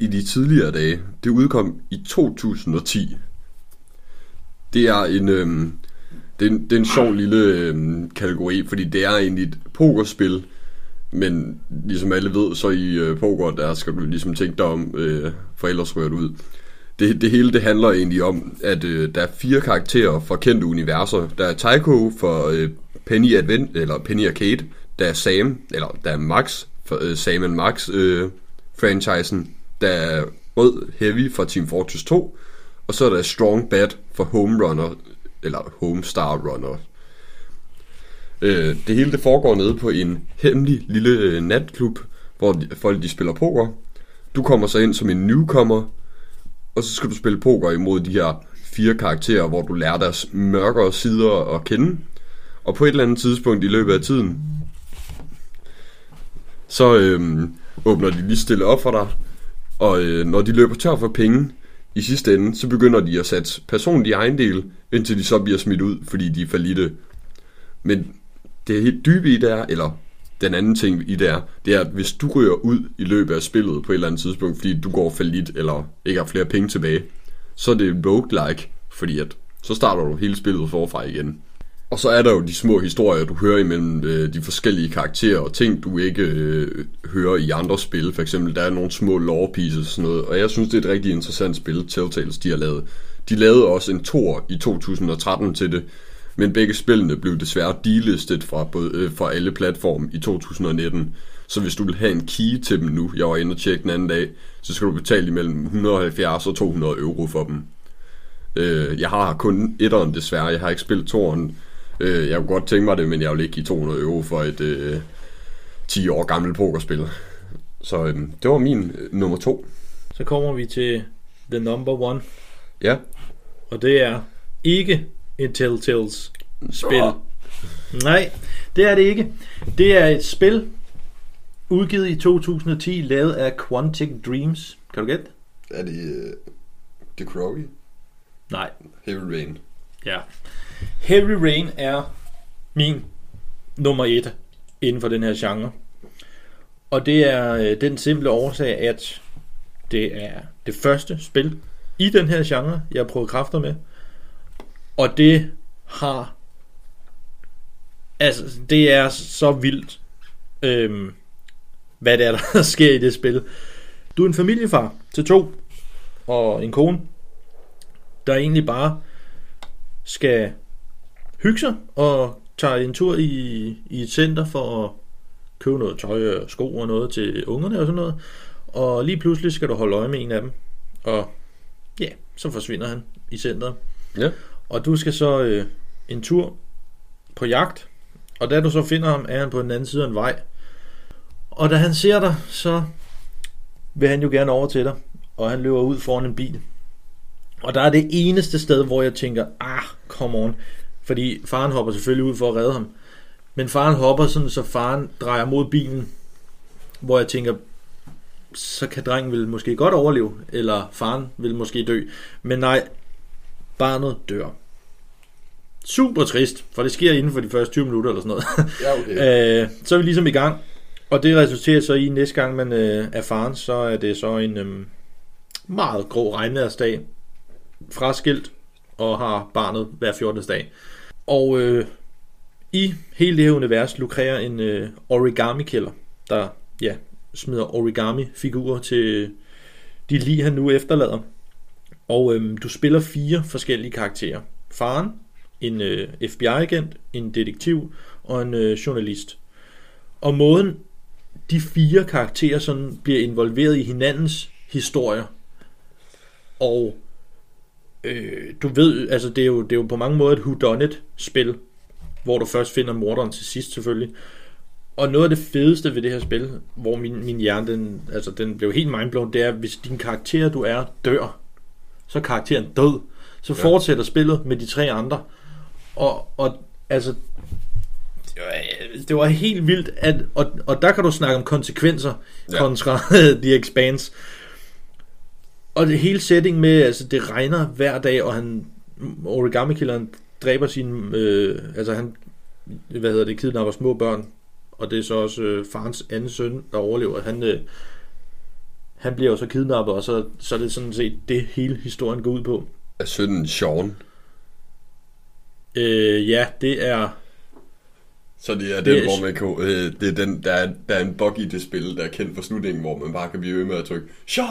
i 0.00 0.06
de 0.06 0.22
tidligere 0.22 0.70
dage. 0.70 1.00
Det 1.24 1.30
udkom 1.30 1.80
i 1.90 2.04
2010. 2.08 3.16
Det 4.72 4.88
er 4.88 5.04
en, 5.04 5.28
øhm, 5.28 5.72
det 6.40 6.46
er 6.46 6.50
en, 6.50 6.64
det 6.64 6.72
er 6.72 6.80
en 6.80 6.86
sjov 6.86 7.12
lille 7.12 7.36
øhm, 7.36 8.10
kategori, 8.10 8.66
fordi 8.66 8.84
det 8.84 9.04
er 9.04 9.16
egentlig 9.16 9.44
et 9.44 9.58
pokerspil, 9.72 10.44
men 11.10 11.60
ligesom 11.86 12.12
alle 12.12 12.34
ved, 12.34 12.54
så 12.54 12.70
i 12.70 12.94
øh, 12.94 13.18
poker, 13.18 13.50
der 13.50 13.74
skal 13.74 13.92
du 13.92 14.00
ligesom 14.00 14.34
tænke 14.34 14.56
dig 14.58 14.66
om, 14.66 14.94
øh, 14.94 15.32
for 15.56 15.68
ellers 15.68 15.96
rører 15.96 16.08
du 16.08 16.16
ud. 16.16 16.30
Det, 16.98 17.20
det 17.20 17.30
hele 17.30 17.52
det 17.52 17.62
handler 17.62 17.90
egentlig 17.90 18.22
om, 18.22 18.56
at 18.64 18.84
øh, 18.84 19.14
der 19.14 19.20
er 19.20 19.26
fire 19.38 19.60
karakterer 19.60 20.20
fra 20.20 20.36
kendte 20.36 20.66
universer. 20.66 21.28
Der 21.38 21.46
er 21.46 21.54
Tycho 21.54 22.12
for 22.18 22.46
øh, 22.46 22.70
Penny 23.06 23.36
Advent, 23.36 23.76
eller 23.76 23.98
Penny 23.98 24.28
Arcade. 24.28 24.64
Der 24.98 25.06
er 25.06 25.12
Sam, 25.12 25.60
eller 25.70 25.98
der 26.04 26.10
er 26.10 26.16
Max, 26.16 26.64
for 26.84 26.98
øh, 27.00 27.16
Sam 27.16 27.42
and 27.42 27.54
Max 27.54 27.88
øh, 27.88 28.30
franchisen. 28.78 29.50
Der 29.80 29.88
er 29.88 30.24
Rød 30.56 30.92
Heavy 30.98 31.32
fra 31.32 31.44
Team 31.44 31.66
Fortress 31.66 32.04
2. 32.04 32.38
Og 32.86 32.94
så 32.94 33.04
er 33.04 33.10
der 33.10 33.22
Strong 33.22 33.70
Bad 33.70 33.88
for 34.12 34.24
Home 34.24 34.66
Runner, 34.66 34.94
eller 35.42 35.72
Home 35.80 36.04
Star 36.04 36.36
Runner. 36.36 36.76
Øh, 38.42 38.76
det 38.86 38.96
hele 38.96 39.12
det 39.12 39.20
foregår 39.20 39.54
nede 39.54 39.76
på 39.76 39.88
en 39.88 40.24
hemmelig 40.36 40.84
lille 40.88 41.10
øh, 41.10 41.42
natklub, 41.42 41.98
hvor 42.38 42.52
de, 42.52 42.68
folk 42.76 43.02
de 43.02 43.08
spiller 43.08 43.32
poker. 43.32 43.66
Du 44.34 44.42
kommer 44.42 44.66
så 44.66 44.78
ind 44.78 44.94
som 44.94 45.10
en 45.10 45.26
newcomer, 45.26 45.90
og 46.74 46.84
så 46.84 46.94
skal 46.94 47.10
du 47.10 47.14
spille 47.14 47.40
poker 47.40 47.70
imod 47.70 48.00
de 48.00 48.12
her 48.12 48.44
fire 48.64 48.94
karakterer, 48.94 49.48
hvor 49.48 49.62
du 49.62 49.72
lærer 49.72 49.98
deres 49.98 50.26
mørkere 50.32 50.92
sider 50.92 51.54
at 51.54 51.64
kende. 51.64 51.98
Og 52.64 52.74
på 52.74 52.84
et 52.84 52.88
eller 52.88 53.02
andet 53.02 53.18
tidspunkt 53.18 53.64
i 53.64 53.68
løbet 53.68 53.92
af 53.92 54.00
tiden, 54.00 54.40
så 56.68 56.96
øhm, 56.98 57.54
åbner 57.84 58.10
de 58.10 58.26
lige 58.26 58.36
stille 58.36 58.64
op 58.64 58.82
for 58.82 58.90
dig. 58.90 59.08
Og 59.78 60.02
øh, 60.02 60.26
når 60.26 60.42
de 60.42 60.52
løber 60.52 60.74
tør 60.74 60.96
for 60.96 61.08
penge 61.08 61.50
i 61.94 62.02
sidste 62.02 62.34
ende, 62.34 62.56
så 62.56 62.68
begynder 62.68 63.00
de 63.00 63.20
at 63.20 63.26
sætte 63.26 63.60
personlige 63.68 64.14
ejendel, 64.14 64.64
indtil 64.92 65.18
de 65.18 65.24
så 65.24 65.38
bliver 65.38 65.58
smidt 65.58 65.80
ud, 65.80 65.96
fordi 66.08 66.28
de 66.28 66.42
er 66.42 66.46
fallitte. 66.46 66.92
Men 67.82 68.12
det 68.66 68.78
er 68.78 68.82
helt 68.82 69.06
dybe 69.06 69.30
i 69.30 69.36
det 69.36 69.52
er, 69.52 69.66
eller 69.68 69.98
den 70.42 70.54
anden 70.54 70.74
ting 70.74 71.04
i 71.06 71.14
det 71.14 71.28
er, 71.28 71.40
det 71.64 71.74
er, 71.74 71.80
at 71.80 71.86
hvis 71.86 72.12
du 72.12 72.28
ryger 72.28 72.52
ud 72.52 72.78
i 72.98 73.04
løbet 73.04 73.34
af 73.34 73.42
spillet 73.42 73.82
på 73.82 73.92
et 73.92 73.94
eller 73.94 74.06
andet 74.06 74.20
tidspunkt, 74.20 74.56
fordi 74.56 74.80
du 74.80 74.90
går 74.90 75.10
fallit 75.10 75.50
eller 75.54 75.88
ikke 76.04 76.20
har 76.20 76.26
flere 76.26 76.44
penge 76.44 76.68
tilbage, 76.68 77.02
så 77.54 77.70
er 77.70 77.74
det 77.74 78.06
roguelike, 78.06 78.72
fordi 78.90 79.18
at 79.18 79.36
så 79.62 79.74
starter 79.74 80.04
du 80.04 80.16
hele 80.16 80.36
spillet 80.36 80.70
forfra 80.70 81.02
igen. 81.02 81.38
Og 81.90 81.98
så 81.98 82.08
er 82.08 82.22
der 82.22 82.32
jo 82.32 82.40
de 82.40 82.54
små 82.54 82.78
historier, 82.78 83.24
du 83.24 83.34
hører 83.34 83.58
imellem 83.58 84.04
øh, 84.04 84.32
de 84.32 84.42
forskellige 84.42 84.88
karakterer 84.88 85.38
og 85.38 85.52
ting, 85.52 85.84
du 85.84 85.98
ikke 85.98 86.22
øh, 86.22 86.84
hører 87.12 87.36
i 87.36 87.50
andre 87.50 87.78
spil. 87.78 88.12
For 88.12 88.22
eksempel, 88.22 88.54
der 88.54 88.62
er 88.62 88.70
nogle 88.70 88.90
små 88.90 89.18
lore 89.18 89.52
pieces 89.52 89.78
og 89.78 89.84
sådan 89.84 90.10
noget. 90.10 90.24
Og 90.24 90.38
jeg 90.38 90.50
synes, 90.50 90.68
det 90.68 90.78
er 90.78 90.88
et 90.88 90.94
rigtig 90.94 91.12
interessant 91.12 91.56
spil, 91.56 91.88
Telltales, 91.88 92.38
de 92.38 92.50
har 92.50 92.56
lavet. 92.56 92.84
De 93.28 93.34
lavede 93.34 93.66
også 93.66 93.92
en 93.92 94.04
tor 94.04 94.44
i 94.48 94.58
2013 94.58 95.54
til 95.54 95.72
det, 95.72 95.82
men 96.36 96.52
begge 96.52 96.74
spillene 96.74 97.16
blev 97.16 97.38
desværre 97.38 97.76
delistet 97.84 98.44
fra, 98.44 98.64
både, 98.64 98.90
øh, 98.94 99.12
fra 99.14 99.32
alle 99.34 99.52
platforme 99.52 100.10
i 100.12 100.18
2019. 100.18 101.16
Så 101.46 101.60
hvis 101.60 101.74
du 101.74 101.84
vil 101.84 101.94
have 101.94 102.12
en 102.12 102.26
key 102.26 102.58
til 102.62 102.80
dem 102.80 102.88
nu, 102.88 103.12
jeg 103.16 103.26
var 103.28 103.36
inde 103.36 103.52
og 103.52 103.58
tjekke 103.58 103.82
den 103.82 103.90
anden 103.90 104.08
dag, 104.08 104.28
så 104.62 104.74
skal 104.74 104.86
du 104.86 104.92
betale 104.92 105.26
imellem 105.26 105.64
170 105.64 106.46
og 106.46 106.56
200 106.56 106.92
euro 106.98 107.26
for 107.26 107.44
dem. 107.44 107.62
Øh, 108.56 109.00
jeg 109.00 109.08
har 109.08 109.34
kun 109.34 109.76
etteren 109.80 110.14
desværre, 110.14 110.44
jeg 110.46 110.60
har 110.60 110.68
ikke 110.70 110.82
spillet 110.82 111.06
toeren. 111.06 111.56
Øh, 112.00 112.28
jeg 112.28 112.36
kunne 112.38 112.46
godt 112.48 112.66
tænke 112.66 112.84
mig 112.84 112.96
det, 112.96 113.08
men 113.08 113.22
jeg 113.22 113.32
vil 113.32 113.40
ikke 113.40 113.52
give 113.54 113.64
200 113.66 114.00
euro 114.00 114.22
for 114.22 114.42
et 114.42 114.60
øh, 114.60 114.96
10 115.88 116.08
år 116.08 116.24
gammelt 116.24 116.56
pokerspil. 116.56 117.06
Så 117.82 118.04
øh, 118.06 118.14
det 118.42 118.50
var 118.50 118.58
min 118.58 118.92
øh, 118.98 119.14
nummer 119.14 119.36
to. 119.36 119.66
Så 120.14 120.24
kommer 120.24 120.52
vi 120.52 120.66
til 120.66 121.02
the 121.50 121.60
number 121.60 122.02
one, 122.02 122.20
Ja. 122.82 122.96
og 123.70 123.82
det 123.82 124.02
er 124.02 124.20
ikke 124.64 125.06
et 125.44 125.54
Telltales 125.54 126.32
spil. 126.70 127.02
Nej, 128.02 128.30
det 128.76 128.84
er 128.84 128.94
det 128.94 129.02
ikke. 129.02 129.32
Det 129.78 129.96
er 129.96 130.06
et 130.06 130.24
spil, 130.24 130.68
udgivet 131.68 132.08
i 132.08 132.16
2010, 132.16 133.02
lavet 133.02 133.32
af 133.32 133.56
Quantic 133.68 134.10
Dreams. 134.26 134.78
Kan 134.94 135.02
du 135.02 135.06
gætte? 135.06 135.24
Er 135.70 135.82
det 135.82 135.94
øh, 135.94 136.32
The 137.16 137.26
Crowley? 137.26 137.68
Nej. 138.50 138.70
Heavy 139.06 139.32
Rain. 139.32 139.58
Ja. 140.06 140.18
Heavy 141.00 141.30
Rain 141.30 141.70
er 141.76 142.14
min 142.74 143.04
nummer 143.76 144.04
et 144.04 144.34
inden 144.80 145.00
for 145.00 145.08
den 145.08 145.22
her 145.22 145.34
genre. 145.34 145.72
Og 146.90 147.06
det 147.06 147.32
er 147.32 147.54
øh, 147.54 147.80
den 147.80 147.98
simple 147.98 148.30
årsag, 148.30 148.78
at 148.78 149.22
det 149.90 150.24
er 150.24 150.40
det 150.66 150.74
første 150.74 151.18
spil 151.20 151.58
i 151.98 152.10
den 152.10 152.28
her 152.28 152.42
genre, 152.44 152.82
jeg 152.92 153.00
har 153.00 153.08
prøvet 153.08 153.28
kræfter 153.28 153.58
med. 153.58 153.74
Og 154.96 155.16
det 155.16 155.50
har... 155.84 156.34
Altså, 158.20 158.60
det 158.70 158.92
er 158.92 159.08
så 159.08 159.52
vildt, 159.52 160.00
øhm, 160.62 161.14
hvad 161.98 162.18
det 162.18 162.26
er, 162.26 162.38
der 162.52 162.62
sker 162.62 162.92
i 162.92 162.98
det 162.98 163.14
spil. 163.14 163.44
Du 164.16 164.22
er 164.22 164.26
en 164.26 164.34
familiefar 164.34 164.94
til 165.14 165.24
to, 165.24 165.54
og 166.26 166.64
en 166.64 166.72
kone, 166.72 167.00
der 168.26 168.34
egentlig 168.34 168.66
bare 168.66 169.00
skal 170.04 170.52
hygge 171.42 171.58
sig 171.58 171.74
og 171.96 172.42
tager 172.58 172.76
en 172.76 172.94
tur 172.94 173.16
i, 173.16 173.28
i 173.86 174.02
et 174.02 174.12
center 174.12 174.44
for 174.44 174.84
at 174.84 174.90
købe 175.58 175.78
noget 175.78 175.98
tøj 175.98 176.36
og 176.36 176.50
sko 176.50 176.76
og 176.76 176.86
noget 176.86 177.12
til 177.12 177.44
ungerne 177.44 177.80
og 177.80 177.86
sådan 177.86 177.96
noget. 177.96 178.14
Og 178.68 179.04
lige 179.04 179.16
pludselig 179.16 179.52
skal 179.52 179.68
du 179.68 179.74
holde 179.74 179.96
øje 179.96 180.08
med 180.08 180.20
en 180.20 180.32
af 180.32 180.40
dem. 180.40 180.52
Og 181.04 181.30
ja, 182.00 182.08
så 182.36 182.50
forsvinder 182.50 182.88
han 182.88 183.04
i 183.30 183.38
centret. 183.38 183.74
Ja. 184.16 184.30
Og 184.72 184.84
du 184.84 184.96
skal 184.96 185.12
så 185.12 185.40
øh, 185.40 185.66
en 186.08 186.22
tur 186.22 186.56
på 187.34 187.46
jagt. 187.46 187.88
Og 188.40 188.50
da 188.50 188.60
du 188.60 188.70
så 188.70 188.82
finder 188.82 189.10
ham, 189.10 189.26
er 189.28 189.38
han 189.38 189.50
på 189.50 189.62
den 189.62 189.70
anden 189.70 189.86
side 189.86 190.02
af 190.02 190.08
en 190.08 190.14
vej. 190.14 190.40
Og 191.50 191.70
da 191.70 191.76
han 191.76 191.94
ser 191.94 192.20
dig, 192.20 192.34
så 192.48 192.82
vil 193.94 194.08
han 194.08 194.22
jo 194.22 194.28
gerne 194.28 194.52
over 194.52 194.68
til 194.68 194.84
dig. 194.84 194.94
Og 195.36 195.50
han 195.50 195.62
løber 195.62 195.80
ud 195.80 195.98
foran 195.98 196.24
en 196.24 196.34
bil. 196.34 196.60
Og 197.62 197.74
der 197.74 197.80
er 197.80 197.90
det 197.90 198.08
eneste 198.10 198.58
sted, 198.58 198.84
hvor 198.84 199.02
jeg 199.02 199.14
tænker, 199.14 199.46
ah, 199.60 199.82
come 200.08 200.38
on. 200.38 200.56
Fordi 201.02 201.46
faren 201.46 201.72
hopper 201.72 201.92
selvfølgelig 201.92 202.24
ud 202.24 202.36
for 202.36 202.48
at 202.48 202.54
redde 202.54 202.72
ham. 202.72 202.88
Men 203.54 203.68
faren 203.68 203.94
hopper 203.94 204.26
sådan, 204.26 204.50
så 204.50 204.62
faren 204.62 205.10
drejer 205.20 205.44
mod 205.44 205.70
bilen, 205.70 206.08
hvor 207.00 207.18
jeg 207.18 207.28
tænker, 207.28 207.54
så 208.54 208.86
kan 208.86 209.04
drengen 209.04 209.32
vil 209.32 209.48
måske 209.48 209.76
godt 209.76 209.94
overleve, 209.94 210.32
eller 210.48 210.88
faren 210.92 211.26
vil 211.36 211.54
måske 211.54 211.84
dø. 211.84 212.02
Men 212.42 212.58
nej, 212.58 212.88
barnet 213.78 214.16
dør. 214.28 214.61
Super 215.84 216.24
trist, 216.24 216.64
for 216.72 216.82
det 216.82 216.92
sker 216.92 217.12
inden 217.12 217.32
for 217.32 217.40
de 217.40 217.50
første 217.50 217.72
20 217.72 217.84
minutter 217.84 218.10
eller 218.10 218.22
sådan 218.22 218.28
noget. 218.28 218.44
Ja, 218.82 219.00
okay. 219.00 219.62
Øh, 219.62 219.68
så 219.84 219.94
er 219.94 219.98
vi 219.98 220.04
ligesom 220.04 220.26
i 220.26 220.30
gang. 220.30 220.58
Og 221.10 221.22
det 221.22 221.36
resulterer 221.36 221.80
så 221.80 221.94
i, 221.94 222.08
næste 222.08 222.34
gang 222.34 222.56
man 222.56 222.72
øh, 222.72 223.08
er 223.12 223.22
faren, 223.22 223.56
så 223.56 223.72
er 223.72 223.96
det 223.96 224.16
så 224.16 224.38
en 224.38 224.56
øh, 224.56 224.86
meget 225.66 226.08
grå 226.08 226.34
regnværsdag. 226.34 227.00
Fraskilt 227.90 228.52
og 228.98 229.18
har 229.18 229.50
barnet 229.54 229.88
hver 229.98 230.12
14. 230.12 230.42
dag. 230.42 230.72
Og 231.26 231.60
øh, 231.60 231.86
i 232.72 232.94
hele 233.14 233.36
det 233.36 233.44
her 233.44 233.52
univers 233.52 233.98
lukrerer 233.98 234.38
en 234.38 234.60
øh, 234.60 234.88
origami-kælder, 235.08 235.90
der 236.28 236.48
ja, 236.82 236.94
smider 237.34 237.74
origami-figurer 237.74 238.78
til 238.78 239.30
de 240.10 240.18
lige 240.18 240.42
han 240.42 240.52
nu 240.52 240.70
efterlader. 240.70 241.18
Og 242.08 242.34
øh, 242.34 242.58
du 242.62 242.68
spiller 242.68 243.00
fire 243.00 243.42
forskellige 243.44 243.90
karakterer. 243.90 244.40
Faren, 244.70 245.08
en 245.62 245.80
øh, 245.80 246.08
FBI-agent, 246.28 246.96
en 247.12 247.30
detektiv 247.30 247.94
og 248.24 248.42
en 248.42 248.54
øh, 248.54 248.72
journalist. 248.72 249.38
Og 250.20 250.34
måden 250.34 250.76
de 251.50 251.60
fire 251.60 252.04
karakterer 252.04 252.58
sådan 252.58 252.98
bliver 253.04 253.20
involveret 253.20 253.76
i 253.76 253.82
hinandens 253.82 254.50
historier. 254.68 255.24
Og 256.60 256.96
øh, 258.04 258.54
du 258.62 258.68
ved, 258.68 259.08
altså 259.08 259.28
det 259.28 259.42
er, 259.42 259.46
jo, 259.46 259.62
det 259.62 259.72
er 259.72 259.76
jo 259.76 259.86
på 259.86 259.96
mange 259.96 260.16
måder 260.16 260.36
et 260.36 260.42
whodunit 260.42 261.02
spil, 261.16 261.54
hvor 262.24 262.38
du 262.38 262.46
først 262.46 262.74
finder 262.74 262.92
morderen 262.92 263.32
til 263.32 263.44
sidst 263.44 263.72
selvfølgelig. 263.72 264.14
Og 264.96 265.12
noget 265.12 265.24
af 265.24 265.36
det 265.36 265.38
fedeste 265.38 265.94
ved 265.94 266.02
det 266.02 266.10
her 266.10 266.20
spil, 266.20 266.50
hvor 266.74 266.96
min, 266.96 267.24
min 267.24 267.40
hjerne, 267.40 267.66
den, 267.66 268.02
altså 268.12 268.30
den 268.30 268.58
blev 268.58 268.72
helt 268.72 268.90
mindblown, 268.90 269.32
det 269.32 269.42
er, 269.42 269.52
hvis 269.52 269.76
din 269.76 269.98
karakter, 269.98 270.48
du 270.48 270.62
er, 270.62 270.84
dør, 271.04 271.38
så 272.06 272.18
er 272.18 272.22
karakteren 272.22 272.72
død. 272.76 273.00
Så 273.42 273.54
ja. 273.54 273.64
fortsætter 273.64 274.04
spillet 274.04 274.46
med 274.46 274.56
de 274.56 274.66
tre 274.66 274.90
andre. 274.90 275.22
Og, 275.96 276.28
og 276.36 276.56
altså, 276.90 277.14
det 278.24 278.42
var, 278.42 278.52
det 279.08 279.16
var 279.16 279.26
helt 279.26 279.66
vildt, 279.66 279.90
at, 279.96 280.16
og, 280.34 280.58
og 280.66 280.82
der 280.82 280.92
kan 280.92 281.04
du 281.04 281.10
snakke 281.10 281.36
om 281.36 281.44
konsekvenser 281.44 282.14
Ja. 282.52 282.58
kontra 282.58 282.98
The 283.42 283.54
Expanse. 283.58 284.12
Og 285.74 285.86
det 285.86 285.98
hele 285.98 286.20
setting 286.20 286.60
med, 286.60 286.82
altså 286.82 287.04
det 287.06 287.30
regner 287.30 287.66
hver 287.66 287.98
dag, 288.00 288.22
og 288.22 288.34
han, 288.34 288.66
origami-killeren 289.24 290.10
dræber 290.42 290.66
sin, 290.66 291.14
øh, 291.14 291.58
altså 291.76 291.94
han, 291.94 292.16
hvad 292.88 293.10
hedder 293.10 293.24
det, 293.24 293.38
kidnapper 293.38 293.72
små 293.72 293.94
børn, 293.94 294.26
og 294.72 294.90
det 294.90 294.98
er 294.98 295.02
så 295.02 295.14
også 295.14 295.42
øh, 295.42 295.66
farens 295.72 296.04
anden 296.10 296.30
søn, 296.30 296.64
der 296.72 296.78
overlever. 296.78 297.22
Han, 297.22 297.42
øh, 297.42 297.60
han 298.96 299.14
bliver 299.14 299.30
jo 299.30 299.36
så 299.36 299.46
kidnappet, 299.46 299.94
og 299.94 300.04
så, 300.04 300.24
så 300.38 300.54
er 300.54 300.58
det 300.58 300.72
sådan 300.72 300.92
set 300.92 301.18
det 301.28 301.46
hele 301.50 301.76
historien 301.76 302.22
går 302.22 302.30
ud 302.30 302.42
på. 302.42 302.68
Er 302.98 303.04
sønnen 303.04 303.46
Sean? 303.46 303.96
Øh, 305.74 306.28
ja, 306.30 306.46
det 306.60 306.88
er, 306.88 307.08
Så 308.40 308.54
det 308.54 308.72
er 308.72 308.76
Det 308.76 308.84
den, 308.86 308.96
er- 308.96 309.02
hvor 309.04 309.20
man 309.26 309.34
kan, 309.34 309.66
øh, 309.66 309.92
det 310.00 310.08
er 310.08 310.24
den, 310.24 310.42
der 310.42 310.52
er, 310.52 310.68
der 310.88 310.94
er 310.94 311.00
en 311.04 311.14
bug 311.14 311.38
i 311.38 311.44
det 311.44 311.62
spil, 311.62 311.96
der 311.96 312.02
er 312.04 312.08
kendt 312.08 312.34
for 312.34 312.42
slutningen, 312.42 312.80
hvor 312.80 312.98
man 312.98 313.12
bare 313.12 313.30
kan 313.30 313.40
blive 313.40 313.58
ved 313.58 313.64
med 313.64 313.76
at 313.76 313.84
trykke 313.84 314.06
Sean! 314.26 314.46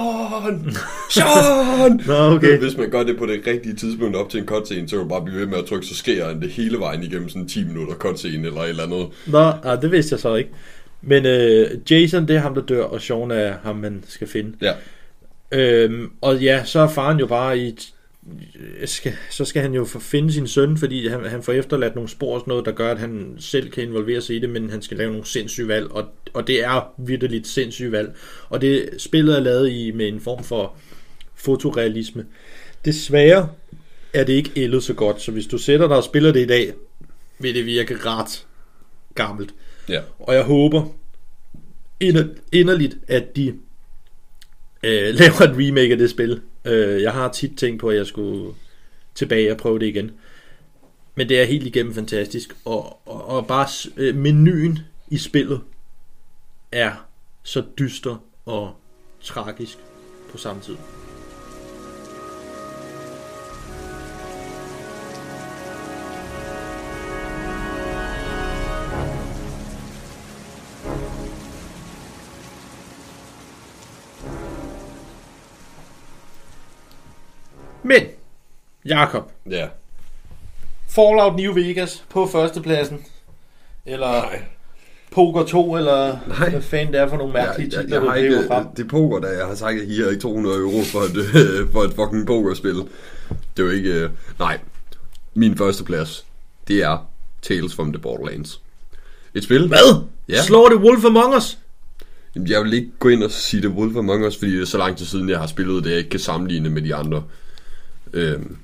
Sean! 1.14 2.02
Nå, 2.08 2.36
okay. 2.36 2.58
Hvis 2.60 2.78
man 2.78 2.90
gør 2.90 3.04
det 3.04 3.18
på 3.18 3.26
det 3.26 3.48
rigtige 3.48 3.76
tidspunkt 3.76 4.16
op 4.16 4.30
til 4.30 4.40
en 4.40 4.46
cutscene, 4.46 4.90
så 4.90 4.96
kan 4.96 5.04
du 5.04 5.10
bare 5.10 5.22
blive 5.26 5.40
ved 5.40 5.46
med 5.48 5.58
at 5.58 5.66
trykke, 5.66 5.86
så 5.88 5.96
sker 5.96 6.28
han 6.28 6.42
det 6.42 6.50
hele 6.50 6.78
vejen 6.80 7.04
igennem 7.04 7.30
sådan 7.30 7.48
10 7.48 7.64
minutter 7.64 7.94
cutscene 7.94 8.48
eller 8.48 8.62
et 8.62 8.70
eller 8.70 8.84
andet. 8.84 9.08
Nå, 9.28 9.40
ah, 9.64 9.82
det 9.82 9.92
vidste 9.92 10.14
jeg 10.14 10.20
så 10.20 10.36
ikke. 10.36 10.50
Men 11.02 11.26
øh, 11.26 11.70
Jason, 11.92 12.28
det 12.28 12.36
er 12.36 12.40
ham, 12.40 12.56
der 12.56 12.62
dør, 12.62 12.84
og 12.84 13.02
Sean 13.02 13.32
er 13.32 13.54
ham, 13.64 13.76
man 13.76 14.04
skal 14.08 14.28
finde. 14.28 14.54
Ja. 14.62 14.74
Øhm, 15.52 16.12
og 16.22 16.38
ja, 16.42 16.64
så 16.66 16.80
er 16.80 16.88
faren 16.88 17.20
jo 17.20 17.28
bare 17.28 17.58
i... 17.60 17.80
Skal, 18.86 19.14
så 19.30 19.46
skal 19.46 19.62
han 19.62 19.74
jo 19.74 19.86
finde 19.86 20.34
sin 20.34 20.48
søn, 20.48 20.78
fordi 20.78 21.08
han, 21.08 21.26
han 21.26 21.44
får 21.44 21.54
efterladt 21.54 21.96
nogle 21.96 22.10
spor 22.10 22.34
og 22.34 22.40
sådan 22.40 22.52
noget, 22.52 22.66
der 22.66 22.72
gør, 22.72 22.92
at 22.92 23.00
han 23.00 23.36
selv 23.40 23.70
kan 23.70 23.84
involvere 23.84 24.22
sig 24.22 24.36
i 24.36 24.40
det, 24.40 24.50
men 24.50 24.70
han 24.70 24.82
skal 24.82 24.98
lave 24.98 25.12
nogle 25.12 25.26
sindssyge 25.26 25.68
valg, 25.68 25.92
og, 25.92 26.06
og 26.34 26.48
det 26.48 26.64
er 26.64 26.94
vidderligt 26.98 27.48
sindssyge 27.48 27.92
valg. 27.92 28.16
Og 28.50 28.62
det 28.62 28.90
spillet 28.98 29.38
er 29.38 29.40
lavet 29.40 29.72
i 29.72 29.92
med 29.92 30.08
en 30.08 30.22
form 30.22 30.44
for 30.44 30.76
fotorealisme. 31.36 32.26
Desværre 32.86 33.50
er 34.14 34.24
det 34.24 34.34
ikke 34.34 34.52
ældet 34.56 34.84
så 34.84 34.94
godt, 34.94 35.22
så 35.22 35.32
hvis 35.32 35.48
du 35.48 35.58
sætter 35.58 35.88
dig 35.88 35.98
og 35.98 36.04
spiller 36.04 36.32
det 36.32 36.40
i 36.40 36.48
dag, 36.48 36.74
vil 37.40 37.56
det 37.56 37.66
virke 37.66 37.98
ret 38.06 38.46
gammelt. 39.16 39.54
Ja. 39.90 40.02
Og 40.20 40.36
jeg 40.36 40.44
håber 40.44 40.96
inder, 42.00 42.28
inderligt, 42.52 42.98
at 43.08 43.36
de 43.36 43.54
øh, 44.84 45.14
laver 45.20 45.42
et 45.42 45.68
remake 45.68 45.92
af 45.92 45.98
det 45.98 46.10
spil. 46.10 46.42
Øh, 46.66 47.02
jeg 47.02 47.14
har 47.14 47.32
tit 47.32 47.58
tænkt 47.58 47.82
på, 47.82 47.90
at 47.90 47.98
jeg 47.98 48.08
skulle 48.08 48.54
tilbage 49.16 49.52
og 49.52 49.58
prøve 49.58 49.80
det 49.80 49.86
igen. 49.86 50.12
Men 51.16 51.30
det 51.30 51.42
er 51.42 51.46
helt 51.46 51.68
igennem 51.68 51.94
fantastisk. 51.94 52.56
Og, 52.66 53.08
og, 53.08 53.26
og 53.26 53.48
bare 53.48 53.68
øh, 53.98 54.16
menuen 54.16 54.80
i 55.08 55.18
spillet 55.18 55.62
er 56.72 57.08
så 57.44 57.64
dyster 57.80 58.24
og 58.46 58.76
tragisk 59.22 59.78
på 60.32 60.38
samme 60.38 60.62
tid. 60.62 60.76
Men, 77.94 78.08
Jakob, 78.86 79.32
Ja. 79.50 79.68
Fallout 80.90 81.36
New 81.36 81.54
Vegas 81.54 82.04
på 82.10 82.28
førstepladsen. 82.28 83.06
Eller 83.86 84.08
Nej. 84.08 84.42
Poker 85.12 85.44
2, 85.46 85.78
eller 85.78 86.18
Nej. 86.28 86.50
hvad 86.50 86.62
fanden 86.62 86.94
det 86.94 87.02
er 87.02 87.08
for 87.10 87.18
nogle 87.18 87.34
mærkelige 87.34 87.70
jeg, 87.72 87.74
jeg, 87.74 87.82
titler, 87.82 87.96
jeg 87.98 88.02
du 88.06 88.10
har 88.10 88.16
driver 88.18 88.38
ikke, 88.38 88.48
frem. 88.48 88.66
det 88.78 88.84
er 88.86 88.90
poker, 88.90 89.20
der 89.20 89.32
jeg 89.32 89.46
har 89.48 89.56
sagt, 89.56 89.80
at 89.82 89.88
her 89.88 90.06
er 90.06 90.10
ikke 90.10 90.22
200 90.22 90.56
euro 90.58 90.82
for 90.84 91.00
et, 91.00 91.30
for 91.74 91.84
et 91.84 91.94
fucking 91.94 92.28
pokerspil. 92.28 92.76
Det 92.76 92.84
er 93.58 93.64
jo 93.64 93.70
ikke... 93.70 93.90
Øh, 93.94 94.10
nej. 94.40 94.60
Min 95.34 95.58
første 95.58 95.84
plads, 95.84 96.26
det 96.68 96.84
er 96.84 97.08
Tales 97.42 97.76
from 97.76 97.94
the 97.94 98.02
Borderlands. 98.02 98.62
Et 99.34 99.44
spil... 99.44 99.68
Hvad? 99.68 100.04
Ja. 100.30 100.42
Slår 100.44 100.70
det 100.70 100.78
Wolf 100.78 101.06
Among 101.06 101.36
Us? 101.36 101.58
Jamen, 102.36 102.48
Jeg 102.50 102.62
vil 102.64 102.74
ikke 102.74 102.90
gå 103.00 103.10
ind 103.10 103.24
og 103.24 103.32
sige 103.32 103.62
det 103.62 103.70
Wolf 103.70 103.96
Among 103.98 104.26
Us, 104.26 104.38
fordi 104.38 104.52
det 104.56 104.62
er 104.62 104.66
så 104.66 104.78
lang 104.78 104.98
tid 104.98 105.06
siden, 105.06 105.30
jeg 105.30 105.40
har 105.40 105.48
spillet 105.48 105.84
det, 105.84 105.90
jeg 105.90 105.98
ikke 105.98 106.10
kan 106.10 106.20
sammenligne 106.20 106.70
med 106.70 106.82
de 106.82 106.96
andre. 106.96 107.24
Øhm, 108.14 108.58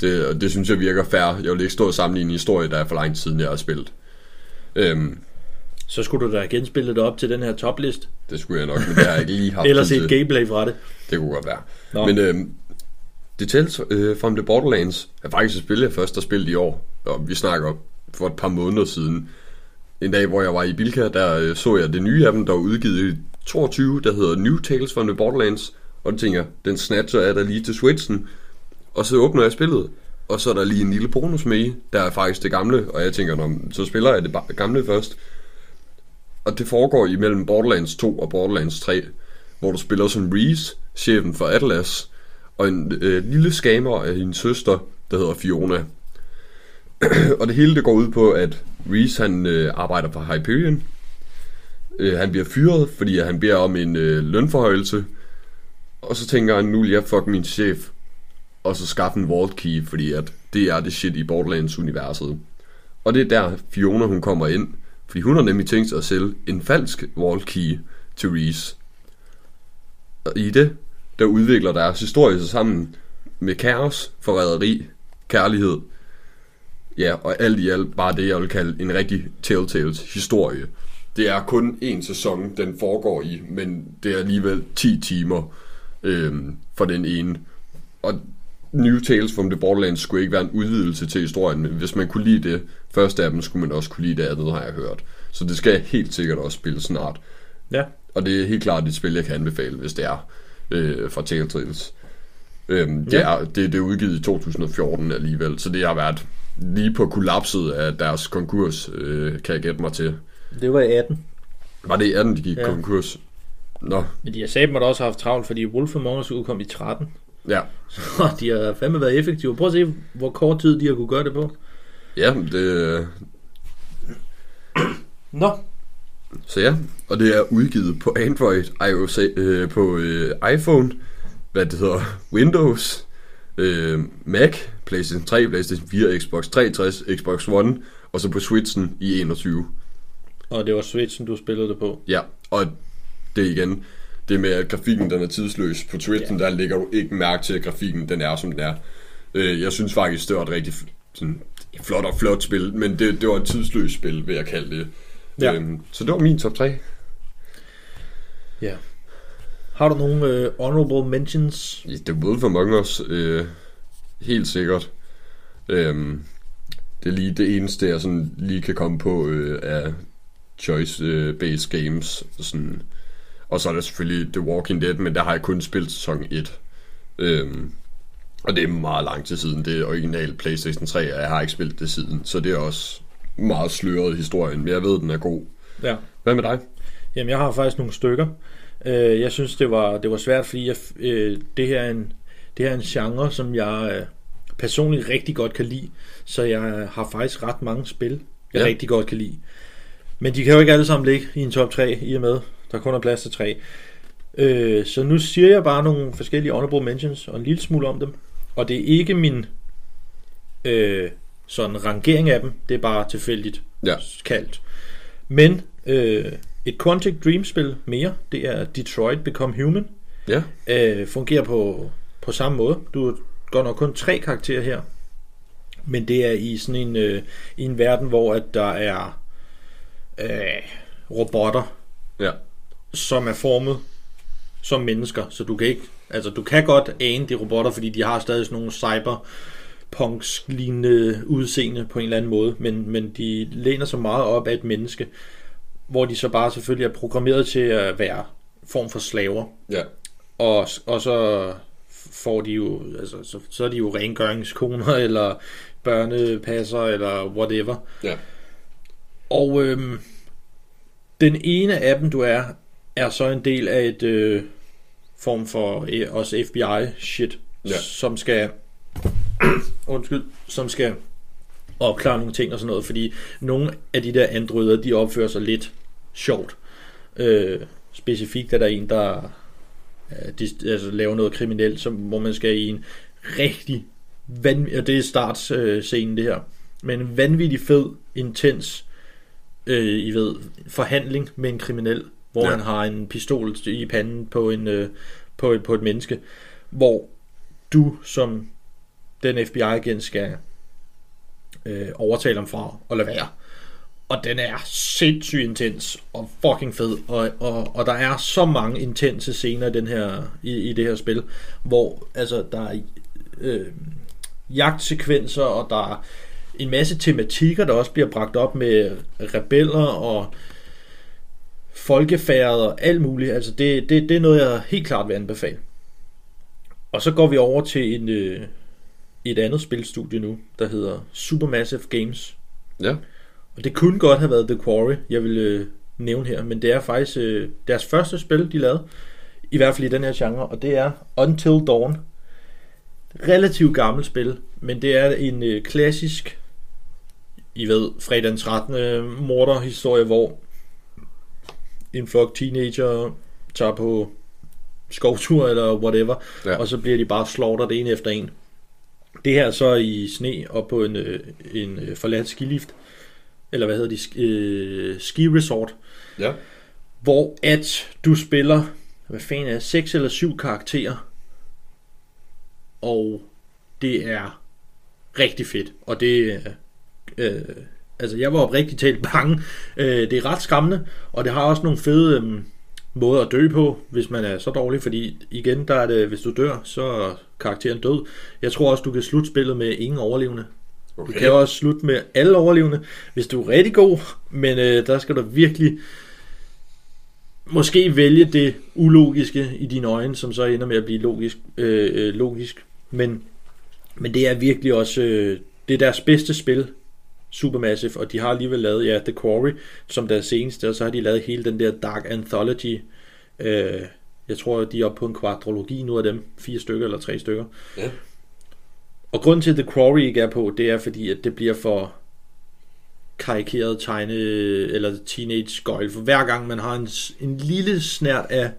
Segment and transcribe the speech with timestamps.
[0.00, 1.40] det, og det synes jeg virker fair.
[1.44, 3.48] Jeg vil ikke stå og sammenligne en historie, der er for lang tid siden, jeg
[3.48, 3.92] har spillet.
[4.76, 5.18] Øhm,
[5.86, 8.08] Så skulle du da genspille det op til den her toplist.
[8.30, 10.18] det skulle jeg nok, men det har jeg ikke lige haft Eller set til.
[10.18, 10.74] gameplay fra det.
[11.10, 11.58] Det kunne godt være.
[11.94, 12.06] Nå.
[12.06, 12.50] Men øhm,
[13.40, 16.88] Details øh, from the Borderlands er faktisk et spil, jeg først har spillet i år.
[17.04, 17.72] Og vi snakker
[18.14, 19.28] for et par måneder siden.
[20.00, 22.46] En dag, hvor jeg var i Bilka, der øh, så jeg det nye af dem,
[22.46, 23.16] der var udgivet i
[23.46, 25.72] 22, der hedder New Tales from the Borderlands.
[26.04, 28.28] Og det tænker jeg, den snatcher er der lige til Switchen.
[28.94, 29.90] Og så åbner jeg spillet,
[30.28, 32.90] og så er der lige en lille bonus med i, der er faktisk det gamle.
[32.90, 35.16] Og jeg tænker, Nå, så spiller jeg det gamle først.
[36.44, 39.02] Og det foregår imellem Borderlands 2 og Borderlands 3,
[39.60, 42.10] hvor du spiller som Reese, chefen for Atlas,
[42.58, 44.78] og en øh, lille skamer af hendes søster,
[45.10, 45.84] der hedder Fiona.
[47.40, 50.82] og det hele det går ud på, at Reese han øh, arbejder for Hyperion.
[51.98, 55.04] Øh, han bliver fyret, fordi han beder om en øh, lønforhøjelse.
[56.02, 57.88] Og så tænker han, nu vil jeg fuck min chef.
[58.64, 62.38] Og så skaffe en vault key, fordi at det er det shit i Borderlands-universet.
[63.04, 64.68] Og det er der Fiona hun kommer ind,
[65.06, 67.78] fordi hun har nemlig tænkt sig at sælge en falsk vault key
[68.16, 68.76] til Reese.
[70.24, 70.76] Og i det,
[71.18, 72.96] der udvikler deres historie sig sammen
[73.40, 74.86] med kaos, forræderi,
[75.28, 75.78] kærlighed.
[76.98, 80.66] Ja, og alt i alt bare det, jeg vil kalde en rigtig Telltales historie.
[81.16, 85.54] Det er kun en sæson, den foregår i, men det er alligevel 10 timer
[86.02, 87.40] øhm, for den ene.
[88.02, 88.20] Og
[88.72, 92.08] New Tales from the Borderlands skulle ikke være en udvidelse til historien, men hvis man
[92.08, 92.62] kunne lide det
[92.94, 95.04] første af dem, skulle man også kunne lide det andet, har jeg hørt.
[95.32, 97.20] Så det skal jeg helt sikkert også spille snart.
[97.70, 97.82] Ja.
[98.14, 100.26] Og det er helt klart et spil, jeg kan anbefale, hvis det er
[100.70, 101.94] øh, fra Telltales.
[102.68, 103.20] Øhm, det, Ja.
[103.38, 106.26] er, det, det er udgivet i 2014 alligevel, så det har været
[106.58, 110.14] lige på kollapset af deres konkurs, øh, kan jeg gætte mig til.
[110.60, 111.24] Det var i 18.
[111.84, 112.64] Var det i 18, de gik Ja.
[112.66, 113.18] konkurs?
[113.82, 116.64] Nå, Men de har sagt, at også haft travlt, fordi Wolf Among Us udkom i
[116.64, 117.06] 13.
[117.48, 117.60] ja.
[118.24, 119.56] Og de har fandme været effektive.
[119.56, 121.56] Prøv at se, hvor kort tid de har kunne gøre det på.
[122.16, 123.08] Ja, det,
[125.32, 125.58] Nå.
[126.46, 126.76] så ja,
[127.08, 130.92] og det er udgivet på Android, iOS, øh, på øh, iPhone,
[131.52, 132.00] hvad det hedder,
[132.32, 133.06] Windows,
[133.58, 137.76] øh, Mac, PlayStation 3, PlayStation 4, Xbox 360, Xbox One,
[138.12, 139.66] og så på Switchen i 21.
[140.50, 142.02] Og det var Switchen, du spillede det på.
[142.08, 142.20] Ja,
[142.50, 142.66] og
[143.36, 143.84] det igen,
[144.32, 145.84] det med at grafikken den er tidsløs.
[145.90, 146.44] På Twitchen, ja.
[146.44, 148.74] der lægger du ikke mærke til, at grafikken den er, som den er.
[149.34, 150.74] Øh, jeg synes faktisk, det var et rigtig
[151.12, 151.42] sådan,
[151.82, 154.86] flot og flot spil, men det, det var et tidsløst spil, vil jeg kalde det.
[155.40, 155.54] Ja.
[155.54, 156.78] Øhm, så det var min top 3.
[158.62, 158.74] Ja.
[159.74, 161.86] Har du nogle øh, honorable mentions?
[161.86, 163.44] Det er Wolf Among Us, øh,
[164.20, 164.90] helt sikkert.
[165.68, 166.22] Øhm,
[167.04, 169.92] det er lige det eneste, jeg sådan lige kan komme på øh, af
[170.58, 172.24] choice-based games.
[172.40, 172.82] Sådan.
[173.52, 176.24] Og så er der selvfølgelig The Walking Dead, men der har jeg kun spillet sæson
[176.30, 176.58] 1.
[177.18, 177.72] Øhm,
[178.44, 179.64] og det er meget lang tid siden.
[179.64, 182.20] Det er original PlayStation 3, og jeg har ikke spillet det siden.
[182.24, 183.00] Så det er også
[183.36, 185.42] meget sløret historien, men jeg ved, den er god.
[185.82, 185.96] Ja.
[186.22, 186.58] Hvad med dig?
[187.16, 188.26] Jamen, jeg har faktisk nogle stykker.
[188.86, 192.12] Øh, jeg synes, det var, det var svært, fordi jeg, øh, det, her er en,
[192.56, 194.06] det her er en genre, som jeg øh,
[194.58, 195.90] personligt rigtig godt kan lide.
[196.24, 198.20] Så jeg har faktisk ret mange spil,
[198.54, 198.66] jeg Ja.
[198.66, 199.38] rigtig godt kan lide.
[200.18, 202.38] Men de kan jo ikke alle sammen ligge i en top 3, i og med,
[202.72, 203.56] der kun er plads til 3.
[204.38, 207.98] Øh, så nu siger jeg bare nogle forskellige honorable mentions, og en lille smule om
[208.00, 208.14] dem.
[208.56, 209.46] Og det er ikke min
[210.64, 211.10] øh,
[211.46, 213.94] sådan rangering af dem, det er bare tilfældigt Ja.
[214.24, 214.62] kaldt.
[215.28, 216.32] Men øh,
[216.64, 219.88] et Quantic Dream-spil mere, det er Detroit Become Human.
[220.28, 220.42] Ja.
[220.66, 221.90] Øh, fungerer på,
[222.20, 222.78] på samme måde.
[222.94, 223.16] Du
[223.50, 224.80] godt nok kun tre karakterer her.
[225.86, 227.22] Men det er i sådan en, øh,
[227.56, 229.20] i en verden, hvor at der er
[230.18, 230.62] øh,
[231.10, 231.76] robotter,
[232.20, 232.30] Ja.
[232.94, 233.78] Som er formet
[234.62, 238.02] som mennesker, så du kan ikke, altså du kan godt ane de robotter, fordi de
[238.04, 243.48] har stadig sådan nogle cyberpunks lignende udseende på en eller anden måde, men, men de
[243.52, 245.08] læner så meget op af et menneske,
[245.86, 248.24] hvor de så bare selvfølgelig er programmeret til at være
[248.66, 249.82] form for slaver, Ja.
[250.38, 251.52] og, og så
[252.12, 255.34] får de jo, altså så, så er de jo rengøringskoner, eller
[255.82, 257.76] børnepasser, eller whatever.
[258.04, 258.16] Ja.
[259.30, 260.00] Og øhm,
[261.20, 262.42] den ene af dem, du er,
[262.96, 264.42] er så en del af et øh,
[265.18, 267.78] form for øh, også FBI-shit, Ja.
[267.78, 268.50] som skal
[269.86, 270.94] undskyld, som skal
[271.80, 275.42] opklare nogle ting og sådan noget, fordi nogle af de der androider, de opfører sig
[275.42, 275.72] lidt
[276.12, 276.56] sjovt.
[277.16, 277.60] Øh,
[277.92, 279.30] specifikt er der en, der
[280.38, 282.84] de, altså, laver noget kriminelt, som, hvor man skal i en
[283.38, 283.84] rigtig
[284.26, 286.40] vanvittig, og det er startscenen det her,
[286.82, 288.84] men en vanvittig fed, intens,
[289.66, 290.34] øh, I ved,
[290.66, 292.50] forhandling med en kriminel, hvor Ja.
[292.50, 294.88] han har en pistol i panden på, en, øh,
[295.36, 296.20] på, et, på et menneske,
[296.70, 297.08] hvor
[297.72, 298.48] du som
[299.22, 300.36] den FBI-agent skal
[301.64, 303.28] øh, overtale ham fra at lade være.
[304.08, 306.98] Og den er sindssygt intens og fucking fed.
[307.08, 310.84] Og, og, og der er så mange intense scener i, den her, i, i det
[310.84, 311.22] her spil,
[311.62, 312.80] hvor altså, der er
[313.40, 313.66] øh,
[314.50, 316.04] jagtsekvenser, og der er
[316.58, 320.34] en masse tematikker, der også bliver bragt op med rebeller og
[321.74, 323.32] folkefærd og alt muligt.
[323.32, 325.58] Altså det, det, det er noget, jeg helt klart vil anbefale.
[326.92, 328.40] Og så går vi over til en, øh,
[329.24, 332.36] et andet spilstudie nu, der hedder Supermassive Games.
[332.80, 332.96] Ja.
[333.56, 335.66] Og det kunne godt have været The Quarry, jeg vil øh,
[335.98, 338.86] nævne her, men det er faktisk øh, deres første spil, de lavede,
[339.50, 341.96] i hvert fald i den her genre, og det er Until Dawn.
[343.28, 346.38] Relativt gammelt spil, men det er en øh, klassisk,
[347.54, 348.74] I ved, fredag den 13.
[349.26, 350.38] morderhistorie, hvor
[351.92, 353.16] en flok teenager
[353.54, 354.12] tager på
[354.90, 356.14] skovtur eller whatever,
[356.46, 356.56] Ja.
[356.56, 358.30] og så bliver de bare slaughteret en efter en.
[359.24, 361.20] Det her er så i sne og på en, øh,
[361.54, 362.74] en øh, forladt skilift,
[363.52, 365.74] eller hvad hedder det, sk- øh, ski resort,
[366.18, 366.32] Ja.
[367.00, 368.62] hvor at du spiller,
[369.06, 371.06] hvad fanden er seks eller syv karakterer,
[372.80, 373.22] og
[373.82, 374.42] det er
[375.18, 376.42] rigtig fedt, og det,
[377.18, 377.40] Øh,
[378.02, 379.40] altså, jeg var oprigtigt talt bange.
[379.76, 382.40] Øh, det er ret skræmmende, og det har også nogle fede øh,
[382.94, 386.20] måder at dø på, hvis man er så dårlig, fordi igen, der er det, hvis
[386.20, 388.06] du dør, så er karakteren død.
[388.42, 390.44] Jeg tror også, du kan slutte spillet med ingen overlevende.
[390.96, 391.12] Okay.
[391.12, 392.80] Du kan også slutte med alle overlevende,
[393.14, 393.98] hvis du er rigtig god,
[394.30, 395.78] men øh, der skal du virkelig
[397.46, 401.36] måske vælge det ulogiske i dine øjne, som så ender med at blive logisk.
[401.56, 402.64] Øh, øh, logisk.
[402.90, 403.22] Men,
[403.96, 405.38] men det er virkelig også øh,
[405.68, 406.66] det er deres bedste spil,
[407.32, 409.52] Supermassive, og de har alligevel lavet ja, The Quarry
[409.88, 412.80] som deres seneste, og så har de lavet hele den der Dark Anthology.
[413.38, 413.80] Øh,
[414.28, 417.18] jeg tror, de er oppe på en kvadrologi nu af dem, fire stykker eller tre
[417.18, 417.44] stykker.
[417.76, 417.90] Ja.
[419.12, 421.54] Og grunden til, at The Quarry ikke er på, det er fordi, at det bliver
[421.54, 421.94] for
[423.18, 425.90] karikeret tegne, eller teenage gøjl.
[425.90, 426.88] For hver gang man har en,
[427.20, 428.50] en lille snært af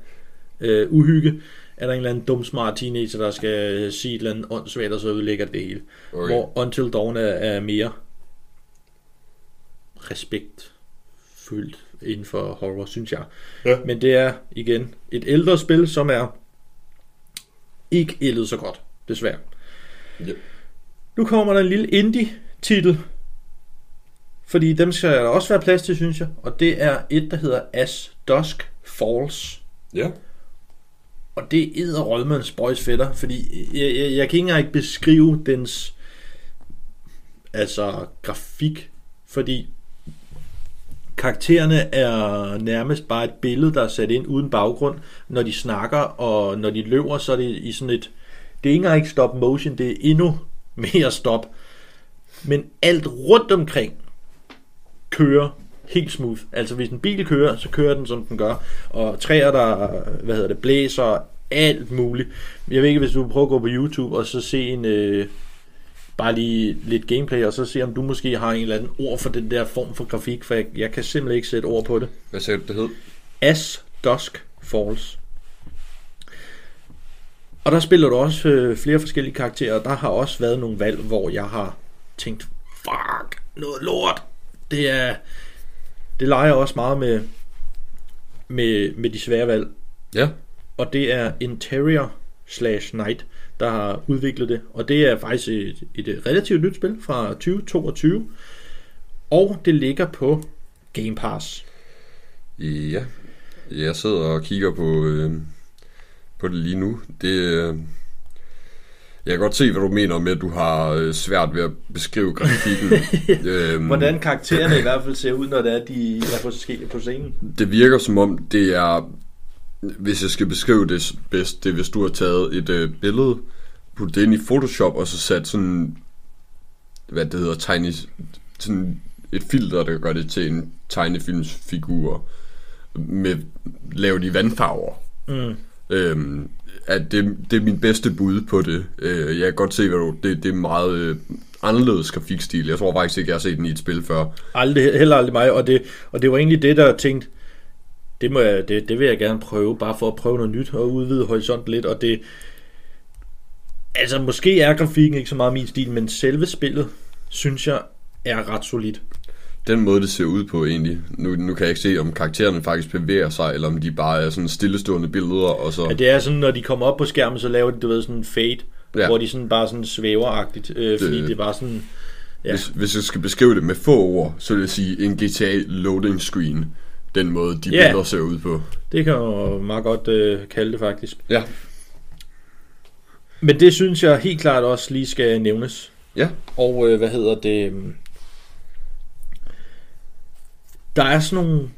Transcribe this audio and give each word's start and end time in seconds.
øh, 0.60 0.88
uhygge, 0.92 1.42
er 1.78 1.86
der 1.86 1.94
en 1.94 1.98
eller 1.98 2.10
anden 2.10 2.26
dum 2.26 2.44
smart 2.44 2.78
teenager, 2.78 3.20
der 3.20 3.32
skal 3.32 3.92
sige 3.92 4.16
et 4.16 4.20
eller 4.20 4.32
andet 4.32 4.46
åndssvagt, 4.50 4.94
og 4.94 5.00
så 5.00 5.08
ødelægger 5.08 5.46
det 5.46 5.62
hele. 5.62 5.82
Okay. 6.14 6.34
Hvor 6.34 6.52
Until 6.56 6.90
Dawn 6.94 7.18
er, 7.18 7.22
er 7.22 7.60
mere 7.60 7.92
respektfyldt 10.12 11.86
inden 12.02 12.26
for 12.26 12.54
horror, 12.54 12.86
synes 12.86 13.12
jeg. 13.12 13.24
Ja. 13.66 13.80
Men 13.86 14.02
det 14.02 14.16
er 14.16 14.34
igen 14.52 14.96
et 15.12 15.24
ældre 15.28 15.58
spil, 15.58 15.88
som 15.88 16.10
er 16.10 16.38
ikke 17.92 18.18
ældet 18.22 18.50
så 18.50 18.58
godt, 18.58 18.82
desværre. 19.08 19.38
Ja. 20.20 20.34
Nu 21.18 21.26
kommer 21.26 21.54
der 21.54 21.60
en 21.60 21.68
lille 21.68 21.88
indie-titel, 21.88 23.00
fordi 24.46 24.74
dem 24.74 24.92
skal 24.92 25.10
der 25.10 25.20
også 25.20 25.50
være 25.50 25.62
plads 25.62 25.82
til, 25.82 25.96
synes 25.96 26.20
jeg. 26.20 26.28
Og 26.44 26.60
det 26.60 26.82
er 26.82 27.02
et, 27.10 27.32
der 27.32 27.38
hedder 27.38 27.62
As 27.74 28.18
Dusk 28.28 28.72
Falls. 28.84 29.64
Ja. 29.94 30.12
Og 31.36 31.52
det 31.52 31.82
er 31.82 32.02
Rødmans 32.02 32.52
Boys 32.52 32.82
fætter, 32.82 33.14
fordi 33.14 33.68
jeg, 33.74 33.96
jeg, 33.96 34.12
jeg 34.12 34.30
kan 34.30 34.38
ikke 34.38 34.50
engang 34.50 34.72
beskrive 34.72 35.44
dens 35.46 35.96
altså 37.54 38.08
grafik, 38.22 38.92
fordi 39.26 39.70
karaktererne 41.24 41.96
er 41.96 42.58
nærmest 42.58 43.08
bare 43.08 43.24
et 43.24 43.34
billede, 43.42 43.74
der 43.74 43.84
er 43.84 43.88
sat 43.88 44.12
ind 44.12 44.28
uden 44.28 44.50
baggrund. 44.50 44.98
Når 45.28 45.44
de 45.44 45.54
snakker 45.54 45.98
og 45.98 46.58
når 46.58 46.70
de 46.70 46.82
løber, 46.82 47.18
så 47.18 47.32
er 47.32 47.36
det 47.36 47.50
i 47.50 47.72
sådan 47.72 47.90
et... 47.90 48.10
Det 48.64 48.70
er 48.70 48.74
ikke 48.74 48.86
engang 48.86 49.08
stop 49.08 49.36
motion, 49.36 49.76
det 49.76 49.90
er 49.92 49.96
endnu 50.00 50.40
mere 50.76 51.12
stop. 51.12 51.46
Men 52.44 52.66
alt 52.82 53.08
rundt 53.08 53.52
omkring 53.52 53.94
kører 55.10 55.50
helt 55.90 56.12
smooth. 56.12 56.42
Altså 56.52 56.76
hvis 56.76 56.90
en 56.90 57.00
bil 57.00 57.26
kører, 57.26 57.58
så 57.58 57.70
kører 57.70 57.94
den 57.94 58.08
som 58.08 58.26
den 58.26 58.38
gør. 58.38 58.56
Og 58.90 59.20
træer 59.20 59.52
der, 59.52 59.88
hvad 60.24 60.36
hedder 60.36 60.48
det, 60.48 60.58
blæser, 60.58 61.18
alt 61.52 61.92
muligt. 61.92 62.30
Jeg 62.72 62.82
ved 62.82 62.90
ikke, 62.90 63.00
hvis 63.00 63.12
du 63.12 63.28
prøver 63.28 63.46
at 63.46 63.50
gå 63.50 63.60
på 63.60 63.68
YouTube 63.70 64.18
og 64.18 64.26
så 64.26 64.42
se 64.42 64.70
en, 64.70 64.86
øh, 64.86 65.28
bare 66.18 66.36
lige 66.36 66.78
lidt 66.84 67.08
gameplay, 67.08 67.46
og 67.46 67.54
så 67.54 67.66
se 67.66 67.82
om 67.82 67.94
du 67.94 68.02
måske 68.02 68.38
har 68.38 68.52
en 68.52 68.62
eller 68.62 68.76
anden 68.76 68.92
ord 69.00 69.20
for 69.20 69.30
den 69.30 69.52
der 69.52 69.66
form 69.66 69.96
for 69.96 70.04
grafik, 70.04 70.44
for 70.44 70.54
jeg, 70.54 70.66
jeg 70.76 70.92
kan 70.92 71.04
simpelthen 71.04 71.36
ikke 71.36 71.48
sætte 71.48 71.66
ord 71.66 71.86
på 71.86 72.00
det. 72.00 72.10
Hvad 72.30 72.40
sagde 72.40 72.60
du, 72.60 72.64
det 72.68 72.76
hed? 72.76 72.90
As 73.42 73.86
Dusk 74.04 74.46
Falls. 74.62 75.20
Og 77.64 77.72
der 77.72 77.80
spiller 77.80 78.10
du 78.10 78.16
også 78.16 78.50
øh, 78.50 78.78
flere 78.78 79.00
forskellige 79.00 79.34
karakterer, 79.34 79.80
og 79.80 79.84
der 79.84 79.96
har 79.96 80.10
også 80.10 80.40
været 80.40 80.60
nogle 80.60 80.80
valg, 80.80 81.00
hvor 81.00 81.30
jeg 81.30 81.46
har 81.46 81.78
tænkt, 82.18 82.48
fuck, 82.78 83.42
noget 83.56 83.84
lort. 83.84 84.24
Det 84.72 84.90
er, 84.90 85.16
det 86.20 86.28
leger 86.28 86.52
også 86.52 86.74
meget 86.76 86.98
med, 86.98 87.22
med, 88.48 88.92
med 88.96 89.10
de 89.10 89.20
svære 89.20 89.48
valg. 89.48 89.68
Ja. 90.16 90.30
Og 90.78 90.94
det 90.94 91.14
er 91.14 91.32
Interior 91.40 92.12
slash 92.46 92.96
Night, 92.96 93.26
der 93.60 93.70
har 93.70 94.02
udviklet 94.08 94.50
det. 94.50 94.62
Og 94.74 94.88
det 94.88 95.06
er 95.06 95.20
faktisk 95.20 95.48
et, 95.48 95.84
et 95.96 96.22
relativt 96.26 96.62
nyt 96.62 96.76
spil 96.76 96.98
fra 97.02 97.30
2022. 97.30 98.30
Og 99.30 99.62
det 99.66 99.76
ligger 99.76 100.06
på 100.06 100.44
Game 100.94 101.16
Pass. 101.16 101.66
Ja. 102.60 103.04
Jeg 103.72 103.96
sidder 103.96 104.18
og 104.18 104.44
kigger 104.44 104.76
på, 104.76 105.06
øh, 105.06 105.32
på 106.40 106.48
det 106.48 106.58
lige 106.58 106.76
nu. 106.76 107.00
Det, 107.22 107.28
øh, 107.28 107.76
jeg 109.26 109.32
kan 109.34 109.40
godt 109.40 109.56
se, 109.56 109.72
hvad 109.72 109.82
du 109.82 109.88
mener 109.88 110.20
med, 110.20 110.32
at 110.32 110.42
du 110.42 110.50
har 110.50 110.90
øh, 110.90 111.14
svært 111.14 111.50
ved 111.54 111.64
at 111.64 111.72
beskrive 111.94 112.34
grafikken. 112.34 112.90
øhm, 113.52 113.86
Hvordan 113.86 114.20
karaktererne 114.20 114.80
i 114.80 114.82
hvert 114.82 115.04
fald 115.04 115.16
ser 115.16 115.34
ud, 115.34 115.48
når 115.48 115.62
det 115.62 115.74
er, 115.74 115.86
de 115.86 116.18
er 116.18 116.40
på, 116.90 117.00
scenen. 117.00 117.36
Det 117.58 117.72
virker 117.72 117.98
som 117.98 118.18
om, 118.18 118.38
det 118.38 118.76
er, 118.76 119.12
hvis 119.98 120.22
jeg 120.22 120.30
skal 120.30 120.46
beskrive 120.46 120.88
det 120.88 121.16
bedst, 121.30 121.64
det 121.64 121.70
er, 121.70 121.74
hvis 121.74 121.90
du 121.90 122.02
har 122.02 122.10
taget 122.10 122.56
et 122.56 122.70
øh, 122.70 122.90
billede, 123.02 123.38
puttet 123.96 124.16
det 124.16 124.24
ind 124.24 124.34
i 124.34 124.46
Photoshop, 124.46 124.96
og 124.96 125.08
så 125.08 125.18
sat 125.18 125.48
sådan, 125.48 125.98
hvad 127.08 127.26
det 127.26 127.40
hedder, 127.40 127.56
tegne, 127.56 127.94
sådan 128.60 129.02
et 129.32 129.44
filter, 129.44 129.84
der 129.84 129.98
gør 129.98 130.14
det 130.14 130.32
til 130.32 130.48
en 130.48 130.72
tegnefilmsfigur, 130.90 132.26
med 132.96 133.38
lavet 133.92 134.24
i 134.24 134.34
vandfarver. 134.34 134.94
Mm. 135.28 135.56
Øhm, 135.90 136.50
at 136.88 137.12
det, 137.12 137.38
det 137.52 137.58
er 137.58 137.64
min 137.64 137.80
bedste 137.80 138.12
bud 138.12 138.42
på 138.42 138.62
det. 138.62 138.86
Øh, 139.00 139.40
jeg 139.40 139.46
kan 139.46 139.56
godt 139.56 139.74
se, 139.74 139.90
hvad 139.90 139.98
du, 139.98 140.16
det, 140.24 140.44
det 140.44 140.50
er 140.50 140.56
meget 140.56 140.94
øh, 140.94 141.16
anderledes 141.62 142.12
grafikstil. 142.12 142.68
Jeg 142.68 142.78
tror 142.78 142.94
faktisk 142.94 143.18
ikke, 143.18 143.30
jeg 143.30 143.36
har 143.36 143.40
set 143.40 143.58
den 143.58 143.66
i 143.66 143.70
et 143.70 143.80
spil 143.80 144.04
før. 144.04 144.26
Aldrig, 144.54 144.84
heller 144.84 145.16
aldrig 145.16 145.34
mig, 145.34 145.52
og 145.52 145.68
det, 145.68 145.84
og 146.12 146.22
det 146.22 146.32
var 146.32 146.38
egentlig 146.38 146.62
det, 146.62 146.78
der 146.78 146.98
tænkte, 146.98 147.28
det, 148.24 148.32
må 148.32 148.40
jeg, 148.40 148.68
det, 148.68 148.90
det 148.90 149.00
vil 149.00 149.08
jeg 149.08 149.18
gerne 149.18 149.40
prøve, 149.40 149.78
bare 149.78 149.96
for 150.00 150.08
at 150.08 150.16
prøve 150.16 150.38
noget 150.38 150.52
nyt 150.52 150.74
og 150.74 150.94
udvide 150.94 151.26
horisonten 151.26 151.72
lidt, 151.74 151.86
og 151.86 152.02
det, 152.02 152.22
altså 153.96 154.22
måske 154.22 154.62
er 154.62 154.74
grafikken 154.74 155.18
ikke 155.18 155.30
så 155.30 155.36
meget 155.36 155.54
min 155.54 155.68
stil, 155.68 155.92
men 155.92 156.08
selve 156.08 156.46
spillet, 156.46 156.88
synes 157.30 157.68
jeg, 157.68 157.82
er 158.26 158.50
ret 158.50 158.66
solidt. 158.66 159.02
Den 159.68 159.80
måde, 159.80 160.02
det 160.02 160.10
ser 160.10 160.26
ud 160.26 160.44
på 160.46 160.66
egentlig. 160.66 160.98
Nu, 161.12 161.36
nu 161.36 161.54
kan 161.54 161.62
jeg 161.64 161.70
ikke 161.70 161.82
se, 161.82 161.98
om 162.00 162.12
karaktererne 162.14 162.64
faktisk 162.64 162.92
bevæger 162.92 163.30
sig, 163.30 163.52
eller 163.54 163.68
om 163.68 163.78
de 163.82 163.92
bare 163.92 164.24
er 164.24 164.30
sådan 164.30 164.48
stillestående 164.50 165.08
billeder, 165.08 165.48
og 165.48 165.74
så... 165.74 165.86
Ja, 165.90 165.94
det 165.96 166.10
er 166.10 166.20
sådan, 166.20 166.40
når 166.40 166.52
de 166.52 166.62
kommer 166.62 166.86
op 166.86 166.98
på 166.98 167.06
skærmen, 167.06 167.40
så 167.40 167.48
laver 167.50 167.72
de, 167.72 167.80
du 167.80 167.88
ved, 167.88 168.02
sådan 168.02 168.16
en 168.16 168.24
fade, 168.24 168.58
Ja. 168.98 169.08
hvor 169.08 169.18
de 169.18 169.28
sådan 169.28 169.50
bare 169.50 169.68
sådan 169.68 169.86
svæveragtigt, 169.86 170.72
øh, 170.76 171.00
fordi 171.00 171.16
Det- 171.18 171.24
det 171.24 171.32
er 171.32 171.36
bare 171.38 171.54
sådan, 171.54 171.84
ja. 172.46 172.50
Hvis, 172.50 172.66
hvis 172.68 172.96
jeg 172.96 173.04
skal 173.04 173.22
beskrive 173.22 173.56
det 173.56 173.64
med 173.64 173.76
få 173.76 173.98
ord, 174.00 174.36
så 174.40 174.54
vil 174.54 174.62
jeg 174.62 174.70
sige 174.70 175.06
en 175.06 175.18
GTA 175.18 175.58
loading 175.68 176.22
screen. 176.22 176.66
Den 177.16 177.30
måde, 177.30 177.62
de 177.62 177.70
Ja. 177.70 177.84
billeder 177.88 178.04
ser 178.04 178.20
ud 178.20 178.40
på. 178.40 178.62
det 178.92 179.06
kan 179.06 179.14
man 179.20 179.64
meget 179.64 179.84
godt 179.84 180.08
øh, 180.08 180.48
kalde 180.50 180.72
det 180.72 180.80
faktisk. 180.80 181.18
Ja. 181.30 181.44
Men 183.42 183.60
det 183.60 183.74
synes 183.74 184.04
jeg 184.04 184.20
helt 184.20 184.42
klart 184.42 184.64
også 184.64 184.94
lige 184.94 185.06
skal 185.08 185.42
nævnes. 185.42 185.92
Ja. 186.16 186.30
Og 186.58 186.90
øh, 186.90 186.98
hvad 186.98 187.10
hedder 187.10 187.36
det? 187.36 187.68
øhm, 187.68 187.96
Der 190.96 191.04
er 191.04 191.20
sådan 191.20 191.46
nogle 191.46 191.70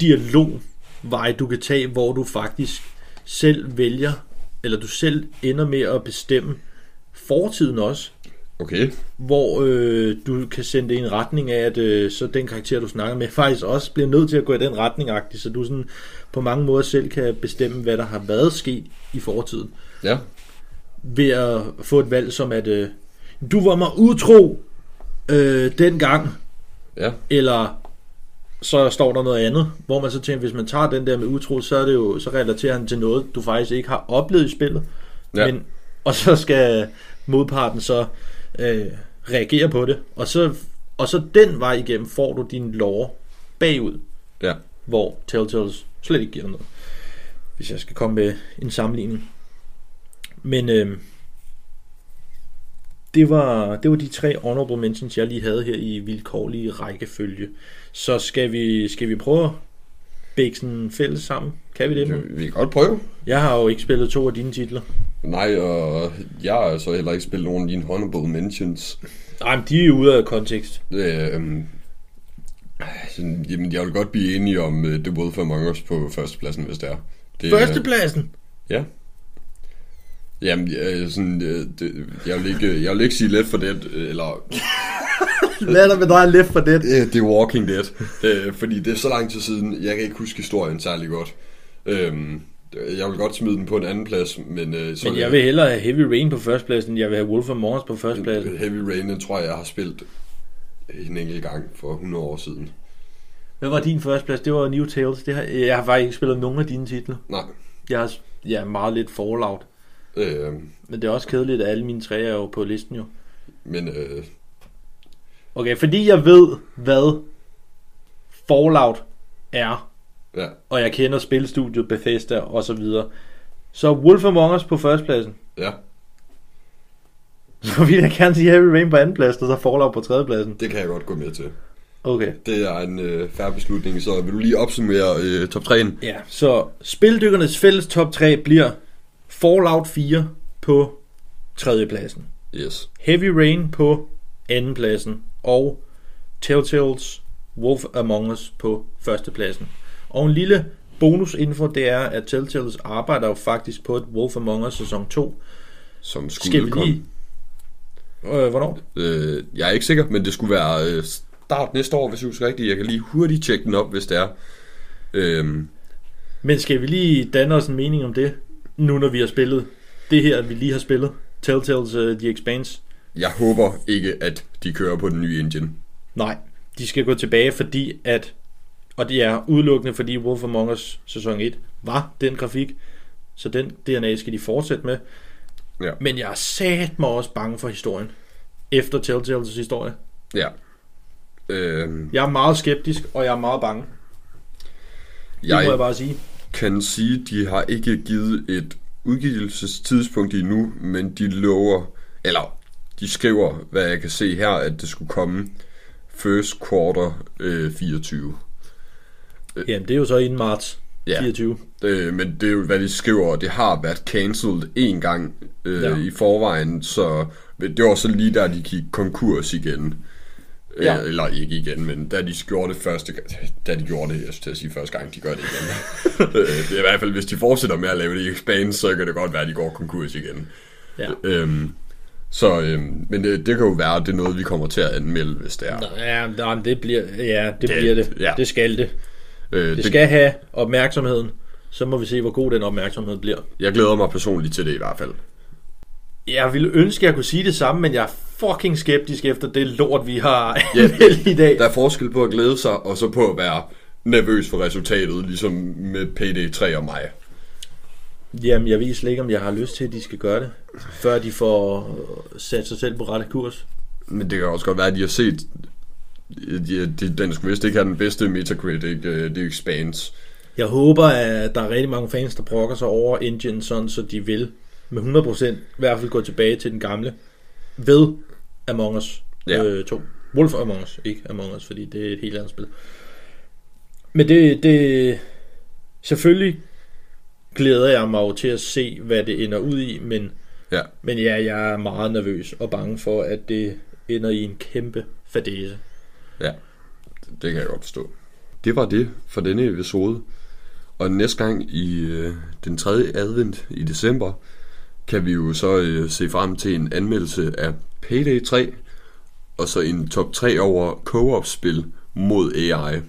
dialogveje, 0.00 1.32
du 1.32 1.46
kan 1.46 1.60
tage, 1.60 1.86
hvor 1.86 2.12
du 2.12 2.24
faktisk 2.24 2.82
selv 3.24 3.76
vælger, 3.78 4.12
eller 4.64 4.80
du 4.80 4.86
selv 4.86 5.28
ender 5.42 5.66
med 5.66 5.80
at 5.80 6.04
bestemme 6.04 6.54
fortiden 7.12 7.78
også. 7.78 8.10
Okay. 8.58 8.90
Hvor 9.16 9.62
øh, 9.66 10.16
du 10.26 10.46
kan 10.46 10.64
sende 10.64 10.88
det 10.88 10.94
i 10.94 10.98
en 10.98 11.12
retning 11.12 11.50
af, 11.50 11.60
at 11.66 11.78
øh, 11.78 12.10
så 12.10 12.26
den 12.26 12.46
karakter, 12.46 12.80
du 12.80 12.88
snakker 12.88 13.16
med, 13.16 13.28
faktisk 13.42 13.64
også 13.64 13.92
bliver 13.92 14.08
nødt 14.08 14.30
til 14.30 14.36
at 14.36 14.44
gå 14.44 14.52
i 14.54 14.58
den 14.58 14.76
retning 14.78 15.10
-agtig, 15.10 15.38
så 15.38 15.48
du 15.50 15.64
sådan 15.64 15.88
på 16.32 16.40
mange 16.40 16.64
måder 16.64 16.82
selv 16.82 17.08
kan 17.08 17.34
bestemme, 17.34 17.82
hvad 17.82 17.96
der 17.96 18.04
har 18.04 18.18
været 18.18 18.52
sket 18.52 18.84
i 19.12 19.20
fortiden 19.20 19.70
Ja. 20.04 20.18
ved 21.02 21.30
at 21.30 21.60
få 21.82 22.00
et 22.00 22.10
valg 22.10 22.32
som 22.32 22.52
at 22.52 22.66
øh, 22.66 22.88
du 23.50 23.68
var 23.68 23.76
mig 23.76 23.88
utro 23.98 24.62
øh, 25.28 25.72
dengang, 25.78 26.28
Ja. 26.96 27.10
eller 27.30 27.80
så 28.62 28.90
står 28.90 29.12
der 29.12 29.22
noget 29.22 29.40
andet, 29.46 29.70
hvor 29.86 30.00
man 30.00 30.10
så 30.10 30.20
tænker, 30.20 30.40
hvis 30.40 30.52
man 30.54 30.66
tager 30.66 30.90
den 30.90 31.06
der 31.06 31.16
med 31.18 31.26
utro, 31.26 31.60
så 31.60 31.76
er 31.76 31.84
det 31.86 31.94
jo, 31.94 32.18
så 32.18 32.30
relaterer 32.30 32.72
han 32.72 32.86
til 32.86 32.98
noget, 32.98 33.26
du 33.34 33.42
faktisk 33.42 33.70
ikke 33.72 33.88
har 33.88 34.04
oplevet 34.08 34.44
i 34.44 34.50
spillet, 34.56 34.82
Ja. 35.36 35.46
men, 35.52 35.62
og 36.04 36.14
så 36.14 36.36
skal 36.36 36.86
modparten 37.26 37.80
så 37.80 38.04
øh, 38.58 38.86
reagere 39.30 39.68
på 39.68 39.84
det, 39.84 39.98
og 40.16 40.28
så, 40.28 40.54
og 40.96 41.08
så 41.08 41.22
den 41.34 41.60
vej 41.60 41.72
igennem 41.72 42.06
får 42.08 42.32
du 42.32 42.46
din 42.50 42.72
lore 42.72 43.10
bagud, 43.58 43.98
Ja. 44.42 44.52
hvor 44.84 45.16
Telltales 45.26 45.86
slet 46.02 46.20
ikke 46.20 46.32
giver 46.32 46.46
noget. 46.46 46.66
Hvis 47.56 47.70
jeg 47.70 47.80
skal 47.80 47.94
komme 47.96 48.14
med 48.14 48.34
en 48.58 48.70
sammenligning. 48.70 49.30
Men 50.42 50.68
øh, 50.68 50.98
det 53.14 53.28
var, 53.30 53.76
det 53.76 53.90
var 53.90 53.96
de 53.96 54.08
tre 54.08 54.38
honorable 54.38 54.76
mentions, 54.76 55.18
jeg 55.18 55.26
lige 55.26 55.42
havde 55.42 55.64
her 55.64 55.74
i 55.74 55.98
vilkårlige 55.98 56.70
rækkefølge. 56.70 57.48
Så 57.92 58.18
skal 58.18 58.52
vi, 58.52 58.88
skal 58.88 59.08
vi 59.08 59.16
prøve 59.16 59.44
at 59.44 59.50
bække 60.36 60.58
sådan 60.58 60.90
fælles 60.90 61.22
sammen? 61.22 61.52
Kan 61.74 61.90
vi 61.90 61.94
det 62.00 62.08
nu? 62.08 62.16
Vi 62.30 62.42
kan 62.42 62.52
godt 62.52 62.70
prøve. 62.70 63.00
Jeg 63.26 63.40
har 63.42 63.56
jo 63.56 63.68
ikke 63.68 63.82
spillet 63.82 64.10
to 64.10 64.26
af 64.28 64.34
dine 64.34 64.52
titler. 64.52 64.80
Nej, 65.24 65.56
og 65.56 66.12
jeg 66.42 66.54
har 66.54 66.78
så 66.78 66.92
heller 66.94 67.12
ikke 67.12 67.24
spillet 67.24 67.44
nogen 67.50 67.62
af 67.62 67.68
dine 67.68 67.82
honorable 67.82 68.28
mentions. 68.28 68.98
Nej, 69.40 69.56
men 69.56 69.64
de 69.68 69.86
er 69.86 69.90
ude 69.90 70.16
af 70.16 70.24
kontekst. 70.24 70.82
Øhm, 70.90 71.64
sådan, 73.16 73.46
jamen, 73.48 73.72
jeg 73.72 73.82
vil 73.82 73.92
godt 73.92 74.12
blive 74.12 74.36
enige 74.36 74.60
om 74.60 74.84
uh, 74.84 74.90
The 74.90 75.10
Wolf 75.10 75.38
Among 75.38 75.70
Us 75.70 75.80
på 75.82 76.10
førstepladsen, 76.12 76.64
hvis 76.64 76.78
det 76.78 76.88
er. 76.88 76.96
Det, 77.40 77.50
Førstepladsen! 77.50 78.30
Ja. 78.70 78.84
Jamen, 80.42 80.74
øh, 80.74 81.10
sådan, 81.10 81.42
øh, 81.42 81.66
det, 81.78 82.06
jeg, 82.26 82.44
vil 82.44 82.54
ikke, 82.54 82.82
jeg 82.82 82.92
vil 82.92 83.00
ikke 83.00 83.14
sige 83.14 83.28
let 83.28 83.46
for 83.46 83.58
det, 83.58 83.88
øh, 83.92 84.08
eller 84.10 84.44
Lad 85.72 85.88
dig 85.88 85.98
med 85.98 86.08
dig 86.08 86.28
lidt 86.28 86.46
for 86.46 86.60
det. 86.60 86.74
øh, 86.74 87.12
det 87.12 87.16
er 87.16 87.22
Walking 87.22 87.68
Dead, 87.68 87.84
øh, 88.24 88.54
fordi 88.54 88.80
det 88.80 88.92
er 88.92 88.96
så 88.96 89.08
lang 89.08 89.30
tid 89.30 89.40
siden, 89.40 89.82
jeg 89.82 89.94
kan 89.94 90.04
ikke 90.04 90.18
huske 90.18 90.36
historien 90.36 90.80
særlig 90.80 91.08
godt. 91.08 91.34
Øhm, 91.86 92.40
jeg 92.98 93.08
vil 93.10 93.18
godt 93.18 93.34
smide 93.34 93.56
den 93.56 93.66
på 93.66 93.76
en 93.76 93.84
anden 93.84 94.04
plads, 94.04 94.38
men... 94.46 94.74
Øh, 94.74 94.96
så 94.96 95.08
Men 95.08 95.18
jeg 95.18 95.32
vil 95.32 95.42
hellere 95.42 95.68
have 95.68 95.80
Heavy 95.80 96.00
Rain 96.00 96.30
på 96.30 96.38
førstepladsen, 96.38 96.92
end 96.92 96.98
jeg 96.98 97.08
vil 97.10 97.16
have 97.16 97.28
Wolf 97.28 97.50
Among 97.50 97.76
Us 97.76 97.82
på 97.86 97.96
førstepladsen. 97.96 98.56
Heavy 98.58 98.78
Rain, 98.78 99.08
den 99.08 99.20
tror 99.20 99.38
jeg, 99.38 99.46
jeg 99.46 99.56
har 99.56 99.64
spillet 99.64 100.02
en 101.08 101.16
enkelt 101.16 101.42
gang 101.42 101.64
for 101.74 101.92
100 101.92 102.24
år 102.24 102.36
siden. 102.36 102.70
Hvad 103.58 103.68
var 103.68 103.80
din 103.80 104.00
førsteplads? 104.00 104.40
Det 104.40 104.52
var 104.52 104.68
New 104.68 104.86
Tales. 104.86 105.22
Det 105.22 105.34
har, 105.34 105.42
jeg 105.42 105.76
har 105.76 105.84
faktisk 105.84 106.04
ikke 106.04 106.16
spillet 106.16 106.38
nogen 106.38 106.58
af 106.58 106.66
dine 106.66 106.86
titler. 106.86 107.16
Nej. 107.28 107.44
Jeg 107.90 107.98
har 108.00 108.12
ja, 108.44 108.64
meget 108.64 108.94
lidt 108.94 109.10
Fallout. 109.10 109.66
Øh, 110.16 110.52
Men 110.88 111.02
det 111.02 111.08
er 111.08 111.12
også 111.12 111.28
kedeligt, 111.28 111.62
at 111.62 111.68
alle 111.68 111.84
mine 111.84 112.00
tre 112.00 112.20
er 112.20 112.32
jo 112.32 112.46
på 112.46 112.64
listen 112.64 112.96
jo. 112.96 113.04
men 113.64 113.88
øh, 113.88 114.24
Okay, 115.54 115.76
fordi 115.76 116.08
jeg 116.08 116.24
ved, 116.24 116.56
hvad 116.74 117.22
Fallout 118.48 119.04
er, 119.52 119.90
ja, 120.36 120.46
og 120.70 120.80
jeg 120.80 120.92
kender 120.92 121.18
spilstudiet 121.18 121.88
Bethesda 121.88 122.38
og 122.40 122.64
så 122.64 122.72
videre, 122.74 123.06
så 123.72 123.92
Wolf 123.92 124.24
Among 124.24 124.54
Us 124.54 124.64
på 124.64 124.76
førstepladsen. 124.76 125.34
ja, 125.58 125.70
Så 127.62 127.84
vil 127.84 127.94
jeg 127.98 128.14
gerne 128.18 128.34
sige 128.34 128.50
Heavy 128.50 128.64
Rain 128.64 128.90
på 128.90 128.96
andenpladsen, 128.96 129.42
og 129.42 129.48
så 129.56 129.62
Fallout 129.62 129.92
på 129.92 130.00
tredjepladsen. 130.00 130.54
det 130.60 130.70
kan 130.70 130.78
jeg 130.78 130.88
godt 130.88 131.06
gå 131.06 131.14
med 131.14 131.30
til. 131.30 131.44
Okay. 132.04 132.32
Det 132.46 132.70
er 132.70 132.78
en 132.78 132.98
øh, 132.98 133.30
færre 133.30 133.52
beslutning, 133.52 134.02
så 134.02 134.20
vil 134.20 134.32
du 134.32 134.38
lige 134.38 134.58
opsummere 134.58 135.16
øh, 135.22 135.48
top 135.48 135.62
3'en? 135.62 135.86
Ja, 136.02 136.16
så 136.26 136.66
Spildykkernes 136.82 137.58
fælles 137.58 137.86
top 137.86 138.12
3 138.12 138.36
bliver 138.36 138.70
Fallout 139.28 139.86
4 139.86 140.28
på 140.60 140.98
tredjepladsen. 141.56 142.26
Yes. 142.54 142.90
Heavy 143.00 143.24
Rain 143.24 143.70
på 143.70 144.08
andenpladsen, 144.48 145.22
og 145.42 145.82
Telltales 146.40 147.22
Wolf 147.58 147.84
Among 147.94 148.30
Us 148.32 148.54
på 148.58 148.86
førstepladsen. 149.00 149.68
Og 150.14 150.26
en 150.26 150.32
lille 150.32 150.64
bonusinfo, 151.00 151.66
det 151.66 151.88
er, 151.88 151.98
at 151.98 152.26
Telltales 152.26 152.76
arbejder 152.76 153.28
jo 153.28 153.34
faktisk 153.34 153.84
på 153.84 153.96
et 153.96 154.04
Wolf 154.14 154.36
Among 154.36 154.66
Us 154.66 154.74
sæson 154.74 155.06
2. 155.08 155.42
Som 156.00 156.30
skulle 156.30 156.50
Skal 156.52 156.66
vi 156.66 156.86
lige... 156.86 157.02
Øh, 158.24 158.50
hvornår? 158.50 158.78
Øh, 158.96 159.44
jeg 159.54 159.68
er 159.68 159.72
ikke 159.72 159.86
sikker, 159.86 160.06
men 160.08 160.24
det 160.24 160.32
skulle 160.32 160.54
være 160.54 160.90
øh, 160.90 161.04
start 161.44 161.74
næste 161.74 161.96
år, 161.96 162.08
hvis 162.08 162.22
jeg 162.22 162.28
husker 162.28 162.46
rigtigt. 162.46 162.68
Jeg 162.68 162.76
kan 162.76 162.86
lige 162.86 162.98
hurtigt 162.98 163.44
tjekke 163.44 163.64
den 163.64 163.74
op, 163.74 163.90
hvis 163.90 164.06
det 164.06 164.16
er. 164.16 164.28
Øhm, 165.14 165.68
Men 166.42 166.58
skal 166.58 166.80
vi 166.80 166.86
lige 166.86 167.24
danne 167.24 167.54
os 167.54 167.66
en 167.66 167.74
mening 167.74 168.04
om 168.04 168.14
det, 168.14 168.34
nu 168.76 168.98
når 168.98 169.08
vi 169.08 169.20
har 169.20 169.26
spillet 169.26 169.66
det 170.10 170.22
her, 170.22 170.42
vi 170.42 170.54
lige 170.54 170.72
har 170.72 170.78
spillet? 170.78 171.10
Telltales 171.42 171.94
uh, 171.94 172.18
The 172.18 172.30
Expanse? 172.30 172.80
jeg 173.16 173.30
håber 173.30 173.72
ikke, 173.88 174.14
at 174.20 174.44
de 174.62 174.72
kører 174.72 174.96
på 174.96 175.08
den 175.08 175.20
nye 175.20 175.40
engine. 175.40 175.70
Nej, 176.14 176.36
de 176.78 176.86
skal 176.86 177.04
gå 177.04 177.14
tilbage, 177.14 177.52
fordi 177.52 177.92
at, 178.04 178.34
og 178.96 179.08
det 179.08 179.22
er 179.22 179.44
udelukkende, 179.48 179.94
fordi 179.94 180.18
Wolf 180.18 180.44
Among 180.44 180.70
Us 180.70 181.00
sæson 181.06 181.40
1 181.40 181.58
var 181.82 182.10
den 182.20 182.36
grafik, 182.36 182.76
så 183.34 183.48
den 183.48 183.70
DNA 183.86 184.16
skal 184.16 184.32
de 184.32 184.38
fortsætte 184.38 184.86
med. 184.86 184.98
Ja. 185.82 185.90
Men 186.00 186.18
jeg 186.18 186.30
er 186.30 186.34
sat 186.34 186.98
mig 186.98 187.08
også 187.08 187.32
bange 187.32 187.58
for 187.58 187.68
historien, 187.68 188.10
efter 188.70 188.98
Telltales 189.00 189.56
historie. 189.56 189.92
Ja. 190.34 190.48
Øhm, 191.48 192.10
Jeg 192.12 192.24
er 192.24 192.28
meget 192.30 192.56
skeptisk, 192.56 193.02
og 193.14 193.24
jeg 193.24 193.32
er 193.32 193.38
meget 193.40 193.60
bange. 193.60 193.84
Det 195.42 195.50
må 195.50 195.60
jeg 195.60 195.70
jeg 195.70 195.78
bare 195.78 195.94
sige. 195.94 196.16
kan 196.52 196.82
sige, 196.82 197.24
de 197.30 197.46
har 197.48 197.62
ikke 197.68 197.96
givet 197.96 198.44
et 198.48 198.76
udgivelsestidspunkt 199.04 200.34
endnu, 200.34 200.72
men 200.80 201.10
de 201.14 201.28
lover, 201.28 201.82
eller 202.24 202.56
de 203.00 203.08
skriver, 203.08 203.54
hvad 203.70 203.88
jeg 203.88 204.00
kan 204.00 204.10
se 204.10 204.36
her, 204.36 204.48
at 204.48 204.80
det 204.80 204.88
skulle 204.88 205.08
komme 205.08 205.48
first 206.08 206.60
quarter 206.68 207.24
øh, 207.40 207.72
24. 207.72 208.38
Jamen, 209.68 209.88
det 209.88 209.94
er 209.94 209.98
jo 209.98 210.04
så 210.04 210.16
inden 210.16 210.38
marts 210.38 210.78
Ja. 211.06 211.20
24. 211.20 211.56
Øh, 211.84 212.14
men 212.14 212.36
det 212.40 212.46
er 212.48 212.52
jo, 212.52 212.64
hvad 212.64 212.78
de 212.78 212.88
skriver, 212.88 213.26
og 213.32 213.40
det 213.40 213.48
har 213.50 213.80
været 213.82 214.02
cancelled 214.06 214.62
en 214.76 215.00
gang 215.00 215.34
øh, 215.64 215.82
Ja. 215.82 215.96
i 215.96 216.10
forvejen, 216.16 216.82
så 216.82 217.26
det 217.60 217.84
var 217.84 217.94
så 217.94 218.08
lige 218.08 218.34
der, 218.34 218.46
de 218.48 218.60
gik 218.64 218.82
konkurs 218.92 219.52
igen. 219.54 219.94
Ja. 220.82 220.94
Ja. 220.94 221.00
Eller 221.02 221.26
ikke 221.26 221.56
igen, 221.56 221.84
men 221.86 222.08
da 222.08 222.22
de 222.22 222.34
gjorde 222.46 222.74
det 222.74 222.82
første 222.82 223.12
gang, 223.12 223.26
da 223.66 223.74
de 223.74 223.82
gjorde 223.82 224.14
det, 224.14 224.24
jeg 224.26 224.34
skulle 224.34 224.42
til 224.42 224.50
at 224.50 224.56
sige 224.56 224.70
første 224.70 224.98
gang, 224.98 225.14
de 225.14 225.20
gør 225.20 225.30
det 225.34 225.38
igen. 225.40 225.68
Øh, 226.40 226.46
det 226.48 226.72
er 226.74 226.78
i 226.78 226.80
hvert 226.80 227.00
fald, 227.00 227.12
hvis 227.12 227.26
de 227.26 227.36
fortsætter 227.36 227.76
med 227.76 227.88
at 227.88 227.98
lave 227.98 228.14
det 228.14 228.20
i 228.20 228.28
Expans, 228.30 228.76
så 228.76 228.94
kan 228.96 229.06
det 229.06 229.14
godt 229.14 229.32
være, 229.32 229.42
at 229.42 229.48
de 229.48 229.52
går 229.54 229.70
konkurs 229.70 230.14
igen. 230.14 230.48
Ja. 230.98 231.06
Øhm, 231.24 231.70
så, 232.30 232.60
øhm, 232.60 233.06
men 233.10 233.24
det, 233.24 233.46
det 233.46 233.56
kan 233.56 233.66
jo 233.66 233.72
være, 233.72 233.96
at 233.96 234.02
det 234.06 234.12
er 234.12 234.16
noget, 234.16 234.38
vi 234.38 234.42
kommer 234.42 234.66
til 234.66 234.80
at 234.80 234.88
anmelde, 234.90 235.34
hvis 235.34 235.56
det 235.56 235.68
er. 235.70 235.78
Ja, 235.98 236.26
nej, 236.26 236.54
det 236.64 236.80
bliver, 236.80 237.02
ja, 237.18 237.52
det, 237.60 237.68
Det- 237.68 237.78
bliver 237.78 237.94
det. 237.94 238.12
ja. 238.20 238.32
Det 238.36 238.48
skal 238.48 238.76
det. 238.78 238.90
Øh, 239.52 239.76
Det 239.76 239.84
skal 239.84 240.06
have 240.06 240.32
opmærksomheden. 240.52 241.30
Så 241.70 241.84
må 241.86 241.96
vi 241.98 242.06
se, 242.06 242.20
hvor 242.20 242.30
god 242.30 242.50
den 242.50 242.62
opmærksomhed 242.62 243.16
bliver. 243.18 243.38
Jeg 243.60 243.72
glæder 243.72 243.94
mig 243.94 244.10
personligt 244.10 244.54
til 244.54 244.66
det 244.66 244.74
i 244.74 244.78
hvert 244.78 244.98
fald. 244.98 245.10
Jeg 246.26 246.52
ville 246.52 246.70
ønske, 246.72 247.06
at 247.06 247.06
jeg 247.06 247.14
kunne 247.14 247.24
sige 247.24 247.44
det 247.44 247.54
samme, 247.54 247.80
men 247.80 247.94
jeg 247.94 248.02
er 248.02 248.08
fucking 248.36 248.78
skeptisk 248.78 249.24
efter 249.24 249.52
det 249.52 249.66
lort, 249.66 250.06
vi 250.06 250.18
har 250.18 250.54
anmeldt 250.74 251.26
i 251.26 251.34
dag. 251.34 251.58
Der 251.58 251.68
er 251.68 251.72
forskel 251.72 252.10
på 252.10 252.24
at 252.24 252.30
glæde 252.30 252.58
sig, 252.58 252.86
og 252.86 252.96
så 252.98 253.10
på 253.10 253.30
at 253.30 253.36
være 253.36 253.62
nervøs 254.04 254.50
for 254.50 254.60
resultatet, 254.64 255.26
ligesom 255.26 255.52
med 255.76 256.06
PD3 256.20 256.76
og 256.76 256.84
mig. 256.84 257.00
Jamen, 258.44 258.68
jeg 258.68 258.78
ved 258.80 258.94
slet 258.94 259.10
ikke, 259.10 259.22
om 259.22 259.30
jeg 259.30 259.40
har 259.40 259.50
lyst 259.50 259.76
til, 259.76 259.84
at 259.84 259.92
de 259.92 260.02
skal 260.02 260.18
gøre 260.18 260.40
det, 260.40 260.50
før 260.92 261.18
de 261.18 261.32
får 261.32 261.98
sat 262.38 262.66
sig 262.68 262.78
selv 262.78 262.96
på 262.98 263.04
rette 263.04 263.26
kurs. 263.30 263.66
Men 264.06 264.30
det 264.30 264.38
kan 264.38 264.48
også 264.48 264.64
godt 264.64 264.78
være, 264.78 264.86
at 264.86 264.94
de 264.94 265.00
har 265.00 265.06
set... 265.08 265.40
De, 266.36 266.86
de, 267.00 267.16
den 267.18 267.32
skulle 267.34 267.50
vist 267.50 267.64
ikke 267.64 267.76
have 267.78 267.88
den 267.88 267.96
bedste 267.96 268.28
Metacritic, 268.28 269.02
det 269.02 269.38
expands. 269.38 270.14
Jeg 270.56 270.66
håber, 270.66 271.04
at 271.04 271.54
der 271.54 271.60
er 271.62 271.68
rigtig 271.70 271.88
mange 271.88 272.08
fans, 272.08 272.34
der 272.34 272.42
brokker 272.42 272.76
sig 272.76 272.88
over 272.88 273.18
Engine, 273.18 273.62
sådan, 273.62 273.88
så 273.88 274.02
de 274.02 274.26
vil 274.26 274.50
med 274.90 275.02
100% 275.02 275.44
i 275.46 275.56
hvert 275.78 275.98
fald 275.98 276.10
gå 276.10 276.20
tilbage 276.20 276.56
til 276.56 276.70
den 276.70 276.80
gamle 276.80 277.14
ved 277.76 278.08
Among 278.68 278.96
Us 278.96 279.22
Ja. 279.48 279.64
øh, 279.64 279.84
2. 279.84 280.00
Wolf 280.34 280.54
Among 280.54 280.82
Us, 280.82 281.00
ikke 281.04 281.20
Among 281.30 281.54
Us, 281.56 281.64
fordi 281.64 281.84
det 281.84 282.08
er 282.08 282.12
et 282.12 282.18
helt 282.20 282.34
andet 282.36 282.50
spil. 282.50 282.66
Men 284.12 284.28
det, 284.28 284.62
det 284.62 285.18
selvfølgelig 286.02 286.60
glæder 287.54 287.88
jeg 287.88 288.08
mig 288.08 288.18
jo 288.20 288.32
til 288.32 288.48
at 288.48 288.60
se, 288.60 289.00
hvad 289.00 289.24
det 289.24 289.44
ender 289.44 289.58
ud 289.58 289.80
i, 289.80 289.98
men, 290.02 290.32
Ja. 290.72 290.80
men 291.02 291.18
ja, 291.18 291.44
jeg 291.44 291.70
er 291.72 291.76
meget 291.76 292.12
nervøs 292.12 292.54
og 292.58 292.70
bange 292.70 292.98
for, 292.98 293.22
at 293.22 293.48
det 293.48 293.74
ender 294.08 294.30
i 294.30 294.42
en 294.42 294.56
kæmpe 294.58 295.04
fadese. 295.26 295.78
Ja, 296.40 296.52
det 297.42 297.52
kan 297.52 297.60
jeg 297.60 297.66
godt 297.66 297.82
forstå. 297.82 298.10
Det 298.64 298.76
var 298.76 298.86
det 298.86 299.10
for 299.26 299.40
denne 299.40 299.64
episode. 299.64 300.22
Og 300.98 301.10
næste 301.10 301.44
gang 301.44 301.74
i 301.74 302.04
øh, 302.04 302.34
den 302.64 302.76
tredje 302.76 303.12
advent 303.14 303.66
i 303.70 303.82
december, 303.82 304.32
kan 305.06 305.26
vi 305.26 305.32
jo 305.32 305.52
så 305.52 305.78
øh, 305.78 306.10
se 306.10 306.30
frem 306.30 306.56
til 306.56 306.74
en 306.74 306.92
anmeldelse 306.92 307.52
af 307.58 307.74
Payday 308.02 308.44
3, 308.44 308.72
og 309.56 309.68
så 309.68 309.80
en 309.80 310.08
top 310.08 310.32
3 310.32 310.60
over 310.60 310.94
co-op-spil 311.04 311.84
mod 312.14 312.52
AI. 312.52 313.00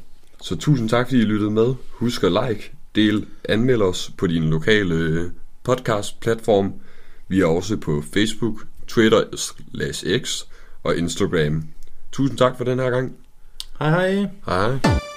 Så 0.41 0.55
tusind 0.55 0.89
tak, 0.89 1.07
fordi 1.07 1.21
I 1.21 1.25
lyttede 1.25 1.51
med. 1.51 1.73
Husk 1.91 2.23
at 2.23 2.31
like, 2.31 2.71
del, 2.95 3.25
anmeld 3.43 3.81
os 3.81 4.11
på 4.17 4.27
din 4.27 4.49
lokale 4.49 4.95
øh, 4.95 5.31
podcast-platform. 5.63 6.73
Vi 7.27 7.41
er 7.41 7.45
også 7.45 7.77
på 7.77 8.03
Facebook, 8.13 8.65
Twitter, 8.87 9.23
X 10.23 10.43
og 10.83 10.97
Instagram. 10.97 11.63
Tusind 12.15 12.37
tak 12.37 12.57
for 12.57 12.63
den 12.63 12.79
her 12.79 12.89
gang. 12.89 13.13
Hej 13.79 13.89
hej! 13.89 14.29
Hej. 14.47 15.14